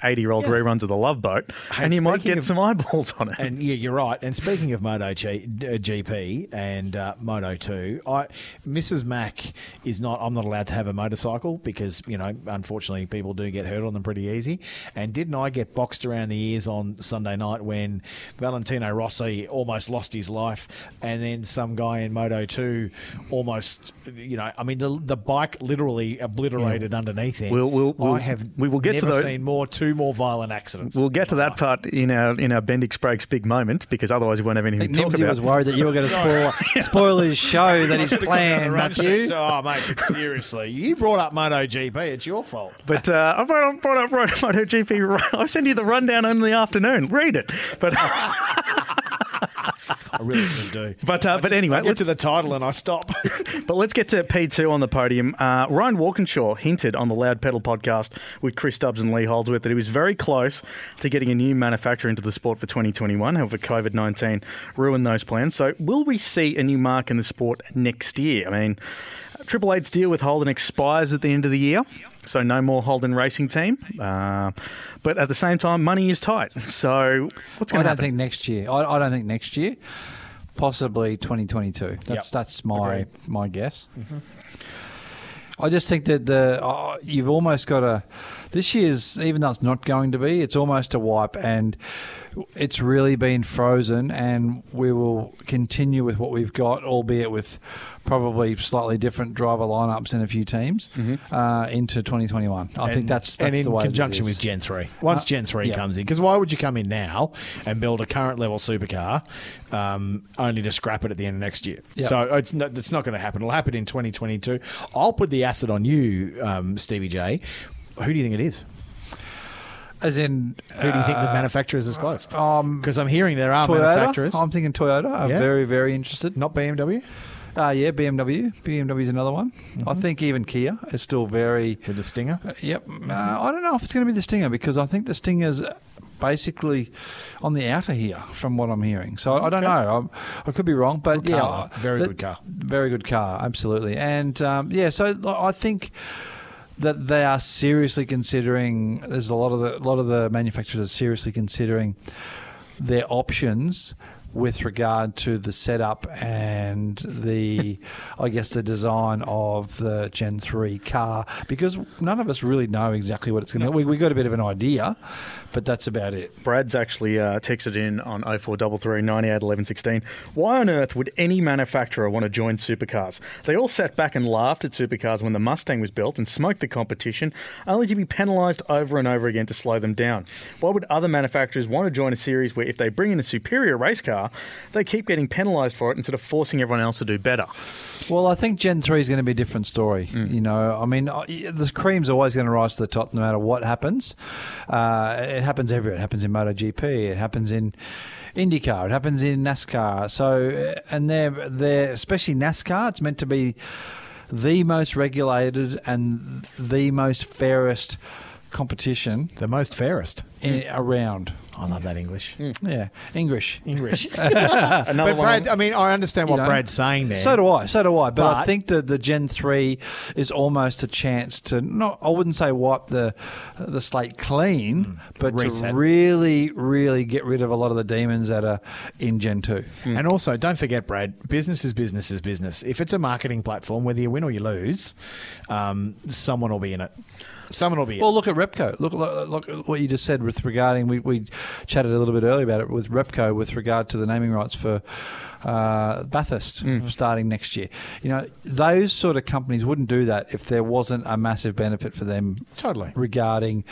eighty 0.05 0.21
year 0.23 0.31
old 0.31 0.45
Yeah. 0.45 0.51
reruns 0.51 0.83
of 0.83 0.89
the 0.89 0.97
Love 0.97 1.21
Boat, 1.23 1.51
Hey, 1.73 1.85
and 1.85 1.95
you 1.95 2.03
might 2.03 2.23
get 2.23 2.39
of- 2.39 2.45
some 2.45 2.59
eyeballs 2.59 3.13
on 3.19 3.31
it. 3.31 3.39
And 3.39 3.63
yeah, 3.63 3.75
you're 3.75 3.93
right. 3.93 4.19
And 4.23 4.37
speaking 4.37 4.73
of 4.73 4.83
Moto 4.83 5.13
G, 5.15 5.29
uh, 5.63 5.79
GP 5.79 6.49
and 6.53 6.95
uh, 6.95 7.15
Moto 7.21 7.57
Two, 7.57 8.01
I 8.07 8.27
Mrs. 8.69 9.05
Mac 9.05 9.53
is 9.85 10.01
not. 10.01 10.19
I'm 10.21 10.35
not 10.35 10.45
allowed 10.45 10.67
to 10.69 10.75
have 10.75 10.87
a 10.87 10.93
motorcycle 10.93 11.59
because 11.59 12.03
you 12.07 12.19
know, 12.19 12.35
unfortunately, 12.47 13.07
people 13.07 13.35
do 13.35 13.51
get 13.51 13.67
hurt 13.67 13.85
on 13.85 13.95
them 13.95 14.03
pretty 14.03 14.23
easy. 14.23 14.61
And 14.95 15.13
didn't 15.13 15.35
I 15.35 15.51
get 15.51 15.75
boxed 15.75 16.05
around 16.05 16.29
the 16.29 16.39
ears 16.53 16.67
on 16.67 16.97
Sunday 17.01 17.37
night 17.37 17.63
when 17.63 18.03
Valentino 18.39 18.91
Rossi 18.91 19.49
almost 19.49 19.89
lost 19.91 20.13
his 20.13 20.29
life, 20.31 20.69
and 21.03 21.23
then 21.23 21.45
some 21.45 21.75
guy 21.75 22.01
in 22.01 22.13
Moto 22.13 22.45
Two 22.45 22.91
almost, 23.31 23.93
you 24.15 24.37
know, 24.37 24.51
I 24.57 24.63
mean, 24.65 24.79
the 24.79 25.01
the 25.05 25.17
bike 25.17 25.57
literally 25.61 26.19
obliterated 26.19 26.95
underneath 26.95 27.39
him. 27.39 27.51
We'll- 27.53 27.71
we'll- 27.71 28.13
I 28.15 28.19
have 28.21 28.45
we 28.57 28.69
will 28.69 28.81
get 28.81 28.99
to 28.99 29.05
never 29.07 29.17
those- 29.17 29.25
seen 29.25 29.43
more 29.43 29.67
two 29.67 29.94
two 29.95 29.99
more 29.99 30.15
violent 30.15 30.53
accidents. 30.53 30.97
We'll 30.97 31.09
get 31.11 31.29
to 31.31 31.37
that 31.37 31.57
part 31.57 31.87
in 31.87 32.11
our 32.11 32.39
in 32.39 32.53
our 32.53 32.61
Bendix 32.61 33.01
brakes 33.01 33.25
big 33.27 33.47
moment 33.47 33.89
because 33.89 34.11
otherwise 34.11 34.41
we 34.41 34.47
won't 34.47 34.57
have 34.57 34.65
I 34.65 34.69
anything 34.69 34.95
think 34.95 34.97
to 34.97 35.03
talk 35.05 35.13
Nimsy 35.13 35.23
about. 35.25 35.31
was 35.31 35.41
worried 35.41 35.67
that 35.67 35.77
you 35.77 35.87
were 35.87 35.93
going 35.93 36.09
to 36.09 36.13
spoil, 36.53 36.83
spoil 36.83 37.19
his 37.19 37.39
show 37.39 37.87
that 37.87 38.01
he's 38.01 38.15
planned, 38.15 38.73
Matthew. 38.73 39.29
Oh, 39.33 39.63
mate, 39.63 39.83
seriously. 40.09 40.71
You 40.71 40.97
brought 40.97 41.19
up 41.19 41.33
MotoGP. 41.33 41.97
It's 41.97 42.27
your 42.27 42.43
fault. 42.45 42.73
But 42.87 43.09
uh, 43.09 43.35
I 43.39 43.45
brought 43.45 43.75
up, 43.75 43.83
brought 43.83 43.97
up 43.99 44.13
right- 44.13 44.29
MotoGP. 44.29 45.35
I 45.39 45.47
sent 45.47 45.67
you 45.67 45.75
the 45.75 45.85
rundown 45.85 46.25
in 46.25 46.41
the 46.41 46.53
afternoon. 46.53 47.07
Read 47.07 47.37
it. 47.37 47.51
But 47.81 47.95
I 50.21 50.23
really 50.23 50.43
should 50.43 50.73
do. 50.73 50.95
but 51.05 51.27
uh, 51.27 51.39
but 51.41 51.53
anyway, 51.53 51.79
I 51.79 51.81
get 51.81 51.89
let's 51.89 51.99
to 51.99 52.05
the 52.05 52.15
title 52.15 52.55
and 52.55 52.65
I 52.65 52.71
stop. 52.71 53.11
But 53.67 53.77
let's 53.77 53.93
get 53.93 54.09
to 54.09 54.23
P2 54.25 54.71
on 54.71 54.81
the 54.81 54.89
podium. 54.89 55.35
Uh, 55.39 55.67
Ryan 55.71 55.97
Walkinshaw 55.97 56.55
hinted 56.55 56.95
on 56.95 57.09
the 57.09 57.15
Loud 57.15 57.41
Pedal 57.41 57.61
podcast 57.61 58.11
with 58.43 58.57
Chris 58.57 58.75
Stubbs 58.75 59.01
and 59.01 59.13
Lee 59.13 59.25
Holdsworth 59.25 59.63
that 59.63 59.69
he 59.69 59.75
was 59.75 59.89
very 59.89 60.15
close 60.15 60.61
to 61.01 61.09
getting 61.09 61.31
a 61.31 61.35
new 61.35 61.55
manufacturer 61.55 62.11
into 62.11 62.21
the 62.21 62.33
sport 62.33 62.59
for 62.59 62.67
2021. 62.67 63.37
However, 63.37 63.57
COVID 63.57 63.95
19 63.95 64.43
ruined 64.77 65.07
those 65.07 65.25
plans. 65.25 65.55
So, 65.55 65.75
will 65.79 66.05
we 66.05 66.19
see 66.19 66.57
a 66.57 66.63
new 66.63 66.79
marque 66.79 67.11
in 67.11 67.17
the 67.17 67.25
sport 67.25 67.63
next 67.75 68.19
year? 68.19 68.49
I 68.49 68.51
mean, 68.51 68.79
Triple 69.47 69.73
Eight's 69.73 69.91
deal 69.91 70.11
with 70.11 70.21
Holden 70.21 70.49
expires 70.49 71.13
at 71.13 71.23
the 71.23 71.33
end 71.33 71.45
of 71.45 71.51
the 71.51 71.59
year. 71.59 71.83
So 72.27 72.43
no 72.43 72.61
more 72.63 72.83
Holden 72.83 73.15
racing 73.15 73.49
team, 73.49 73.79
uh, 74.01 74.51
but 75.03 75.19
at 75.19 75.29
the 75.29 75.35
same 75.35 75.59
time, 75.59 75.85
money 75.85 76.09
is 76.11 76.21
tight. 76.21 76.53
So 76.69 77.29
what's 77.59 77.73
going 77.73 77.83
to 77.85 77.89
happen? 77.89 77.91
I 77.91 77.91
don't 77.91 77.97
think 77.99 78.15
next 78.17 78.49
year. 78.49 78.71
I, 78.71 78.85
I 78.85 78.99
don't 78.99 79.11
think 79.13 79.27
next 79.27 79.57
year. 79.57 79.77
Possibly 80.57 81.17
2022. 81.17 81.99
That's 82.07 82.09
Yep. 82.09 82.25
that's 82.33 82.65
my 82.65 83.07
my 83.27 83.49
guess. 83.49 83.89
I 85.59 85.69
just 85.69 85.89
think 85.89 86.05
that 86.07 86.27
the 86.27 86.63
uh, 86.65 86.97
you've 87.03 87.29
almost 87.29 87.67
got 87.67 87.83
a 87.85 88.03
this 88.51 88.75
year's 88.75 89.21
even 89.21 89.41
though 89.41 89.51
it's 89.51 89.63
not 89.63 89.85
going 89.85 90.13
to 90.13 90.19
be, 90.19 90.41
it's 90.41 90.57
almost 90.57 90.95
a 90.95 90.99
wipe, 90.99 91.37
and 91.37 91.77
it's 92.55 92.81
really 92.81 93.17
been 93.17 93.43
frozen. 93.43 94.11
And 94.11 94.63
we 94.73 94.93
will 94.93 95.35
continue 95.47 96.05
with 96.05 96.19
what 96.19 96.31
we've 96.31 96.53
got, 96.53 96.85
albeit 96.85 97.31
with 97.31 97.59
probably 98.05 98.55
slightly 98.57 98.99
different 98.99 99.35
driver 99.35 99.65
lineups 99.65 100.13
in 100.13 100.21
a 100.21 100.27
few 100.27 100.45
teams 100.45 100.91
uh, 101.33 101.67
into 101.71 102.03
2021. 102.03 102.71
I 102.79 102.93
think 102.93 103.09
that's, 103.09 103.37
that's 103.37 103.47
and 103.47 103.67
in 103.67 103.81
conjunction 103.81 104.25
with 104.25 104.39
Gen 104.39 104.61
three. 104.61 104.89
Once 105.01 105.23
Uh, 105.23 105.27
Gen 105.27 105.47
three 105.47 105.69
yeah. 105.69 105.75
comes 105.75 105.97
in, 105.97 106.05
because 106.05 106.21
why 106.21 106.37
would 106.37 106.53
you 106.53 106.59
come 106.59 106.77
in 106.77 106.89
now 106.89 107.33
and 107.65 107.81
build 107.81 108.01
a 108.01 108.07
current 108.07 108.39
level 108.39 108.59
supercar 108.59 109.25
um, 109.73 110.25
only 110.39 110.61
to 110.63 110.71
scrap 110.71 111.05
it 111.05 111.11
at 111.11 111.17
the 111.17 111.25
end 111.27 111.37
of 111.37 111.41
next 111.41 111.65
year? 111.67 111.81
Yeah. 111.95 112.07
So 112.09 112.23
it's 112.35 112.53
not, 112.53 112.77
it's 112.77 112.93
not 112.93 113.05
going 113.05 113.15
to 113.15 113.19
happen. 113.19 113.41
It'll 113.43 113.51
happen 113.53 113.75
in 113.75 113.87
2022. 113.87 114.61
I'll 114.95 115.13
put 115.13 115.31
the 115.31 115.45
acid 115.45 115.71
on 115.71 115.85
you, 115.85 116.39
um, 116.43 116.77
Stevie 116.77 117.09
J. 117.09 117.41
Who 117.97 118.13
do 118.13 118.13
you 118.13 118.23
think 118.23 118.35
it 118.35 118.41
is? 118.41 118.65
As 120.05 120.19
in, 120.19 120.55
Who 120.75 120.93
do 120.93 120.99
you 120.99 121.05
think 121.05 121.19
the 121.19 121.31
uh, 121.31 121.35
manufacturers 121.35 121.89
is 121.89 121.97
close? 121.97 122.29
Um, 122.33 122.81
Because 122.81 122.99
I'm 122.99 123.09
hearing 123.09 123.37
there 123.37 123.53
are 123.53 123.67
Toyota. 123.67 123.81
manufacturers, 123.81 124.35
I'm 124.35 124.51
thinking 124.51 124.73
Toyota. 124.73 125.11
I'm 125.13 125.31
Yeah. 125.31 125.39
very, 125.39 125.65
very 125.65 125.95
interested. 125.95 126.37
not 126.37 126.55
BMW, 126.55 127.03
Uh, 127.57 127.71
yeah, 127.71 127.91
BMW. 127.93 128.53
BMW 128.65 129.03
is 129.03 129.09
another 129.09 129.31
one. 129.33 129.51
Mm-hmm. 129.51 129.89
I 129.89 129.95
think 129.95 130.21
even 130.23 130.45
Kia 130.45 130.77
is 130.93 131.03
still 131.03 131.27
very. 131.27 131.79
with 131.87 131.97
the 131.97 132.03
Stinger. 132.03 132.39
Yep. 132.61 132.83
Uh, 133.09 133.13
I 133.13 133.51
don't 133.53 133.63
know 133.63 133.77
if 133.77 133.83
it's 133.85 133.93
going 133.95 134.05
to 134.07 134.13
be 134.13 134.17
the 134.17 134.23
Stinger 134.23 134.49
because 134.49 134.77
I 134.77 134.87
think 134.87 135.07
the 135.07 135.15
Stinger's 135.15 135.63
basically 136.21 136.91
on 137.43 137.53
the 137.53 137.69
outer 137.69 137.93
here 137.93 138.23
from 138.33 138.57
what 138.57 138.71
I'm 138.71 138.83
hearing. 138.83 139.17
So 139.19 139.35
I 139.43 139.51
don't 139.51 139.63
know. 139.63 139.97
I'm, 139.97 140.11
I 140.47 140.53
could 140.53 140.67
be 140.67 140.75
wrong, 140.75 140.99
but 140.99 141.23
Good 141.23 141.31
yeah, 141.31 141.41
car. 141.41 141.71
Very 141.79 142.01
good 142.07 142.19
car. 142.19 142.39
Very 142.47 142.91
good 142.91 143.05
car, 143.05 143.41
absolutely. 143.43 143.97
And 143.97 144.41
um, 144.43 144.71
yeah, 144.73 144.89
so 144.91 145.15
I 145.27 145.53
think 145.53 145.91
that 146.79 147.07
they 147.07 147.25
are 147.25 147.41
seriously 147.41 148.07
considering. 148.07 149.01
There's 149.01 149.31
a 149.31 149.35
lot 149.35 149.53
of 149.53 149.61
the 149.61 149.77
a 149.77 149.85
lot 149.87 149.99
of 149.99 150.07
the 150.07 150.31
manufacturers 150.31 150.85
are 150.85 150.89
seriously 150.89 151.33
considering 151.33 151.97
their 152.81 153.05
options 153.09 153.95
with 154.35 154.65
regard 154.65 155.15
to 155.17 155.39
the 155.39 155.53
setup 155.53 156.07
and 156.21 156.99
the, 157.07 157.79
I 158.19 158.29
guess, 158.29 158.51
the 158.51 158.63
design 158.63 159.23
of 159.23 159.77
the 159.79 160.11
Gen 160.13 160.39
3 160.39 160.79
car 160.81 161.25
because 161.47 161.79
none 162.01 162.21
of 162.21 162.29
us 162.29 162.43
really 162.43 162.67
know 162.67 162.93
exactly 162.93 163.31
what 163.33 163.43
it's 163.43 163.53
going 163.53 163.65
to 163.65 163.71
be. 163.71 163.77
We, 163.77 163.85
we 163.85 163.97
got 163.97 164.13
a 164.13 164.15
bit 164.15 164.27
of 164.27 164.33
an 164.33 164.41
idea, 164.41 164.97
but 165.53 165.65
that's 165.65 165.87
about 165.87 166.15
it. 166.15 166.43
Brad's 166.43 166.75
actually 166.75 167.19
uh, 167.19 167.39
texted 167.41 167.77
in 167.77 168.01
on 168.01 168.23
0433 168.23 169.03
98 169.03 169.43
11 169.43 169.65
16. 169.65 170.03
Why 170.35 170.59
on 170.59 170.69
earth 170.69 170.97
would 170.97 171.13
any 171.17 171.41
manufacturer 171.41 172.11
want 172.11 172.25
to 172.25 172.29
join 172.29 172.57
supercars? 172.57 173.21
They 173.45 173.57
all 173.57 173.69
sat 173.69 173.95
back 173.95 174.17
and 174.17 174.29
laughed 174.29 174.65
at 174.65 174.73
supercars 174.73 175.23
when 175.23 175.33
the 175.33 175.39
Mustang 175.39 175.81
was 175.81 175.93
built 175.93 176.19
and 176.19 176.27
smoked 176.27 176.61
the 176.61 176.69
competition, 176.69 177.33
only 177.67 177.87
to 177.87 177.95
be 177.95 178.05
penalised 178.05 178.63
over 178.69 178.99
and 178.99 179.07
over 179.07 179.29
again 179.29 179.47
to 179.47 179.55
slow 179.55 179.79
them 179.79 179.95
down. 179.95 180.27
Why 180.61 180.71
would 180.71 180.85
other 180.85 181.09
manufacturers 181.09 181.69
want 181.69 181.87
to 181.87 181.91
join 181.91 182.13
a 182.13 182.17
series 182.17 182.57
where 182.57 182.67
if 182.67 182.77
they 182.77 182.89
bring 182.89 183.13
in 183.13 183.21
a 183.21 183.25
superior 183.25 183.77
race 183.77 184.01
car, 184.01 184.24
they 184.73 184.85
keep 184.85 185.07
getting 185.07 185.29
penalised 185.29 185.77
for 185.77 185.91
it 185.91 185.97
instead 185.97 186.15
of 186.15 186.21
forcing 186.21 186.61
everyone 186.61 186.81
else 186.81 186.99
to 186.99 187.05
do 187.05 187.19
better? 187.19 187.47
Well, 188.09 188.27
I 188.27 188.35
think 188.35 188.59
Gen 188.59 188.83
3 188.83 189.01
is 189.01 189.09
going 189.09 189.19
to 189.19 189.23
be 189.23 189.33
a 189.33 189.35
different 189.35 189.67
story. 189.67 190.09
You 190.13 190.41
know, 190.41 190.81
I 190.81 190.85
mean, 190.87 191.07
the 191.07 191.71
cream's 191.75 192.11
always 192.11 192.35
going 192.35 192.47
to 192.47 192.53
rise 192.53 192.77
to 192.77 192.83
the 192.83 192.87
top 192.87 193.15
no 193.15 193.21
matter 193.21 193.39
what 193.39 193.65
happens. 193.65 194.17
Uh, 194.69 195.17
it 195.21 195.43
happens 195.43 195.73
everywhere. 195.73 195.99
It 195.99 196.01
happens 196.01 196.25
in 196.25 196.33
MotoGP. 196.33 196.83
It 196.83 197.17
happens 197.17 197.51
in 197.53 197.75
IndyCar. 198.37 198.87
It 198.87 198.91
happens 198.91 199.23
in 199.23 199.43
NASCAR. 199.43 200.11
So, 200.11 200.49
uh, 200.49 200.81
and 200.91 201.09
they're, 201.09 201.31
they're, 201.49 201.93
especially 201.93 202.35
NASCAR, 202.35 202.91
it's 202.91 203.01
meant 203.01 203.19
to 203.19 203.27
be 203.27 203.55
the 204.31 204.65
most 204.65 204.97
regulated 204.97 205.81
and 205.87 206.47
the 206.59 206.91
most 206.91 207.25
fairest 207.25 207.99
competition 208.55 209.29
The 209.37 209.49
most 209.49 209.75
fairest. 209.75 210.23
in, 210.41 210.65
around. 210.71 211.33
I 211.57 211.67
love 211.69 211.83
that 211.85 211.97
English. 211.97 212.37
Yeah, 212.63 212.89
English. 213.15 213.61
English. 213.65 214.09
Another 214.19 215.13
but 215.13 215.17
one. 215.17 215.17
Brad, 215.27 215.49
I 215.49 215.55
mean, 215.55 215.73
I 215.73 215.93
understand 215.93 216.29
what 216.29 216.37
You 216.37 216.43
know? 216.43 216.49
Brad's 216.49 216.73
saying 216.73 217.09
there. 217.09 217.19
So 217.19 217.37
do 217.37 217.49
I. 217.49 217.67
So 217.67 217.83
do 217.85 217.97
I. 217.99 218.11
But, 218.11 218.27
I 218.27 218.33
But- 218.41 218.47
think 218.47 218.67
that 218.69 218.87
the 218.89 218.99
Gen 218.99 219.29
three 219.29 219.79
is 220.17 220.31
almost 220.33 220.83
a 220.83 220.87
chance 220.89 221.41
to 221.43 221.61
not. 221.61 221.99
I 222.03 222.09
wouldn't 222.11 222.35
say 222.37 222.51
wipe 222.53 222.87
the 222.89 223.15
the 223.59 223.81
slate 223.81 224.19
clean, 224.19 225.01
but 225.21 225.35
Mm. 225.35 225.41
Reset. 225.45 225.71
to 225.71 225.75
really, 225.77 226.51
really 226.53 227.05
get 227.05 227.25
rid 227.25 227.41
of 227.43 227.51
a 227.51 227.57
lot 227.57 227.71
of 227.71 227.77
the 227.77 227.85
demons 227.85 228.29
that 228.29 228.45
are 228.45 228.61
in 228.99 229.19
Gen 229.21 229.41
two. 229.43 229.65
And 229.85 230.07
also, 230.09 230.37
don't 230.37 230.59
forget, 230.59 230.87
Brad, 230.87 231.29
business 231.29 231.65
is 231.65 231.73
business 231.73 232.11
is 232.11 232.21
business. 232.21 232.63
If 232.65 232.81
it's 232.81 232.93
a 232.93 232.99
marketing 232.99 233.43
platform, 233.43 233.85
whether 233.85 234.01
you 234.01 234.11
win 234.11 234.25
or 234.25 234.31
you 234.33 234.41
lose, 234.41 234.95
um, 235.49 235.95
someone 236.09 236.51
will 236.51 236.59
be 236.61 236.73
in 236.73 236.81
it. 236.81 236.91
Someone 237.55 237.79
will 237.79 237.87
be 237.87 238.01
Well, 238.01 238.13
look 238.13 238.29
at 238.29 238.35
Repco. 238.35 238.79
Look, 238.81 238.93
look, 238.93 239.29
look 239.29 239.49
at 239.49 239.69
what 239.69 239.81
you 239.81 239.89
just 239.89 240.05
said 240.05 240.23
with 240.23 240.45
regarding. 240.45 240.89
We, 240.89 240.99
we 240.99 241.25
chatted 241.67 241.93
a 241.93 241.99
little 241.99 242.15
bit 242.15 242.25
earlier 242.25 242.45
about 242.45 242.61
it 242.61 242.71
with 242.71 242.91
Repco 242.91 243.35
with 243.35 243.55
regard 243.55 243.89
to 243.91 243.97
the 243.97 244.07
naming 244.07 244.33
rights 244.33 244.55
for 244.55 244.83
uh, 245.45 246.03
Bathurst 246.05 246.65
starting 246.89 247.29
next 247.29 247.57
year. 247.57 247.69
You 248.03 248.11
know, 248.11 248.27
those 248.45 248.93
sort 248.93 249.17
of 249.17 249.25
companies 249.25 249.65
wouldn't 249.65 249.89
do 249.89 250.05
that 250.07 250.33
if 250.33 250.47
there 250.47 250.63
wasn't 250.65 251.05
a 251.07 251.17
massive 251.17 251.55
benefit 251.55 251.95
for 251.95 252.05
them. 252.05 252.47
Totally. 252.57 252.93
regarding 252.95 253.65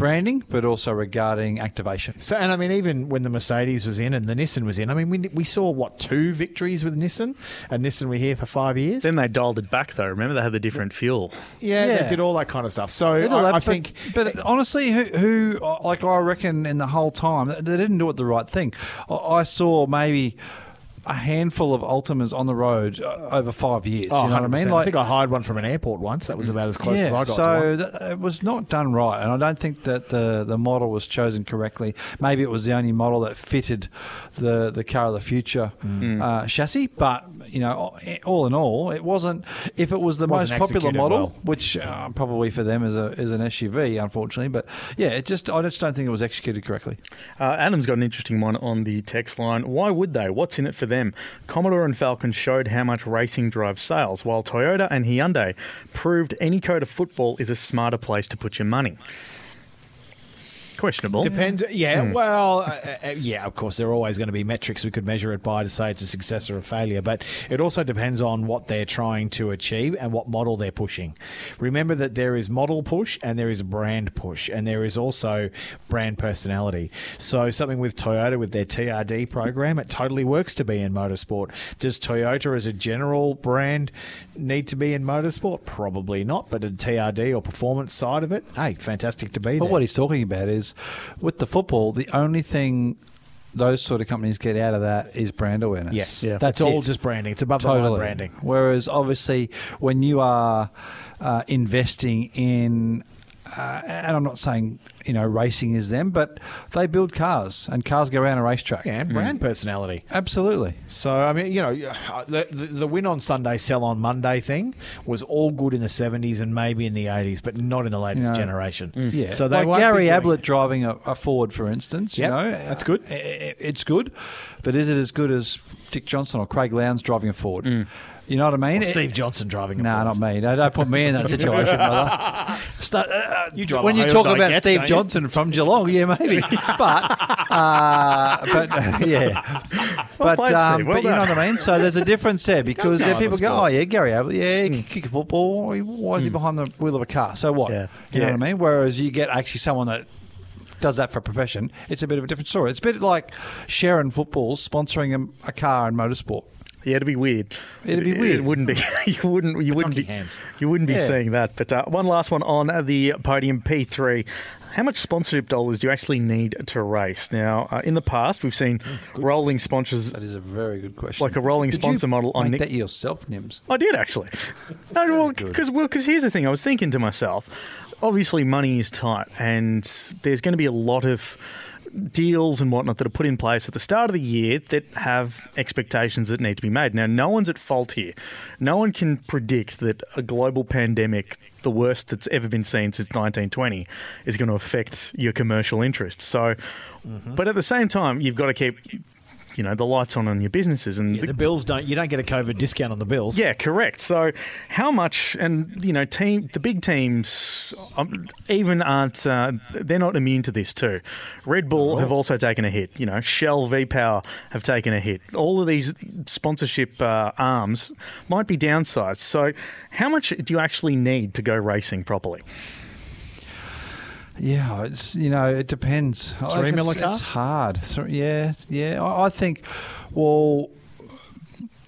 branding, 0.00 0.42
but 0.48 0.64
also 0.64 0.92
regarding 0.92 1.60
activation. 1.60 2.18
So, 2.20 2.34
and 2.34 2.50
I 2.50 2.56
mean, 2.56 2.72
even 2.72 3.10
when 3.10 3.22
the 3.22 3.28
Mercedes 3.28 3.86
was 3.86 3.98
in 3.98 4.14
and 4.14 4.24
the 4.26 4.34
Nissan 4.34 4.62
was 4.64 4.78
in, 4.78 4.88
I 4.88 4.94
mean, 4.94 5.10
we, 5.10 5.18
we 5.34 5.44
saw 5.44 5.68
what 5.70 5.98
two 5.98 6.32
victories 6.32 6.82
with 6.82 6.96
Nissan, 6.98 7.34
and 7.68 7.84
Nissan 7.84 8.08
were 8.08 8.14
here 8.14 8.34
for 8.34 8.46
five 8.46 8.78
years. 8.78 9.02
Then 9.02 9.16
they 9.16 9.28
dialed 9.28 9.58
it 9.58 9.70
back, 9.70 9.92
though. 9.94 10.06
Remember, 10.06 10.32
they 10.32 10.40
had 10.42 10.52
the 10.52 10.58
different 10.60 10.94
fuel. 10.94 11.32
yeah, 11.60 11.84
Yeah. 11.84 12.02
they 12.02 12.08
did 12.08 12.20
all 12.20 12.32
that 12.38 12.48
kind 12.48 12.64
of 12.64 12.72
stuff. 12.72 12.90
So 12.90 13.12
They 13.14 13.22
did 13.22 13.32
all 13.32 13.40
I, 13.40 13.42
that, 13.42 13.48
I 13.54 13.58
but- 13.58 13.62
think 13.64 13.92
but, 14.14 14.38
honestly, 14.40 14.90
who, 14.90 15.04
who, 15.04 15.58
like 15.84 16.02
I 16.02 16.16
reckon, 16.16 16.64
in 16.64 16.78
the 16.78 16.86
whole 16.86 17.10
time, 17.10 17.48
they 17.48 17.76
didn't 17.76 17.98
do 17.98 18.08
it 18.08 18.16
the 18.16 18.24
right 18.24 18.48
thing. 18.48 18.72
I, 19.10 19.14
I 19.14 19.42
saw 19.42 19.86
maybe 19.86 20.36
a 21.10 21.14
handful 21.14 21.74
of 21.74 21.82
Altimas 21.82 22.32
on 22.32 22.46
the 22.46 22.54
road 22.54 23.00
uh, 23.00 23.28
over 23.32 23.50
five 23.52 23.86
years. 23.86 24.06
Oh, 24.10 24.22
you 24.24 24.28
know 24.30 24.34
what 24.42 24.44
I 24.44 24.46
100%. 24.46 24.64
mean? 24.64 24.72
I 24.72 24.84
think 24.84 24.96
I 24.96 25.04
hired 25.04 25.30
one 25.30 25.42
from 25.42 25.58
an 25.58 25.64
airport 25.64 26.00
once. 26.00 26.28
That 26.28 26.38
was 26.38 26.48
about 26.48 26.68
as 26.68 26.76
close 26.76 27.00
as 27.00 27.08
I 27.08 27.10
got 27.10 27.26
to 27.26 27.32
so 27.32 27.44
one. 27.68 27.78
th- 27.78 28.12
it 28.12 28.18
was 28.20 28.42
not 28.42 28.68
done 28.68 28.92
right, 28.92 29.22
and 29.22 29.30
I 29.32 29.36
don't 29.36 29.58
think 29.58 29.82
that 29.84 30.08
the 30.10 30.44
the 30.44 30.56
model 30.58 30.90
was 30.90 31.06
chosen 31.06 31.44
correctly. 31.44 31.94
Maybe 32.20 32.42
it 32.42 32.50
was 32.50 32.64
the 32.64 32.72
only 32.72 32.92
model 32.92 33.20
that 33.20 33.36
fitted 33.36 33.88
the 34.34 34.70
the 34.70 34.84
car 34.84 35.06
of 35.08 35.14
the 35.14 35.20
future 35.20 35.72
Mm. 35.84 36.20
uh, 36.22 36.46
chassis. 36.46 36.86
But 36.86 37.24
you 37.48 37.60
know, 37.60 37.96
all 38.24 38.46
in 38.46 38.54
all, 38.54 38.90
it 38.90 39.02
wasn't. 39.04 39.44
If 39.76 39.92
it 39.92 40.00
was 40.00 40.18
the 40.18 40.26
Wasn't 40.26 40.58
most 40.60 40.72
popular 40.72 40.92
model, 40.92 41.18
well. 41.18 41.36
which 41.44 41.76
uh, 41.76 42.10
probably 42.14 42.50
for 42.50 42.62
them 42.62 42.84
is 42.84 42.96
a 42.96 43.06
is 43.24 43.32
an 43.32 43.40
SUV, 43.40 44.00
unfortunately. 44.02 44.48
But 44.48 44.66
yeah, 44.96 45.08
it 45.08 45.24
just 45.26 45.50
I 45.50 45.60
just 45.62 45.80
don't 45.80 45.94
think 45.96 46.06
it 46.06 46.10
was 46.18 46.22
executed 46.22 46.64
correctly. 46.64 46.96
Uh, 47.40 47.56
Adam's 47.66 47.86
got 47.86 47.94
an 47.94 48.02
interesting 48.04 48.40
one 48.40 48.56
on 48.56 48.82
the 48.84 49.02
text 49.02 49.38
line. 49.38 49.66
Why 49.68 49.90
would 49.90 50.12
they? 50.14 50.30
What's 50.30 50.58
in 50.58 50.66
it 50.66 50.74
for 50.74 50.86
them? 50.86 50.99
Commodore 51.46 51.84
and 51.84 51.96
Falcon 51.96 52.32
showed 52.32 52.68
how 52.68 52.84
much 52.84 53.06
racing 53.06 53.50
drives 53.50 53.82
sales, 53.82 54.24
while 54.24 54.42
Toyota 54.42 54.88
and 54.90 55.04
Hyundai 55.04 55.54
proved 55.92 56.34
any 56.40 56.60
code 56.60 56.82
of 56.82 56.90
football 56.90 57.36
is 57.38 57.50
a 57.50 57.56
smarter 57.56 57.98
place 57.98 58.28
to 58.28 58.36
put 58.36 58.58
your 58.58 58.66
money. 58.66 58.96
Questionable. 60.80 61.22
Depends. 61.22 61.62
Yeah. 61.70 62.10
Well, 62.10 62.60
uh, 62.60 62.80
uh, 63.04 63.08
yeah. 63.16 63.44
Of 63.44 63.54
course, 63.54 63.76
there 63.76 63.88
are 63.88 63.92
always 63.92 64.18
going 64.18 64.28
to 64.28 64.32
be 64.32 64.44
metrics 64.44 64.84
we 64.84 64.90
could 64.90 65.06
measure 65.06 65.32
it 65.32 65.42
by 65.42 65.62
to 65.62 65.68
say 65.68 65.90
it's 65.90 66.02
a 66.02 66.06
success 66.06 66.50
or 66.50 66.58
a 66.58 66.62
failure. 66.62 67.02
But 67.02 67.24
it 67.50 67.60
also 67.60 67.84
depends 67.84 68.20
on 68.20 68.46
what 68.46 68.66
they're 68.66 68.84
trying 68.84 69.30
to 69.30 69.50
achieve 69.50 69.94
and 70.00 70.12
what 70.12 70.28
model 70.28 70.56
they're 70.56 70.72
pushing. 70.72 71.16
Remember 71.58 71.94
that 71.94 72.14
there 72.14 72.34
is 72.34 72.48
model 72.50 72.82
push 72.82 73.18
and 73.22 73.38
there 73.38 73.50
is 73.50 73.62
brand 73.62 74.14
push, 74.14 74.48
and 74.48 74.66
there 74.66 74.84
is 74.84 74.96
also 74.96 75.50
brand 75.88 76.18
personality. 76.18 76.90
So 77.18 77.50
something 77.50 77.78
with 77.78 77.96
Toyota 77.96 78.38
with 78.38 78.52
their 78.52 78.64
TRD 78.64 79.28
program, 79.30 79.78
it 79.78 79.88
totally 79.88 80.24
works 80.24 80.54
to 80.54 80.64
be 80.64 80.80
in 80.80 80.92
motorsport. 80.92 81.50
Does 81.78 81.98
Toyota 81.98 82.56
as 82.56 82.66
a 82.66 82.72
general 82.72 83.34
brand 83.34 83.92
need 84.36 84.66
to 84.68 84.76
be 84.76 84.94
in 84.94 85.04
motorsport? 85.04 85.64
Probably 85.64 86.24
not. 86.24 86.48
But 86.50 86.64
a 86.64 86.70
TRD 86.70 87.36
or 87.36 87.42
performance 87.42 87.92
side 87.92 88.22
of 88.24 88.32
it, 88.32 88.44
hey, 88.56 88.74
fantastic 88.74 89.32
to 89.32 89.40
be 89.40 89.58
But 89.58 89.66
there. 89.66 89.72
what 89.72 89.82
he's 89.82 89.92
talking 89.92 90.22
about 90.22 90.48
is 90.48 90.69
with 91.20 91.38
the 91.38 91.46
football, 91.46 91.92
the 91.92 92.08
only 92.12 92.42
thing 92.42 92.96
those 93.54 93.82
sort 93.82 94.00
of 94.00 94.06
companies 94.06 94.38
get 94.38 94.56
out 94.56 94.74
of 94.74 94.82
that 94.82 95.16
is 95.16 95.32
brand 95.32 95.62
awareness. 95.62 95.94
Yes. 95.94 96.22
Yeah. 96.22 96.32
That's 96.32 96.58
That's 96.58 96.60
all 96.60 96.78
it. 96.78 96.82
just 96.84 97.02
branding. 97.02 97.32
It's 97.32 97.42
above 97.42 97.62
the 97.62 97.68
line 97.68 97.98
branding. 97.98 98.32
Whereas 98.42 98.88
obviously, 98.88 99.50
when 99.80 100.02
you 100.02 100.20
are 100.20 100.70
uh, 101.20 101.42
investing 101.48 102.30
in, 102.34 103.04
uh, 103.56 103.82
and 103.84 104.16
I'm 104.16 104.22
not 104.22 104.38
saying 104.38 104.78
you 105.10 105.14
know 105.14 105.26
racing 105.26 105.72
is 105.72 105.90
them, 105.90 106.10
but 106.10 106.38
they 106.70 106.86
build 106.86 107.12
cars 107.12 107.68
and 107.72 107.84
cars 107.84 108.10
go 108.10 108.22
around 108.22 108.38
a 108.38 108.44
racetrack. 108.44 108.84
Yeah, 108.84 109.00
and 109.00 109.10
mm. 109.10 109.14
brand 109.14 109.40
personality. 109.40 110.04
Absolutely. 110.08 110.74
So 110.86 111.12
I 111.12 111.32
mean, 111.32 111.50
you 111.50 111.60
know, 111.60 111.90
uh, 112.12 112.24
the, 112.26 112.46
the 112.48 112.66
the 112.66 112.86
win 112.86 113.06
on 113.06 113.18
Sunday, 113.18 113.56
sell 113.56 113.82
on 113.82 113.98
Monday 113.98 114.38
thing 114.38 114.76
was 115.04 115.24
all 115.24 115.50
good 115.50 115.74
in 115.74 115.80
the 115.80 115.88
seventies 115.88 116.40
and 116.40 116.54
maybe 116.54 116.86
in 116.86 116.94
the 116.94 117.08
eighties, 117.08 117.40
but 117.40 117.56
not 117.56 117.86
in 117.86 117.90
the 117.90 117.98
latest 117.98 118.34
generation. 118.34 118.92
Mm. 118.94 119.12
Yeah. 119.12 119.34
So 119.34 119.48
they 119.48 119.64
like 119.64 119.80
Gary 119.80 120.08
Ablett 120.08 120.42
driving 120.42 120.84
a, 120.84 120.94
a 121.06 121.16
Ford, 121.16 121.52
for 121.52 121.66
instance. 121.66 122.16
You 122.16 122.28
know, 122.28 122.52
that's 122.52 122.84
good. 122.84 123.02
It's 123.08 123.82
good, 123.82 124.12
but 124.62 124.76
is 124.76 124.88
it 124.88 124.96
as 124.96 125.10
good 125.10 125.32
as 125.32 125.58
Dick 125.90 126.06
Johnson 126.06 126.38
or 126.38 126.46
Craig 126.46 126.72
Lowndes 126.72 127.02
driving 127.02 127.30
a 127.30 127.32
Ford? 127.32 127.64
Mm. 127.64 127.88
You 128.28 128.36
know 128.36 128.44
what 128.44 128.54
I 128.54 128.72
mean? 128.72 128.82
Or 128.82 128.84
Steve 128.84 129.12
Johnson 129.12 129.48
driving. 129.48 129.78
No, 129.78 129.92
Ford. 129.92 130.18
not 130.18 130.18
me. 130.18 130.40
No, 130.40 130.54
don't 130.54 130.72
put 130.74 130.88
me 130.88 131.06
in 131.06 131.14
that 131.14 131.28
situation, 131.28 131.76
brother. 131.76 132.56
Start, 132.78 133.08
uh, 133.08 133.12
uh, 133.12 133.46
You 133.54 133.66
drive 133.66 133.82
when 133.84 133.96
you 133.96 134.06
talk 134.06 134.26
about 134.26 134.50
Getz, 134.50 134.66
Steve? 134.66 134.84
Johnson 134.84 135.28
from 135.28 135.50
Geelong, 135.50 135.88
yeah, 135.88 136.04
maybe. 136.04 136.40
but, 136.78 136.80
uh, 137.50 138.38
but 138.52 138.70
uh, 138.70 138.98
yeah, 139.04 139.62
but 140.18 140.36
played, 140.36 140.54
um, 140.54 140.84
Well 140.86 140.96
but 140.96 141.04
you 141.04 141.10
know 141.10 141.18
what 141.18 141.30
I 141.30 141.46
mean. 141.48 141.58
So 141.58 141.78
there's 141.78 141.96
a 141.96 142.04
difference 142.04 142.44
there 142.46 142.62
because 142.72 143.00
there 143.00 143.18
people 143.18 143.38
go, 143.38 143.62
oh 143.62 143.66
yeah, 143.66 143.84
Gary 143.84 144.12
Ablett, 144.12 144.36
yeah, 144.36 144.62
he 144.62 144.70
can 144.70 144.82
kick 144.84 145.06
a 145.06 145.08
football. 145.08 145.76
Why 145.78 146.16
is 146.16 146.24
he 146.24 146.30
behind 146.30 146.58
the 146.58 146.66
wheel 146.78 146.94
of 146.96 147.02
a 147.02 147.06
car? 147.06 147.34
So 147.36 147.52
what? 147.52 147.72
Yeah. 147.72 147.88
You 148.12 148.20
know 148.20 148.26
Yeah. 148.26 148.32
what 148.34 148.42
I 148.42 148.46
mean? 148.46 148.58
Whereas 148.58 149.00
you 149.00 149.10
get 149.10 149.28
actually 149.28 149.58
someone 149.60 149.86
that 149.88 150.06
does 150.80 150.96
that 150.96 151.12
for 151.12 151.18
a 151.18 151.22
profession, 151.22 151.70
it's 151.88 152.02
a 152.02 152.06
bit 152.06 152.18
of 152.18 152.24
a 152.24 152.26
different 152.26 152.48
story. 152.48 152.70
It's 152.70 152.78
a 152.78 152.82
bit 152.82 153.00
like 153.00 153.32
Sherrin 153.66 154.12
Football 154.12 154.56
sponsoring 154.56 155.28
a, 155.44 155.48
a 155.48 155.52
car 155.52 155.88
in 155.88 155.94
motorsport. 155.94 156.44
Yeah, 156.84 156.96
it'd 156.96 157.06
be 157.06 157.16
weird. 157.16 157.54
It'd 157.84 158.04
be 158.04 158.14
weird. 158.14 158.36
It 158.36 158.44
wouldn't 158.44 158.66
be. 158.68 158.76
You 159.06 159.28
wouldn't. 159.28 159.62
You 159.64 159.74
wouldn't 159.74 159.96
be. 159.96 160.02
hands. 160.04 160.40
You 160.58 160.68
wouldn't 160.68 160.88
be 160.88 160.94
Yeah. 160.94 161.06
seeing 161.06 161.30
that. 161.32 161.54
But 161.56 161.72
uh, 161.72 161.84
one 161.86 162.06
last 162.06 162.30
one 162.30 162.42
on 162.42 162.68
the 162.86 163.14
podium 163.22 163.60
P3. 163.60 164.24
How 164.72 164.84
much 164.84 164.98
sponsorship 164.98 165.48
dollars 165.48 165.80
do 165.80 165.88
you 165.88 165.92
actually 165.92 166.20
need 166.20 166.54
to 166.68 166.80
race? 166.82 167.32
Now, 167.32 167.66
uh, 167.72 167.82
in 167.84 167.94
the 167.94 168.00
past, 168.02 168.44
we've 168.44 168.54
seen 168.54 168.80
rolling 169.16 169.58
sponsors. 169.58 170.12
That 170.12 170.22
is 170.22 170.34
a 170.36 170.40
very 170.40 170.80
good 170.80 170.94
question. 170.94 171.24
Like 171.26 171.34
a 171.34 171.40
rolling 171.40 171.70
Did 171.70 171.82
sponsor 171.82 172.06
model 172.06 172.30
on 172.36 172.52
Nick- 172.52 172.60
that 172.60 172.70
yourself, 172.70 173.26
Nims. 173.28 173.62
I 173.68 173.76
did 173.76 173.94
actually. 173.96 174.28
No, 174.94 175.06
well, 175.06 175.32
because 175.32 175.70
well, 175.70 175.86
'cause 175.88 176.06
here's 176.06 176.22
the 176.22 176.30
thing. 176.30 176.46
I 176.46 176.50
was 176.50 176.62
thinking 176.64 176.90
to 176.92 176.98
myself. 176.98 177.48
Obviously, 178.02 178.44
money 178.44 178.78
is 178.78 178.90
tight, 178.90 179.26
and 179.38 179.84
there's 180.22 180.40
going 180.40 180.52
to 180.52 180.56
be 180.58 180.64
a 180.66 180.72
lot 180.72 181.04
of 181.04 181.36
deals 182.12 182.60
and 182.60 182.70
whatnot 182.70 182.98
that 182.98 183.06
are 183.06 183.10
put 183.10 183.26
in 183.26 183.36
place 183.36 183.66
at 183.66 183.74
the 183.74 183.80
start 183.80 184.10
of 184.10 184.14
the 184.14 184.20
year 184.20 184.58
that 184.68 184.84
have 184.94 185.48
expectations 185.56 186.28
that 186.28 186.40
need 186.40 186.56
to 186.56 186.62
be 186.62 186.70
made. 186.70 186.94
Now, 186.94 187.06
no 187.06 187.28
one's 187.28 187.48
at 187.48 187.58
fault 187.58 187.92
here. 187.92 188.12
No 188.58 188.76
one 188.76 188.92
can 188.92 189.18
predict 189.18 189.80
that 189.80 190.02
a 190.16 190.22
global 190.22 190.64
pandemic, 190.64 191.38
the 191.62 191.70
worst 191.70 192.08
that's 192.08 192.28
ever 192.28 192.48
been 192.48 192.64
seen 192.64 192.92
since 192.92 193.08
1920, 193.08 193.86
is 194.24 194.36
going 194.36 194.48
to 194.48 194.54
affect 194.54 195.12
your 195.16 195.32
commercial 195.32 195.82
interests. 195.82 196.24
So, 196.24 196.54
mm-hmm. 197.06 197.34
but 197.34 197.48
at 197.48 197.54
the 197.54 197.62
same 197.62 197.88
time, 197.88 198.20
you've 198.20 198.36
got 198.36 198.46
to 198.46 198.54
keep. 198.54 198.78
You 199.56 199.64
know 199.64 199.74
the 199.74 199.84
lights 199.86 200.16
on 200.16 200.28
on 200.28 200.40
your 200.40 200.50
businesses, 200.50 200.98
and 200.98 201.16
Yeah, 201.16 201.26
the 201.26 201.34
bills 201.34 201.64
don't. 201.64 201.84
You 201.84 201.94
don't 201.96 202.08
get 202.08 202.20
a 202.20 202.22
COVID 202.22 202.58
discount 202.58 202.92
on 202.92 202.98
the 202.98 203.04
bills. 203.04 203.36
yeah, 203.36 203.52
correct. 203.52 204.00
So, 204.00 204.32
how 204.68 204.90
much? 204.90 205.36
And 205.38 205.84
you 205.84 205.92
know, 205.92 206.04
team 206.04 206.48
the 206.52 206.60
big 206.60 206.82
teams 206.82 207.74
um, 207.96 208.28
even 208.48 208.82
aren't. 208.82 209.26
Uh, 209.26 209.52
they're 209.72 209.98
not 209.98 210.16
immune 210.16 210.42
to 210.42 210.52
this 210.52 210.72
too. 210.72 211.00
Red 211.46 211.68
Bull 211.68 211.96
have 211.98 212.12
also 212.12 212.36
taken 212.36 212.64
a 212.64 212.70
hit. 212.70 212.90
You 212.98 213.06
know, 213.06 213.20
Shell, 213.20 213.66
V 213.68 213.86
Power 213.86 214.22
have 214.50 214.62
taken 214.62 214.92
a 214.92 215.00
hit. 215.00 215.20
All 215.34 215.60
of 215.60 215.66
these 215.66 215.94
sponsorship 216.26 217.00
uh, 217.02 217.32
arms 217.38 217.92
might 218.28 218.46
be 218.46 218.56
downsized. 218.56 219.18
So, 219.18 219.52
how 219.90 220.08
much 220.08 220.30
do 220.30 220.54
you 220.54 220.60
actually 220.60 220.96
need 220.96 221.34
to 221.34 221.42
go 221.42 221.54
racing 221.54 222.04
properly? 222.04 222.42
Yeah, 224.40 224.84
it's 224.84 225.14
you 225.14 225.28
know 225.28 225.54
it 225.54 225.66
depends. 225.66 226.32
Three 226.32 226.72
think 226.72 227.02
it's, 227.02 227.20
hard. 227.20 227.78
Thr- 227.82 228.08
yeah, 228.08 228.54
yeah. 228.70 229.02
I, 229.02 229.26
I 229.26 229.28
think. 229.28 229.66
Well, 230.12 230.70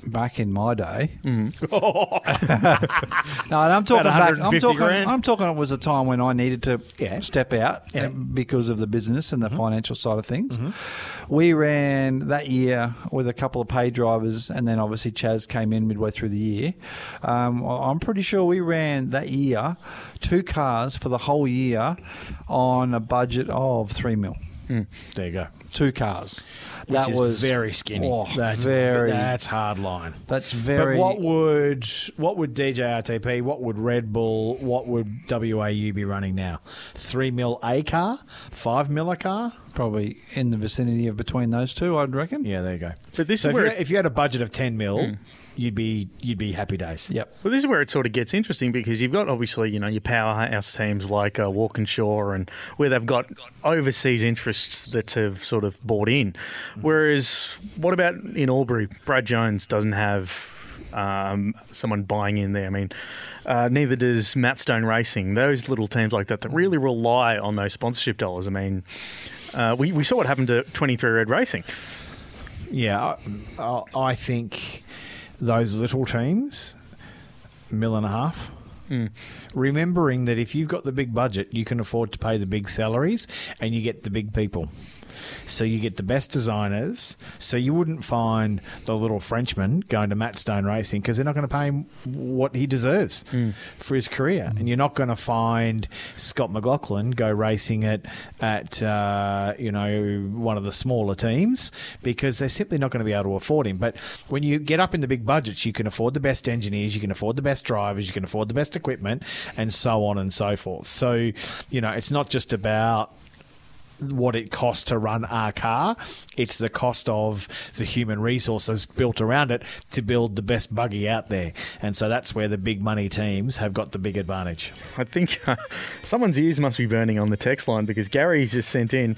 back 0.06 0.40
in 0.40 0.52
my 0.52 0.74
day. 0.74 1.18
Mm. 1.24 1.50
no, 3.50 3.60
and 3.62 3.72
I'm 3.72 3.84
talking 3.84 4.04
back. 4.04 4.34
I'm 4.40 4.58
talking. 4.60 4.76
grand? 4.76 5.10
I'm 5.10 5.22
talking. 5.22 5.46
It 5.48 5.56
was 5.56 5.72
a 5.72 5.78
time 5.78 6.06
when 6.06 6.20
I 6.20 6.32
needed 6.32 6.62
to 6.64 6.80
Yeah. 6.98 7.20
step 7.20 7.52
out 7.52 7.82
Yeah. 7.94 8.06
Mm-hmm. 8.06 8.20
uh, 8.20 8.24
because 8.34 8.68
of 8.70 8.78
the 8.78 8.86
business 8.86 9.32
and 9.32 9.42
the 9.42 9.50
financial 9.50 9.94
side 9.96 10.18
of 10.18 10.26
things. 10.26 10.58
We 11.28 11.52
ran 11.52 12.28
that 12.28 12.48
year 12.48 12.94
with 13.10 13.28
a 13.28 13.32
couple 13.32 13.60
of 13.62 13.68
paid 13.68 13.94
drivers, 13.94 14.50
and 14.50 14.66
then 14.66 14.78
obviously 14.78 15.12
Chaz 15.12 15.46
came 15.48 15.72
in 15.72 15.86
midway 15.88 16.10
through 16.10 16.30
the 16.30 16.38
year. 16.38 16.74
Um, 17.22 17.64
I- 17.64 17.90
I'm 17.90 17.98
pretty 18.00 18.22
sure 18.22 18.44
we 18.44 18.60
ran 18.60 19.10
that 19.10 19.28
year 19.30 19.76
two 20.20 20.42
cars 20.42 20.96
for 20.96 21.08
the 21.08 21.18
whole 21.18 21.46
year 21.46 21.96
on 22.48 22.94
a 22.94 23.00
budget 23.00 23.48
of 23.50 23.90
three 23.90 24.16
mil. 24.16 24.36
There 25.14 25.26
you 25.26 25.32
go. 25.32 25.46
Two 25.72 25.92
cars. 25.92 26.44
Which 26.86 26.94
that 26.94 27.10
is 27.10 27.18
was 27.18 27.40
very 27.40 27.72
skinny. 27.72 28.08
Oh, 28.10 28.26
that's 28.36 28.64
very. 28.64 29.10
That's 29.10 29.46
hard 29.46 29.78
line. 29.78 30.14
that's 30.26 30.52
very. 30.52 30.96
But 30.96 31.00
what 31.00 31.20
would 31.20 31.86
what 32.16 32.36
would 32.38 32.54
DJRTP? 32.54 33.42
What 33.42 33.60
would 33.62 33.78
Red 33.78 34.12
Bull? 34.12 34.56
What 34.58 34.86
would 34.88 35.08
WAU 35.30 35.92
be 35.92 36.04
running 36.04 36.34
now? 36.34 36.60
Three 36.94 37.30
mil 37.30 37.58
a 37.62 37.82
car, 37.82 38.20
five 38.50 38.90
mil 38.90 39.10
a 39.10 39.16
car. 39.16 39.52
probably 39.74 40.18
in 40.34 40.50
the 40.50 40.56
vicinity 40.56 41.06
of 41.06 41.16
between 41.16 41.50
those 41.50 41.72
two, 41.74 41.96
I'd 41.98 42.14
reckon. 42.14 42.44
Yeah, 42.44 42.62
there 42.62 42.72
you 42.74 42.78
go. 42.78 42.92
But 43.16 43.28
this 43.28 43.42
so 43.42 43.48
is 43.48 43.50
if 43.50 43.54
where 43.54 43.64
you, 43.64 43.70
it's- 43.70 43.80
if 43.80 43.90
you 43.90 43.96
had 43.96 44.06
a 44.06 44.10
budget 44.10 44.42
of 44.42 44.50
ten 44.50 44.76
mil, 44.76 45.06
hmm. 45.06 45.12
You'd 45.56 45.74
be 45.74 46.08
you'd 46.20 46.38
be 46.38 46.52
happy 46.52 46.76
days. 46.76 47.10
Yep. 47.10 47.36
Well, 47.42 47.50
this 47.50 47.58
is 47.58 47.66
where 47.66 47.80
it 47.80 47.90
sort 47.90 48.06
of 48.06 48.12
gets 48.12 48.32
interesting 48.34 48.72
because 48.72 49.00
you've 49.00 49.12
got 49.12 49.28
obviously 49.28 49.70
you 49.70 49.78
know 49.78 49.86
your 49.86 50.00
powerhouse 50.00 50.74
teams 50.76 51.10
like 51.10 51.38
uh, 51.38 51.50
Walkinshaw 51.50 52.30
and 52.30 52.50
where 52.76 52.88
they've 52.88 53.04
got 53.06 53.26
overseas 53.64 54.22
interests 54.22 54.86
that 54.86 55.10
have 55.12 55.44
sort 55.44 55.64
of 55.64 55.80
bought 55.86 56.08
in. 56.08 56.34
Whereas, 56.80 57.56
what 57.76 57.92
about 57.94 58.14
in 58.14 58.48
Albury? 58.48 58.88
Brad 59.04 59.26
Jones 59.26 59.66
doesn't 59.66 59.92
have 59.92 60.50
um, 60.92 61.54
someone 61.70 62.02
buying 62.02 62.38
in 62.38 62.52
there. 62.52 62.66
I 62.66 62.70
mean, 62.70 62.90
uh, 63.46 63.68
neither 63.70 63.96
does 63.96 64.34
Matt 64.36 64.58
Stone 64.60 64.84
Racing. 64.84 65.34
Those 65.34 65.68
little 65.68 65.86
teams 65.86 66.12
like 66.12 66.26
that 66.28 66.40
that 66.42 66.50
really 66.50 66.78
rely 66.78 67.38
on 67.38 67.56
those 67.56 67.72
sponsorship 67.72 68.16
dollars. 68.18 68.46
I 68.46 68.50
mean. 68.50 68.82
Uh, 69.54 69.76
we, 69.78 69.92
we 69.92 70.02
saw 70.02 70.16
what 70.16 70.24
happened 70.24 70.46
to 70.46 70.62
23 70.72 71.10
Red 71.10 71.28
Racing. 71.28 71.62
Yeah, 72.70 73.16
I, 73.58 73.62
I- 73.62 73.82
I 73.94 74.14
think 74.14 74.82
those 75.42 75.80
little 75.80 76.06
teams, 76.06 76.76
mil 77.70 77.96
and 77.96 78.06
a 78.06 78.08
half. 78.08 78.50
Mm. 78.88 79.10
Remembering 79.54 80.26
that 80.26 80.38
if 80.38 80.54
you've 80.54 80.68
got 80.68 80.84
the 80.84 80.92
big 80.92 81.12
budget, 81.12 81.48
you 81.50 81.64
can 81.64 81.80
afford 81.80 82.12
to 82.12 82.18
pay 82.18 82.36
the 82.36 82.46
big 82.46 82.68
salaries 82.68 83.26
and 83.60 83.74
you 83.74 83.82
get 83.82 84.04
the 84.04 84.10
big 84.10 84.32
people. 84.32 84.68
So 85.46 85.64
you 85.64 85.78
get 85.78 85.96
the 85.96 86.02
best 86.02 86.30
designers. 86.30 87.16
So 87.38 87.56
you 87.56 87.74
wouldn't 87.74 88.04
find 88.04 88.60
the 88.84 88.96
little 88.96 89.20
Frenchman 89.20 89.80
going 89.88 90.10
to 90.10 90.16
Matt 90.16 90.36
Stone 90.36 90.64
Racing 90.64 91.00
because 91.02 91.16
they're 91.16 91.24
not 91.24 91.34
going 91.34 91.48
to 91.48 91.54
pay 91.54 91.66
him 91.66 91.86
what 92.04 92.54
he 92.54 92.66
deserves 92.66 93.24
for 93.78 93.94
his 93.94 94.08
career. 94.08 94.52
And 94.56 94.68
you're 94.68 94.76
not 94.76 94.94
going 94.94 95.08
to 95.08 95.16
find 95.16 95.88
Scott 96.16 96.50
McLaughlin 96.52 97.10
go 97.12 97.30
racing 97.30 97.84
at 97.84 98.06
at 98.40 98.82
uh, 98.82 99.54
you 99.58 99.72
know 99.72 100.28
one 100.34 100.56
of 100.56 100.64
the 100.64 100.72
smaller 100.72 101.14
teams 101.14 101.72
because 102.02 102.38
they're 102.38 102.48
simply 102.48 102.78
not 102.78 102.90
going 102.90 103.00
to 103.00 103.04
be 103.04 103.12
able 103.12 103.24
to 103.24 103.34
afford 103.34 103.66
him. 103.66 103.76
But 103.78 103.96
when 104.28 104.42
you 104.42 104.58
get 104.58 104.80
up 104.80 104.94
in 104.94 105.00
the 105.00 105.08
big 105.08 105.24
budgets, 105.24 105.64
you 105.66 105.72
can 105.72 105.86
afford 105.86 106.14
the 106.14 106.20
best 106.20 106.48
engineers, 106.48 106.94
you 106.94 107.00
can 107.00 107.10
afford 107.10 107.36
the 107.36 107.42
best 107.42 107.64
drivers, 107.64 108.06
you 108.06 108.12
can 108.12 108.24
afford 108.24 108.48
the 108.48 108.54
best 108.54 108.76
equipment, 108.76 109.22
and 109.56 109.72
so 109.72 110.04
on 110.04 110.18
and 110.18 110.32
so 110.32 110.56
forth. 110.56 110.86
So 110.86 111.32
you 111.70 111.80
know 111.80 111.90
it's 111.90 112.10
not 112.10 112.28
just 112.28 112.52
about 112.52 113.14
what 114.00 114.36
it 114.36 114.50
costs 114.50 114.84
to 114.84 114.98
run 114.98 115.24
our 115.24 115.52
car. 115.52 115.96
It's 116.36 116.58
the 116.58 116.68
cost 116.68 117.08
of 117.08 117.48
the 117.76 117.84
human 117.84 118.20
resources 118.20 118.86
built 118.86 119.20
around 119.20 119.50
it 119.50 119.62
to 119.92 120.02
build 120.02 120.36
the 120.36 120.42
best 120.42 120.74
buggy 120.74 121.08
out 121.08 121.28
there. 121.28 121.52
And 121.80 121.96
so 121.96 122.08
that's 122.08 122.34
where 122.34 122.48
the 122.48 122.58
big 122.58 122.82
money 122.82 123.08
teams 123.08 123.58
have 123.58 123.72
got 123.72 123.92
the 123.92 123.98
big 123.98 124.16
advantage. 124.16 124.72
I 124.96 125.04
think 125.04 125.40
uh, 125.46 125.56
someone's 126.02 126.38
ears 126.38 126.60
must 126.60 126.78
be 126.78 126.86
burning 126.86 127.18
on 127.18 127.28
the 127.28 127.36
text 127.36 127.68
line 127.68 127.84
because 127.84 128.08
Gary's 128.08 128.52
just 128.52 128.68
sent 128.68 128.94
in 128.94 129.16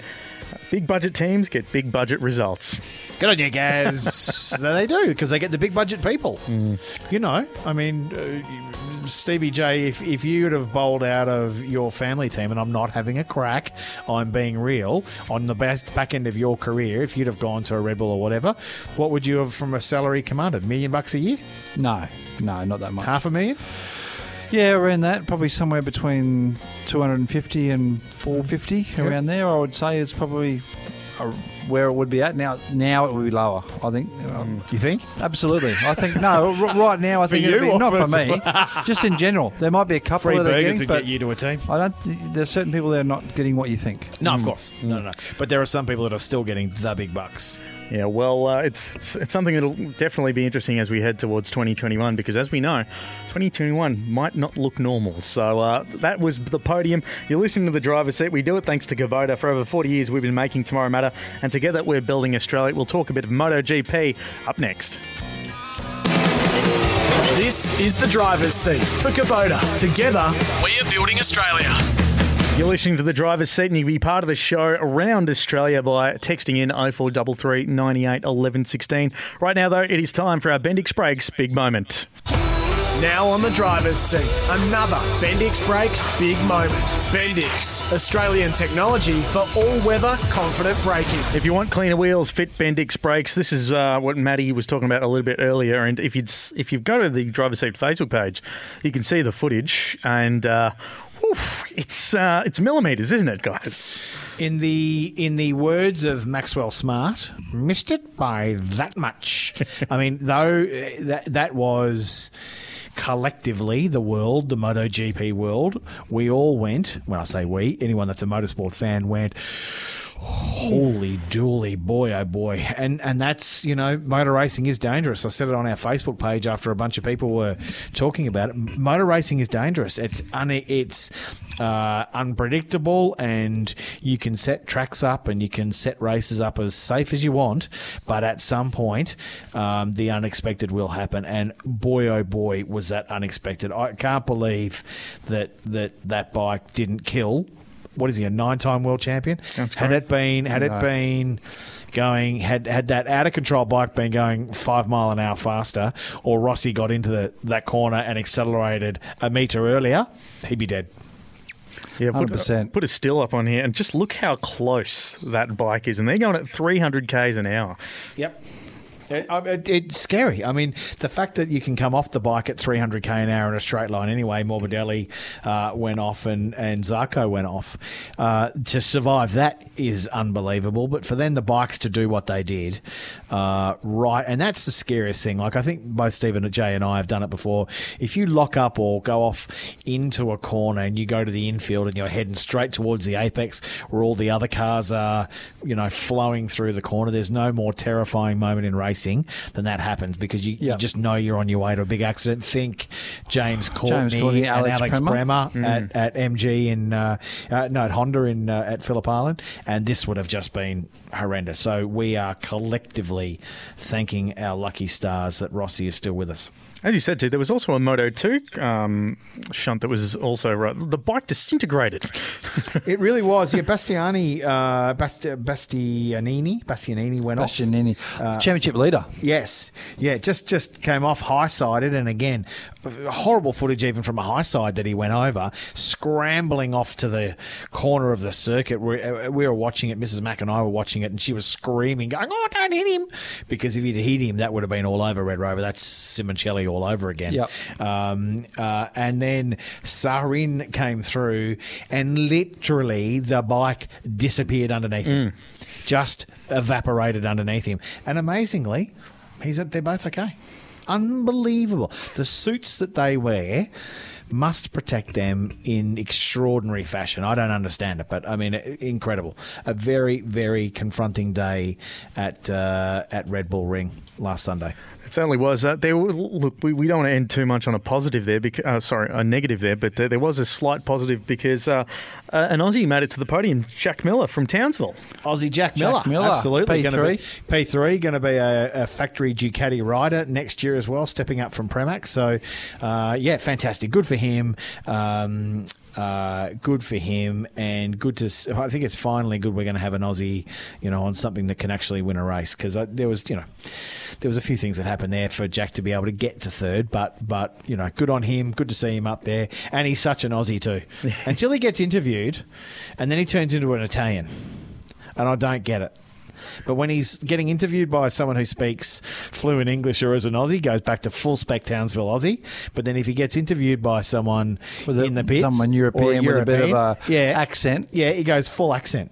big 0.71 0.87
budget 0.87 1.15
teams 1.15 1.49
get 1.49 1.71
big 1.73 1.91
budget 1.93 2.21
results. 2.21 2.81
Good 3.19 3.31
on 3.31 3.39
you, 3.39 3.51
Gaz. 3.51 4.57
no, 4.61 4.75
they 4.75 4.87
do 4.87 5.09
because 5.09 5.31
they 5.31 5.39
get 5.39 5.51
the 5.51 5.59
big 5.59 5.75
budget 5.75 6.03
people. 6.03 6.39
You 7.11 7.19
know, 7.19 7.47
I 7.65 7.73
mean, 7.73 8.13
uh, 8.13 9.07
Stevie 9.07 9.51
J, 9.51 9.89
if, 9.89 10.03
if 10.03 10.25
you'd 10.25 10.53
have 10.53 10.73
bowled 10.73 11.03
out 11.03 11.29
of 11.29 11.65
your 11.65 11.93
family 11.93 12.29
team, 12.29 12.51
and 12.51 12.59
I'm 12.59 12.73
not 12.73 12.91
having 12.91 13.19
a 13.19 13.25
crack, 13.25 13.77
I'm 14.09 14.31
being 14.31 14.59
real, 14.59 14.74
on 14.83 15.47
the 15.47 15.55
back, 15.55 15.95
back 15.95 16.15
end 16.15 16.27
of 16.27 16.37
your 16.37 16.57
career, 16.57 17.03
if 17.03 17.17
you'd 17.17 17.27
have 17.27 17.39
gone 17.39 17.63
to 17.65 17.77
a 17.77 17.81
Red 17.81 17.99
Bull 17.99 18.11
or 18.11 18.21
whatever, 18.21 18.55
what 18.97 19.11
would 19.11 19.27
you 19.27 19.39
have 19.39 19.55
from 19.55 19.75
a 19.75 19.81
salary 19.81 20.23
commanded? 20.23 20.65
Million 20.65 20.91
bucks 20.91 21.15
a 21.15 21.19
year? 21.19 21.39
No, 21.77 22.07
no, 22.41 22.65
not 22.65 22.81
that 22.81 22.93
much. 22.93 23.07
Half 23.07 23.27
a 23.27 23.31
million? 23.31 23.57
Yeah, 24.51 24.73
around 24.73 25.01
that, 25.01 25.27
probably 25.27 25.49
somewhere 25.49 25.83
between 25.83 26.57
250 26.87 27.71
and 27.71 28.03
450, 28.03 29.03
around 29.03 29.27
there. 29.27 29.49
I 29.49 29.57
would 29.57 29.75
say 29.75 29.99
is 29.99 30.13
probably 30.13 30.63
Uh, 31.19 31.31
where 31.69 31.87
it 31.87 31.93
would 31.93 32.11
be 32.11 32.23
at 32.23 32.37
now. 32.37 32.59
Now 32.73 33.07
it 33.07 33.15
would 33.15 33.25
be 33.25 33.31
lower. 33.31 33.63
I 33.83 33.91
think. 33.91 34.11
Mm. 34.11 34.35
Um, 34.35 34.65
You 34.71 34.79
think? 34.79 35.03
absolutely. 35.21 35.75
I 35.85 35.95
think 35.95 36.17
no. 36.17 36.55
r- 36.55 36.77
right 36.77 37.01
now, 37.01 37.23
I 37.23 37.27
think 37.27 37.47
it'd 37.47 37.61
be 37.61 37.79
not 37.79 37.93
for 37.93 38.17
me. 38.17 38.41
just 38.85 39.05
in 39.05 39.17
general, 39.17 39.53
there 39.59 39.71
might 39.71 39.85
be 39.85 39.97
a 39.97 40.01
couple 40.01 40.31
Free 40.31 40.39
that 40.39 40.47
are 40.47 40.53
burgers 40.53 40.75
getting, 40.75 40.89
but 40.89 41.01
get 41.01 41.07
you 41.07 41.19
to 41.21 41.31
a 41.31 41.35
team. 41.37 41.61
I 41.69 41.79
don't. 41.79 41.95
Th- 42.03 42.19
there's 42.33 42.51
certain 42.51 42.73
people 42.73 42.91
that 42.91 43.01
are 43.01 43.05
not 43.05 43.23
getting 43.35 43.57
what 43.57 43.71
you 43.71 43.77
think. 43.77 44.09
No, 44.21 44.35
of 44.35 44.41
mm. 44.41 44.45
course. 44.45 44.73
No, 44.83 44.97
no, 44.97 45.03
no. 45.03 45.11
Mm. 45.11 45.39
But 45.39 45.49
there 45.49 45.61
are 45.61 45.67
some 45.67 45.87
people 45.87 46.05
that 46.05 46.13
are 46.13 46.19
still 46.19 46.45
getting 46.45 46.71
the 46.71 46.95
big 46.95 47.15
bucks. 47.15 47.61
Yeah, 47.95 48.07
well, 48.07 48.49
uh, 48.49 48.63
it's, 48.63 48.97
it's 48.97 49.15
it's 49.15 49.33
something 49.33 49.55
that'll 49.55 49.77
definitely 49.93 50.33
be 50.33 50.45
interesting 50.45 50.81
as 50.81 50.91
we 50.91 51.01
head 51.01 51.17
towards 51.17 51.49
2021 51.51 52.17
because, 52.17 52.37
as 52.37 52.51
we 52.51 52.59
know, 52.59 52.83
2021 53.29 54.11
might 54.11 54.35
not 54.35 54.57
look 54.57 54.81
normal. 54.81 55.21
So 55.21 55.61
uh, 55.61 55.85
that 55.99 56.19
was 56.19 56.41
the 56.41 56.59
podium. 56.59 57.05
You're 57.29 57.39
listening 57.39 57.67
to 57.67 57.71
the 57.71 57.79
driver's 57.79 58.17
seat. 58.17 58.33
We 58.33 58.43
do 58.43 58.57
it 58.57 58.65
thanks 58.65 58.85
to 58.87 58.97
Kubota. 58.97 59.39
For 59.39 59.49
over 59.49 59.65
40 59.65 59.89
years, 59.89 60.11
we've 60.11 60.23
been 60.23 60.35
making 60.35 60.65
tomorrow 60.65 60.89
matter, 60.89 61.13
and 61.41 61.53
together 61.53 61.85
we're 61.85 62.01
building 62.01 62.35
Australia. 62.35 62.75
We'll 62.75 62.85
talk 62.85 63.11
a 63.11 63.13
bit 63.13 63.23
of 63.27 63.31
MotoGP 63.31 64.17
up 64.49 64.59
next. 64.59 64.99
This 67.37 67.79
is 67.79 67.95
the 68.01 68.09
driver's 68.09 68.55
seat 68.55 68.83
for 68.83 69.11
Kubota. 69.11 69.61
Together, 69.79 70.33
We 70.65 70.81
are 70.81 70.91
building 70.91 71.21
Australia. 71.21 72.04
You're 72.57 72.69
listening 72.69 72.97
to 72.99 73.03
the 73.03 73.13
driver's 73.13 73.51
seat, 73.51 73.67
and 73.67 73.77
you 73.77 73.83
can 73.83 73.95
be 73.95 73.99
part 73.99 74.23
of 74.23 74.29
the 74.29 74.37
show 74.37 74.63
around 74.63 75.29
Australia 75.29 75.83
by 75.83 76.15
texting 76.15 76.57
in 76.57 76.69
0433 76.71 77.67
98 77.67 78.23
11 78.23 78.65
16. 78.65 79.13
Right 79.41 79.57
now, 79.57 79.69
though, 79.69 79.81
it 79.81 79.91
is 79.91 80.13
time 80.13 80.39
for 80.39 80.53
our 80.53 80.61
Bendix 80.61 80.95
Brakes 80.95 81.31
big 81.31 81.53
moment. 81.53 82.07
now 83.01 83.27
on 83.27 83.43
the 83.43 83.51
driver's 83.51 83.99
seat, 83.99 84.41
another 84.51 84.99
Bendix 85.19 85.67
Brakes 85.67 86.01
big 86.17 86.39
moment. 86.45 86.73
Bendix, 87.11 87.93
Australian 87.93 88.53
technology 88.53 89.21
for 89.23 89.45
all-weather 89.57 90.17
confident 90.31 90.81
braking. 90.85 91.19
If 91.35 91.45
you 91.45 91.53
want 91.53 91.73
cleaner 91.73 91.97
wheels, 91.97 92.31
fit 92.31 92.53
Bendix 92.53 92.99
brakes. 93.01 93.35
This 93.35 93.53
is 93.53 93.73
uh, 93.73 93.99
what 93.99 94.17
Maddie 94.17 94.53
was 94.53 94.69
talking 94.69 94.87
about 94.87 95.03
a 95.03 95.09
little 95.09 95.25
bit 95.25 95.41
earlier. 95.41 95.83
And 95.83 95.99
if 95.99 96.15
you'd 96.15 96.31
if 96.55 96.71
you 96.71 96.79
go 96.79 97.01
to 97.01 97.09
the 97.09 97.25
driver's 97.25 97.59
seat 97.59 97.75
Facebook 97.75 98.11
page, 98.11 98.45
you 98.85 98.93
can 98.93 99.03
see 99.03 99.23
the 99.23 99.33
footage, 99.33 99.99
and 100.05 100.47
uh, 100.47 100.71
oof, 101.35 101.73
it's 101.77 102.15
uh, 102.15 102.43
it's 102.47 102.61
millimeters, 102.61 103.13
isn't 103.13 103.29
it, 103.29 103.43
guys? 103.43 103.87
In 104.39 104.59
the 104.59 105.13
in 105.17 105.37
the 105.37 105.53
words 105.53 106.05
of 106.05 106.27
Maxwell 106.27 106.71
Smart, 106.71 107.33
missed 107.53 107.91
it 107.91 108.17
by 108.17 108.57
that 108.59 108.97
much. 108.97 109.55
I 109.91 109.97
mean, 109.97 110.19
though 110.21 110.63
uh, 110.63 110.91
that 111.01 111.25
that 111.27 111.55
was 111.55 112.31
collectively 112.97 113.89
the 113.89 114.01
world, 114.01 114.49
the 114.49 114.57
MotoGP 114.57 115.33
world. 115.33 115.83
We 116.09 116.31
all 116.31 116.59
went. 116.59 116.99
When 117.07 117.19
I 117.19 117.25
say 117.25 117.45
we, 117.45 117.77
anyone 117.81 118.09
that's 118.09 118.23
a 118.23 118.27
motorsport 118.27 118.75
fan 118.75 119.09
went. 119.09 119.35
Holy 120.17 121.19
dooly, 121.29 121.77
boy, 121.77 122.13
oh 122.13 122.25
boy. 122.25 122.59
And 122.77 123.01
and 123.03 123.21
that's, 123.21 123.65
you 123.65 123.75
know, 123.75 123.99
motor 123.99 124.33
racing 124.33 124.67
is 124.67 124.79
dangerous. 124.79 125.25
I 125.25 125.29
said 125.29 125.49
it 125.49 125.55
on 125.55 125.67
our 125.67 125.77
Facebook 125.77 126.19
page 126.19 126.47
after 126.47 126.71
a 126.71 126.77
bunch 126.77 126.97
of 126.97 127.05
people 127.05 127.31
were 127.31 127.57
talking 127.93 128.27
about 128.27 128.51
it. 128.51 128.57
Motor 128.57 129.05
racing 129.05 129.41
is 129.41 129.49
dangerous. 129.49 129.99
It's 129.99 130.23
un- 130.33 130.51
it's 130.51 131.11
uh, 131.59 132.07
unpredictable 132.15 133.17
and 133.19 133.75
you 134.01 134.17
can 134.19 134.37
set 134.37 134.67
tracks 134.67 135.03
up 135.03 135.29
and 135.29 135.43
you 135.43 135.49
can 135.49 135.73
set 135.73 136.01
races 136.01 136.41
up 136.41 136.59
as 136.59 136.75
safe 136.75 137.13
as 137.13 137.25
you 137.25 137.33
want, 137.33 137.69
but 138.07 138.25
at 138.25 138.41
some 138.41 138.71
point 138.71 139.17
um, 139.53 139.95
the 139.95 140.11
unexpected 140.11 140.71
will 140.71 140.89
happen. 140.89 141.25
And 141.25 141.53
boy, 141.65 142.09
oh 142.09 142.25
boy, 142.25 142.65
was 142.65 142.89
that 142.89 143.11
unexpected. 143.11 143.73
I 143.73 143.93
can't 143.93 144.27
believe 144.27 144.83
that 145.27 145.63
that, 145.65 146.01
that 146.03 146.33
bike 146.33 146.73
didn't 146.73 147.01
kill 147.05 147.47
what 147.97 148.11
is 148.11 148.17
he 148.17 148.25
a 148.25 148.31
nine-time 148.31 148.83
world 148.85 149.01
champion? 149.01 149.41
had 149.77 149.93
it 149.93 150.09
been 150.09 150.47
had 150.47 150.63
it 150.63 150.81
been 150.81 151.41
going 151.93 152.39
had 152.39 152.67
had 152.67 152.89
that 152.89 153.07
out 153.07 153.27
of 153.27 153.33
control 153.33 153.65
bike 153.65 153.95
been 153.95 154.11
going 154.11 154.53
five 154.53 154.89
mile 154.89 155.11
an 155.11 155.19
hour 155.19 155.37
faster, 155.37 155.93
or 156.23 156.41
Rossi 156.41 156.73
got 156.73 156.91
into 156.91 157.09
the, 157.09 157.33
that 157.45 157.65
corner 157.65 157.97
and 157.99 158.19
accelerated 158.19 158.99
a 159.21 159.31
meter 159.31 159.67
earlier, 159.69 160.07
he'd 160.47 160.59
be 160.59 160.67
dead. 160.67 160.89
Yeah, 161.99 162.11
put, 162.11 162.29
100%. 162.29 162.73
put 162.73 162.83
a 162.83 162.89
still 162.89 163.21
up 163.21 163.33
on 163.33 163.47
here, 163.47 163.63
and 163.63 163.73
just 163.73 163.95
look 163.95 164.15
how 164.15 164.37
close 164.37 165.17
that 165.19 165.57
bike 165.57 165.87
is, 165.87 165.99
and 165.99 166.09
they're 166.09 166.19
going 166.19 166.37
at 166.37 166.49
300 166.49 167.07
k's 167.07 167.37
an 167.37 167.47
hour. 167.47 167.77
Yep. 168.17 168.43
It, 169.11 169.27
it, 169.29 169.69
it's 169.69 170.01
scary. 170.01 170.45
I 170.45 170.53
mean, 170.53 170.75
the 171.01 171.09
fact 171.09 171.37
that 171.37 171.49
you 171.49 171.61
can 171.61 171.77
come 171.77 171.95
off 171.95 172.11
the 172.11 172.21
bike 172.21 172.49
at 172.49 172.57
300k 172.57 173.09
an 173.09 173.29
hour 173.29 173.51
in 173.51 173.57
a 173.57 173.61
straight 173.61 173.91
line 173.91 174.09
anyway, 174.09 174.43
Morbidelli 174.43 175.11
uh, 175.45 175.73
went 175.75 175.99
off 175.99 176.27
and, 176.27 176.55
and 176.55 176.85
Zarco 176.85 177.29
went 177.29 177.47
off. 177.47 177.77
Uh, 178.19 178.51
to 178.65 178.81
survive 178.81 179.35
that 179.35 179.69
is 179.77 180.07
unbelievable. 180.09 180.89
But 180.89 181.05
for 181.05 181.17
then 181.17 181.35
the 181.35 181.43
bikes 181.43 181.79
to 181.81 181.89
do 181.89 182.09
what 182.09 182.27
they 182.27 182.43
did, 182.43 182.81
uh, 183.31 183.75
right, 183.83 184.25
and 184.27 184.41
that's 184.41 184.65
the 184.65 184.73
scariest 184.73 185.23
thing. 185.23 185.39
Like, 185.39 185.57
I 185.57 185.63
think 185.63 185.83
both 185.85 186.15
Stephen 186.15 186.45
and 186.45 186.55
Jay 186.55 186.75
and 186.75 186.83
I 186.83 186.97
have 186.97 187.07
done 187.07 187.23
it 187.23 187.31
before. 187.31 187.67
If 188.01 188.17
you 188.17 188.27
lock 188.27 188.57
up 188.57 188.79
or 188.79 189.03
go 189.03 189.23
off 189.23 189.49
into 189.85 190.33
a 190.33 190.39
corner 190.39 190.83
and 190.83 190.99
you 190.99 191.07
go 191.07 191.25
to 191.25 191.31
the 191.31 191.49
infield 191.49 191.89
and 191.89 191.97
you're 191.97 192.09
heading 192.09 192.35
straight 192.35 192.73
towards 192.73 193.05
the 193.05 193.17
apex 193.17 193.61
where 193.91 194.03
all 194.03 194.15
the 194.15 194.31
other 194.31 194.49
cars 194.49 194.91
are, 194.91 195.29
you 195.63 195.75
know, 195.75 195.89
flowing 195.91 196.49
through 196.49 196.73
the 196.73 196.83
corner, 196.83 197.11
there's 197.11 197.31
no 197.31 197.53
more 197.53 197.73
terrifying 197.73 198.39
moment 198.39 198.67
in 198.67 198.75
racing 198.75 198.94
than 199.53 199.65
that 199.65 199.81
happens 199.81 200.17
because 200.17 200.47
you, 200.47 200.57
you 200.61 200.77
just 200.77 200.97
know 200.97 201.15
you're 201.15 201.39
on 201.39 201.49
your 201.49 201.59
way 201.61 201.75
to 201.75 201.83
a 201.83 201.87
big 201.87 202.03
accident. 202.03 202.45
Think 202.45 202.89
James 203.29 203.69
Courtney, 203.69 204.21
Courtney, 204.21 204.47
and 204.47 204.67
Alex. 204.67 205.01
Bremer 205.01 205.51
at, 205.55 205.95
at 205.97 206.15
MG 206.15 206.67
in 206.67 206.93
uh, 206.93 207.19
uh, 207.51 207.69
no 207.71 207.83
at 207.83 207.91
Honda 207.91 208.25
in 208.25 208.49
uh, 208.49 208.65
at 208.67 208.83
Phillip 208.83 209.07
Island, 209.09 209.43
and 209.67 209.87
this 209.87 210.07
would 210.07 210.17
have 210.17 210.29
just 210.29 210.53
been 210.53 210.89
horrendous. 211.13 211.59
So 211.59 211.87
we 211.87 212.17
are 212.17 212.35
collectively 212.37 213.41
thanking 213.77 214.39
our 214.39 214.57
lucky 214.57 214.87
stars 214.87 215.39
that 215.41 215.53
Rossi 215.53 215.87
is 215.87 215.95
still 215.95 216.15
with 216.15 216.31
us. 216.31 216.51
As 216.85 216.93
you 216.93 217.01
said, 217.01 217.19
too, 217.19 217.31
there 217.31 217.39
was 217.39 217.51
also 217.51 217.73
a 217.73 217.81
Moto 217.81 218.11
2 218.11 218.43
um, 218.61 219.17
shunt 219.53 219.81
that 219.81 219.89
was 219.89 220.15
also 220.15 220.53
right. 220.53 220.77
The 220.79 220.99
bike 220.99 221.27
disintegrated. 221.27 222.05
It 222.87 222.99
really 223.01 223.23
was. 223.23 223.55
Yeah, 223.55 223.63
Bastiani, 223.63 224.43
uh, 224.45 224.95
Bast- 224.95 225.23
Bastianini, 225.23 226.65
Bastianini 226.65 227.21
went 227.21 227.41
off. 227.41 227.51
Bastianini, 227.51 227.97
championship 228.41 228.75
leader. 228.75 229.05
Yes, 229.23 229.73
yeah, 229.97 230.19
just 230.19 230.47
just 230.49 230.83
came 230.83 231.05
off 231.05 231.21
high 231.21 231.47
sided, 231.47 231.95
and 231.95 232.09
again, 232.09 232.45
horrible 233.09 233.53
footage 233.53 233.85
even 233.85 234.03
from 234.03 234.19
a 234.19 234.23
high 234.23 234.43
side 234.43 234.75
that 234.75 234.87
he 234.87 234.93
went 234.95 235.15
over, 235.15 235.51
scrambling 235.75 236.75
off 236.75 236.97
to 236.97 237.09
the 237.09 237.37
corner 237.71 238.13
of 238.13 238.21
the 238.21 238.33
circuit. 238.33 238.81
We, 238.81 239.03
uh, 239.03 239.31
we 239.31 239.47
were 239.47 239.55
watching 239.55 239.91
it. 239.91 239.99
Mrs. 239.99 240.21
Mack 240.21 240.41
and 240.41 240.51
I 240.51 240.61
were 240.61 240.69
watching 240.69 241.03
it, 241.03 241.11
and 241.11 241.21
she 241.21 241.33
was 241.33 241.47
screaming, 241.47 242.09
going, 242.11 242.29
"Oh, 242.31 242.49
don't 242.51 242.73
hit 242.73 242.87
him!" 242.87 243.07
Because 243.49 243.77
if 243.77 243.85
he'd 243.85 243.95
hit 243.97 244.21
him, 244.21 244.37
that 244.39 244.53
would 244.53 244.63
have 244.63 244.71
been 244.71 244.85
all 244.87 245.01
over 245.03 245.23
Red 245.25 245.39
Rover. 245.39 245.61
That's 245.61 245.83
Simoncelli 245.83 246.67
all 246.75 246.85
over 246.85 247.09
again. 247.11 247.33
Yep. 247.33 247.51
Um, 247.81 248.47
uh, 248.59 248.89
and 248.95 249.21
then 249.21 249.57
Syahrin 249.83 250.73
came 250.73 251.03
through, 251.03 251.57
and 251.91 252.19
literally 252.29 253.21
the 253.21 253.43
bike 253.43 253.89
disappeared 254.17 254.73
underneath 254.73 255.07
him, 255.07 255.33
just 255.85 256.27
evaporated 256.51 257.25
underneath 257.25 257.65
him. 257.65 257.81
And 258.07 258.19
amazingly, 258.19 258.93
he's 259.43 259.57
they're 259.57 259.83
both 259.83 260.07
okay. 260.07 260.37
Unbelievable. 260.87 261.91
The 262.15 262.25
suits 262.25 262.77
that 262.77 262.95
they 262.95 263.17
wear 263.17 263.69
must 264.31 264.73
protect 264.73 265.15
them 265.15 265.59
in 265.65 265.99
extraordinary 265.99 266.85
fashion. 266.85 267.25
I 267.25 267.35
don't 267.35 267.51
understand 267.51 268.01
it, 268.01 268.09
but 268.09 268.29
I 268.29 268.37
mean, 268.37 268.55
incredible. 268.55 269.37
A 269.67 269.75
very, 269.75 270.21
very 270.21 270.71
confronting 270.71 271.33
day 271.33 271.77
at 272.17 272.49
uh, 272.51 273.05
at 273.11 273.29
Red 273.29 273.49
Bull 273.49 273.67
Ring 273.67 273.91
last 274.19 274.45
Sunday. 274.45 274.75
Certainly 275.15 275.37
was. 275.37 275.65
Uh, 275.65 275.77
there, 275.77 275.95
look, 275.95 276.57
we, 276.65 276.73
we 276.73 276.89
don't 276.89 276.99
want 276.99 277.09
to 277.09 277.13
end 277.13 277.31
too 277.31 277.47
much 277.47 277.69
on 277.69 277.75
a 277.77 277.79
positive 277.79 278.25
there, 278.25 278.41
because, 278.41 278.65
uh, 278.65 278.81
sorry, 278.81 279.09
a 279.13 279.23
negative 279.23 279.61
there, 279.61 279.77
but 279.77 279.99
uh, 280.01 280.09
there 280.09 280.19
was 280.19 280.41
a 280.41 280.45
slight 280.45 280.85
positive 280.85 281.25
because 281.25 281.69
uh, 281.69 281.85
uh, 282.33 282.49
an 282.51 282.59
Aussie 282.59 282.85
made 282.85 283.05
it 283.05 283.13
to 283.13 283.21
the 283.21 283.25
podium, 283.25 283.65
Jack 283.77 284.05
Miller 284.05 284.27
from 284.27 284.45
Townsville. 284.45 284.97
Aussie 285.19 285.53
Jack 285.53 285.77
Miller, 285.77 286.03
Miller, 286.05 286.31
absolutely 286.31 286.83
going 286.83 286.97
to 286.97 287.01
be 287.01 287.19
P3. 287.47 287.65
P3, 287.65 288.01
going 288.01 288.15
to 288.15 288.19
be 288.19 288.31
a, 288.31 288.83
a 288.83 288.87
factory 288.89 289.33
Ducati 289.33 289.87
rider 289.87 290.25
next 290.25 290.65
year 290.65 290.75
as 290.75 290.89
well, 290.89 291.07
stepping 291.07 291.41
up 291.41 291.55
from 291.55 291.69
Pramac. 291.69 292.09
So, 292.09 292.41
uh, 292.83 293.17
yeah, 293.17 293.37
fantastic, 293.37 293.93
good 293.93 294.09
for 294.09 294.17
him. 294.17 294.57
Um, 294.89 295.67
uh, 295.97 296.51
good 296.61 296.83
for 296.83 296.97
him, 296.97 297.47
and 297.57 297.99
good 297.99 298.17
to. 298.19 298.27
I 298.57 298.69
think 298.69 298.85
it's 298.85 298.97
finally 298.97 299.39
good 299.39 299.55
we're 299.55 299.65
going 299.65 299.75
to 299.75 299.81
have 299.81 299.95
an 299.95 300.03
Aussie, 300.03 300.47
you 300.81 300.91
know, 300.91 301.05
on 301.05 301.15
something 301.15 301.47
that 301.47 301.57
can 301.57 301.71
actually 301.71 302.03
win 302.03 302.17
a 302.17 302.25
race 302.25 302.55
because 302.55 302.77
there 302.91 303.09
was, 303.09 303.29
you 303.31 303.37
know, 303.37 303.45
there 304.21 304.29
was 304.29 304.37
a 304.37 304.41
few 304.41 304.57
things 304.57 304.77
that 304.77 304.85
happened 304.85 305.13
there 305.13 305.29
for 305.29 305.47
Jack 305.47 305.73
to 305.73 305.83
be 305.83 305.93
able 305.93 306.07
to 306.07 306.13
get 306.13 306.41
to 306.43 306.51
third, 306.51 306.91
but 306.91 307.27
but 307.27 307.61
you 307.67 307.77
know, 307.77 307.91
good 307.95 308.11
on 308.11 308.23
him. 308.23 308.53
Good 308.53 308.69
to 308.69 308.75
see 308.75 308.97
him 308.97 309.07
up 309.07 309.23
there, 309.23 309.49
and 309.73 309.87
he's 309.87 310.01
such 310.01 310.25
an 310.25 310.33
Aussie 310.33 310.61
too. 310.61 310.83
Until 311.27 311.51
he 311.51 311.59
gets 311.59 311.81
interviewed, 311.81 312.45
and 312.99 313.11
then 313.11 313.19
he 313.19 313.25
turns 313.25 313.55
into 313.55 313.75
an 313.75 313.83
Italian, 313.83 314.29
and 315.17 315.29
I 315.29 315.37
don't 315.37 315.65
get 315.65 315.83
it. 315.83 315.97
But 316.67 316.75
when 316.75 316.91
he's 316.91 317.19
getting 317.19 317.49
interviewed 317.49 317.91
by 317.91 318.09
someone 318.09 318.37
who 318.37 318.45
speaks 318.45 319.01
fluent 319.01 319.69
English 319.69 320.03
or 320.03 320.15
as 320.15 320.25
an 320.25 320.35
Aussie, 320.35 320.61
goes 320.63 320.81
back 320.81 321.03
to 321.03 321.11
full 321.11 321.37
spec 321.37 321.65
Townsville 321.65 322.07
Aussie. 322.09 322.43
But 322.75 322.85
then 322.85 322.97
if 322.97 323.07
he 323.07 323.15
gets 323.15 323.37
interviewed 323.37 323.83
by 323.83 324.03
someone 324.03 324.59
With 324.87 324.99
a- 324.99 325.05
in 325.05 325.15
the 325.15 325.25
pits, 325.25 325.41
someone 325.43 325.71
or 325.71 325.75
European 325.75 326.25
with 326.25 326.37
a 326.39 326.45
bit 326.45 326.61
of 326.61 326.71
a 326.73 326.99
yeah, 327.09 327.33
accent. 327.37 327.89
yeah, 327.93 328.13
he 328.13 328.25
goes 328.25 328.49
full 328.49 328.75
accent. 328.75 329.11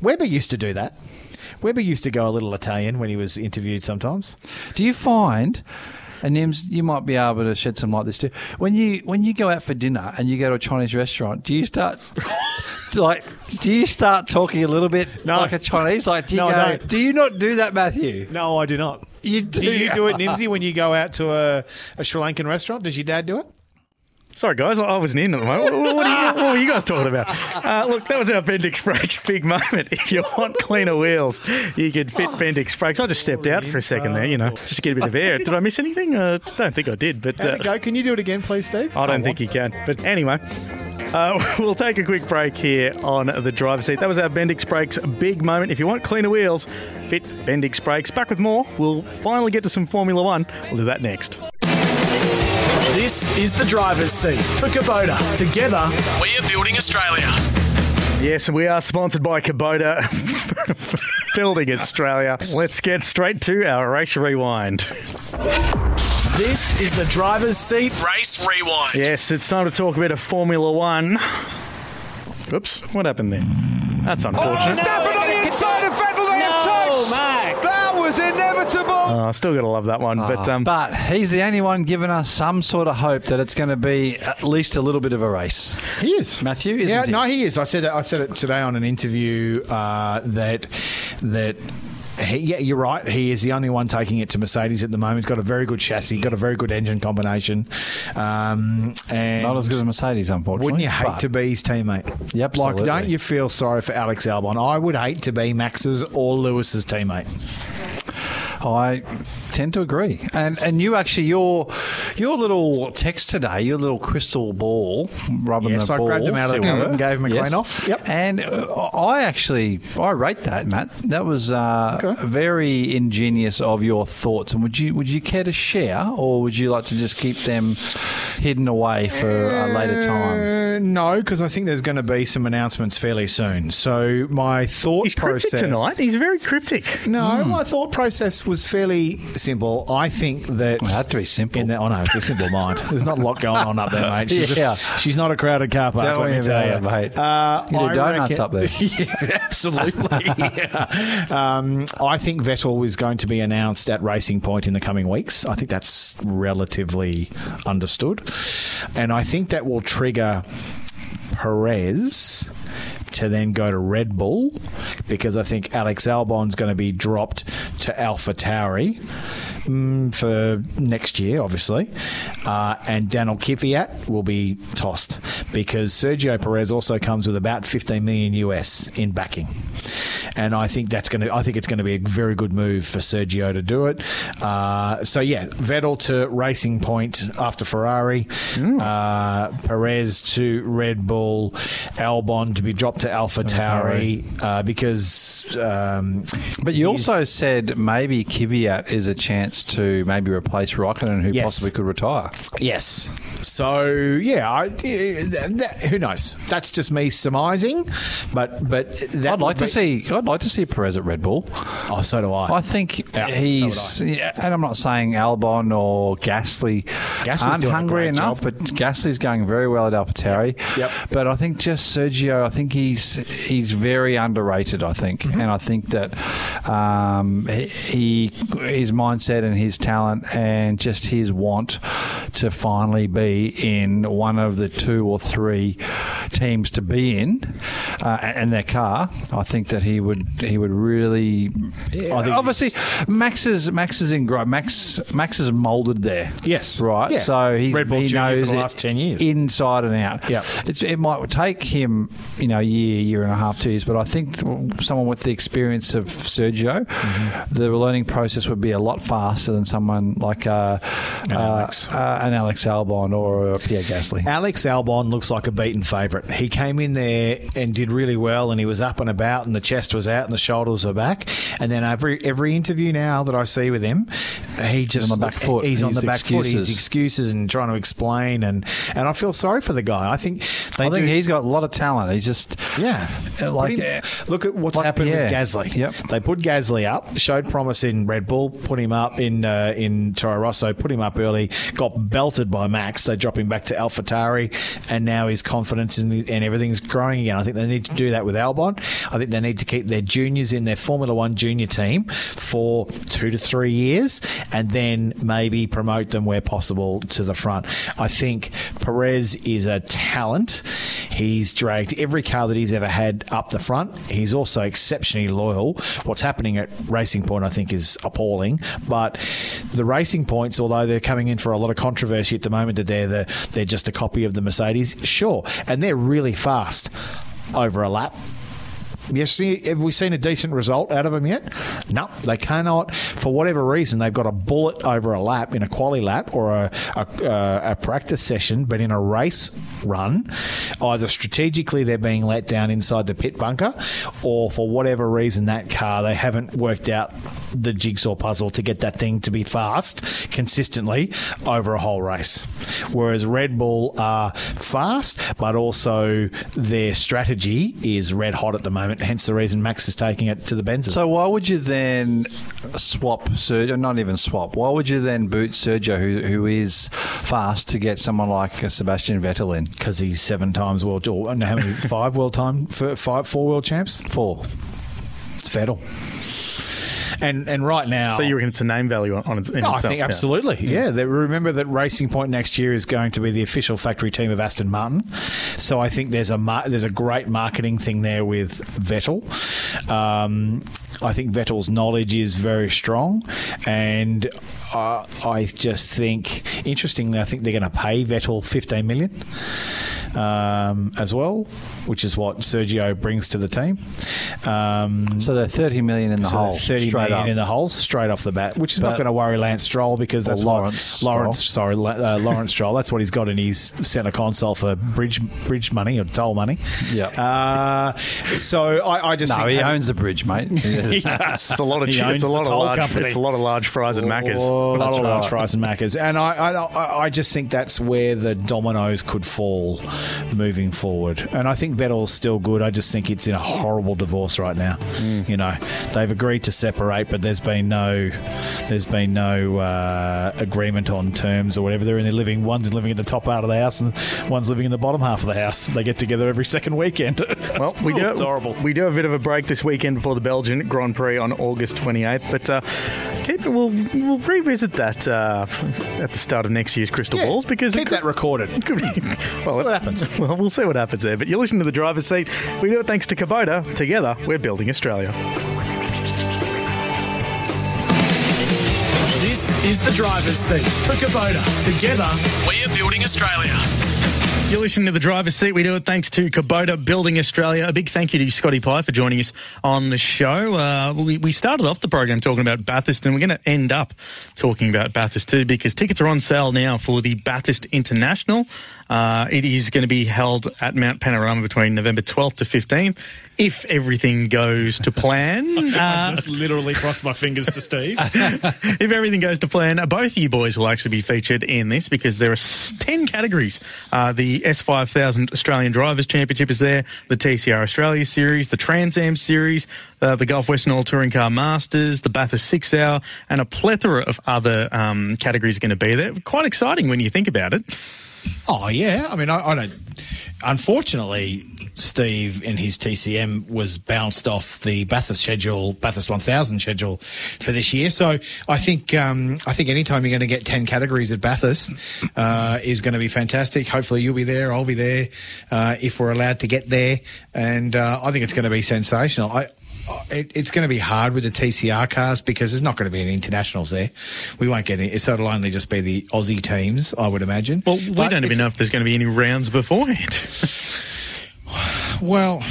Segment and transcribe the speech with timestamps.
[0.00, 0.98] Webber used to do that.
[1.60, 4.36] Webber used to go a little Italian when he was interviewed sometimes.
[4.74, 5.62] Do you find,
[6.22, 8.30] and Nims, you might be able to shed some light this too.
[8.58, 11.42] When you when you go out for dinner and you go to a Chinese restaurant,
[11.44, 11.98] do you start
[12.94, 13.24] like
[13.60, 15.38] do you start talking a little bit No.
[15.38, 16.06] like a Chinese?
[16.06, 16.86] Like do you No, go, don't.
[16.88, 18.28] do you not do that, Matthew?
[18.30, 19.06] No, I do not.
[19.22, 19.60] You do.
[19.60, 21.64] Do you do it, Nimsy, when you go out to a,
[21.98, 22.82] a Sri Lankan restaurant?
[22.82, 23.46] Does your dad do it?
[24.34, 25.72] Sorry, guys, I wasn't in at the moment.
[25.72, 27.28] What, what, are, you, what were you guys talking about?
[27.64, 29.88] Uh, look, that was our Bendix Brakes big moment.
[29.92, 31.40] If you want cleaner wheels,
[31.76, 32.98] you could fit Bendix Brakes.
[32.98, 35.04] I just stepped out for a second there, you know, just to get a bit
[35.04, 35.38] of air.
[35.38, 36.14] Did I miss anything?
[36.14, 37.78] Uh, don't think I did, but uh, go.
[37.78, 38.96] Can you do it again, please, Steve?
[38.96, 39.74] I don't think you can.
[39.86, 40.38] But anyway,
[41.12, 44.00] uh, we'll take a quick break here on the driver's seat.
[44.00, 45.70] That was our Bendix Brakes big moment.
[45.70, 46.66] If you want cleaner wheels,
[47.08, 48.10] fit Bendix Brakes.
[48.10, 48.66] Back with more.
[48.78, 50.46] We'll finally get to some Formula One.
[50.64, 51.38] We'll do that next.
[52.94, 55.16] This is the driver's seat for Kubota.
[55.38, 55.88] Together,
[56.20, 57.26] We are building Australia.
[58.20, 60.02] Yes, we are sponsored by Kubota
[61.34, 62.36] Building Australia.
[62.54, 64.80] Let's get straight to our race rewind.
[66.36, 67.92] this is the driver's seat.
[68.04, 68.94] Race rewind.
[68.94, 71.18] Yes, it's time to talk a bit of Formula One.
[72.52, 73.42] Oops, what happened there?
[74.04, 74.76] That's unfortunate.
[74.78, 76.26] Verstappen on the inside of Vettel.
[76.28, 77.10] They have touched.
[77.10, 77.81] That
[78.18, 78.92] was inevitable.
[78.92, 80.18] Oh, I still got to love that one.
[80.18, 83.54] But um, But he's the only one giving us some sort of hope that it's
[83.54, 85.76] going to be at least a little bit of a race.
[86.00, 87.10] He is Matthew, isn't yeah, he?
[87.10, 87.58] no, he is.
[87.58, 87.94] I said that.
[87.94, 90.66] I said it today on an interview uh, that
[91.22, 91.56] that.
[92.18, 93.08] He, yeah, you're right.
[93.08, 95.24] He is the only one taking it to Mercedes at the moment.
[95.24, 97.66] He's got a very good chassis, got a very good engine combination,
[98.14, 100.72] um, and Not as good as Mercedes, unfortunately.
[100.72, 102.34] wouldn't you hate to be his teammate?
[102.34, 102.58] Yep.
[102.58, 104.62] Like, don't you feel sorry for Alex Albon?
[104.62, 107.26] I would hate to be Max's or Lewis's teammate.
[108.64, 109.02] I
[109.52, 110.20] tend to agree.
[110.32, 111.68] And and you actually your
[112.16, 115.10] your little text today, your little crystal ball
[115.42, 117.30] rubbing Yes, the I grabbed him balls, out of the cupboard and gave him a
[117.30, 117.86] clean off.
[117.86, 118.08] Yep.
[118.08, 120.90] And uh, I actually I rate that, Matt.
[121.04, 124.52] That was uh, very ingenious of your thoughts.
[124.54, 127.36] And would you would you care to share, or would you like to just keep
[127.38, 127.76] them
[128.38, 130.40] hidden away for a later time?
[130.40, 133.70] Uh, no, because I think there's going to be some announcements fairly soon.
[133.70, 135.98] So my thought he's cryptic process tonight.
[135.98, 137.06] He's very cryptic.
[137.06, 139.84] No, my thought process was fairly simple.
[139.90, 141.60] I think that It had to be simple.
[141.60, 142.78] In the, oh no, it's a simple mind.
[142.78, 144.30] There's not a lot going on up there, mate.
[144.30, 144.74] She's, Yeah.
[144.74, 146.04] she's not a crowded car park.
[146.14, 147.16] Tell Let me me tell you, it, mate.
[147.18, 148.64] Uh, You do donuts reckon- up there.
[148.80, 150.24] yeah, absolutely.
[150.56, 151.26] yeah.
[151.30, 155.08] Um, I think Vettel is going to be announced at Racing Point in the coming
[155.08, 155.44] weeks.
[155.44, 157.28] I think that's relatively
[157.66, 158.22] understood,
[158.94, 160.42] and I think that will trigger
[161.32, 162.50] Perez
[163.14, 164.52] to then go to Red Bull
[165.08, 167.44] because I think Alex Albon's going to be dropped
[167.80, 169.00] to Alpha Tauri
[169.64, 171.90] mm, for next year, obviously,
[172.46, 175.20] uh, and Daniel Kvyat will be tossed
[175.52, 179.48] because Sergio Perez also comes with about 15 million US in backing,
[180.36, 181.34] and I think that's going to.
[181.34, 184.00] I think it's going to be a very good move for Sergio to do it.
[184.42, 188.26] Uh, so yeah, Vettel to Racing Point after Ferrari,
[188.58, 191.50] uh, Perez to Red Bull,
[191.96, 195.56] Albon to be dropped to Alpha Tauri uh, because.
[195.56, 196.24] Um,
[196.62, 201.44] But you also said maybe Kvyat is a chance to maybe replace Raikkonen, who Yes.
[201.44, 202.30] possibly could retire.
[202.60, 203.10] Yes.
[203.40, 206.34] So yeah, I, that, who knows?
[206.48, 207.88] That's just me surmising,
[208.32, 210.04] but but I'd like would to see.
[210.10, 211.46] I'd like to see Perez at Red Bull.
[211.90, 212.58] Oh, so do I.
[212.58, 216.84] I think Yeah, so he's, would yeah, and I'm not saying Albon or Gasly
[217.24, 218.54] Gasly's aren't hungry enough, job.
[218.58, 220.76] but Gasly's going very well at AlphaTauri.
[220.76, 220.90] Yep.
[221.10, 223.16] But I think just Sergio, I think he's
[223.46, 224.82] he's very underrated.
[224.82, 225.40] I think, Mm-hmm.
[225.40, 226.10] and I think that
[226.68, 231.78] um, he his mindset and his talent and just his want
[232.34, 235.76] to finally be in one of the two or three
[236.30, 237.40] teams to be in,
[238.00, 241.50] uh, and their car, I think that he would he would really.
[242.12, 242.70] obviously,
[243.06, 244.46] Max is Max is in great.
[244.46, 246.32] Max Max is moulded there.
[246.44, 246.80] Yes.
[246.80, 247.10] right.
[247.10, 247.18] Yeah.
[247.20, 249.22] So he, Red Bull he Junior for knows the it last 10 years.
[249.22, 250.28] inside and out.
[250.28, 250.42] Yeah.
[250.66, 252.08] It's, it might take him,
[252.38, 254.36] you know, year, year and a half, two years, but I think
[254.82, 257.54] someone with the experience of Sergio, Mm-hmm.
[257.54, 260.78] the learning process would be a lot faster than someone like uh,
[261.24, 261.88] An uh, Alex.
[261.88, 264.24] uh, an Alex Albon or Pierre Gasly.
[264.26, 266.30] Alex Albon looks like a beaten favourite.
[266.30, 269.54] He came in there and did really well, and he was up and about, and
[269.54, 271.28] the chest was out, and the shoulders were back.
[271.60, 274.06] And then every every interview now that I see with him,
[274.60, 275.64] he just on the back foot.
[275.64, 276.40] He's on the back foot.
[276.40, 276.68] excuses.
[276.68, 278.64] His excuses and trying to explain, and
[278.94, 280.10] and I feel sorry for the guy.
[280.10, 280.40] I think
[280.78, 282.12] they I think do- he's got a lot of talent.
[282.12, 283.08] He's just Yeah.
[283.40, 285.24] uh, like him- uh, look at what's like- happened yeah.
[285.24, 285.74] with Gasly.
[285.74, 285.94] Yep.
[286.10, 290.12] They put Gasly up, showed promise in Red Bull, put him up in uh, in
[290.14, 293.04] Toro Rosso, put him up early, got belted by Max.
[293.04, 297.36] They drop him back to AlphaTauri, and now his confidence and, and everything's growing again.
[297.36, 298.78] I think they need to do that with Albon.
[299.12, 302.86] I think they need to keep their juniors in their Formula One junior team for
[302.86, 304.20] two to three years,
[304.52, 307.66] and then maybe promote them where possible to the front.
[307.98, 308.50] I think
[308.80, 310.62] Perez is a talent.
[311.10, 313.96] He's dragged every car that he's ever had up the front.
[314.10, 315.72] He's also exceptionally loyal.
[316.04, 318.60] What's happening at Racing Point, I think, is appalling.
[318.86, 319.18] But
[319.72, 322.76] the Racing Points, although they're coming in for a lot of controversy at the moment,
[322.76, 324.96] that they're the, they're just a copy of the Mercedes.
[325.02, 326.90] Sure, and they're really fast
[327.54, 328.14] over a lap.
[329.10, 331.52] Yes, have we seen a decent result out of them yet?
[331.90, 332.94] No, they cannot.
[332.94, 336.50] For whatever reason, they've got a bullet over a lap in a quali lap or
[336.50, 339.50] a, a, uh, a practice session, but in a race
[339.84, 340.30] run,
[340.80, 343.74] either strategically they're being let down inside the pit bunker,
[344.22, 347.12] or for whatever reason that car they haven't worked out
[347.54, 351.12] the jigsaw puzzle to get that thing to be fast consistently
[351.46, 352.42] over a whole race.
[352.92, 358.91] Whereas Red Bull are fast, but also their strategy is red hot at the moment.
[359.00, 360.92] Hence the reason Max is taking it to the Benzes.
[360.92, 362.26] So why would you then
[362.76, 363.78] swap Sergio?
[363.78, 364.56] Not even swap.
[364.56, 368.68] Why would you then boot Sergio, who who is fast, to get someone like uh,
[368.68, 369.64] Sebastian Vettel in?
[369.82, 371.72] because he's seven times world, or no, how many?
[371.88, 374.00] five world time, five, four world champs.
[374.02, 374.42] Four.
[375.36, 375.80] It's Vettel.
[377.20, 379.54] And and right now, So you reckon it's a name value on, on its, Oh,
[379.54, 379.82] I itself?
[379.82, 380.04] think yeah.
[380.04, 380.58] absolutely.
[380.60, 380.90] Yeah.
[380.90, 384.30] They- remember that Racing Point next year is going to be the official factory team
[384.30, 385.06] of Aston Martin.
[385.56, 389.22] So I think there's a mar- there's a great marketing thing there with Vettel.
[389.90, 390.62] Um,
[391.02, 393.22] I think Vettel's knowledge is very strong,
[393.66, 394.28] and
[394.74, 399.10] uh, I just think interestingly, I think they're going to pay Vettel 15 million
[400.16, 401.44] um, as well,
[401.86, 403.78] which is what Sergio brings to the team.
[404.46, 407.28] Um, So they're thirty million in the so hole, thirty straight million up.
[407.28, 409.96] in the hole straight off the bat, which is not going to worry Lance Stroll
[409.96, 411.44] because Or that's Lawrence what, Lawrence.
[411.44, 412.74] Sorry, uh, Lawrence Stroll.
[412.74, 416.58] That's what he's got in his centre console for bridge bridge money or toll money.
[416.92, 417.06] Yeah.
[417.08, 420.50] Uh, so I, I just no, think he having- owns the bridge, mate.
[420.58, 421.50] he does.
[421.50, 423.06] It's a lot of He owns it's a lot of large company.
[423.06, 424.38] it's a lot of large fries and macas.
[424.40, 427.50] Oh, a lot of large fries and macas, and I, I, I- I just think
[427.50, 429.80] that's where the dominoes could fall
[430.34, 431.28] moving forward.
[431.32, 432.62] And I think Vettel's still good.
[432.62, 434.76] I just think it's in a horrible divorce right now.
[434.96, 435.28] Mm.
[435.28, 435.54] You know,
[435.94, 438.10] they've agreed to separate, but there's been no,
[438.68, 441.84] there's been no uh, agreement on terms or whatever.
[441.84, 442.44] They're in there living.
[442.44, 443.92] One's living at the top part of the house, and
[444.30, 445.66] one's living in the bottom half of the house.
[445.66, 447.20] They get together every second weekend.
[447.58, 448.08] Well, we do.
[448.08, 448.54] it's horrible.
[448.62, 451.18] We do have a bit of a break this weekend before the Belgian Grand Prix
[451.18, 452.60] on August 28th, but uh,
[453.24, 455.46] keep, we'll we'll revisit that uh,
[456.00, 458.48] at the start of next year's Crystal Yeah, Balls because keep it that recorded.
[458.64, 459.00] could be.
[459.44, 459.62] Well,
[459.92, 460.18] happens.
[460.22, 461.16] Well, we'll see what happens there.
[461.16, 462.28] But you're listening to the driver's seat.
[462.62, 463.74] We do it thanks to Kubota.
[463.74, 465.12] Together, we're building Australia.
[469.20, 471.42] This is the driver's seat for Kubota.
[471.64, 472.08] Together,
[472.46, 473.91] We're building Australia.
[474.52, 475.52] You're listening to the driver's seat.
[475.52, 477.64] We do it thanks to Kubota Building Australia.
[477.66, 479.32] A big thank you to Scotty Pye for joining us
[479.64, 480.52] on the show.
[480.52, 483.72] Uh, we, we started off the program talking about Bathurst, and we're going to end
[483.72, 483.94] up
[484.34, 488.44] talking about Bathurst too because tickets are on sale now for the Bathurst International.
[488.90, 492.98] Uh, it is going to be held at Mount Panorama between November 12th to 15th.
[493.42, 497.96] If everything goes to plan, uh, just literally crossed my fingers to Steve.
[498.00, 501.68] if everything goes to plan, uh, both of you boys will actually be featured in
[501.68, 503.58] this because there are 10 categories.
[503.90, 509.16] Uh, the S5000 Australian Drivers Championship is there, the TCR Australia Series, the Trans Am
[509.16, 509.66] Series,
[510.00, 514.04] uh, the Gulf Western Oil Touring Car Masters, the Bathurst Six Hour, and a plethora
[514.04, 516.14] of other um, categories are going to be there.
[516.22, 517.64] Quite exciting when you think about it.
[518.46, 519.74] Oh yeah, I mean, I, I don't.
[520.44, 526.98] Unfortunately, Steve in his TCM was bounced off the Bathurst schedule, Bathurst 1000 schedule
[527.40, 527.90] for this year.
[527.90, 528.18] So
[528.48, 531.70] I think um, I think anytime you're going to get 10 categories at Bathurst
[532.16, 533.66] uh, is going to be fantastic.
[533.68, 535.08] Hopefully you'll be there, I'll be there
[535.50, 537.00] uh, if we're allowed to get there,
[537.34, 539.30] and uh, I think it's going to be sensational.
[539.30, 539.48] I,
[540.10, 542.92] it, it's going to be hard with the TCR cars because there's not going to
[542.92, 543.90] be any internationals there.
[544.38, 547.62] We won't get any, so it'll only just be the Aussie teams, I would imagine.
[547.66, 550.12] Well, we But don't even know if there's going to be any rounds beforehand.
[552.02, 552.42] Well,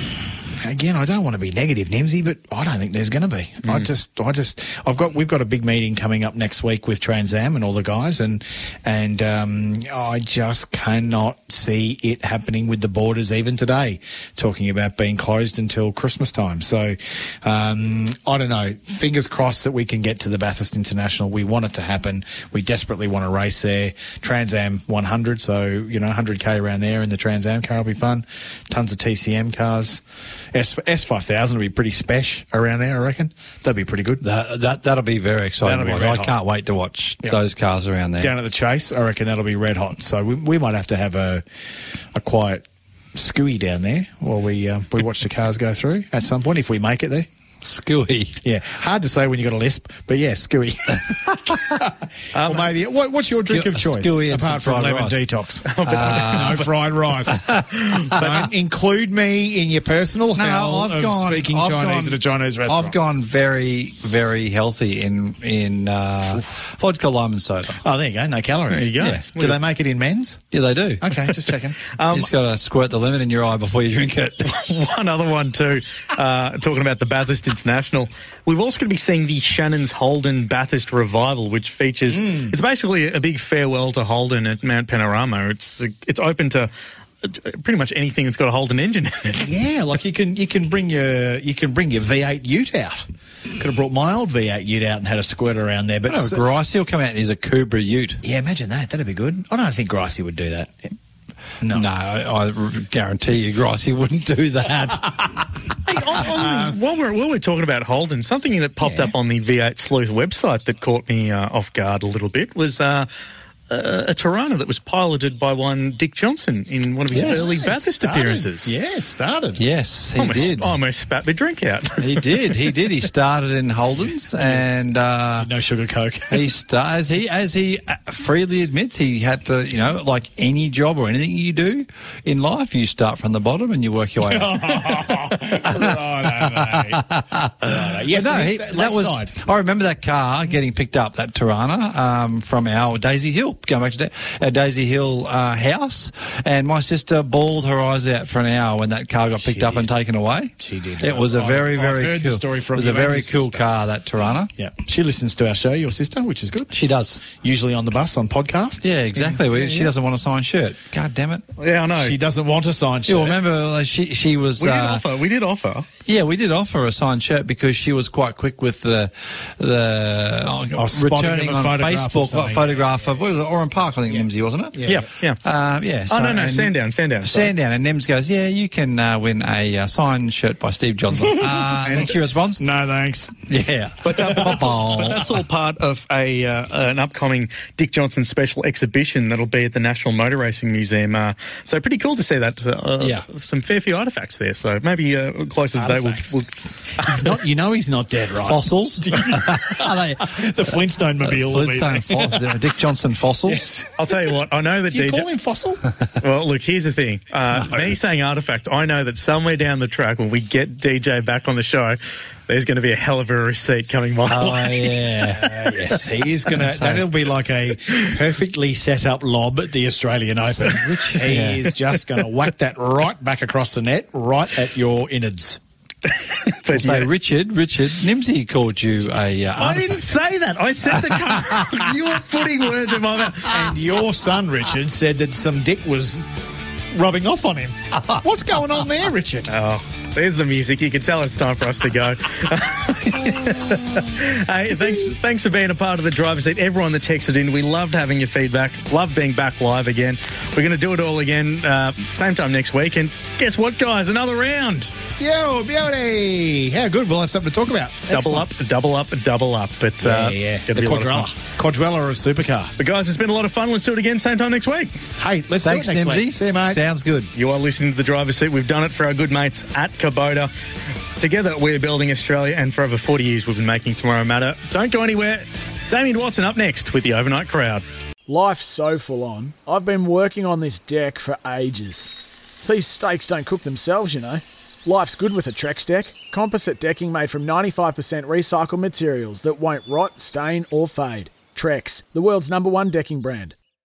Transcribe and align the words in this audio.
again, 0.65 0.95
I 0.95 1.05
don't 1.05 1.23
want 1.23 1.33
to 1.33 1.39
be 1.39 1.51
negative, 1.51 1.89
Nimsy, 1.89 2.23
but 2.23 2.37
I 2.51 2.63
don't 2.63 2.77
think 2.77 2.91
there's 2.93 3.09
going 3.09 3.27
to 3.27 3.35
be. 3.35 3.53
I 3.69 3.79
just, 3.79 4.19
I 4.19 4.31
just, 4.31 4.63
I've 4.85 4.97
got, 4.97 5.13
we've 5.13 5.27
got 5.27 5.41
a 5.41 5.45
big 5.45 5.65
meeting 5.65 5.95
coming 5.95 6.23
up 6.23 6.35
next 6.35 6.63
week 6.63 6.87
with 6.87 6.99
Trans 6.99 7.33
Am 7.33 7.55
and 7.55 7.63
all 7.63 7.73
the 7.73 7.83
guys, 7.83 8.19
and 8.19 8.43
and 8.85 9.21
um, 9.21 9.75
I 9.93 10.19
just 10.19 10.71
cannot 10.71 11.39
see 11.51 11.97
it 12.03 12.23
happening 12.23 12.67
with 12.67 12.81
the 12.81 12.87
borders 12.87 13.31
even 13.31 13.55
today. 13.55 13.99
Talking 14.35 14.69
about 14.69 14.97
being 14.97 15.17
closed 15.17 15.59
until 15.59 15.91
Christmas 15.91 16.31
time, 16.31 16.61
so 16.61 16.95
um, 17.43 18.07
I 18.27 18.37
don't 18.37 18.49
know. 18.49 18.73
Fingers 18.83 19.27
crossed 19.27 19.63
that 19.63 19.71
we 19.71 19.85
can 19.85 20.01
get 20.01 20.19
to 20.21 20.29
the 20.29 20.37
Bathurst 20.37 20.75
International. 20.75 21.29
We 21.29 21.43
want 21.43 21.65
it 21.65 21.73
to 21.73 21.81
happen. 21.81 22.23
We 22.51 22.61
desperately 22.61 23.07
want 23.07 23.25
to 23.25 23.29
race 23.29 23.61
there. 23.61 23.93
Trans 24.21 24.53
Am 24.53 24.79
100, 24.87 25.41
so 25.41 25.65
you 25.65 25.99
know 25.99 26.09
100k 26.09 26.61
around 26.61 26.81
there 26.81 27.01
in 27.01 27.09
the 27.09 27.17
Trans 27.17 27.45
Am 27.45 27.61
car 27.61 27.77
will 27.77 27.83
be 27.85 27.93
fun. 27.93 28.25
Tons 28.69 28.91
of 28.91 28.97
TCM 28.97 29.55
cars. 29.55 30.01
S 30.53 30.75
S5000 30.75 31.53
will 31.53 31.59
be 31.59 31.69
pretty 31.69 31.91
special 31.91 32.45
around 32.53 32.79
there, 32.79 32.95
I 32.97 32.99
reckon. 33.03 33.31
That'd 33.63 33.75
be 33.75 33.85
pretty 33.85 34.03
good. 34.03 34.21
That, 34.21 34.59
that 34.61 34.83
that'll 34.83 35.03
be 35.03 35.17
very 35.17 35.47
exciting. 35.47 35.79
Be 35.85 35.85
to 35.85 35.91
watch. 35.93 36.01
red 36.01 36.09
I 36.11 36.15
hot. 36.17 36.25
can't 36.25 36.45
wait 36.45 36.65
to 36.67 36.73
watch 36.73 37.17
Yeah. 37.23 37.29
those 37.31 37.55
cars 37.55 37.87
around 37.87 38.11
there. 38.11 38.21
Down 38.21 38.37
at 38.37 38.43
the 38.43 38.49
Chase, 38.49 38.91
I 38.91 39.01
reckon 39.01 39.27
that'll 39.27 39.43
be 39.43 39.55
red 39.55 39.77
hot. 39.77 40.03
So 40.03 40.23
we, 40.23 40.35
we 40.35 40.57
might 40.57 40.75
have 40.75 40.87
to 40.87 40.95
have 40.97 41.15
a 41.15 41.43
a 42.15 42.21
quiet 42.21 42.67
scooey 43.15 43.59
down 43.59 43.81
there 43.81 44.07
while 44.19 44.41
we 44.41 44.69
uh, 44.69 44.81
we 44.91 45.01
watch 45.03 45.21
the 45.23 45.29
cars 45.29 45.57
go 45.57 45.73
through 45.73 46.03
at 46.13 46.23
some 46.23 46.41
point 46.41 46.57
if 46.59 46.69
we 46.69 46.79
make 46.79 47.03
it 47.03 47.09
there. 47.09 47.27
Scooey. 47.61 48.39
Yeah, 48.43 48.59
hard 48.59 49.03
to 49.03 49.09
say 49.09 49.27
when 49.27 49.39
you 49.39 49.45
got 49.45 49.53
a 49.55 49.57
lisp, 49.57 49.91
but 50.07 50.17
yeah, 50.17 50.31
scooey. 50.33 50.75
or 52.35 52.55
maybe 52.55 52.85
what, 52.87 53.11
what's 53.11 53.29
your 53.29 53.43
drink 53.43 53.65
of 53.65 53.77
choice 53.77 54.05
apart 54.31 54.61
from 54.61 54.81
lemon 54.83 55.03
rice. 55.03 55.13
detox? 55.13 55.63
no 56.57 56.63
fried 56.63 56.93
rice. 56.93 57.41
Don't 58.09 58.53
include 58.53 59.11
me 59.11 59.61
in 59.61 59.69
your 59.69 59.81
personal 59.81 60.33
hell 60.33 60.83
of 60.91 61.27
speaking 61.29 61.57
I've 61.57 61.69
Chinese 61.69 62.05
gone- 62.05 62.07
at 62.07 62.13
a 62.13 62.19
Chinese 62.19 62.57
restaurant. 62.57 62.85
I've 62.85 62.91
gone 62.91 63.21
very, 63.21 63.91
very 63.91 64.49
healthy 64.49 65.01
in 65.01 65.35
in 65.43 65.87
uh, 65.87 66.41
vodka, 66.77 67.09
lime, 67.09 67.33
and 67.33 67.41
soda. 67.41 67.73
Oh, 67.85 67.97
there 67.97 68.07
you 68.07 68.13
go. 68.13 68.25
No 68.27 68.41
calories. 68.41 68.77
There 68.77 68.87
you 68.87 68.93
go. 68.93 69.05
Yeah. 69.05 69.21
Do 69.37 69.47
they 69.47 69.59
make 69.59 69.79
it 69.79 69.87
in 69.87 69.99
men's? 69.99 70.39
Yeah, 70.51 70.61
they 70.61 70.73
do. 70.73 70.97
Okay, 71.01 71.27
just 71.27 71.47
checking. 71.47 71.69
you 71.71 72.15
just 72.15 72.31
got 72.31 72.43
to 72.43 72.57
squirt 72.57 72.91
the 72.91 72.99
lemon 72.99 73.21
in 73.21 73.29
your 73.29 73.43
eye 73.45 73.57
before 73.57 73.83
you 73.83 73.91
drink 73.93 74.17
it. 74.17 74.33
one 74.97 75.07
other 75.07 75.29
one 75.29 75.51
too. 75.51 75.81
Uh, 76.09 76.57
talking 76.57 76.81
about 76.81 76.99
the 76.99 77.05
Bathurst 77.05 77.45
International, 77.51 78.07
we've 78.45 78.59
also 78.59 78.79
going 78.79 78.89
to 78.89 78.93
be 78.93 78.97
seeing 78.97 79.27
the 79.27 79.39
Shannon's 79.39 79.91
Holden 79.91 80.47
Bathurst 80.47 80.91
Revival, 80.91 81.49
which 81.49 81.69
features. 81.71 82.15
It's 82.17 82.61
basically 82.61 83.11
a 83.11 83.19
big 83.19 83.39
farewell 83.39 83.91
to 83.93 84.03
Holden 84.03 84.47
at 84.47 84.63
Mount 84.63 84.87
Panorama. 84.87 85.49
It's 85.49 85.81
it's 86.07 86.19
open 86.19 86.49
to. 86.51 86.63
uh, 86.63 86.69
Pretty 87.63 87.77
much 87.77 87.93
anything 87.95 88.25
that's 88.25 88.35
got 88.37 88.47
a 88.47 88.51
Holden 88.51 88.79
engine 88.79 89.05
in 89.05 89.11
it. 89.29 89.47
Yeah, 89.47 89.83
like 89.83 90.03
you 90.05 90.11
can 90.11 90.35
you 90.35 90.47
can 90.47 90.69
bring 90.69 90.89
your 90.89 91.37
you 91.37 91.53
can 91.53 91.71
bring 91.71 91.91
your 91.91 92.01
V8 92.01 92.47
Ute 92.47 92.73
out. 92.73 93.05
Could 93.43 93.65
have 93.65 93.75
brought 93.75 93.91
my 93.91 94.13
old 94.13 94.29
V8 94.29 94.65
Ute 94.65 94.81
out 94.83 94.97
and 94.97 95.07
had 95.07 95.19
a 95.19 95.23
squirt 95.23 95.55
around 95.55 95.85
there, 95.85 95.99
but 95.99 96.13
No, 96.13 96.17
Gricey 96.17 96.77
will 96.79 96.85
come 96.85 96.99
out 96.99 97.09
and 97.09 97.17
he's 97.19 97.29
a 97.29 97.35
Cobra 97.35 97.79
Ute. 97.79 98.17
yeah, 98.23 98.39
imagine 98.39 98.69
that. 98.69 98.89
That'd 98.89 99.05
be 99.05 99.13
good. 99.13 99.45
I 99.51 99.55
don't 99.55 99.71
think 99.73 99.89
Gricey 99.89 100.23
would 100.23 100.35
do 100.35 100.49
that. 100.49 100.69
No. 101.61 101.77
No, 101.79 101.89
I, 101.89 102.47
I 102.47 102.51
guarantee 102.89 103.33
you, 103.47 103.53
Gricey 103.53 103.95
wouldn't 103.95 104.25
do 104.25 104.49
that. 104.51 105.47
Hey, 105.87 105.97
on- 105.97 106.25
on 106.27 106.71
the- 106.73 106.85
while, 106.85 106.95
we're, 106.97 107.11
while 107.11 107.27
we're 107.29 107.39
talking 107.39 107.63
about 107.63 107.83
Holden, 107.83 108.23
something 108.23 108.57
that 108.61 108.75
popped 108.75 108.99
Yeah. 108.99 109.05
up 109.05 109.15
on 109.15 109.27
the 109.27 109.41
V8 109.41 109.77
Sleuth 109.77 110.09
website 110.09 110.63
that 110.65 110.79
caught 110.79 111.09
me 111.09 111.31
uh, 111.31 111.49
off 111.49 111.73
guard 111.73 112.03
a 112.03 112.07
little 112.07 112.29
bit 112.29 112.55
was 112.55 112.79
uh, 112.79 113.07
uh, 113.71 114.05
a 114.09 114.13
Torana 114.13 114.57
that 114.57 114.67
was 114.67 114.79
piloted 114.79 115.39
by 115.39 115.53
one 115.53 115.91
Dick 115.97 116.13
Johnson 116.13 116.65
in 116.69 116.95
one 116.95 117.05
of 117.07 117.11
his 117.11 117.21
Yes. 117.23 117.39
early 117.39 117.57
Bathurst 117.57 118.01
Started. 118.01 118.19
appearances. 118.19 118.67
Yeah, 118.67 118.99
started. 118.99 119.59
yes, 119.59 120.11
he 120.11 120.19
almost, 120.19 120.37
did. 120.39 120.61
almost 120.63 120.99
spat 120.99 121.25
my 121.25 121.33
drink 121.33 121.63
out. 121.63 121.87
He 122.01 122.15
did. 122.15 122.55
He 122.55 122.71
did. 122.71 122.91
He 122.91 122.99
started 122.99 123.51
in 123.51 123.69
Holden's, 123.69 124.33
and 124.33 124.97
uh, 124.97 125.45
No 125.45 125.59
sugar 125.59 125.87
coke. 125.87 126.13
he 126.29 126.49
sta 126.49 126.95
as 126.95 127.09
he 127.09 127.29
as 127.29 127.53
he 127.53 127.79
uh, 127.87 127.95
freely 128.11 128.61
admits 128.63 128.97
he 128.97 129.19
had 129.19 129.45
to. 129.47 129.65
You 129.65 129.77
know, 129.77 130.01
like 130.05 130.29
any 130.37 130.69
job 130.69 130.97
or 130.97 131.07
anything 131.07 131.31
you 131.31 131.53
do 131.53 131.85
in 132.25 132.41
life, 132.41 132.75
you 132.75 132.85
start 132.85 133.17
from 133.19 133.31
the 133.31 133.39
bottom 133.39 133.71
and 133.71 133.83
you 133.83 133.91
work 133.93 134.13
your 134.15 134.27
way 134.27 134.35
up. 134.35 134.61
Yes, 138.03 138.25
no, 138.25 138.35
he, 138.37 138.57
that 138.57 138.91
was. 138.91 139.07
lakeside. 139.07 139.49
I 139.49 139.57
remember 139.57 139.83
that 139.85 140.01
car 140.01 140.45
getting 140.45 140.73
picked 140.73 140.97
up, 140.97 141.13
that 141.13 141.33
Torana, 141.33 141.95
um, 141.95 142.41
from 142.41 142.67
our 142.67 142.97
Daisy 142.97 143.31
Hill, 143.31 143.53
going 143.65 143.81
back 143.83 143.91
to 143.93 143.97
da- 143.97 144.09
our 144.45 144.51
Daisy 144.51 144.85
Hill 144.85 145.27
uh, 145.27 145.55
house, 145.55 146.11
and 146.45 146.67
my 146.67 146.79
sister 146.79 147.23
bawled 147.23 147.65
her 147.65 147.79
eyes 147.79 148.07
out 148.07 148.27
for 148.27 148.39
an 148.39 148.45
hour 148.47 148.79
when 148.79 148.89
that 148.89 149.09
car 149.09 149.29
got 149.29 149.41
picked 149.41 149.63
up 149.63 149.75
and 149.75 149.87
taken 149.87 150.15
away. 150.15 150.53
She 150.59 150.79
did. 150.79 151.03
It 151.03 151.15
was 151.15 151.33
a 151.33 151.41
very, 151.41 151.75
very 151.77 152.19
cool. 152.19 152.31
story 152.33 152.59
from 152.59 152.75
it 152.75 152.77
was 152.77 152.85
a 152.87 152.93
very 152.93 153.21
cool 153.21 153.45
sister. 153.45 153.57
car, 153.57 153.87
that 153.87 154.05
Torana. 154.05 154.49
Yeah, 154.57 154.69
she 154.87 155.03
listens 155.03 155.35
to 155.35 155.47
our 155.47 155.55
show, 155.55 155.73
your 155.73 155.91
sister, 155.91 156.21
which 156.23 156.43
is 156.43 156.51
good. 156.51 156.73
She 156.73 156.87
does. 156.87 157.39
Usually 157.43 157.73
on 157.73 157.85
the 157.85 157.91
bus 157.91 158.17
on 158.17 158.27
podcast. 158.27 158.83
Yeah, 158.85 158.99
exactly. 159.01 159.49
We- 159.49 159.67
she 159.67 159.83
doesn't 159.83 160.03
want 160.03 160.15
a 160.15 160.17
signed 160.17 160.45
shirt. 160.45 160.75
God 160.91 161.13
damn 161.13 161.31
it. 161.31 161.41
yeah, 161.59 161.83
I 161.83 161.85
know. 161.85 162.03
She 162.07 162.17
doesn't 162.17 162.45
want 162.45 162.65
a 162.65 162.73
signed 162.73 163.07
You 163.07 163.15
shirt. 163.17 163.23
remember 163.23 163.65
like, 163.67 163.85
she 163.85 164.13
she 164.13 164.37
was 164.37 164.61
we 164.61 164.67
did 164.67 164.75
uh, 164.75 164.93
offer. 164.93 165.17
We 165.17 165.29
did 165.29 165.43
offer. 165.43 165.83
yeah 166.05 166.23
we 166.23 166.35
did 166.35 166.51
offer 166.51 166.85
a 166.85 166.91
signed 166.91 167.23
shirt 167.23 167.47
because 167.47 167.75
she 167.75 167.93
was 167.93 168.09
quite 168.09 168.35
quick 168.35 168.61
with 168.61 168.81
the 168.81 169.11
the 169.57 170.43
Oh, 170.47 170.63
returning 171.03 171.49
on 171.53 171.63
Facebook 171.63 172.53
photograph 172.53 173.07
of 173.07 173.19
what 173.19 173.31
was 173.31 173.39
it 173.39 173.45
Oran 173.51 173.69
Park 173.69 173.97
I 173.97 174.01
think 174.01 174.15
Nimsy 174.15 174.43
wasn't 174.43 174.65
it 174.67 174.75
Yeah, 174.77 175.01
yeah. 175.21 175.35
uh, 175.45 175.79
yeah 175.83 176.01
oh 176.03 176.05
so- 176.05 176.19
no, 176.19 176.31
no, 176.33 176.41
and- 176.43 176.51
Sandown, 176.51 176.91
Sandown. 176.91 177.25
sorry. 177.25 177.45
Sandown 177.47 177.71
and 177.73 177.85
Nims 177.85 178.07
goes 178.07 178.29
yeah 178.29 178.47
you 178.47 178.67
can 178.69 178.97
uh, 178.99 179.19
win 179.19 179.43
a 179.43 179.77
uh, 179.77 179.87
signed 179.87 180.33
shirt 180.33 180.59
by 180.59 180.71
Steve 180.71 180.95
Johnson 180.95 181.27
uh, 181.41 181.85
and 181.87 181.97
then 181.97 182.05
she 182.07 182.19
responds 182.19 182.59
no 182.61 182.87
thanks. 182.87 183.31
yeah 183.47 183.89
But, 184.03 184.19
uh, 184.19 184.33
but, 184.33 184.43
that's 184.43 184.63
all, 184.63 184.97
but 184.97 185.07
that's 185.09 185.29
all 185.31 185.43
part 185.43 185.77
of 185.79 186.05
a 186.11 186.45
uh, 186.45 186.89
an 186.89 186.99
upcoming 186.99 187.49
Dick 187.77 187.91
Johnson 187.91 188.25
special 188.25 188.65
exhibition 188.65 189.29
that'll 189.29 189.45
be 189.45 189.65
at 189.65 189.73
the 189.73 189.79
National 189.79 190.13
Motor 190.13 190.37
Racing 190.37 190.71
Museum. 190.71 191.15
Uh, 191.15 191.33
so 191.63 191.79
pretty 191.79 191.97
cool 191.97 192.15
to 192.15 192.23
see 192.23 192.37
that. 192.37 192.65
Uh, 192.65 192.99
Yeah. 193.01 193.23
some 193.37 193.61
fair 193.61 193.81
few 193.81 193.95
artifacts 193.97 194.37
there. 194.37 194.53
So 194.53 194.79
maybe 194.83 195.15
uh, 195.15 195.45
closer 195.45 195.79
to 195.79 195.87
the 195.87 195.93
day 195.93 195.99
we'll, 195.99 196.13
we'll 196.33 196.43
He's 197.11 197.23
not, 197.23 197.45
you 197.45 197.55
know 197.55 197.71
he's 197.71 197.89
not 197.89 198.09
dead, 198.09 198.29
right? 198.31 198.47
fossils 198.47 198.99
are 199.81 199.95
they 199.95 200.13
The 200.51 200.65
Flintstone 200.69 201.17
mobile. 201.17 201.53
Flintstone 201.53 201.93
there. 201.93 202.01
foss- 202.29 202.33
uh, 202.33 202.57
Dick 202.59 202.73
Johnson 202.77 203.13
fossils 203.13 203.40
I'll 203.99 204.05
tell 204.05 204.25
you 204.27 204.33
what. 204.33 204.53
I 204.53 204.61
know 204.61 204.81
that 204.81 204.93
DJ. 204.93 204.97
Do 204.97 205.03
you 205.05 205.11
DJ. 205.11 205.17
call 205.19 205.27
him 205.27 205.37
fossil? 205.37 205.77
Well, 206.23 206.47
look, 206.47 206.61
here's 206.61 206.83
the 206.83 206.91
thing. 206.91 207.21
Uh, 207.31 207.65
Me 207.71 207.95
saying 207.95 208.21
artifact, 208.21 208.67
I 208.71 208.85
know 208.85 209.03
that 209.03 209.17
somewhere 209.17 209.55
down 209.57 209.79
the 209.79 209.87
track, 209.87 210.19
when 210.19 210.29
we 210.29 210.39
get 210.39 210.77
DJ 210.77 211.25
back 211.25 211.47
on 211.47 211.55
the 211.55 211.63
show, 211.63 211.95
there's 212.45 212.65
going 212.65 212.75
to 212.75 212.81
be 212.81 212.91
a 212.91 212.95
hell 212.95 213.19
of 213.19 213.29
a 213.31 213.35
receipt 213.35 213.89
coming 213.89 214.13
my 214.13 214.27
oh 214.31 214.51
way. 214.51 214.85
yeah 214.85 215.71
yes, 215.73 216.05
he 216.05 216.31
is 216.33 216.43
going 216.43 216.59
to. 216.59 216.77
That'll 216.79 217.07
be 217.07 217.25
like 217.25 217.49
a 217.49 217.75
perfectly 218.17 218.73
set 218.75 219.05
up 219.05 219.23
lob 219.23 219.59
at 219.59 219.71
the 219.71 219.87
Australian 219.87 220.37
Open. 220.37 220.69
Which 220.89 221.07
he 221.07 221.35
Yeah. 221.35 221.51
is 221.55 221.73
just 221.73 222.05
going 222.07 222.21
to 222.23 222.27
whack 222.27 222.57
that 222.59 222.77
right 222.77 223.21
back 223.23 223.41
across 223.41 223.73
the 223.73 223.81
net, 223.81 224.09
right 224.13 224.59
at 224.59 224.77
your 224.77 225.09
innards. 225.09 225.59
But 226.65 226.81
So 226.81 226.93
yeah. 226.95 227.05
Richard, 227.05 227.55
Richard 227.55 227.89
Nimsy 227.89 228.47
called 228.47 228.81
you 228.81 229.11
a. 229.11 229.45
Uh, 229.45 229.63
I 229.63 229.73
didn't 229.73 229.99
say 229.99 230.37
that. 230.37 230.59
I 230.59 230.71
said 230.71 231.01
the 231.01 231.09
car. 231.09 231.93
You're 231.95 232.19
putting 232.31 232.59
words 232.61 232.93
in 232.93 233.01
my 233.01 233.17
mouth. 233.17 233.45
And 233.45 233.77
your 233.77 234.13
son, 234.13 234.49
Richard, 234.49 234.91
said 234.91 235.17
that 235.19 235.35
some 235.35 235.61
dick 235.63 235.79
was 235.85 236.23
rubbing 236.97 237.25
off 237.27 237.45
on 237.45 237.57
him. 237.57 237.71
What's 238.23 238.43
going 238.43 238.71
on 238.71 238.87
there, 238.87 239.09
Richard? 239.09 239.47
Oh, 239.49 239.79
There's 240.13 240.35
the 240.35 240.45
music. 240.45 240.81
You 240.81 240.91
can 240.91 241.01
tell 241.01 241.21
it's 241.23 241.37
time 241.37 241.55
for 241.55 241.65
us 241.65 241.79
to 241.79 241.89
go. 241.89 242.15
hey, 244.51 244.75
thanks, 244.75 245.07
thanks 245.21 245.43
for 245.43 245.49
being 245.49 245.69
a 245.69 245.75
part 245.75 245.99
of 245.99 246.05
the 246.05 246.11
driver's 246.11 246.43
seat. 246.43 246.57
Everyone 246.59 246.91
that 246.91 247.01
texted 247.01 247.37
in, 247.39 247.51
we 247.53 247.61
loved 247.61 247.93
having 247.93 248.19
your 248.19 248.27
feedback. 248.27 248.71
Love 248.91 249.15
being 249.15 249.31
back 249.33 249.59
live 249.61 249.87
again. 249.87 250.17
We're 250.51 250.63
going 250.63 250.71
to 250.71 250.77
do 250.77 250.93
it 250.93 250.99
all 250.99 251.19
again, 251.19 251.63
uh, 251.63 251.91
same 252.13 252.35
time 252.35 252.51
next 252.51 252.73
week. 252.73 252.97
And 252.97 253.09
guess 253.37 253.57
what, 253.57 253.77
guys? 253.77 254.09
Another 254.09 254.35
round. 254.35 254.91
Yo, 255.19 255.63
beauty! 255.63 256.69
How 256.69 256.87
good. 256.89 257.07
We'll 257.09 257.21
have 257.21 257.29
something 257.29 257.49
to 257.51 257.55
talk 257.55 257.69
about. 257.69 257.89
Double 258.09 258.35
up, 258.35 258.49
double 258.67 258.95
up, 258.95 259.07
double 259.23 259.55
up. 259.55 259.69
But 259.79 260.03
Yeah, 260.03 260.25
uh, 260.25 260.29
yeah. 260.29 260.57
gonna 260.59 260.73
The 260.73 260.81
be 260.81 260.87
a 260.87 260.89
lot 260.89 260.99
of 260.99 261.05
quadrella. 261.57 262.09
of 262.09 262.15
supercar. 262.17 262.75
But 262.77 262.85
guys, 262.85 263.07
it's 263.07 263.17
been 263.17 263.29
a 263.29 263.33
lot 263.33 263.45
of 263.45 263.51
fun. 263.51 263.71
Let's 263.71 263.85
do 263.85 263.93
it 263.93 263.99
again, 263.99 264.19
same 264.19 264.37
time 264.37 264.51
next 264.51 264.67
week. 264.67 264.89
Hey, 264.89 265.43
let's 265.49 265.63
Thanks, 265.63 265.87
do 265.87 265.93
it 265.93 265.95
next 265.95 266.09
Nimsy. 266.09 266.25
week. 266.25 266.33
See 266.33 266.47
you, 266.47 266.53
mate. 266.53 266.73
Sounds 266.75 267.01
good. 267.03 267.23
You 267.35 267.51
are 267.51 267.59
listening 267.59 267.91
to 267.91 267.97
the 267.97 268.03
driver's 268.03 268.37
seat. 268.37 268.49
We've 268.49 268.67
done 268.67 268.83
it 268.83 268.91
for 268.91 269.05
our 269.05 269.13
good 269.13 269.31
mates 269.31 269.63
at 269.75 269.91
Kubota. 270.01 270.49
Together, 271.21 271.55
we're 271.57 271.79
building 271.79 272.11
Australia, 272.11 272.55
and 272.57 272.73
for 272.73 272.83
over 272.83 272.97
40 272.97 273.23
years, 273.23 273.45
we've 273.45 273.55
been 273.55 273.65
making 273.65 273.93
tomorrow 273.95 274.23
matter. 274.23 274.55
Don't 274.71 274.91
go 274.91 275.03
anywhere. 275.03 275.43
Damien 275.89 276.17
Watson 276.17 276.43
up 276.43 276.57
next 276.57 276.93
with 276.93 277.03
the 277.03 277.13
overnight 277.13 277.47
crowd. 277.47 277.83
Life's 278.27 278.65
so 278.65 278.97
full 278.97 279.23
on. 279.23 279.53
I've 279.67 279.85
been 279.85 280.05
working 280.05 280.45
on 280.45 280.59
this 280.59 280.79
deck 280.79 281.19
for 281.19 281.37
ages. 281.45 282.65
These 282.67 282.87
steaks 282.87 283.27
don't 283.27 283.45
cook 283.45 283.61
themselves, 283.61 284.13
you 284.13 284.21
know. 284.21 284.39
Life's 284.85 285.15
good 285.15 285.33
with 285.33 285.45
a 285.45 285.51
Trex 285.51 285.85
deck. 285.85 286.13
Composite 286.31 286.79
decking 286.79 287.11
made 287.11 287.29
from 287.29 287.45
95% 287.45 288.23
recycled 288.23 288.79
materials 288.79 289.41
that 289.41 289.59
won't 289.59 289.87
rot, 289.87 290.19
stain, 290.19 290.65
or 290.71 290.87
fade. 290.87 291.29
Trex, 291.55 292.01
the 292.13 292.21
world's 292.21 292.49
number 292.49 292.69
one 292.69 292.89
decking 292.89 293.21
brand. 293.21 293.55